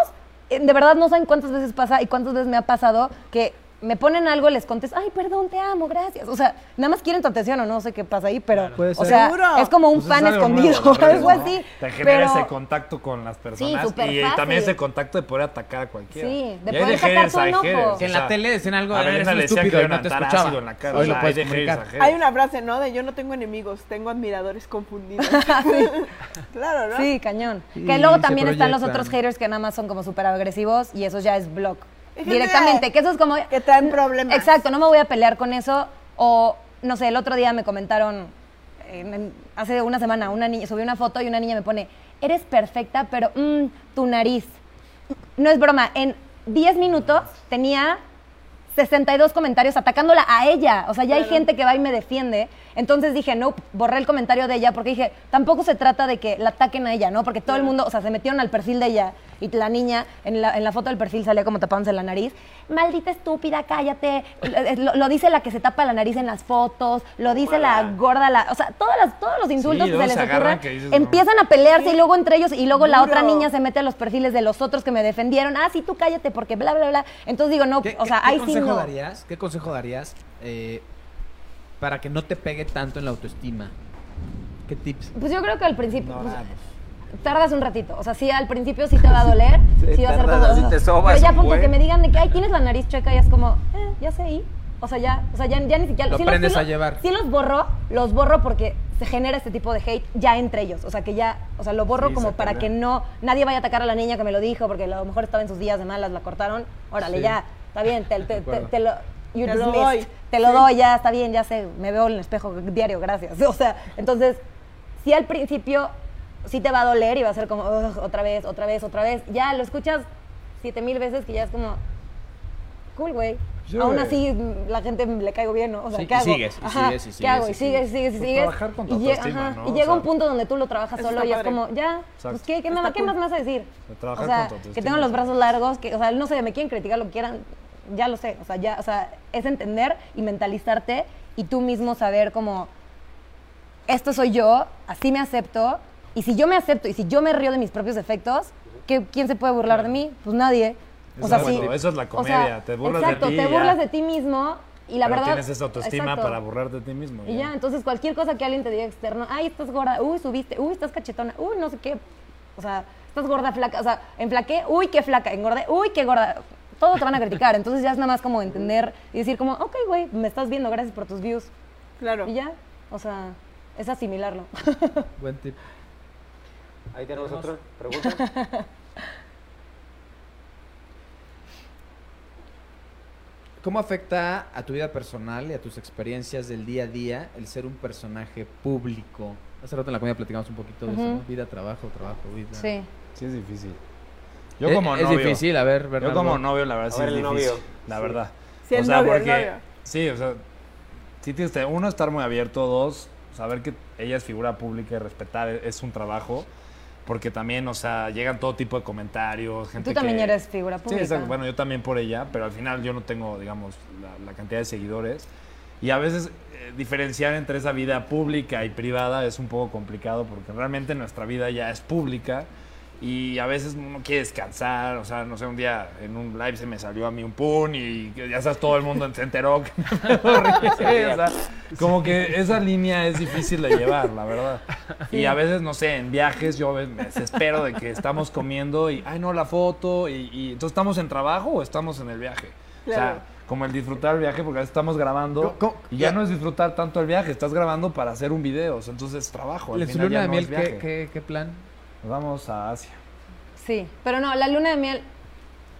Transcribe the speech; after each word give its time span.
de 0.49 0.73
verdad 0.73 0.95
no 0.95 1.09
saben 1.09 1.25
cuántas 1.25 1.51
veces 1.51 1.73
pasa 1.73 2.01
y 2.01 2.07
cuántas 2.07 2.33
veces 2.33 2.47
me 2.47 2.57
ha 2.57 2.61
pasado 2.63 3.09
que 3.31 3.53
me 3.81 3.95
ponen 3.97 4.27
algo, 4.27 4.49
les 4.49 4.65
contesto, 4.65 4.97
ay, 4.97 5.11
perdón, 5.13 5.49
te 5.49 5.59
amo, 5.59 5.87
gracias. 5.87 6.27
O 6.27 6.35
sea, 6.35 6.55
nada 6.77 6.89
más 6.89 7.01
quieren 7.03 7.21
tu 7.21 7.27
atención 7.27 7.59
o 7.59 7.65
no 7.65 7.81
sé 7.81 7.91
qué 7.91 8.03
pasa 8.03 8.27
ahí, 8.27 8.39
pero, 8.39 8.73
Puede 8.75 8.91
o 8.91 8.95
ser. 8.95 9.07
sea, 9.07 9.25
Seguro. 9.25 9.57
es 9.57 9.69
como 9.69 9.89
un 9.89 9.95
Pues 10.01 10.05
es 10.05 10.11
algo 10.23 10.29
escondido, 10.37 10.81
nuevo, 10.81 10.93
redes, 10.93 11.13
algo 11.17 11.29
así. 11.29 11.65
Te 11.79 11.91
genera 11.91 12.27
pero- 12.27 12.39
ese 12.39 12.47
contacto 12.47 13.01
con 13.01 13.23
las 13.25 13.37
personas 13.37 13.85
y 13.97 14.21
también 14.35 14.61
ese 14.63 14.75
contacto 14.75 15.17
de 15.17 15.23
poder 15.23 15.45
atacar 15.49 15.83
a 15.83 15.87
cualquiera. 15.87 16.27
Sí, 16.27 16.57
de 16.63 16.71
Y 16.77 16.81
poder 16.81 16.97
sacar 16.99 17.31
tu 17.31 17.39
hay 17.39 17.49
enojo. 17.49 17.65
en 17.99 18.09
o 18.09 18.13
la 18.13 18.27
tele 18.27 18.49
decían 18.49 18.73
algo, 18.73 18.95
a 18.95 19.01
eres 19.01 19.13
Belinda 19.13 19.31
un 19.33 19.39
estúpido 19.41 19.81
y 19.81 19.87
no 19.87 20.01
te 20.01 20.07
escuchaba. 20.07 20.41
ácido 20.43 20.59
en 20.59 20.65
la 20.65 20.73
cara. 20.77 20.97
Hoy 20.97 21.03
o 21.03 21.07
lo 21.07 21.13
sea, 21.13 21.21
puedes 21.21 21.37
hay 21.37 21.43
comunicar. 21.45 22.13
una 22.15 22.31
frase, 22.31 22.61
¿no? 22.61 22.79
De 22.79 22.93
yo 22.93 23.03
no 23.03 23.13
tengo 23.13 23.33
enemigos, 23.33 23.81
tengo 23.89 24.09
admiradores 24.09 24.67
confundidos. 24.67 25.27
claro, 26.53 26.89
¿no? 26.91 26.97
Sí, 26.97 27.19
cañón. 27.19 27.63
Sí, 27.73 27.85
que 27.85 27.97
luego 27.97 28.19
también 28.19 28.47
están 28.47 28.71
los 28.71 28.83
otros 28.83 29.09
haters 29.09 29.37
que 29.37 29.47
nada 29.47 29.59
más 29.59 29.75
son 29.75 29.87
como 29.87 30.03
súper 30.03 30.25
agresivos 30.25 30.89
y 30.93 31.03
eso 31.03 31.19
ya 31.19 31.37
es 31.37 31.53
blog. 31.53 31.77
Directamente, 32.23 32.91
que 32.91 32.99
eso 32.99 33.11
es 33.11 33.17
como... 33.17 33.35
que 33.49 33.61
traen 33.61 33.89
problemas. 33.89 34.35
Exacto, 34.37 34.69
no 34.69 34.79
me 34.79 34.85
voy 34.85 34.97
a 34.97 35.05
pelear 35.05 35.37
con 35.37 35.53
eso. 35.53 35.87
O, 36.15 36.55
no 36.81 36.95
sé, 36.95 37.09
el 37.09 37.15
otro 37.17 37.35
día 37.35 37.51
me 37.53 37.63
comentaron, 37.63 38.27
en- 38.89 39.13
en- 39.13 39.33
hace 39.55 39.81
una 39.81 39.99
semana, 39.99 40.29
una 40.29 40.47
niña, 40.47 40.65
subí 40.67 40.81
una 40.81 40.95
foto 40.95 41.21
y 41.21 41.27
una 41.27 41.39
niña 41.39 41.55
me 41.55 41.61
pone, 41.61 41.87
eres 42.21 42.41
perfecta, 42.43 43.07
pero 43.11 43.31
mm, 43.35 43.65
tu 43.95 44.05
nariz. 44.05 44.45
No 45.37 45.49
es 45.49 45.59
broma, 45.59 45.91
en 45.93 46.15
10 46.45 46.77
minutos 46.77 47.23
tenía 47.49 47.97
62 48.75 49.31
comentarios 49.31 49.77
atacándola 49.77 50.25
a 50.27 50.47
ella. 50.47 50.85
O 50.89 50.93
sea, 50.93 51.03
ya 51.05 51.15
hay 51.15 51.23
gente 51.25 51.55
que 51.55 51.63
va 51.63 51.75
y 51.75 51.79
me 51.79 51.91
defiende. 51.91 52.49
Entonces 52.75 53.13
dije, 53.13 53.35
no, 53.35 53.53
borré 53.73 53.97
el 53.97 54.05
comentario 54.05 54.47
de 54.47 54.55
ella 54.55 54.73
porque 54.73 54.89
dije, 54.89 55.11
tampoco 55.31 55.63
se 55.63 55.75
trata 55.75 56.07
de 56.07 56.17
que 56.17 56.37
la 56.37 56.49
ataquen 56.49 56.85
a 56.87 56.93
ella, 56.93 57.09
¿no? 57.09 57.23
Porque 57.23 57.39
todo 57.41 57.55
el 57.55 57.63
mundo, 57.63 57.85
o 57.85 57.89
sea, 57.89 58.01
se 58.01 58.09
metieron 58.09 58.39
al 58.41 58.49
perfil 58.49 58.79
de 58.81 58.87
ella 58.87 59.13
y 59.45 59.57
la 59.57 59.69
niña 59.69 60.05
en 60.23 60.41
la, 60.41 60.57
en 60.57 60.63
la 60.63 60.71
foto 60.71 60.89
del 60.89 60.97
perfil 60.97 61.23
salía 61.23 61.43
como 61.43 61.59
tapándose 61.59 61.93
la 61.93 62.03
nariz. 62.03 62.33
Maldita 62.69 63.11
estúpida, 63.11 63.63
cállate. 63.63 64.23
Lo, 64.77 64.95
lo 64.95 65.07
dice 65.07 65.29
la 65.29 65.41
que 65.41 65.51
se 65.51 65.59
tapa 65.59 65.85
la 65.85 65.93
nariz 65.93 66.17
en 66.17 66.25
las 66.25 66.43
fotos, 66.43 67.03
lo 67.17 67.33
dice 67.33 67.59
la 67.59 67.83
gorda, 67.95 68.29
la, 68.29 68.47
o 68.51 68.55
sea, 68.55 68.71
todas 68.77 68.97
las, 68.97 69.19
todos 69.19 69.33
los 69.41 69.51
insultos 69.51 69.85
Sí, 69.87 69.93
que 69.93 70.07
se 70.07 70.07
les 70.07 70.29
ocurran 70.29 70.59
empiezan 70.91 71.37
a 71.39 71.47
pelearse 71.47 71.91
y 71.91 71.95
luego 71.95 72.15
entre 72.15 72.37
ellos 72.37 72.51
y 72.51 72.65
luego 72.65 72.87
la 72.87 73.03
otra 73.03 73.21
niña 73.21 73.49
se 73.49 73.59
mete 73.59 73.79
a 73.79 73.83
los 73.83 73.95
perfiles 73.95 74.33
de 74.33 74.41
los 74.41 74.61
otros 74.61 74.83
que 74.83 74.91
me 74.91 75.03
defendieron. 75.03 75.55
Ah, 75.57 75.69
sí, 75.71 75.81
tú 75.81 75.95
cállate 75.95 76.31
porque 76.31 76.55
bla, 76.55 76.73
bla, 76.73 76.89
bla. 76.89 77.05
Entonces 77.25 77.51
digo, 77.53 77.65
no, 77.65 77.81
¿Qué, 77.81 77.95
o 77.99 78.05
sea, 78.05 78.21
ahí 78.23 78.35
sí 78.39 78.45
consejo 78.45 78.67
no. 78.67 78.75
darías? 78.75 79.25
¿Qué 79.27 79.37
consejo 79.37 79.71
darías 79.71 80.15
eh, 80.41 80.81
para 81.79 82.01
que 82.01 82.09
no 82.09 82.23
te 82.23 82.35
pegue 82.35 82.65
tanto 82.65 82.99
en 82.99 83.05
la 83.05 83.11
autoestima? 83.11 83.69
¿Qué 84.67 84.75
tips? 84.75 85.11
Pues 85.19 85.31
yo 85.31 85.41
creo 85.41 85.57
que 85.59 85.65
al 85.65 85.75
principio 85.75 86.15
No, 86.15 86.21
pues, 86.21 86.33
pues. 86.33 86.74
Tardas 87.23 87.51
un 87.51 87.61
ratito. 87.61 87.95
O 87.97 88.03
sea, 88.03 88.13
sí, 88.13 88.29
al 88.31 88.47
principio 88.47 88.87
sí 88.87 88.97
te 88.97 89.07
va 89.07 89.21
a 89.21 89.25
doler. 89.25 89.59
Sí, 89.85 89.95
sí 89.97 90.03
va 90.03 90.09
a 90.11 90.15
ser 90.15 90.25
tardas, 90.25 90.39
como. 90.49 90.53
así 90.53 90.69
te 90.69 90.75
"Ugh". 90.77 90.81
sobas 90.81 91.19
Pero 91.19 91.33
ya 91.33 91.41
buen. 91.41 91.61
que 91.61 91.67
me 91.67 91.77
digan 91.79 92.01
de 92.01 92.11
que, 92.11 92.17
ay, 92.17 92.29
tienes 92.29 92.49
la 92.49 92.59
nariz 92.59 92.87
chueca, 92.87 93.13
y 93.13 93.17
es 93.17 93.27
como, 93.29 93.57
eh, 93.75 93.93
ya 94.01 94.11
sé. 94.11 94.41
O 94.81 94.87
sea, 94.87 94.97
ya, 94.97 95.23
o 95.33 95.37
sea, 95.37 95.45
ya, 95.45 95.59
ya 95.61 95.77
ni 95.77 95.87
siquiera. 95.87 96.09
Lo 96.11 96.17
sí 96.17 96.23
aprendes 96.23 96.53
sí 96.53 96.59
a 96.59 96.63
llevar. 96.63 96.97
Sí 97.01 97.09
los 97.11 97.29
borro, 97.29 97.65
los 97.89 98.13
borro 98.13 98.41
porque 98.41 98.75
se 98.99 99.05
genera 99.05 99.37
este 99.37 99.49
tipo 99.51 99.73
de 99.73 99.79
hate 99.79 100.03
ya 100.15 100.37
entre 100.37 100.61
ellos. 100.61 100.83
O 100.85 100.89
sea, 100.91 101.01
que 101.03 101.13
ya, 101.13 101.37
o 101.57 101.63
sea, 101.63 101.73
lo 101.73 101.85
borro 101.85 102.09
Sí, 102.09 102.13
como 102.15 102.31
para 102.33 102.55
que 102.55 102.69
no, 102.69 103.03
nadie 103.21 103.45
vaya 103.45 103.57
a 103.57 103.59
atacar 103.59 103.81
a 103.81 103.85
la 103.85 103.95
niña 103.95 104.17
que 104.17 104.23
me 104.23 104.31
lo 104.31 104.39
dijo 104.39 104.67
porque 104.67 104.83
a 104.85 104.87
lo 104.87 105.05
mejor 105.05 105.23
estaba 105.23 105.41
en 105.41 105.47
sus 105.49 105.59
días 105.59 105.79
de 105.79 105.85
malas, 105.85 106.11
la 106.11 106.19
cortaron. 106.19 106.65
Órale, 106.91 107.17
Sí. 107.17 107.23
ya, 107.23 107.45
está 107.69 107.83
bien, 107.83 108.03
te, 108.05 108.15
te- 108.19 108.23
te- 108.25 108.33
acuerdo. 108.39 108.67
te 108.67 108.79
lo. 108.79 108.91
you're 109.33 109.51
Te 109.51 109.57
lo 109.57 109.65
dismissed. 109.71 109.81
doy. 109.99 110.07
Te 110.31 110.39
lo 110.39 110.47
Sí. 110.47 110.53
doy, 110.53 110.75
ya 110.75 110.95
está 110.95 111.11
bien, 111.11 111.31
ya 111.31 111.43
sé, 111.43 111.67
me 111.79 111.91
veo 111.91 112.07
en 112.07 112.13
el 112.13 112.19
espejo 112.19 112.51
diario, 112.53 112.99
gracias. 112.99 113.39
O 113.47 113.53
sea, 113.53 113.75
entonces, 113.97 114.37
si 115.03 115.13
al 115.13 115.25
principio 115.25 115.89
sí 116.47 116.61
te 116.61 116.71
va 116.71 116.81
a 116.81 116.85
doler 116.85 117.17
y 117.17 117.23
va 117.23 117.29
a 117.29 117.33
ser 117.33 117.47
como, 117.47 117.63
"Ugh, 117.63 117.97
otra 118.01 118.23
vez, 118.23 118.45
otra 118.45 118.65
vez, 118.65 118.83
otra 118.83 119.03
vez, 119.03 119.21
ya 119.31 119.53
lo 119.53 119.63
escuchas 119.63 120.01
siete 120.61 120.81
mil 120.81 120.99
veces 120.99 121.25
que 121.25 121.33
ya 121.33 121.43
es 121.43 121.49
como, 121.49 121.75
cool, 122.97 123.13
güey. 123.13 123.37
Sí, 123.67 123.79
Aún 123.79 123.97
así 123.97 124.31
mm, 124.31 124.69
la 124.69 124.81
gente 124.83 125.07
le 125.07 125.33
caigo 125.33 125.51
bien, 125.51 125.71
¿no? 125.71 125.83
O 125.85 125.89
sea, 125.89 125.99
Sí, 125.99 126.05
¿qué 126.07 126.13
y 126.13 126.17
hago? 126.17 126.33
sigues, 126.33 126.59
y 126.61 126.65
Ajá, 126.65 126.85
sigues, 126.85 127.01
y 127.07 127.09
¿Qué 127.09 127.13
sigues, 127.13 127.31
hago? 127.31 127.47
y 127.47 127.51
Y 127.51 127.53
sigues, 127.55 127.89
sigues, 127.89 128.13
y 128.13 128.17
Pues 128.17 128.27
sigues. 128.29 128.43
trabajar 128.43 128.73
con 128.73 128.87
tu 128.87 128.93
y, 128.93 129.09
autoestima, 129.09 129.47
ajá, 129.47 129.55
¿no? 129.55 129.67
y 129.67 129.71
O 129.71 129.73
llega 129.73 129.85
sea, 129.85 129.93
un 129.95 130.01
punto 130.01 130.27
donde 130.27 130.45
tú 130.45 130.55
lo 130.57 130.67
trabajas 130.67 131.01
solo 131.01 131.23
y 131.23 131.31
es 131.33 131.43
como, 131.43 131.69
ya, 131.69 132.01
pues, 132.21 132.41
¿qué, 132.43 132.61
qué, 132.61 132.69
¿qué 132.69 132.69
cool. 132.69 133.05
más 133.05 133.15
me 133.15 133.21
vas 133.21 133.33
a 133.33 133.37
decir? 133.37 133.65
O 134.01 134.25
sea, 134.25 134.47
con 134.49 134.59
tu 134.61 134.71
que 134.73 134.81
tengo 134.83 134.97
los 134.97 135.11
brazos 135.11 135.35
largos, 135.35 135.79
que, 135.79 135.95
o 135.95 135.97
sea, 135.97 136.11
no 136.11 136.27
sé, 136.27 136.41
me 136.43 136.53
quieren 136.53 136.69
criticar 136.69 136.99
lo 136.99 137.05
que 137.05 137.11
quieran, 137.11 137.39
ya 137.95 138.07
lo 138.07 138.17
sé. 138.17 138.37
O 138.39 138.45
sea, 138.45 138.55
ya, 138.57 138.77
o 138.79 138.83
sea, 138.83 139.11
es 139.33 139.45
entender 139.45 139.97
y 140.15 140.21
mentalizarte 140.21 141.05
y 141.35 141.45
tú 141.45 141.61
mismo 141.61 141.95
saber 141.95 142.31
como, 142.31 142.67
esto 143.87 144.13
soy 144.13 144.29
yo, 144.31 144.65
así 144.87 145.11
me 145.11 145.19
acepto, 145.19 145.79
y 146.15 146.23
si 146.23 146.35
yo 146.35 146.47
me 146.47 146.55
acepto 146.55 146.87
y 146.87 146.93
si 146.93 147.05
yo 147.07 147.21
me 147.21 147.33
río 147.33 147.51
de 147.51 147.57
mis 147.57 147.69
propios 147.71 147.95
defectos, 147.95 148.47
¿qué- 148.87 149.03
¿quién 149.11 149.27
se 149.27 149.35
puede 149.35 149.53
burlar 149.53 149.83
de 149.83 149.89
mí? 149.89 150.11
Pues 150.23 150.35
nadie. 150.35 150.75
O 151.21 151.27
sea, 151.27 151.37
Exacto, 151.39 151.61
sí. 151.61 151.67
eso 151.75 151.89
es 151.89 151.95
la 151.95 152.03
O 152.03 152.23
sea, 152.23 152.37
comedia, 152.37 152.63
te 152.65 152.75
burlas 152.75 153.01
de 153.01 153.07
exacto, 153.07 153.27
ti 153.27 153.35
te 153.37 153.41
ya. 153.43 153.47
burlas 153.47 153.77
de 153.77 153.87
ti 153.87 154.01
mismo 154.01 154.55
y 154.87 154.97
la 154.97 155.05
Pero 155.05 155.09
verdad. 155.21 155.25
tienes 155.33 155.49
esa 155.49 155.63
autoestima 155.65 156.03
exacto. 156.03 156.23
para 156.23 156.39
burlarte 156.39 156.75
de 156.77 156.81
ti 156.81 156.93
mismo. 156.93 157.23
Y 157.27 157.37
ya, 157.37 157.53
entonces 157.53 157.83
cualquier 157.83 158.15
cosa 158.15 158.35
que 158.37 158.43
alguien 158.45 158.63
te 158.63 158.69
diga 158.69 158.83
externo, 158.83 159.25
ay, 159.29 159.47
estás 159.47 159.71
gorda, 159.71 160.01
uy, 160.01 160.19
subiste, 160.19 160.59
uy, 160.59 160.73
estás 160.73 160.91
cachetona, 160.91 161.33
uy, 161.37 161.55
no 161.57 161.69
sé 161.69 161.77
qué. 161.77 161.97
O 162.57 162.61
sea, 162.61 162.83
estás 163.07 163.25
gorda, 163.27 163.51
flaca, 163.53 163.79
o 163.79 163.83
sea, 163.83 164.01
enflaqué, 164.17 164.63
uy, 164.67 164.87
qué 164.87 165.01
flaca, 165.03 165.31
engordé, 165.31 165.65
uy, 165.69 165.89
qué 165.93 166.03
gorda. 166.05 166.41
Todo 166.79 166.95
te 166.95 167.05
van 167.05 167.15
a 167.15 167.19
criticar, 167.21 167.55
entonces 167.55 167.81
ya 167.81 167.91
es 167.91 167.97
nada 167.97 168.07
más 168.11 168.21
como 168.21 168.41
entender 168.41 168.93
y 169.13 169.19
decir 169.19 169.37
como, 169.37 169.53
ok, 169.53 169.75
güey, 169.87 170.07
me 170.11 170.27
estás 170.27 170.49
viendo, 170.49 170.69
gracias 170.69 170.93
por 170.93 171.05
tus 171.05 171.21
views. 171.21 171.45
Claro. 171.99 172.27
Y 172.27 172.33
ya, 172.33 172.51
o 172.91 172.99
sea, 172.99 173.29
es 173.77 173.87
asimilarlo. 173.87 174.43
Buen 175.21 175.37
tip. 175.37 175.55
Ahí 176.95 177.05
tenemos 177.05 177.31
otra 177.31 177.57
pregunta. 177.77 178.65
¿Cómo 183.63 183.79
afecta 183.79 184.47
a 184.53 184.63
tu 184.63 184.73
vida 184.73 184.91
personal 184.91 185.49
y 185.49 185.53
a 185.53 185.59
tus 185.61 185.77
experiencias 185.79 186.47
del 186.47 186.65
día 186.67 186.83
a 186.83 186.87
día 186.87 187.29
el 187.35 187.47
ser 187.47 187.65
un 187.65 187.73
personaje 187.73 188.45
público? 188.63 189.35
Hace 189.63 189.75
rato 189.75 189.89
en 189.89 189.93
la 189.93 189.99
comida 189.99 190.13
platicamos 190.13 190.47
un 190.49 190.55
poquito 190.55 190.85
de 190.85 190.93
eso. 190.93 191.01
¿no? 191.01 191.21
Vida, 191.27 191.47
trabajo, 191.47 191.87
trabajo, 191.97 192.21
vida. 192.35 192.49
Sí. 192.51 192.81
Sí 193.15 193.25
es 193.25 193.33
difícil. 193.33 193.73
Yo 194.59 194.69
Es- 194.69 194.75
como 194.75 194.95
es, 194.95 195.01
novio. 195.03 195.17
difícil, 195.17 195.57
a 195.57 195.63
ver, 195.63 195.83
Yo 195.85 195.89
Bernardo. 195.89 196.15
como 196.15 196.37
novio, 196.37 196.63
la 196.65 196.75
verdad, 196.75 196.89
A 196.93 196.95
sí 196.95 196.99
ver, 197.01 197.09
es 197.09 197.15
el 197.15 197.23
difícil. 197.23 197.49
novio. 197.49 197.63
La 197.87 197.95
Sí. 197.95 198.01
verdad. 198.03 198.31
Sí, 198.69 198.75
el 198.75 198.81
o 198.81 198.85
sea, 198.85 198.97
novio, 198.97 199.13
el 199.13 199.19
porque. 199.23 199.31
novio. 199.45 199.51
Sí, 199.83 200.09
o 200.09 200.17
sea. 200.17 200.33
Sí 201.21 201.33
tienes 201.33 201.51
que, 201.51 201.65
uno, 201.65 201.87
estar 201.87 202.11
muy 202.11 202.21
abierto. 202.23 202.67
Dos, 202.67 203.09
saber 203.35 203.63
que 203.63 203.73
ella 203.97 204.15
es 204.17 204.23
figura 204.23 204.59
pública 204.59 204.95
y 204.95 204.99
respetar 204.99 205.49
es 205.49 205.81
un 205.81 205.91
trabajo. 205.91 206.45
Porque 207.05 207.29
también, 207.31 207.67
o 207.67 207.73
sea, 207.73 208.09
llegan 208.09 208.39
todo 208.39 208.55
tipo 208.55 208.77
de 208.77 208.83
comentarios, 208.83 209.69
gente 209.69 209.89
Tú 209.91 209.93
también 209.93 210.17
que- 210.17 210.23
eres 210.23 210.47
figura 210.47 210.77
Sí, 210.79 210.83
pública. 210.85 211.03
exacto. 211.03 211.27
Bueno, 211.27 211.45
yo 211.45 211.53
también 211.55 211.81
por 211.81 211.97
ella, 211.97 212.25
pero 212.31 212.45
al 212.45 212.51
final 212.51 212.81
yo 212.83 212.93
no 212.93 213.01
tengo, 213.01 213.37
digamos, 213.39 213.75
la, 214.01 214.25
la 214.25 214.33
cantidad 214.33 214.59
de 214.59 214.65
seguidores. 214.65 215.27
Y 215.81 215.89
a 215.91 215.97
veces 215.97 216.27
eh, 216.53 216.73
diferenciar 216.77 217.33
entre 217.33 217.57
esa 217.59 217.71
vida 217.73 218.07
pública 218.07 218.65
y 218.65 218.69
privada 218.69 219.25
es 219.25 219.39
un 219.39 219.47
poco 219.47 219.71
complicado 219.71 220.25
porque 220.25 220.51
realmente 220.51 220.95
nuestra 220.95 221.25
vida 221.25 221.49
ya 221.51 221.69
es 221.69 221.81
pública 221.81 222.45
y 223.01 223.37
a 223.39 223.45
veces 223.45 223.75
uno 223.77 223.99
quiere 224.03 224.19
descansar. 224.21 224.95
O 224.97 225.03
sea, 225.05 225.25
no 225.25 225.37
sé, 225.37 225.45
un 225.45 225.57
día 225.57 225.89
en 226.01 226.15
un 226.15 226.39
live 226.39 226.55
se 226.57 226.65
me 226.65 226.79
salió 226.79 227.05
a 227.05 227.11
mí 227.11 227.23
un 227.23 227.33
pun 227.33 227.75
y 227.75 228.11
que 228.15 228.29
ya 228.29 228.41
sabes, 228.41 228.57
todo 228.59 228.77
el 228.77 228.83
mundo 228.83 229.13
se 229.13 229.21
enteró 229.21 229.63
que 229.63 229.71
me 230.07 230.17
dormí. 230.23 230.67
O 230.69 230.75
sea, 230.77 231.27
como 231.79 232.03
que 232.03 232.39
esa 232.39 232.59
línea 232.59 233.07
es 233.07 233.19
difícil 233.19 233.61
de 233.61 233.75
llevar, 233.77 234.09
la 234.09 234.25
verdad. 234.25 234.61
Y 235.11 235.25
a 235.25 235.33
veces, 235.33 235.61
no 235.61 235.73
sé, 235.73 235.97
en 235.97 236.11
viajes 236.11 236.57
yo 236.57 236.73
me 236.73 236.85
desespero 236.85 237.63
de 237.63 237.73
que 237.73 237.89
estamos 237.89 238.31
comiendo 238.31 238.89
y, 238.91 239.03
ay, 239.05 239.19
no, 239.19 239.33
la 239.33 239.45
foto. 239.45 240.07
Y, 240.09 240.29
y 240.31 240.51
entonces, 240.53 240.71
¿estamos 240.71 240.97
en 240.97 241.07
trabajo 241.09 241.49
o 241.49 241.61
estamos 241.61 241.99
en 241.99 242.09
el 242.09 242.19
viaje? 242.19 242.49
O 242.87 242.91
sea, 242.91 243.19
como 243.47 243.65
el 243.65 243.71
disfrutar 243.71 244.15
el 244.15 244.21
viaje, 244.21 244.43
porque 244.43 244.59
a 244.59 244.61
veces 244.61 244.69
estamos 244.71 244.97
grabando 244.97 245.41
¿Cómo- 245.41 245.73
cómo? 245.73 245.75
y 245.91 245.97
ya 245.97 246.11
no 246.11 246.21
es 246.21 246.29
disfrutar 246.29 246.73
tanto 246.75 246.99
el 246.99 247.07
viaje, 247.07 247.31
estás 247.31 247.53
grabando 247.53 247.91
para 247.93 248.11
hacer 248.11 248.31
un 248.31 248.41
video, 248.43 248.77
o 248.77 248.81
sea, 248.81 248.91
entonces 248.91 249.25
es 249.25 249.31
trabajo. 249.31 249.75
Al 249.75 249.81
¿En 249.83 249.87
su 249.87 249.93
final 249.93 250.07
luna 250.07 250.15
ya 250.17 250.21
de 250.21 250.27
no 250.27 250.33
miel 250.33 250.43
es 250.43 250.49
¿qué, 250.69 250.77
qué, 250.77 251.09
qué 251.13 251.21
plan? 251.21 251.51
Nos 252.03 252.11
vamos 252.11 252.49
a 252.49 252.71
Asia. 252.71 252.89
Sí, 253.65 253.87
pero 254.03 254.19
no, 254.19 254.33
la 254.35 254.47
luna 254.47 254.69
de 254.71 254.77
miel, 254.77 255.01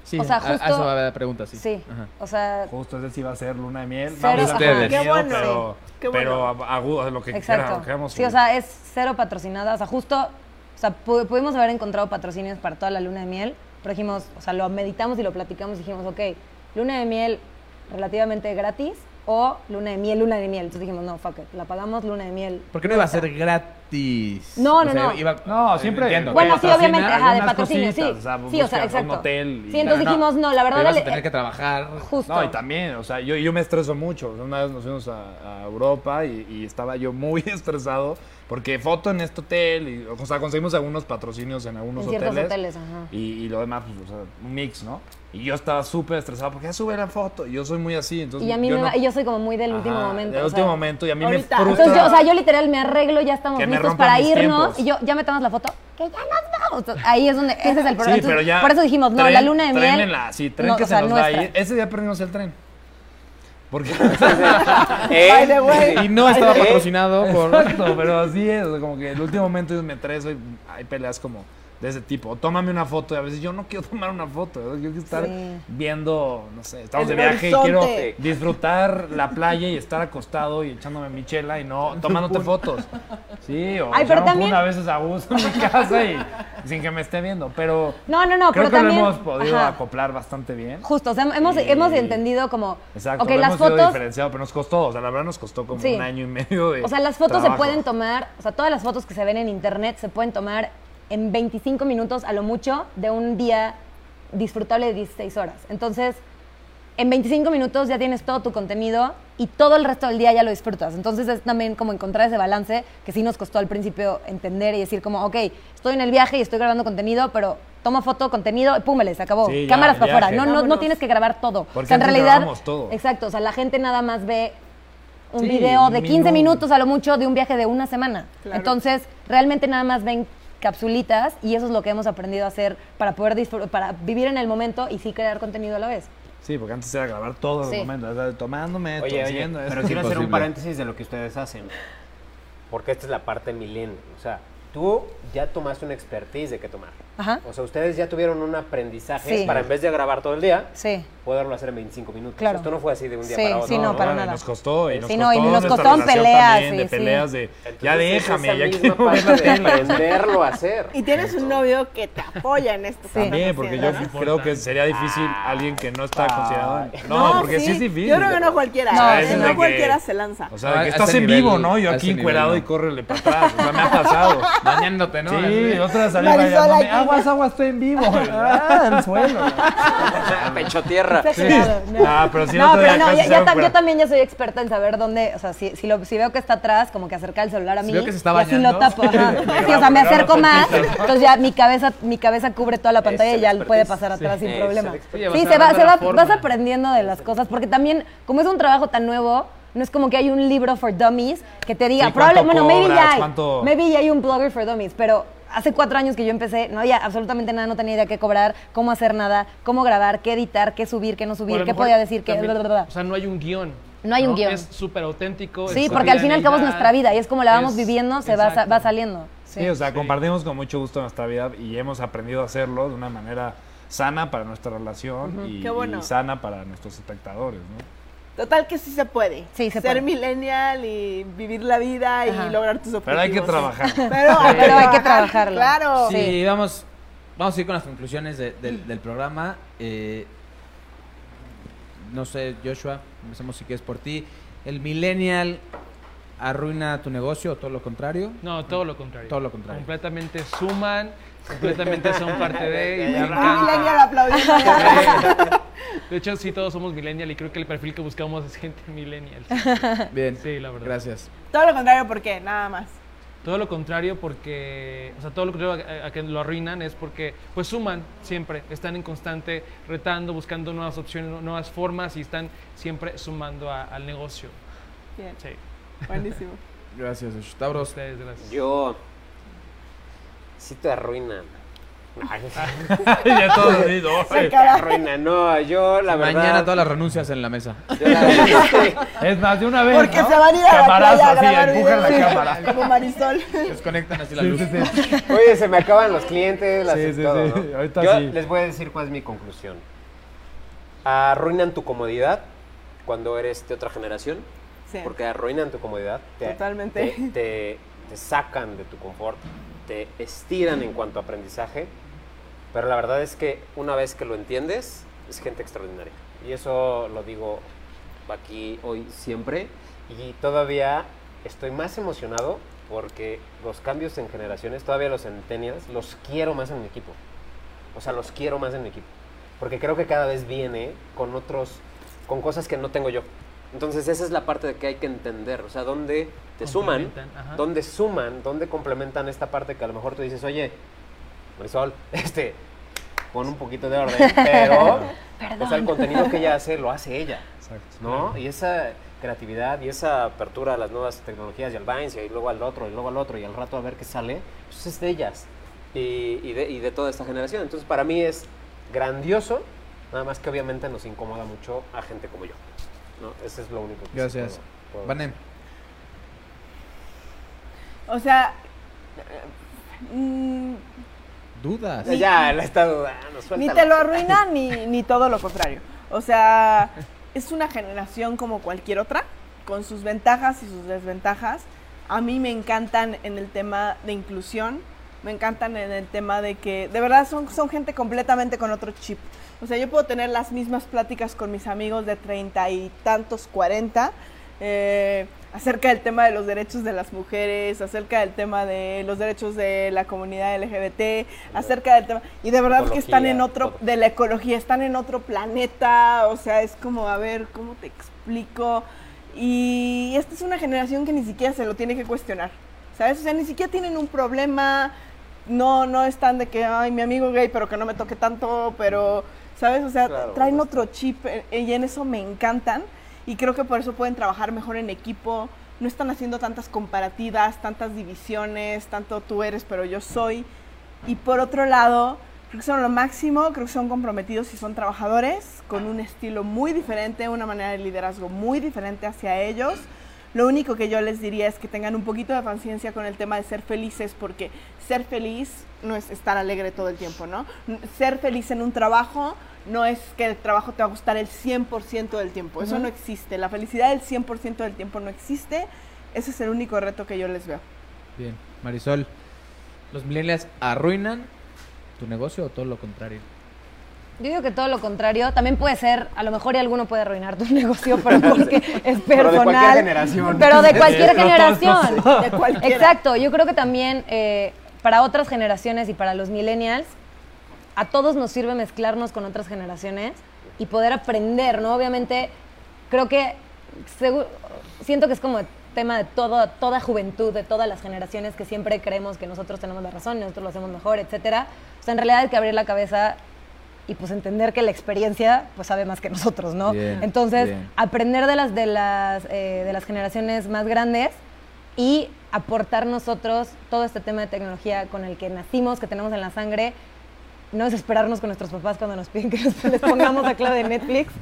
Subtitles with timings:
[0.06, 1.58] Sí, O sea, a- a justo- eso va la pregunta, sí.
[1.58, 1.84] sí.
[1.92, 2.08] Ajá.
[2.20, 4.14] O sea, Justo ese sí va a ser luna de miel.
[4.22, 5.30] Cero, Vamos a Qué miedo, bueno.
[5.30, 6.64] pero, Qué pero bueno.
[6.64, 7.64] a- agudo, lo que exacto.
[7.64, 9.74] queramos, queramos Sí, o sea, es cero patrocinada.
[9.74, 13.26] O sea, justo, o sea, pu- pudimos haber encontrado patrocinios para toda la luna de
[13.26, 16.20] miel, pero dijimos, o sea, lo meditamos y lo platicamos y dijimos, ok,
[16.76, 17.40] luna de miel
[17.92, 18.94] relativamente gratis
[19.28, 20.66] o luna de miel, luna de miel.
[20.66, 22.62] Entonces dijimos, no, fuck it, la pagamos luna de miel.
[22.72, 24.54] ¿Por qué no iba a ser gratis?
[24.58, 25.14] No, no, no.
[25.14, 28.02] iba- No, siempre- entiendo, Bueno, sí, obviamente, ajá, de patrocinio, sí.
[28.02, 29.14] o sea, sí, o sea, buscas un exacto.
[29.14, 31.88] hotel y- sí, entonces No, dijimos, no, la verdad, Pero vas a tener que trabajar.
[32.10, 32.34] justo.
[32.34, 34.32] No, y también, o sea, yo, yo me estreso mucho.
[34.32, 38.18] O sea, Una vez nos fuimos a, a Europa y, y estaba yo muy estresado
[38.48, 42.46] porque foto en este hotel, y, o sea, conseguimos algunos patrocinios en algunos en hoteles.
[42.46, 43.08] hoteles, ajá.
[43.12, 45.02] Y, y lo demás, pues, o sea, un mix, ¿no?
[45.34, 47.46] Y yo estaba súper estresado porque ya sube la foto.
[47.48, 49.26] Y yo soy muy así, entonces Y a mí yo me no- va- yo soy
[49.26, 50.32] como muy del último momento.
[50.32, 51.58] Del sea, último momento y a mí ahorita.
[51.58, 51.84] me frustra.
[51.86, 54.80] Entonces yo, o sea, yo literal me arreglo, ya estamos listos para irnos tiempos.
[54.80, 57.04] y yo, ya me tomas la foto, que ya nos vamos.
[57.06, 58.04] Ahí es donde, ese es el problema.
[58.06, 58.62] Sí, Entonces, pero ya.
[58.62, 60.00] por eso dijimos, no, la luna de miel.
[60.02, 61.52] en la- sí, tren no, que sea, se nos va a ir.
[61.54, 62.54] Ese día perdimos el tren.
[63.76, 63.92] Porque.
[65.62, 66.06] Way.
[66.06, 67.54] Y no estaba patrocinado por...
[67.54, 68.66] Exacto, pero así es.
[68.66, 70.38] Como que el último momento yo me estreso y
[70.74, 71.44] hay peleas como
[71.82, 72.30] de ese tipo.
[72.30, 74.76] O tómame una foto y a veces yo no quiero tomar una foto.
[74.76, 75.58] Yo quiero estar Sí.
[75.68, 77.82] viendo, no sé, estamos El de viaje y quiero
[78.18, 82.84] disfrutar la playa y estar acostado y echándome mi chela y no tomándote fotos.
[83.46, 86.18] Sí, o Ay, pero un también- a veces a gusto en mi casa y
[86.66, 87.52] sin que me esté viendo.
[87.56, 89.02] Pero No, no, no, creo pero que también.
[89.02, 90.82] lo hemos podido ajá, acoplar bastante bien.
[90.82, 92.78] Justo, o sea, hemos, Y- hemos entendido como.
[92.96, 93.88] Exacto, ok, lo las hemos fotos.
[93.88, 95.94] diferenciado, pero nos costó, o sea, la verdad nos costó como Sí.
[95.96, 98.72] un año y medio de O sea, las fotos se pueden tomar, o sea, todas
[98.72, 100.70] las fotos que se ven en internet se pueden tomar
[101.10, 103.76] en 25 minutos a lo mucho de un día
[104.32, 105.56] disfrutable de 16 horas.
[105.70, 106.16] Entonces,
[106.98, 110.44] en 25 minutos ya tienes todo tu contenido y todo el resto del día ya
[110.44, 110.94] lo disfrutas.
[110.96, 114.80] Entonces es también como encontrar ese balance que sí nos costó al principio entender y
[114.80, 115.36] decir como, ok,
[115.76, 119.24] estoy en el viaje y estoy grabando contenido, pero tomo foto, contenido, y púmele, se
[119.24, 119.48] acabó.
[119.48, 120.32] Sí, ya, Cámaras para afuera.
[120.32, 121.66] No, no, no tienes que grabar todo.
[121.66, 122.38] Porque o sea, en realidad...
[122.38, 122.90] grabamos todo.
[122.92, 124.54] Exacto, o sea, la gente nada más ve
[125.34, 126.32] un Sí, video de 15 mínimo.
[126.32, 128.26] minutos a lo mucho de un viaje de una semana.
[128.42, 128.58] Claro.
[128.58, 130.26] Entonces, realmente nada más ven
[130.66, 133.36] capsulitas y eso es lo que hemos aprendido a hacer para poder
[133.70, 136.06] para vivir en el momento y sí crear contenido a la vez.
[136.42, 137.76] Sí, porque antes era grabar todo Sí.
[137.76, 141.04] el momento, o sea, tomándome, Oye, oye, Pero quiero hacer un paréntesis de lo que
[141.04, 141.68] ustedes hacen.
[142.72, 143.96] Porque esta es la parte milenio.
[144.18, 144.40] O sea,
[144.74, 145.04] tú
[145.36, 146.90] ya tomaste una expertise de qué tomar.
[147.18, 147.40] Ajá.
[147.48, 149.46] O sea, ustedes ya tuvieron un aprendizaje Sí.
[149.46, 151.06] para en vez de grabar todo el día, Sí.
[151.24, 152.38] poderlo hacer en 25 minutos.
[152.38, 152.58] Claro.
[152.58, 153.68] Esto no fue así de un día Sí, para otro.
[153.68, 154.32] sí, no, para y nada.
[154.32, 156.84] Nos costó, y nos Sí, costó no, y nos costaron relación peleas, también, sí, de
[156.84, 156.90] sí.
[156.90, 159.70] peleas de, Entonces, ya déjame, ya quiero ver la parte de tele.
[159.72, 160.90] aprenderlo a hacer.
[160.94, 163.08] Y tienes un novio que te apoya en esto.
[163.14, 164.20] También, porque yo ¿no?
[164.20, 166.90] creo que sería difícil alguien que no está considerado.
[166.92, 167.72] en- No, No, porque sí.
[167.72, 168.08] es difícil.
[168.10, 168.92] Yo creo que no cualquiera.
[168.94, 169.36] No, ¿eh?
[169.38, 170.50] no cualquiera se lanza.
[170.52, 171.78] O sea, No, que estás en vivo, ¿no?
[171.78, 172.66] Yo aquí encuerado y no.
[172.68, 173.54] córrele para atrás.
[173.58, 174.42] O sea, me ha pasado.
[174.64, 175.48] Bañándote, ¿no?
[175.48, 176.76] Sí, otra salió Marisol bailando.
[176.76, 176.88] aquí.
[176.88, 178.02] Aguas, aguas, estoy en vivo.
[178.32, 179.40] Ah, al suelo.
[180.54, 181.24] Pecho tierra.
[181.92, 182.04] No.
[182.08, 184.98] Ah, pero si no, pero no, ya, ya yo también ya soy experta en saber
[184.98, 187.52] dónde, o sea, si, si, lo, si veo que está atrás, como que acercar el
[187.52, 187.94] celular a Si mí.
[187.94, 189.04] veo que se está y así lo tapo.
[189.04, 189.34] ajá.
[189.66, 193.02] Sí, o sea, me acerco más, entonces ya mi cabeza, mi cabeza cubre toda la
[193.02, 194.94] pantalla Es y ya puede pasar atrás sin problema.
[195.12, 198.58] Sí, se va, se va, vas aprendiendo de las cosas, porque también, como es un
[198.58, 202.08] trabajo tan nuevo, no es como que hay un libro for dummies que te diga,
[202.08, 203.62] Sí, ¿cuánto probablemente, bueno, maybe ya hay, ¿Cuánto?
[203.64, 206.80] maybe ya hay un blogger for dummies, pero hace cuatro años que yo empecé, no
[206.80, 210.74] había absolutamente nada, no tenía idea qué cobrar, cómo hacer nada, cómo grabar, qué editar,
[210.74, 212.34] qué subir, qué no subir, qué mejor podía decir, qué...
[212.34, 212.86] también, bla, bla, bla.
[212.88, 213.72] O sea, no hay un guion.
[214.04, 214.54] No hay un guion.
[214.54, 215.68] Es súper auténtico.
[215.68, 217.54] Sí, es porque al fin y al cabo es nuestra vida y es como la
[217.54, 218.70] vamos es- viviendo, se va, exacto.
[218.70, 219.26] va saliendo.
[219.46, 222.96] Sí, o sea, compartimos con mucho gusto nuestra vida y hemos aprendido a hacerlo de
[222.96, 223.56] una manera
[223.88, 226.00] sana para nuestra relación y, bueno.
[226.00, 227.95] y sana para nuestros espectadores, ¿no?
[228.36, 229.46] Total que sí se puede.
[229.54, 230.02] Sí, se Ser puede.
[230.02, 233.04] millennial y vivir la vida y lograr tus objetivos.
[233.06, 233.92] Pero hay que trabajar.
[233.96, 235.56] Pero hay que, Pero hay que trabajar, trabajarlo.
[235.56, 236.08] Claro.
[236.12, 236.84] Sí, vamos,
[237.38, 239.56] vamos a ir con las conclusiones de- del, del programa.
[239.80, 240.28] Eh,
[242.14, 244.26] no sé, Joshua, empecemos si quieres por ti.
[244.66, 245.60] El millennial
[246.40, 248.32] arruina tu negocio o todo lo contrario?
[248.42, 249.30] No, todo lo contrario.
[249.30, 249.80] Todo lo contrario.
[249.80, 251.12] Completamente suman,
[251.48, 253.62] completamente son parte de y me encanta.
[253.62, 255.62] millennial aplaudiendo.
[256.10, 258.82] De hecho, sí, todos somos millennial y creo que el perfil que buscamos es gente
[258.92, 259.44] millennial.
[260.12, 260.38] Bien.
[260.38, 260.86] Sí, la verdad.
[260.88, 261.30] Gracias.
[261.52, 262.40] Todo lo contrario, ¿por qué?
[262.42, 262.88] Nada más.
[263.44, 266.96] Todo lo contrario porque, o sea, todo lo contrario a, a que lo arruinan es
[266.96, 272.22] porque, pues suman siempre, están en constante retando, buscando nuevas opciones, nu- nuevas formas y
[272.22, 274.50] están siempre sumando a- al negocio.
[275.16, 275.50] Bien, Sí,
[276.08, 276.52] buenísimo.
[276.98, 277.90] Gracias, Stavros.
[277.90, 278.50] ustedes, gracias.
[278.52, 278.96] Yo.
[280.66, 281.44] Sí te arruinan.
[282.30, 282.42] Ay,
[283.26, 284.10] ya todo dicho.
[284.32, 285.24] Se te arruinan.
[285.24, 286.34] No, yo la verdad.
[286.34, 287.76] Mañana todas las renuncias en la mesa.
[288.00, 289.96] yo la verdad- Es más, de una vez.
[289.98, 290.28] Porque ¿no?
[290.30, 292.60] se van a ir a la Camarazo, playa a así, grabar empujan la cámara.
[292.66, 293.44] Como Marisol.
[293.52, 294.60] Desconectan así la Sí, luz.
[294.62, 294.68] sí,
[295.04, 295.24] sí.
[295.32, 297.54] Oye, se me acaban los clientes, las Sí, sí, todo, sí.
[297.72, 297.78] ¿no?
[297.78, 298.30] Ahorita Yo sí.
[298.32, 299.76] les voy a decir cuál es mi conclusión.
[301.04, 302.40] Arruinan tu comodidad
[303.06, 304.40] cuando eres de otra generación,
[304.92, 305.00] Sí.
[305.04, 306.22] porque arruinan tu comodidad.
[306.40, 307.08] te- Totalmente.
[307.16, 307.80] Te, te-
[308.10, 309.38] te sacan de tu confort,
[309.88, 311.88] te estiran en cuanto a aprendizaje,
[312.74, 316.14] pero la verdad es que una vez que lo entiendes, es gente extraordinaria.
[316.48, 317.60] Y eso lo digo
[318.30, 319.68] aquí hoy siempre,
[320.10, 321.06] y todavía
[321.46, 322.60] estoy más emocionado
[322.90, 327.12] porque los cambios en generaciones, todavía los centennials, los quiero más en mi equipo.
[327.96, 329.08] O sea, los quiero más en mi equipo.
[329.60, 331.80] Porque creo que cada vez viene con otros,
[332.28, 333.22] con cosas que no tengo yo.
[333.76, 335.60] Entonces esa es la parte de que hay que entender.
[335.60, 337.56] O sea, dónde te suman, ajá.
[337.58, 340.72] dónde suman, dónde complementan esta parte que a lo mejor tú dices, oye,
[341.58, 342.54] Marisol, este,
[343.34, 345.02] pon un poquito de orden, pero
[345.60, 347.42] o sea, el contenido que ella hace, lo hace ella.
[347.58, 347.98] Exacto.
[348.00, 348.38] ¿no?
[348.38, 352.48] Y esa creatividad y esa apertura a las nuevas tecnologías y al Vines y luego
[352.48, 354.40] al otro y luego al otro y al rato a ver qué sale,
[354.70, 355.48] pues es de ellas
[355.94, 357.62] y, y de, y de toda esta generación.
[357.62, 358.46] Entonces para mí es
[358.94, 359.62] grandioso,
[360.14, 362.54] nada más que obviamente nos incomoda mucho a gente como yo.
[363.22, 363.34] ¿No?
[363.46, 364.54] Ese es lo único que sí Gracias.
[364.54, 364.62] puedo-
[364.94, 365.32] puedo Vanem.
[368.08, 368.54] O sea,
[370.14, 370.74] mm,
[371.64, 372.06] Dudas.
[372.20, 373.40] Ya, la está dudando.
[373.58, 375.80] ni te lo arruina ni, ni todo lo contrario.
[376.12, 376.92] O sea,
[377.34, 379.24] es una generación como cualquier otra,
[379.66, 381.64] con sus ventajas y sus desventajas.
[382.08, 384.80] A mí me encantan en el tema de inclusión,
[385.24, 388.92] me encantan en el tema de que de verdad son, son gente completamente con otro
[389.02, 389.18] chip.
[389.62, 393.48] O sea, yo puedo tener las mismas pláticas con mis amigos de treinta y tantos,
[393.52, 394.12] cuarenta,
[394.60, 399.18] eh, acerca del tema de los derechos de las mujeres, acerca del tema de los
[399.18, 402.22] derechos de la comunidad LGBT, acerca del tema...
[402.44, 406.36] Y de verdad que están en otro, de la ecología, están en otro planeta, o
[406.36, 408.84] sea, es como, a ver, ¿cómo te explico?
[409.34, 412.52] Y esta es una generación que ni siquiera se lo tiene que cuestionar,
[412.98, 413.20] ¿sabes?
[413.20, 414.92] O sea, ni siquiera tienen un problema,
[415.48, 418.76] no, no están de que, ay, mi amigo gay, pero que no me toque tanto,
[418.78, 419.24] pero,
[419.60, 419.84] ¿sabes?
[419.84, 422.84] O sea, Claro, traen otro chip eh, y en eso me encantan
[423.26, 425.50] y creo que por eso pueden trabajar mejor en equipo,
[425.80, 430.46] no están haciendo tantas comparativas, tantas divisiones, tanto tú eres, pero yo soy.
[431.08, 432.18] Y por otro lado,
[432.50, 436.44] creo que son lo máximo, creo que son comprometidos y son trabajadores con un estilo
[436.44, 439.80] muy diferente, una manera de liderazgo muy diferente hacia ellos.
[440.36, 443.16] Lo único que yo les diría es que tengan un poquito de paciencia con el
[443.16, 444.52] tema de ser felices, porque
[444.86, 447.46] ser feliz no es estar alegre todo el tiempo, ¿no?
[447.98, 451.28] Ser feliz en un trabajo no es que el trabajo te va a gustar el
[451.28, 453.38] 100% del tiempo, eso no existe.
[453.38, 455.68] La felicidad del 100% del tiempo no existe.
[456.14, 457.62] Ese es el único reto que yo les veo.
[458.18, 458.36] Bien.
[458.62, 459.08] Marisol,
[459.94, 461.24] ¿los millennials arruinan
[461.98, 463.22] tu negocio o todo lo contrario?
[464.20, 465.34] Yo digo que todo lo contrario.
[465.34, 469.00] También puede ser, a lo mejor y alguno puede arruinar tu negocio, pero porque es
[469.08, 469.44] Pero de personal.
[469.44, 470.38] cualquier generación.
[470.40, 471.96] Pero de cualquier generación.
[471.96, 472.68] De.
[472.68, 473.16] Exacto.
[473.16, 476.86] Yo creo que también eh, para otras generaciones y para los millennials,
[477.76, 480.14] a todos nos sirve mezclarnos con otras generaciones
[480.60, 481.76] y poder aprender, ¿no?
[481.76, 482.30] Obviamente,
[482.90, 483.34] creo que
[484.82, 485.40] siento que es como
[485.74, 489.84] tema de todo, toda juventud, de todas las generaciones que siempre creemos que nosotros tenemos
[489.84, 491.48] la razón, nosotros lo hacemos mejor, etcétera.
[491.82, 493.18] O sea, en realidad hay que abrir la cabeza
[493.88, 496.72] y pues entender que la experiencia pues sabe más que nosotros, ¿no?
[496.72, 497.70] Bien, Entonces, bien.
[497.76, 501.10] aprender de las de las eh, de las generaciones más grandes
[501.78, 506.22] y aportar nosotros todo este tema de tecnología con el que nacimos, que tenemos en
[506.22, 506.74] la sangre.
[507.52, 510.70] No desesperarnos con nuestros papás cuando nos piden que les, les pongamos la clave de
[510.70, 511.14] Netflix,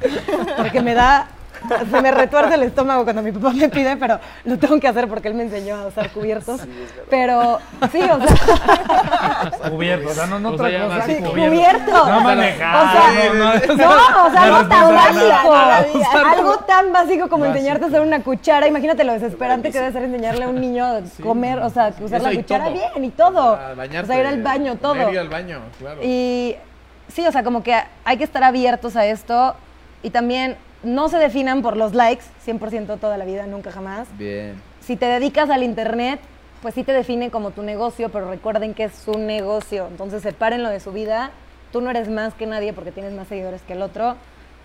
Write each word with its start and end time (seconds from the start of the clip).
porque 0.58 0.82
me 0.82 0.94
da, 0.96 1.28
se 1.90 2.02
me 2.02 2.12
retuerce 2.12 2.56
el 2.56 2.64
estómago 2.64 3.04
cuando 3.04 3.22
mi 3.22 3.32
papá 3.32 3.52
me 3.52 3.70
pide, 3.70 3.96
pero 3.98 4.20
lo 4.46 4.58
tengo 4.58 4.80
que 4.80 4.88
hacer 4.88 5.08
porque 5.08 5.28
él 5.30 5.34
me 5.34 5.44
enseñó 5.44 5.76
a 5.76 5.88
usar 5.88 6.10
cubiertos. 6.12 6.62
pero 7.10 7.60
sí, 7.92 8.02
o 8.02 8.20
sea, 8.28 9.70
Cubierto, 9.70 10.10
o 10.10 10.14
sea, 10.14 10.26
no, 10.28 10.40
no 10.40 10.50
O 10.52 10.58
sea, 10.58 10.68
otra 10.86 10.96
cosa. 10.96 11.06
sí, 11.06 11.16
cubierto. 11.22 11.50
cubierto. 11.50 11.92
No 12.08 12.18
O 12.18 12.22
manejar. 12.22 12.92
sea, 12.92 13.34
no, 13.34 13.44
no, 13.76 14.26
o 14.28 14.32
sea, 14.32 14.44
algo 14.44 14.68
tan 14.70 14.96
básico. 14.96 15.54
Algo 16.28 16.58
tan 16.60 16.94
básico 16.94 17.30
como 17.30 17.44
Básico. 17.46 17.58
enseñarte 17.58 17.86
a 17.86 17.88
hacer 17.88 18.02
una 18.02 18.22
cuchara. 18.24 18.68
Imagínate 18.68 19.04
lo 19.04 19.14
desesperante 19.14 19.72
que 19.72 19.80
debe 19.80 19.92
ser 19.92 20.04
enseñarle 20.04 20.46
a 20.46 20.50
un 20.50 20.60
niño 20.60 20.86
a 20.86 21.02
comer, 21.22 21.60
o 21.60 21.70
sea, 21.70 21.94
usar 22.00 22.20
Eso 22.22 22.30
la 22.30 22.36
cuchara 22.36 22.66
todo. 22.66 22.74
bien 22.74 23.04
y 23.06 23.10
todo. 23.10 23.56
A 23.56 23.74
bañarte, 23.74 24.12
o 24.12 24.14
sea, 24.14 24.20
ir 24.22 24.28
al 24.28 24.42
baño, 24.44 24.76
todo. 24.78 25.12
ir 25.12 25.20
al 25.20 25.30
baño, 25.30 25.60
claro. 25.80 26.00
Y 26.04 26.56
sí, 27.08 27.26
o 27.26 27.32
sea, 27.32 27.44
como 27.44 27.64
que 27.64 27.76
hay 28.06 28.18
que 28.18 28.24
estar 28.24 28.44
abiertos 28.44 28.96
a 28.96 29.06
esto 29.06 29.56
y 30.02 30.10
también 30.10 30.58
no 30.84 31.10
se 31.10 31.18
definan 31.18 31.62
por 31.62 31.78
los 31.78 31.94
likes 31.94 32.24
100% 32.46 33.00
toda 33.00 33.18
la 33.18 33.26
vida, 33.26 33.46
nunca 33.48 33.72
jamás. 33.72 34.08
Bien. 34.18 34.62
si 34.82 34.96
te 34.98 35.06
dedicas 35.06 35.50
al 35.50 35.64
internet, 35.64 36.20
pues 36.62 36.76
sí 36.76 36.84
te 36.84 36.92
define 36.94 37.30
como 37.32 37.52
tu 37.52 37.62
negocio, 37.64 38.10
pero 38.10 38.30
recuerden 38.30 38.74
que 38.74 38.86
es 38.86 39.08
un 39.08 39.26
negocio. 39.28 39.88
Entonces 39.88 40.22
sepárenlo 40.22 40.70
de 40.70 40.80
su 40.80 40.92
vida. 40.92 41.32
Tú 41.72 41.82
no 41.82 41.90
eres 41.90 42.10
más 42.10 42.34
que 42.34 42.46
nadie 42.46 42.72
porque 42.74 42.92
tienes 42.92 43.14
más 43.14 43.28
seguidores 43.28 43.62
que 43.64 43.74
el 43.74 43.82
otro. 43.82 44.16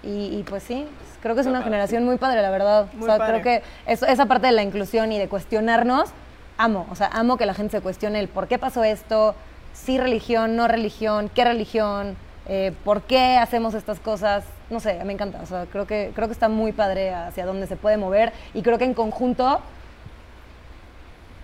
Y, 0.02 0.26
y 0.36 0.44
pues 0.48 0.62
sí, 0.62 0.86
creo 1.22 1.34
que 1.34 1.40
es 1.40 1.46
una 1.48 1.62
generación 1.62 2.04
muy 2.04 2.18
padre, 2.18 2.40
la 2.42 2.50
verdad. 2.50 2.86
Muy 2.92 3.02
o 3.02 3.06
sea, 3.06 3.18
padre. 3.18 3.40
creo 3.40 3.42
que 3.60 3.92
eso- 3.92 4.06
esa 4.06 4.26
parte 4.26 4.46
de 4.46 4.52
la 4.52 4.62
inclusión 4.62 5.10
y 5.10 5.18
de 5.18 5.28
cuestionarnos, 5.28 6.10
amo. 6.56 6.86
O 6.90 6.94
sea, 6.94 7.08
amo 7.08 7.36
que 7.36 7.46
la 7.46 7.54
gente 7.54 7.76
se 7.78 7.80
cuestione 7.82 8.20
el 8.20 8.28
por 8.28 8.46
qué 8.46 8.58
pasó 8.58 8.84
esto, 8.84 9.34
sí 9.72 9.98
religión, 9.98 10.54
no 10.54 10.68
religión, 10.68 11.30
qué 11.34 11.44
religión, 11.44 12.16
eh, 12.48 12.72
por 12.84 13.02
qué 13.02 13.36
hacemos 13.36 13.74
estas 13.74 14.00
cosas. 14.00 14.44
No 14.70 14.80
sé, 14.80 15.02
me 15.04 15.12
encanta. 15.12 15.40
O 15.42 15.46
sea, 15.46 15.66
creo 15.66 15.86
que, 15.86 16.12
creo 16.14 16.28
que 16.28 16.32
está 16.32 16.48
muy 16.48 16.72
padre 16.72 17.12
hacia 17.12 17.46
dónde 17.46 17.66
se 17.66 17.76
puede 17.76 17.96
mover. 17.96 18.32
Y 18.54 18.62
creo 18.62 18.78
que 18.78 18.84
en 18.84 18.94
conjunto 18.94 19.60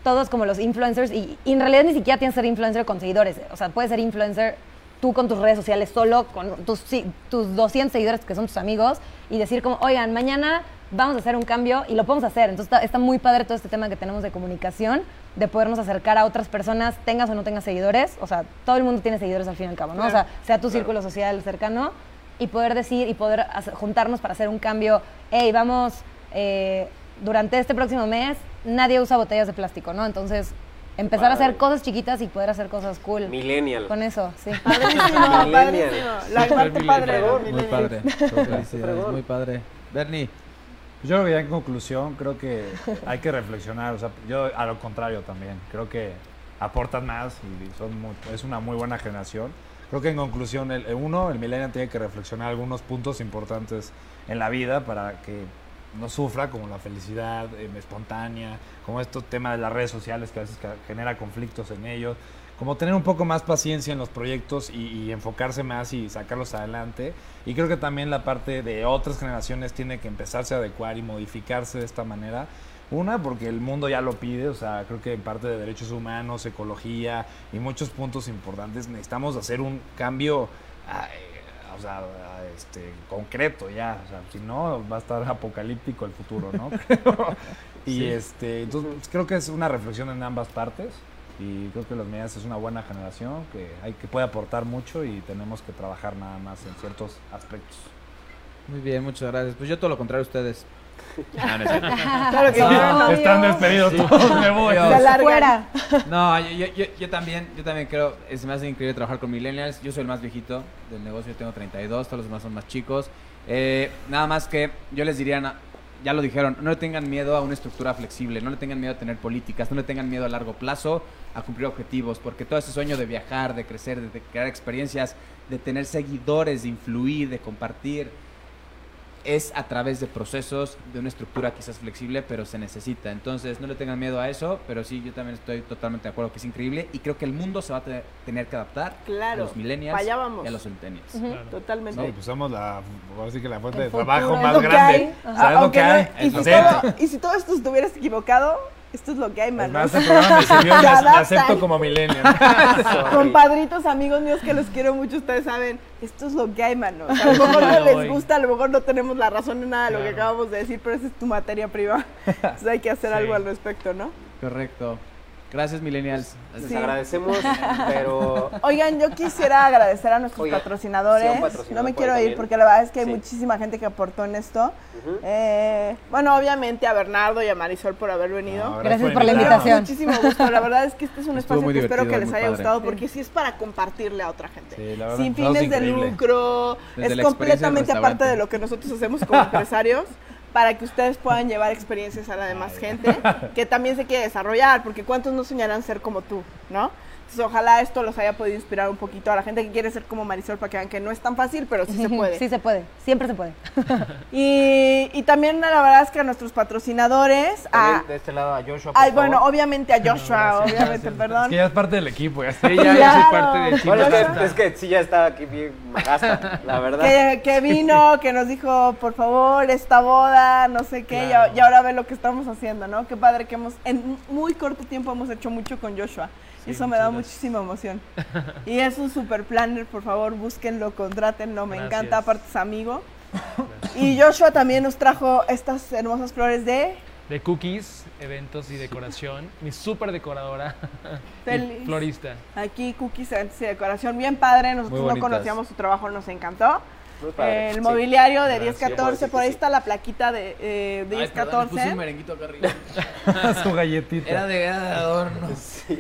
todos 0.03 0.29
como 0.29 0.45
los 0.45 0.59
influencers, 0.59 1.11
y, 1.11 1.39
y 1.47 1.53
en 1.53 1.61
realidad 1.61 1.85
ni 1.85 1.95
siquiera 1.95 2.19
tienes 2.19 2.35
que 2.35 2.41
ser 2.41 2.45
influencer 2.45 2.85
con 2.85 3.01
seguidores. 3.01 3.41
O 3.51 3.57
sea, 3.57 3.71
puedes 3.71 3.91
ser 3.91 3.99
influencer 4.01 4.57
tú 5.01 5.13
con 5.13 5.29
tus 5.29 5.39
redes 5.39 5.57
sociales 5.57 5.91
solo, 5.93 6.27
con 6.29 6.65
tus, 6.65 6.83
tus 7.31 7.57
200 7.57 7.93
seguidores 7.93 8.25
que 8.25 8.35
son 8.35 8.47
tus 8.47 8.57
amigos, 8.57 8.99
y 9.31 9.39
decir 9.39 9.63
como, 9.63 9.79
oigan, 9.81 10.13
mañana 10.13 10.63
vamos 10.97 11.17
a 11.17 11.19
hacer 11.21 11.37
un 11.37 11.43
cambio 11.43 11.85
y 11.89 11.95
lo 11.95 12.05
podemos 12.05 12.25
hacer. 12.25 12.51
Entonces 12.51 12.73
está, 12.73 12.85
está 12.85 12.99
muy 12.99 13.19
padre 13.19 13.45
todo 13.45 13.55
este 13.55 13.69
tema 13.69 13.89
que 13.89 13.97
tenemos 13.97 14.23
de 14.23 14.31
comunicación, 14.31 15.03
de 15.37 15.49
podernos 15.49 15.79
acercar 15.79 16.19
a 16.19 16.25
otras 16.25 16.49
personas, 16.49 16.97
tengas 17.05 17.29
o 17.31 17.35
no 17.35 17.43
tengas 17.43 17.65
seguidores. 17.65 18.17
O 18.21 18.27
sea, 18.27 18.45
todo 18.65 18.77
el 18.77 18.85
mundo 18.85 19.01
tiene 19.03 19.19
seguidores 19.19 19.49
al 19.49 19.57
fin 19.57 19.67
y 19.67 19.69
al 19.71 19.77
cabo, 19.77 19.95
¿no? 19.95 20.07
O 20.07 20.11
sea, 20.11 20.27
sea 20.47 20.61
tu 20.61 20.71
círculo 20.71 21.03
social 21.03 21.41
cercano 21.43 21.93
y 22.39 22.47
poder 22.49 22.75
decir 22.75 23.09
y 23.09 23.15
poder 23.15 23.41
hacer- 23.41 23.75
juntarnos 23.75 24.21
para 24.21 24.33
hacer 24.33 24.49
un 24.49 24.59
cambio. 24.59 25.03
Hey, 25.31 25.53
vamos, 25.53 25.95
eh, 26.33 26.89
durante 27.25 27.59
este 27.59 27.75
próximo 27.75 28.07
mes 28.07 28.37
nadie 28.65 29.01
usa 29.01 29.17
botellas 29.17 29.47
de 29.47 29.53
plástico, 29.53 29.93
¿no? 29.93 30.05
Entonces, 30.07 30.53
empezar 30.97 31.27
a 31.31 31.35
hacer 31.35 31.47
Padre. 31.49 31.59
cosas 31.59 31.83
chiquitas 31.83 32.21
y 32.23 32.27
poder 32.29 32.51
hacer 32.51 32.69
cosas 32.69 32.99
cool. 33.01 33.29
Millennial. 33.29 33.87
Con 33.89 34.03
eso, 34.03 34.33
sí. 34.45 34.51
Padrísimo, 34.65 35.53
padrísimo. 35.53 36.11
La 36.33 36.47
parte 36.47 36.85
padre 36.85 37.13
de 37.15 37.21
los 37.21 37.43
Muy 37.53 37.63
padre. 37.65 38.01
Muy 39.13 39.23
padre. 39.23 39.61
Bernie, 39.93 40.29
Yo 41.05 41.17
creo 41.17 41.25
que 41.27 41.31
ya 41.33 41.41
en 41.41 41.49
conclusión, 41.49 42.15
creo 42.15 42.39
que 42.39 42.65
hay 43.07 43.19
que 43.19 43.31
reflexionar. 43.31 43.95
O 43.95 43.99
sea, 43.99 44.11
yo 44.29 44.51
a 44.57 44.67
lo 44.67 44.79
contrario 44.79 45.21
también. 45.21 45.61
Creo 45.71 45.89
que 45.89 46.13
aportan 46.61 47.07
más 47.07 47.37
y 47.45 47.79
son 47.79 48.01
muy- 48.01 48.15
es 48.33 48.43
una 48.43 48.59
muy 48.61 48.77
buena 48.77 48.99
generación. 48.99 49.53
Creo 49.91 50.01
que 50.01 50.09
en 50.11 50.17
conclusión, 50.17 50.73
el, 50.73 50.87
uno, 50.95 51.31
el 51.31 51.39
millennial 51.39 51.71
tiene 51.73 51.89
que 51.89 51.99
reflexionar 51.99 52.49
algunos 52.49 52.81
puntos 52.83 53.21
importantes 53.21 53.93
en 54.29 54.39
la 54.39 54.49
vida 54.49 54.81
para 54.87 55.21
que 55.23 55.45
no 56.01 56.09
sufra, 56.09 56.51
como 56.51 56.67
la 56.69 56.79
felicidad 56.79 57.47
eh, 57.55 57.69
espontánea, 57.77 58.59
como 58.87 59.01
estos 59.01 59.25
temas 59.25 59.53
de 59.57 59.59
las 59.59 59.73
redes 59.73 59.91
sociales 59.91 60.31
que 60.33 60.41
a 60.41 60.43
veces 60.43 60.59
genera 60.89 61.17
conflictos 61.19 61.71
en 61.71 61.87
ellos, 61.87 62.17
como 62.59 62.77
tener 62.77 62.95
un 62.95 63.03
poco 63.03 63.25
más 63.25 63.43
paciencia 63.43 63.93
en 63.93 63.99
los 63.99 64.09
proyectos 64.09 64.71
y, 64.71 64.87
y 64.87 65.13
enfocarse 65.13 65.63
más 65.63 65.93
y 65.93 66.09
sacarlos 66.09 66.55
adelante. 66.55 67.13
Y 67.47 67.55
creo 67.55 67.69
que 67.69 67.77
también 67.77 68.11
la 68.11 68.25
parte 68.25 68.63
de 68.63 68.85
otras 68.85 69.19
generaciones 69.19 69.73
tiene 69.73 69.99
que 69.99 70.09
empezarse 70.09 70.55
a 70.55 70.59
adecuar 70.59 70.97
y 70.99 71.03
modificarse 71.03 71.79
de 71.79 71.85
esta 71.85 72.05
manera. 72.05 72.47
Una, 72.91 73.23
porque 73.23 73.49
el 73.49 73.61
mundo 73.61 73.89
ya 73.89 74.01
lo 74.01 74.13
pide, 74.13 74.49
o 74.49 74.55
sea, 74.55 74.85
creo 74.87 75.01
que 75.01 75.15
en 75.15 75.23
parte 75.23 75.49
de 75.49 75.59
derechos 75.59 75.91
humanos, 75.91 76.45
ecología 76.45 77.27
y 77.53 77.59
muchos 77.59 77.89
puntos 77.89 78.29
importantes 78.29 78.89
necesitamos 78.89 79.37
hacer 79.37 79.61
un 79.61 79.81
cambio, 79.97 80.43
o 80.43 81.81
sea, 81.81 82.03
este, 82.57 82.93
concreto 83.09 83.71
ya, 83.71 84.01
o 84.05 84.09
sea, 84.09 84.21
si 84.31 84.39
no 84.39 84.85
va 84.91 84.97
a 84.97 84.99
estar 85.01 85.27
apocalíptico 85.27 86.05
el 86.05 86.13
futuro, 86.13 86.51
¿no? 86.53 86.71
Creo. 86.87 87.37
y 87.87 88.05
este, 88.05 88.63
entonces 88.63 88.93
pues, 88.95 89.09
creo 89.09 89.27
que 89.27 89.37
es 89.37 89.49
una 89.49 89.69
reflexión 89.69 90.11
en 90.11 90.23
ambas 90.23 90.49
partes 90.49 90.93
y 91.39 91.69
creo 91.69 91.87
que 91.87 91.95
los 91.95 92.07
medias 92.07 92.37
es 92.37 92.45
una 92.45 92.57
buena 92.57 92.83
generación 92.83 93.45
que 93.53 93.71
hay 93.83 93.93
que 93.95 94.07
puede 94.07 94.25
aportar 94.25 94.65
mucho 94.65 95.05
y 95.05 95.21
tenemos 95.27 95.63
que 95.63 95.73
trabajar 95.73 96.17
nada 96.17 96.39
más 96.39 96.65
en 96.67 96.75
ciertos 96.75 97.17
aspectos. 97.33 97.77
muy 98.69 98.81
bien, 98.81 99.03
muchas 99.03 99.31
gracias. 99.33 99.57
Pues 99.57 99.69
yo 99.69 99.79
todo 99.79 99.91
lo 99.91 99.99
contrario 99.99 100.25
a 100.25 100.27
ustedes. 100.27 100.65
Claro 101.33 102.53
que 102.53 102.61
No, 102.61 102.99
no. 102.99 103.11
Están 103.11 103.43
despedidos 103.43 103.97
todos, 103.97 104.41
me 104.41 104.51
voy. 104.51 104.77
Fuera. 105.21 105.69
No, 106.09 106.39
yo, 106.39 106.51
yo, 106.51 106.67
yo, 106.75 106.85
yo 106.99 107.11
también, 107.11 107.49
yo 107.57 107.65
también 107.65 107.89
creo, 107.89 108.17
es 108.31 108.45
hace 108.45 108.69
increíble 108.69 108.95
trabajar 108.95 109.19
con 109.19 109.31
millennials. 109.31 109.83
Yo 109.83 109.93
soy 109.93 110.03
el 110.03 110.07
más 110.07 110.21
viejito 110.21 110.63
del 110.91 111.03
negocio, 111.03 111.33
yo 111.33 111.39
tengo 111.39 111.53
32, 111.53 112.07
todos 112.07 112.19
los 112.19 112.27
demás 112.27 112.43
son 112.43 112.55
más 112.55 112.67
chicos. 112.69 113.11
Eh, 113.47 113.91
nada 114.09 114.27
más 114.27 114.49
que 114.49 114.71
yo 114.93 115.05
les 115.05 115.19
diría, 115.19 115.55
ya 116.05 116.13
lo 116.13 116.21
dijeron, 116.21 116.59
no 116.61 116.69
le 116.69 116.77
tengan 116.77 117.09
miedo 117.09 117.35
a 117.35 117.41
una 117.41 117.55
estructura 117.55 117.95
flexible, 117.95 118.43
no 118.43 118.51
le 118.51 118.59
tengan 118.59 118.79
miedo 118.79 118.93
a 118.93 118.99
tener 118.99 119.17
políticas, 119.17 119.71
no 119.71 119.77
le 119.77 119.83
tengan 119.85 120.11
miedo 120.11 120.27
a 120.27 120.29
largo 120.29 120.53
plazo 120.53 121.03
a 121.35 121.41
cumplir 121.41 121.67
objetivos, 121.67 122.19
porque 122.19 122.45
todo 122.45 122.59
ese 122.59 122.73
sueño 122.73 122.99
de 122.99 123.07
viajar, 123.07 123.55
de 123.55 123.65
crecer, 123.65 123.99
de, 124.13 124.21
crear 124.21 124.47
experiencias, 124.47 125.17
de 125.49 125.59
tener 125.59 125.87
seguidores, 125.87 126.63
de 126.63 126.69
influir, 126.69 127.31
de 127.31 127.39
compartir, 127.39 128.11
es 129.25 129.53
a 129.55 129.65
través 129.65 130.01
de 130.01 130.07
procesos, 130.07 130.77
de 130.93 130.99
una 131.01 131.09
estructura 131.09 131.53
quizás 131.55 131.79
flexible, 131.79 132.23
pero 132.23 132.45
se 132.45 132.59
necesita. 132.59 133.11
Entonces, 133.11 133.61
no 133.61 133.67
le 133.67 133.75
tengan 133.75 133.99
miedo 133.99 134.21
a 134.21 134.29
eso, 134.29 134.61
pero 134.67 134.85
sí, 134.85 135.03
yo 135.05 135.13
también 135.13 135.35
estoy 135.35 135.63
totalmente 135.63 136.05
de 136.05 136.11
acuerdo 136.11 136.31
que 136.31 136.39
es 136.39 136.45
increíble 136.45 136.89
y 136.93 136.99
creo 136.99 137.17
que 137.17 137.25
el 137.25 137.33
mundo 137.33 137.63
se 137.63 137.73
va 137.73 137.79
a 137.79 137.83
te- 137.83 138.05
tener 138.27 138.47
que 138.47 138.57
adaptar 138.57 138.97
Claro, 139.07 139.43
a 139.43 139.47
los 139.47 139.57
millennials 139.57 140.03
y 140.05 140.09
a 140.11 140.51
los 140.51 140.63
centennials. 140.63 141.15
Ujú. 141.15 141.35
Totalmente. 141.51 142.01
No, 142.07 142.13
pues 142.13 142.25
somos 142.25 142.51
la, 142.51 142.83
ahora 143.19 143.31
sí 143.31 143.41
que 143.41 143.49
la 143.49 143.61
fuente 143.61 143.79
El 143.79 143.85
de 143.85 143.91
trabajo 143.91 144.37
más 144.37 144.61
grande. 144.61 144.79
hay. 144.79 145.15
¿Sabes 145.23 145.51
lo 145.53 145.59
aunque 145.59 145.79
que 145.79 145.85
no- 145.87 145.93
hay? 145.93 146.09
y, 146.21 146.31
si 146.31 146.37
Acepta. 146.37 146.81
todo, 146.81 146.95
y 146.99 147.07
si 147.09 147.19
todo 147.19 147.35
esto 147.35 147.55
estuvieras 147.55 147.97
equivocado, 147.97 148.59
esto 148.95 149.13
es 149.13 149.19
lo 149.19 149.35
que 149.35 149.43
hay, 149.43 149.49
Es 149.49 149.55
mano. 149.55 149.73
más, 149.73 149.93
este 149.93 150.07
programa 150.07 150.37
me 150.39 150.47
sirvió, 150.47 150.75
me, 150.75 151.09
acepto 151.19 151.61
como 151.61 151.79
millennial. 151.79 152.23
Compadritos, 153.13 153.87
amigos 153.87 154.21
míos 154.23 154.41
que 154.45 154.55
los 154.55 154.67
quiero 154.67 154.95
mucho, 154.95 155.17
ustedes 155.17 155.45
saben, 155.45 155.81
esto 156.01 156.27
es 156.27 156.33
lo 156.35 156.55
que 156.55 156.63
hay, 156.63 156.77
sea, 156.77 156.89
a 156.89 156.93
lo 156.93 157.47
mejor 157.47 157.63
no 157.73 157.81
les 157.81 158.09
gusta, 158.09 158.37
a 158.37 158.39
lo 158.39 158.49
mejor 158.49 158.71
no 158.71 158.81
tenemos 158.83 159.17
la 159.17 159.31
razón 159.31 159.63
en 159.63 159.71
nada 159.71 159.91
de 159.91 159.97
lo 159.99 160.03
que 160.03 160.09
acabamos 160.11 160.51
de 160.51 160.59
decir, 160.59 160.81
pero 160.83 160.97
esa 160.97 161.07
es 161.09 161.13
tu 161.15 161.27
materia 161.27 161.69
privada. 161.69 162.07
Entonces 162.27 162.69
hay 162.69 162.79
que 162.79 162.91
hacer 162.91 163.11
Sí. 163.11 163.17
algo 163.17 163.35
al 163.35 163.45
respecto, 163.45 163.93
¿no? 163.95 164.11
Correcto. 164.41 164.99
Gracias, 165.55 165.81
millennials. 165.81 166.35
Les 166.57 166.65
Sí. 166.67 166.75
agradecemos, 166.77 167.39
pero 167.89 168.51
Oigan, 168.63 168.99
yo 169.01 169.11
quisiera 169.11 169.67
agradecer 169.67 170.13
a 170.13 170.19
nuestros 170.19 170.43
Oiga, 170.45 170.59
patrocinadores. 170.59 171.27
sí, 171.31 171.33
un 171.37 171.41
patrocinador 171.41 171.77
no 171.77 171.83
me 171.89 171.95
quiero 171.95 172.19
ir 172.19 172.35
porque 172.37 172.57
la 172.57 172.65
verdad 172.65 172.83
es 172.83 172.91
que 172.91 173.01
hay 173.01 173.07
Sí. 173.07 173.13
muchísima 173.13 173.57
gente 173.57 173.79
que 173.79 173.87
aportó 173.87 174.25
en 174.25 174.35
esto. 174.35 174.73
Eh, 175.23 175.97
bueno, 176.11 176.37
obviamente 176.37 176.87
a 176.89 176.93
Bernardo 176.93 177.41
y 177.43 177.49
a 177.49 177.55
Marisol 177.55 177.95
por 177.95 178.11
haber 178.11 178.31
venido. 178.33 178.69
No, 178.69 178.79
Gracias 178.79 179.13
por 179.13 179.25
la 179.25 179.33
invitación. 179.33 179.81
Muchísimo 179.81 180.13
gusto. 180.21 180.51
La 180.51 180.61
verdad 180.61 180.85
es 180.87 180.95
que 180.95 181.05
este 181.05 181.21
es 181.21 181.27
un 181.29 181.39
Estuvo 181.39 181.59
espacio 181.59 181.73
que 181.73 181.79
espero 181.87 182.09
que 182.09 182.19
les 182.19 182.29
haya 182.31 182.33
padre. 182.47 182.49
gustado 182.51 182.83
porque 182.83 183.07
sí 183.07 183.21
es 183.21 183.29
para 183.29 183.57
compartirle 183.57 184.23
a 184.25 184.31
otra 184.31 184.49
gente. 184.49 184.75
Sí, 184.75 184.97
la 184.97 185.05
verdad, 185.07 185.19
Sin 185.23 185.35
fines 185.37 185.71
de 185.71 185.81
lucro. 185.83 186.79
Desde 186.97 187.15
es 187.15 187.23
completamente 187.23 187.93
aparte 187.93 188.25
de 188.25 188.37
lo 188.37 188.49
que 188.49 188.59
nosotros 188.59 188.91
hacemos 188.93 189.25
como 189.25 189.41
empresarios 189.43 190.05
para 190.55 190.79
que 190.79 190.85
ustedes 190.85 191.19
puedan 191.19 191.49
llevar 191.49 191.73
experiencias 191.73 192.29
a 192.29 192.37
la 192.37 192.47
demás 192.47 192.79
gente 192.79 193.19
que 193.57 193.67
también 193.67 193.97
se 193.97 194.07
quiere 194.07 194.23
desarrollar, 194.23 194.85
porque 194.85 195.03
cuántos 195.03 195.33
no 195.33 195.43
soñarán 195.43 195.83
ser 195.83 196.01
como 196.01 196.23
tú, 196.23 196.45
¿no? 196.71 196.93
Entonces, 197.35 197.51
ojalá 197.53 197.81
esto 197.81 198.05
los 198.05 198.17
haya 198.17 198.35
podido 198.35 198.55
inspirar 198.55 198.89
un 198.89 198.97
poquito 198.97 199.33
a 199.33 199.35
la 199.35 199.43
gente 199.43 199.65
que 199.65 199.73
quiere 199.73 199.91
ser 199.91 200.05
como 200.05 200.25
Marisol 200.25 200.57
para 200.57 200.71
que 200.71 200.77
vean 200.77 200.89
que 200.89 201.01
no 201.01 201.11
es 201.11 201.19
tan 201.19 201.35
fácil, 201.35 201.67
pero 201.69 201.85
sí 201.85 202.01
se 202.01 202.09
puede. 202.09 202.39
Sí 202.39 202.49
se 202.49 202.61
puede, 202.61 202.85
siempre 203.05 203.27
se 203.27 203.35
puede. 203.35 203.53
Y, 204.31 205.11
y 205.13 205.23
también 205.25 205.61
la 205.61 205.69
verdad 205.83 206.03
es 206.03 206.11
que 206.11 206.21
a 206.21 206.25
nuestros 206.25 206.53
patrocinadores, 206.53 207.69
a, 207.73 208.03
de 208.07 208.17
este 208.17 208.33
lado 208.33 208.55
a 208.55 208.63
Joshua. 208.63 208.93
por 208.93 209.03
ay, 209.03 209.11
bueno, 209.13 209.45
obviamente 209.45 209.93
a 209.93 209.97
Joshua, 210.05 210.37
gracias, 210.37 210.61
obviamente, 210.63 211.11
gracias. 211.11 211.15
perdón. 211.15 211.43
Es 211.45 211.49
que 211.51 211.57
ya 211.57 211.65
es 211.67 211.73
parte 211.73 211.97
del 211.97 212.07
equipo. 212.07 212.43
Ya 212.45 212.51
está. 212.51 212.69
Sí, 212.69 212.77
ya, 212.77 212.83
ya 212.85 212.95
Claro. 212.95 213.23
soy 213.23 213.33
parte 213.33 213.59
del 213.59 213.75
equipo. 213.75 213.89
Bueno, 213.89 214.05
es 214.05 214.15
que, 214.39 214.45
es 214.45 214.53
que 214.73 214.77
sí 214.79 214.89
ya 214.89 215.01
está 215.01 215.25
aquí 215.27 215.45
bien 215.47 215.73
magasta, 215.93 216.61
la 216.65 216.79
verdad. 216.81 217.05
que, 217.05 217.43
que 217.43 217.61
vino, 217.61 218.19
que 218.21 218.33
nos 218.33 218.47
dijo, 218.49 218.95
por 219.01 219.15
favor, 219.15 219.69
esta 219.71 220.01
boda, 220.01 220.69
no 220.69 220.85
sé 220.85 221.05
qué, 221.05 221.25
y 221.25 221.29
Claro. 221.29 221.53
y, 221.57 221.61
ahora 221.61 221.83
ve 221.83 221.93
lo 221.95 222.07
que 222.07 222.15
estamos 222.15 222.47
haciendo, 222.47 222.87
¿no? 222.87 223.07
Qué 223.09 223.17
padre 223.17 223.47
que 223.47 223.57
hemos, 223.57 223.75
en 223.85 224.17
muy 224.31 224.55
corto 224.55 224.85
tiempo 224.85 225.11
hemos 225.13 225.31
hecho 225.31 225.51
mucho 225.51 225.79
con 225.81 225.99
Joshua. 225.99 226.29
Sí, 226.65 226.71
Eso 226.71 226.87
me 226.89 226.97
da 226.97 227.05
gracias. 227.11 227.27
muchísima 227.27 227.59
emoción. 227.61 228.01
y 228.67 228.79
es 228.79 228.97
un 228.99 229.11
super 229.11 229.45
planner, 229.45 229.85
por 229.87 230.03
favor, 230.03 230.33
búsquenlo, 230.35 230.93
contrátenlo, 230.93 231.67
me 231.67 231.77
Gracias. 231.77 231.93
encanta, 232.01 232.19
aparte 232.19 232.45
es 232.49 232.57
amigo. 232.57 233.03
Y 233.97 234.19
Joshua 234.21 234.51
también 234.51 234.83
nos 234.85 234.97
trajo 234.97 235.43
estas 235.49 235.93
hermosas 235.93 236.33
flores 236.33 236.65
de 236.65 236.95
De 237.29 237.41
cookies, 237.41 238.05
eventos 238.21 238.71
y 238.71 238.77
decoración. 238.77 239.49
Mi 239.61 239.73
súper 239.73 240.13
decoradora. 240.13 240.75
y 241.47 241.85
florista. 241.85 242.35
aquí 242.55 242.93
cookies, 242.95 243.33
eventos 243.33 243.61
y 243.61 243.65
decoración, 243.67 244.17
bien 244.19 244.37
padre, 244.37 244.75
nosotros 244.75 245.15
no 245.15 245.21
conocíamos 245.21 245.69
su 245.69 245.75
trabajo, 245.75 246.11
nos 246.11 246.29
encantó. 246.29 246.81
Padre, 247.37 247.71
el 247.71 247.75
sí. 247.77 247.81
mobiliario 247.81 248.43
de 248.43 248.59
Gracias. 248.59 248.91
10-14, 248.93 249.31
por 249.31 249.41
ahí 249.41 249.49
Sí. 249.49 249.55
está 249.55 249.71
la 249.71 249.81
plaquita 249.83 250.31
de, 250.31 250.57
eh, 250.61 251.07
de 251.09 251.17
Ay, 251.17 251.29
perdón, 251.29 251.69
puse 251.69 251.83
un 251.85 251.89
10-14. 251.93 251.97
merenguito 251.97 252.33
acá 252.35 252.45
arriba. 252.45 252.69
Su 253.63 253.73
galletita. 253.73 254.29
Era 254.31 254.47
de, 254.47 254.63
era 254.65 254.81
de 254.81 254.89
adorno. 254.93 255.34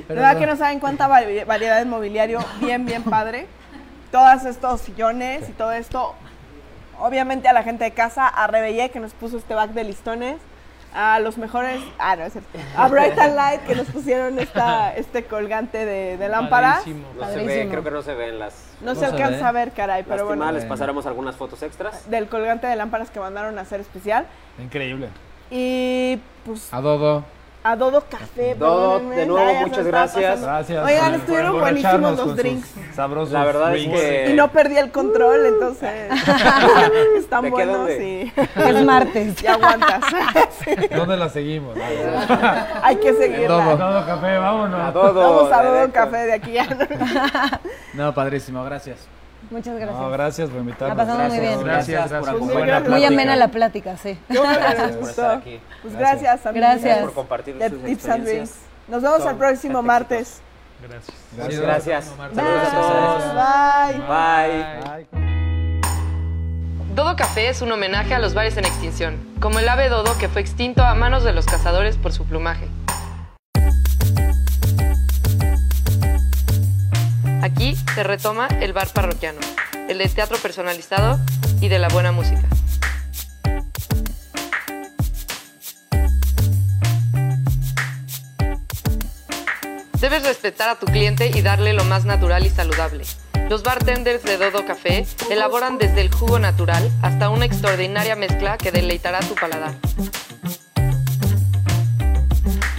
¿Verdad 0.08 0.38
que 0.38 0.46
no 0.46 0.56
saben 0.56 0.80
cuánta 0.80 1.08
vari- 1.08 1.44
variedad 1.46 1.78
de 1.78 1.84
mobiliario? 1.84 2.38
Bien, 2.60 2.84
bien 2.86 3.02
padre. 3.02 3.46
Todos 4.10 4.44
estos 4.44 4.80
sillones 4.80 5.48
y 5.48 5.52
todo 5.52 5.72
esto. 5.72 6.14
Obviamente 7.00 7.48
a 7.48 7.52
la 7.52 7.62
gente 7.64 7.84
de 7.84 7.90
casa, 7.90 8.28
a 8.28 8.46
Rebellé 8.46 8.90
que 8.90 9.00
nos 9.00 9.12
puso 9.12 9.36
este 9.36 9.54
back 9.54 9.70
de 9.70 9.84
listones. 9.84 10.36
a 10.96 11.18
los 11.18 11.38
mejores, 11.38 11.80
ah, 11.98 12.14
no 12.14 12.22
es 12.22 12.32
cierto, 12.34 12.56
a 12.76 12.86
Bright 12.86 13.18
and 13.18 13.34
Light 13.34 13.62
que 13.62 13.74
nos 13.74 13.88
pusieron 13.88 14.38
esta, 14.38 14.94
este 14.94 15.24
colgante 15.24 15.84
de, 15.84 16.16
de 16.16 16.28
lámpara. 16.28 16.74
Padrísimo. 16.74 17.04
No 17.18 17.26
se 17.28 17.44
ve, 17.44 17.66
creo 17.68 17.82
que 17.82 17.90
no 17.90 18.00
se 18.02 18.14
ven 18.14 18.38
las... 18.38 18.54
No 18.80 18.94
se 18.94 19.00
No 19.00 19.08
se 19.08 19.12
alcanza 19.16 19.38
ve. 19.40 19.44
a 19.48 19.50
ver, 19.50 19.72
caray, 19.72 20.04
pero 20.04 20.24
bueno, 20.24 20.52
les 20.52 20.64
pasaremos 20.64 21.04
algunas 21.06 21.34
fotos 21.34 21.60
extras. 21.64 22.08
del 22.08 22.28
colgante 22.28 22.68
de 22.68 22.76
lámparas 22.76 23.10
que 23.10 23.18
mandaron 23.18 23.58
a 23.58 23.62
hacer 23.62 23.80
especial. 23.80 24.26
Increíble. 24.62 25.08
Y 25.50 26.20
pues 26.46 26.72
A 26.72 26.80
Dodo. 26.80 27.24
A 27.64 27.76
Dodo 27.76 28.04
Café, 28.10 28.54
Dodo, 28.54 29.00
de 29.08 29.24
nuevo, 29.24 29.48
Ay, 29.48 29.64
muchas 29.64 29.86
gracias. 29.86 30.42
Gracias. 30.42 30.84
Oigan, 30.86 31.14
estuvieron 31.14 31.58
buenísimos 31.58 32.18
los 32.18 32.36
drinks. 32.36 32.68
Sabrosos. 32.94 33.32
La 33.32 33.44
verdad 33.44 33.74
es 33.74 33.88
que... 33.88 34.30
Y 34.30 34.34
no 34.34 34.52
perdí 34.52 34.76
el 34.76 34.90
control, 34.90 35.46
entonces 35.46 35.90
están 37.18 37.42
¿De 37.42 37.48
qué, 37.48 37.54
buenos 37.54 37.90
y 37.90 38.32
Es 38.36 38.84
martes. 38.84 39.36
ya 39.42 39.54
aguantas. 39.54 40.04
Sí, 40.62 40.74
¿Dónde 40.94 41.16
la 41.16 41.30
seguimos? 41.30 41.74
Hay 42.82 42.96
que 42.96 43.14
seguirla. 43.14 43.64
Dodo. 43.64 43.78
Todo 43.78 44.06
café, 44.06 44.36
vámonos. 44.36 44.80
A 44.80 44.92
Dodo, 44.92 45.20
Vamos 45.20 45.52
a 45.52 45.62
Dodo. 45.62 45.90
Café 45.90 46.18
de 46.18 46.32
aquí 46.34 46.52
ya. 46.52 46.68
No, 47.94 48.12
padrísimo, 48.12 48.62
gracias. 48.62 49.08
Muchas 49.54 49.76
gracias. 49.76 50.00
No, 50.00 50.10
gracias 50.10 50.50
por 50.50 50.58
invitarnos. 50.58 50.96
La 50.96 51.04
pasamos 51.04 51.28
muy 51.28 51.38
Gracias. 51.38 51.56
bien. 51.56 51.64
Gracias, 51.64 52.02
por 52.02 52.10
gracias. 52.10 52.34
Acompañarnos. 52.34 52.90
muy 52.90 53.04
amena 53.04 53.36
la 53.36 53.48
plática, 53.48 53.96
sí. 53.96 54.18
Gracias 54.28 54.74
por 54.74 54.98
gustó. 54.98 55.10
estar 55.10 55.38
aquí. 55.38 55.60
Pues 55.80 55.94
gracias, 55.96 56.46
amigos. 56.46 56.68
Gracias. 56.68 56.98
por 56.98 57.12
compartir 57.12 57.54
De 57.54 57.70
sus 57.70 57.82
Tips 57.84 58.08
and 58.08 58.14
experiencias. 58.22 58.58
Nos 58.88 59.02
vemos 59.02 59.18
Son 59.22 59.30
el 59.30 59.36
próximo 59.36 59.80
martes. 59.82 60.40
Gracias. 60.82 61.16
Muchas 61.36 61.60
gracias. 61.60 62.18
Bye. 62.18 62.34
Saludos 62.34 62.68
a 62.68 62.72
todos. 62.80 63.24
Bye. 64.08 65.06
Bye. 65.06 65.24
Dodo 66.96 67.14
Café 67.14 67.48
es 67.48 67.62
un 67.62 67.70
homenaje 67.70 68.12
a 68.12 68.18
los 68.18 68.34
bares 68.34 68.56
en 68.56 68.64
extinción, 68.64 69.18
como 69.40 69.60
el 69.60 69.68
ave 69.68 69.88
dodo 69.88 70.18
que 70.18 70.28
fue 70.28 70.40
extinto 70.40 70.82
a 70.82 70.96
manos 70.96 71.22
de 71.22 71.32
los 71.32 71.46
cazadores 71.46 71.96
por 71.96 72.12
su 72.12 72.24
plumaje. 72.24 72.68
Aquí 77.44 77.76
se 77.94 78.02
retoma 78.02 78.48
el 78.62 78.72
bar 78.72 78.88
parroquiano, 78.94 79.38
el 79.86 79.98
de 79.98 80.08
teatro 80.08 80.38
personalizado 80.38 81.20
y 81.60 81.68
de 81.68 81.78
la 81.78 81.88
buena 81.88 82.10
música. 82.10 82.40
Debes 90.00 90.22
respetar 90.22 90.70
a 90.70 90.78
tu 90.78 90.86
cliente 90.86 91.30
y 91.34 91.42
darle 91.42 91.74
lo 91.74 91.84
más 91.84 92.06
natural 92.06 92.46
y 92.46 92.48
saludable. 92.48 93.04
Los 93.50 93.62
bartenders 93.62 94.22
de 94.22 94.38
Dodo 94.38 94.64
Café 94.64 95.06
elaboran 95.30 95.76
desde 95.76 96.00
el 96.00 96.10
jugo 96.10 96.38
natural 96.38 96.90
hasta 97.02 97.28
una 97.28 97.44
extraordinaria 97.44 98.16
mezcla 98.16 98.56
que 98.56 98.72
deleitará 98.72 99.20
tu 99.20 99.34
paladar. 99.34 99.74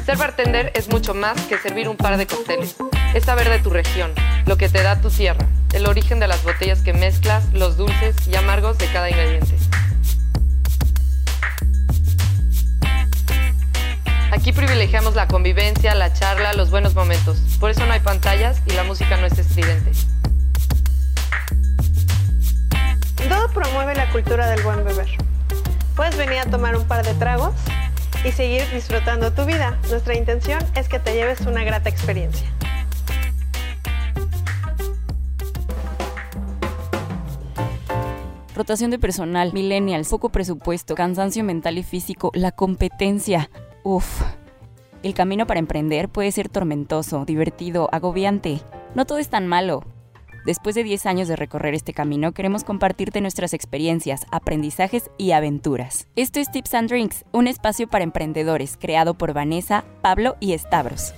Ser 0.05 0.17
bartender 0.17 0.71
es 0.75 0.87
mucho 0.87 1.15
más 1.15 1.41
que 1.47 1.57
servir 1.57 1.89
un 1.89 1.97
par 1.97 2.15
de 2.17 2.27
cócteles. 2.27 2.75
Es 3.15 3.23
saber 3.23 3.49
de 3.49 3.57
tu 3.57 3.71
región, 3.71 4.13
lo 4.45 4.55
que 4.55 4.69
te 4.69 4.83
da 4.83 5.01
tu 5.01 5.09
tierra, 5.09 5.47
el 5.73 5.87
origen 5.87 6.19
de 6.19 6.27
las 6.27 6.43
botellas 6.43 6.81
que 6.81 6.93
mezclas, 6.93 7.51
los 7.53 7.75
dulces 7.75 8.15
y 8.27 8.35
amargos 8.35 8.77
de 8.77 8.85
cada 8.91 9.09
ingrediente. 9.09 9.55
Aquí 14.31 14.53
privilegiamos 14.53 15.15
la 15.15 15.27
convivencia, 15.27 15.95
la 15.95 16.13
charla, 16.13 16.53
los 16.53 16.69
buenos 16.69 16.93
momentos. 16.93 17.39
Por 17.59 17.71
eso 17.71 17.83
no 17.87 17.93
hay 17.93 18.01
pantallas 18.01 18.61
y 18.67 18.73
la 18.73 18.83
música 18.83 19.17
no 19.17 19.25
es 19.25 19.39
estridente. 19.39 19.91
Dodo 23.27 23.49
promueve 23.51 23.95
la 23.95 24.07
cultura 24.11 24.51
del 24.51 24.61
buen 24.61 24.85
beber. 24.85 25.07
Puedes 25.95 26.15
venir 26.15 26.37
a 26.37 26.45
tomar 26.45 26.75
un 26.75 26.85
par 26.85 27.03
de 27.03 27.15
tragos 27.15 27.55
y 28.25 28.31
seguir 28.31 28.63
disfrutando 28.73 29.31
tu 29.31 29.45
vida. 29.45 29.79
Nuestra 29.89 30.17
intención 30.17 30.59
es 30.75 30.89
que 30.89 30.99
te 30.99 31.13
lleves 31.13 31.41
una 31.41 31.63
grata 31.63 31.89
experiencia. 31.89 32.51
Rotación 38.55 38.89
de 38.89 38.99
personal, 38.99 39.51
millennials, 39.53 40.09
poco 40.09 40.29
presupuesto, 40.29 40.95
cansancio 40.95 41.43
mental 41.43 41.77
y 41.77 41.83
físico, 41.83 42.31
la 42.33 42.51
competencia. 42.51 43.49
Uf. 43.83 44.21
El 45.03 45.13
camino 45.13 45.45
para 45.45 45.59
emprender 45.59 46.09
puede 46.09 46.31
ser 46.31 46.49
tormentoso, 46.49 47.25
divertido, 47.25 47.89
agobiante. 47.91 48.61
No 48.95 49.05
todo 49.05 49.19
es 49.19 49.29
tan 49.29 49.45
malo. 49.45 49.83
Después 50.45 50.75
de 50.75 50.83
10 50.83 51.07
años 51.07 51.27
de 51.27 51.35
recorrer 51.35 51.73
este 51.73 51.91
camino, 51.91 52.31
queremos 52.31 52.63
compartirte 52.63 53.19
nuestras 53.19 53.53
experiencias, 53.53 54.27
aprendizajes 54.31 55.09
y 55.17 55.31
aventuras. 55.31 56.07
Esto 56.15 56.39
es 56.39 56.51
Tips 56.51 56.75
and 56.75 56.89
Drinks, 56.89 57.25
un 57.31 57.47
espacio 57.47 57.89
para 57.89 58.03
emprendedores 58.03 58.77
creado 58.79 59.15
por 59.15 59.33
Vanessa, 59.33 59.85
Pablo 60.03 60.35
y 60.39 60.55
Stavros. 60.55 61.15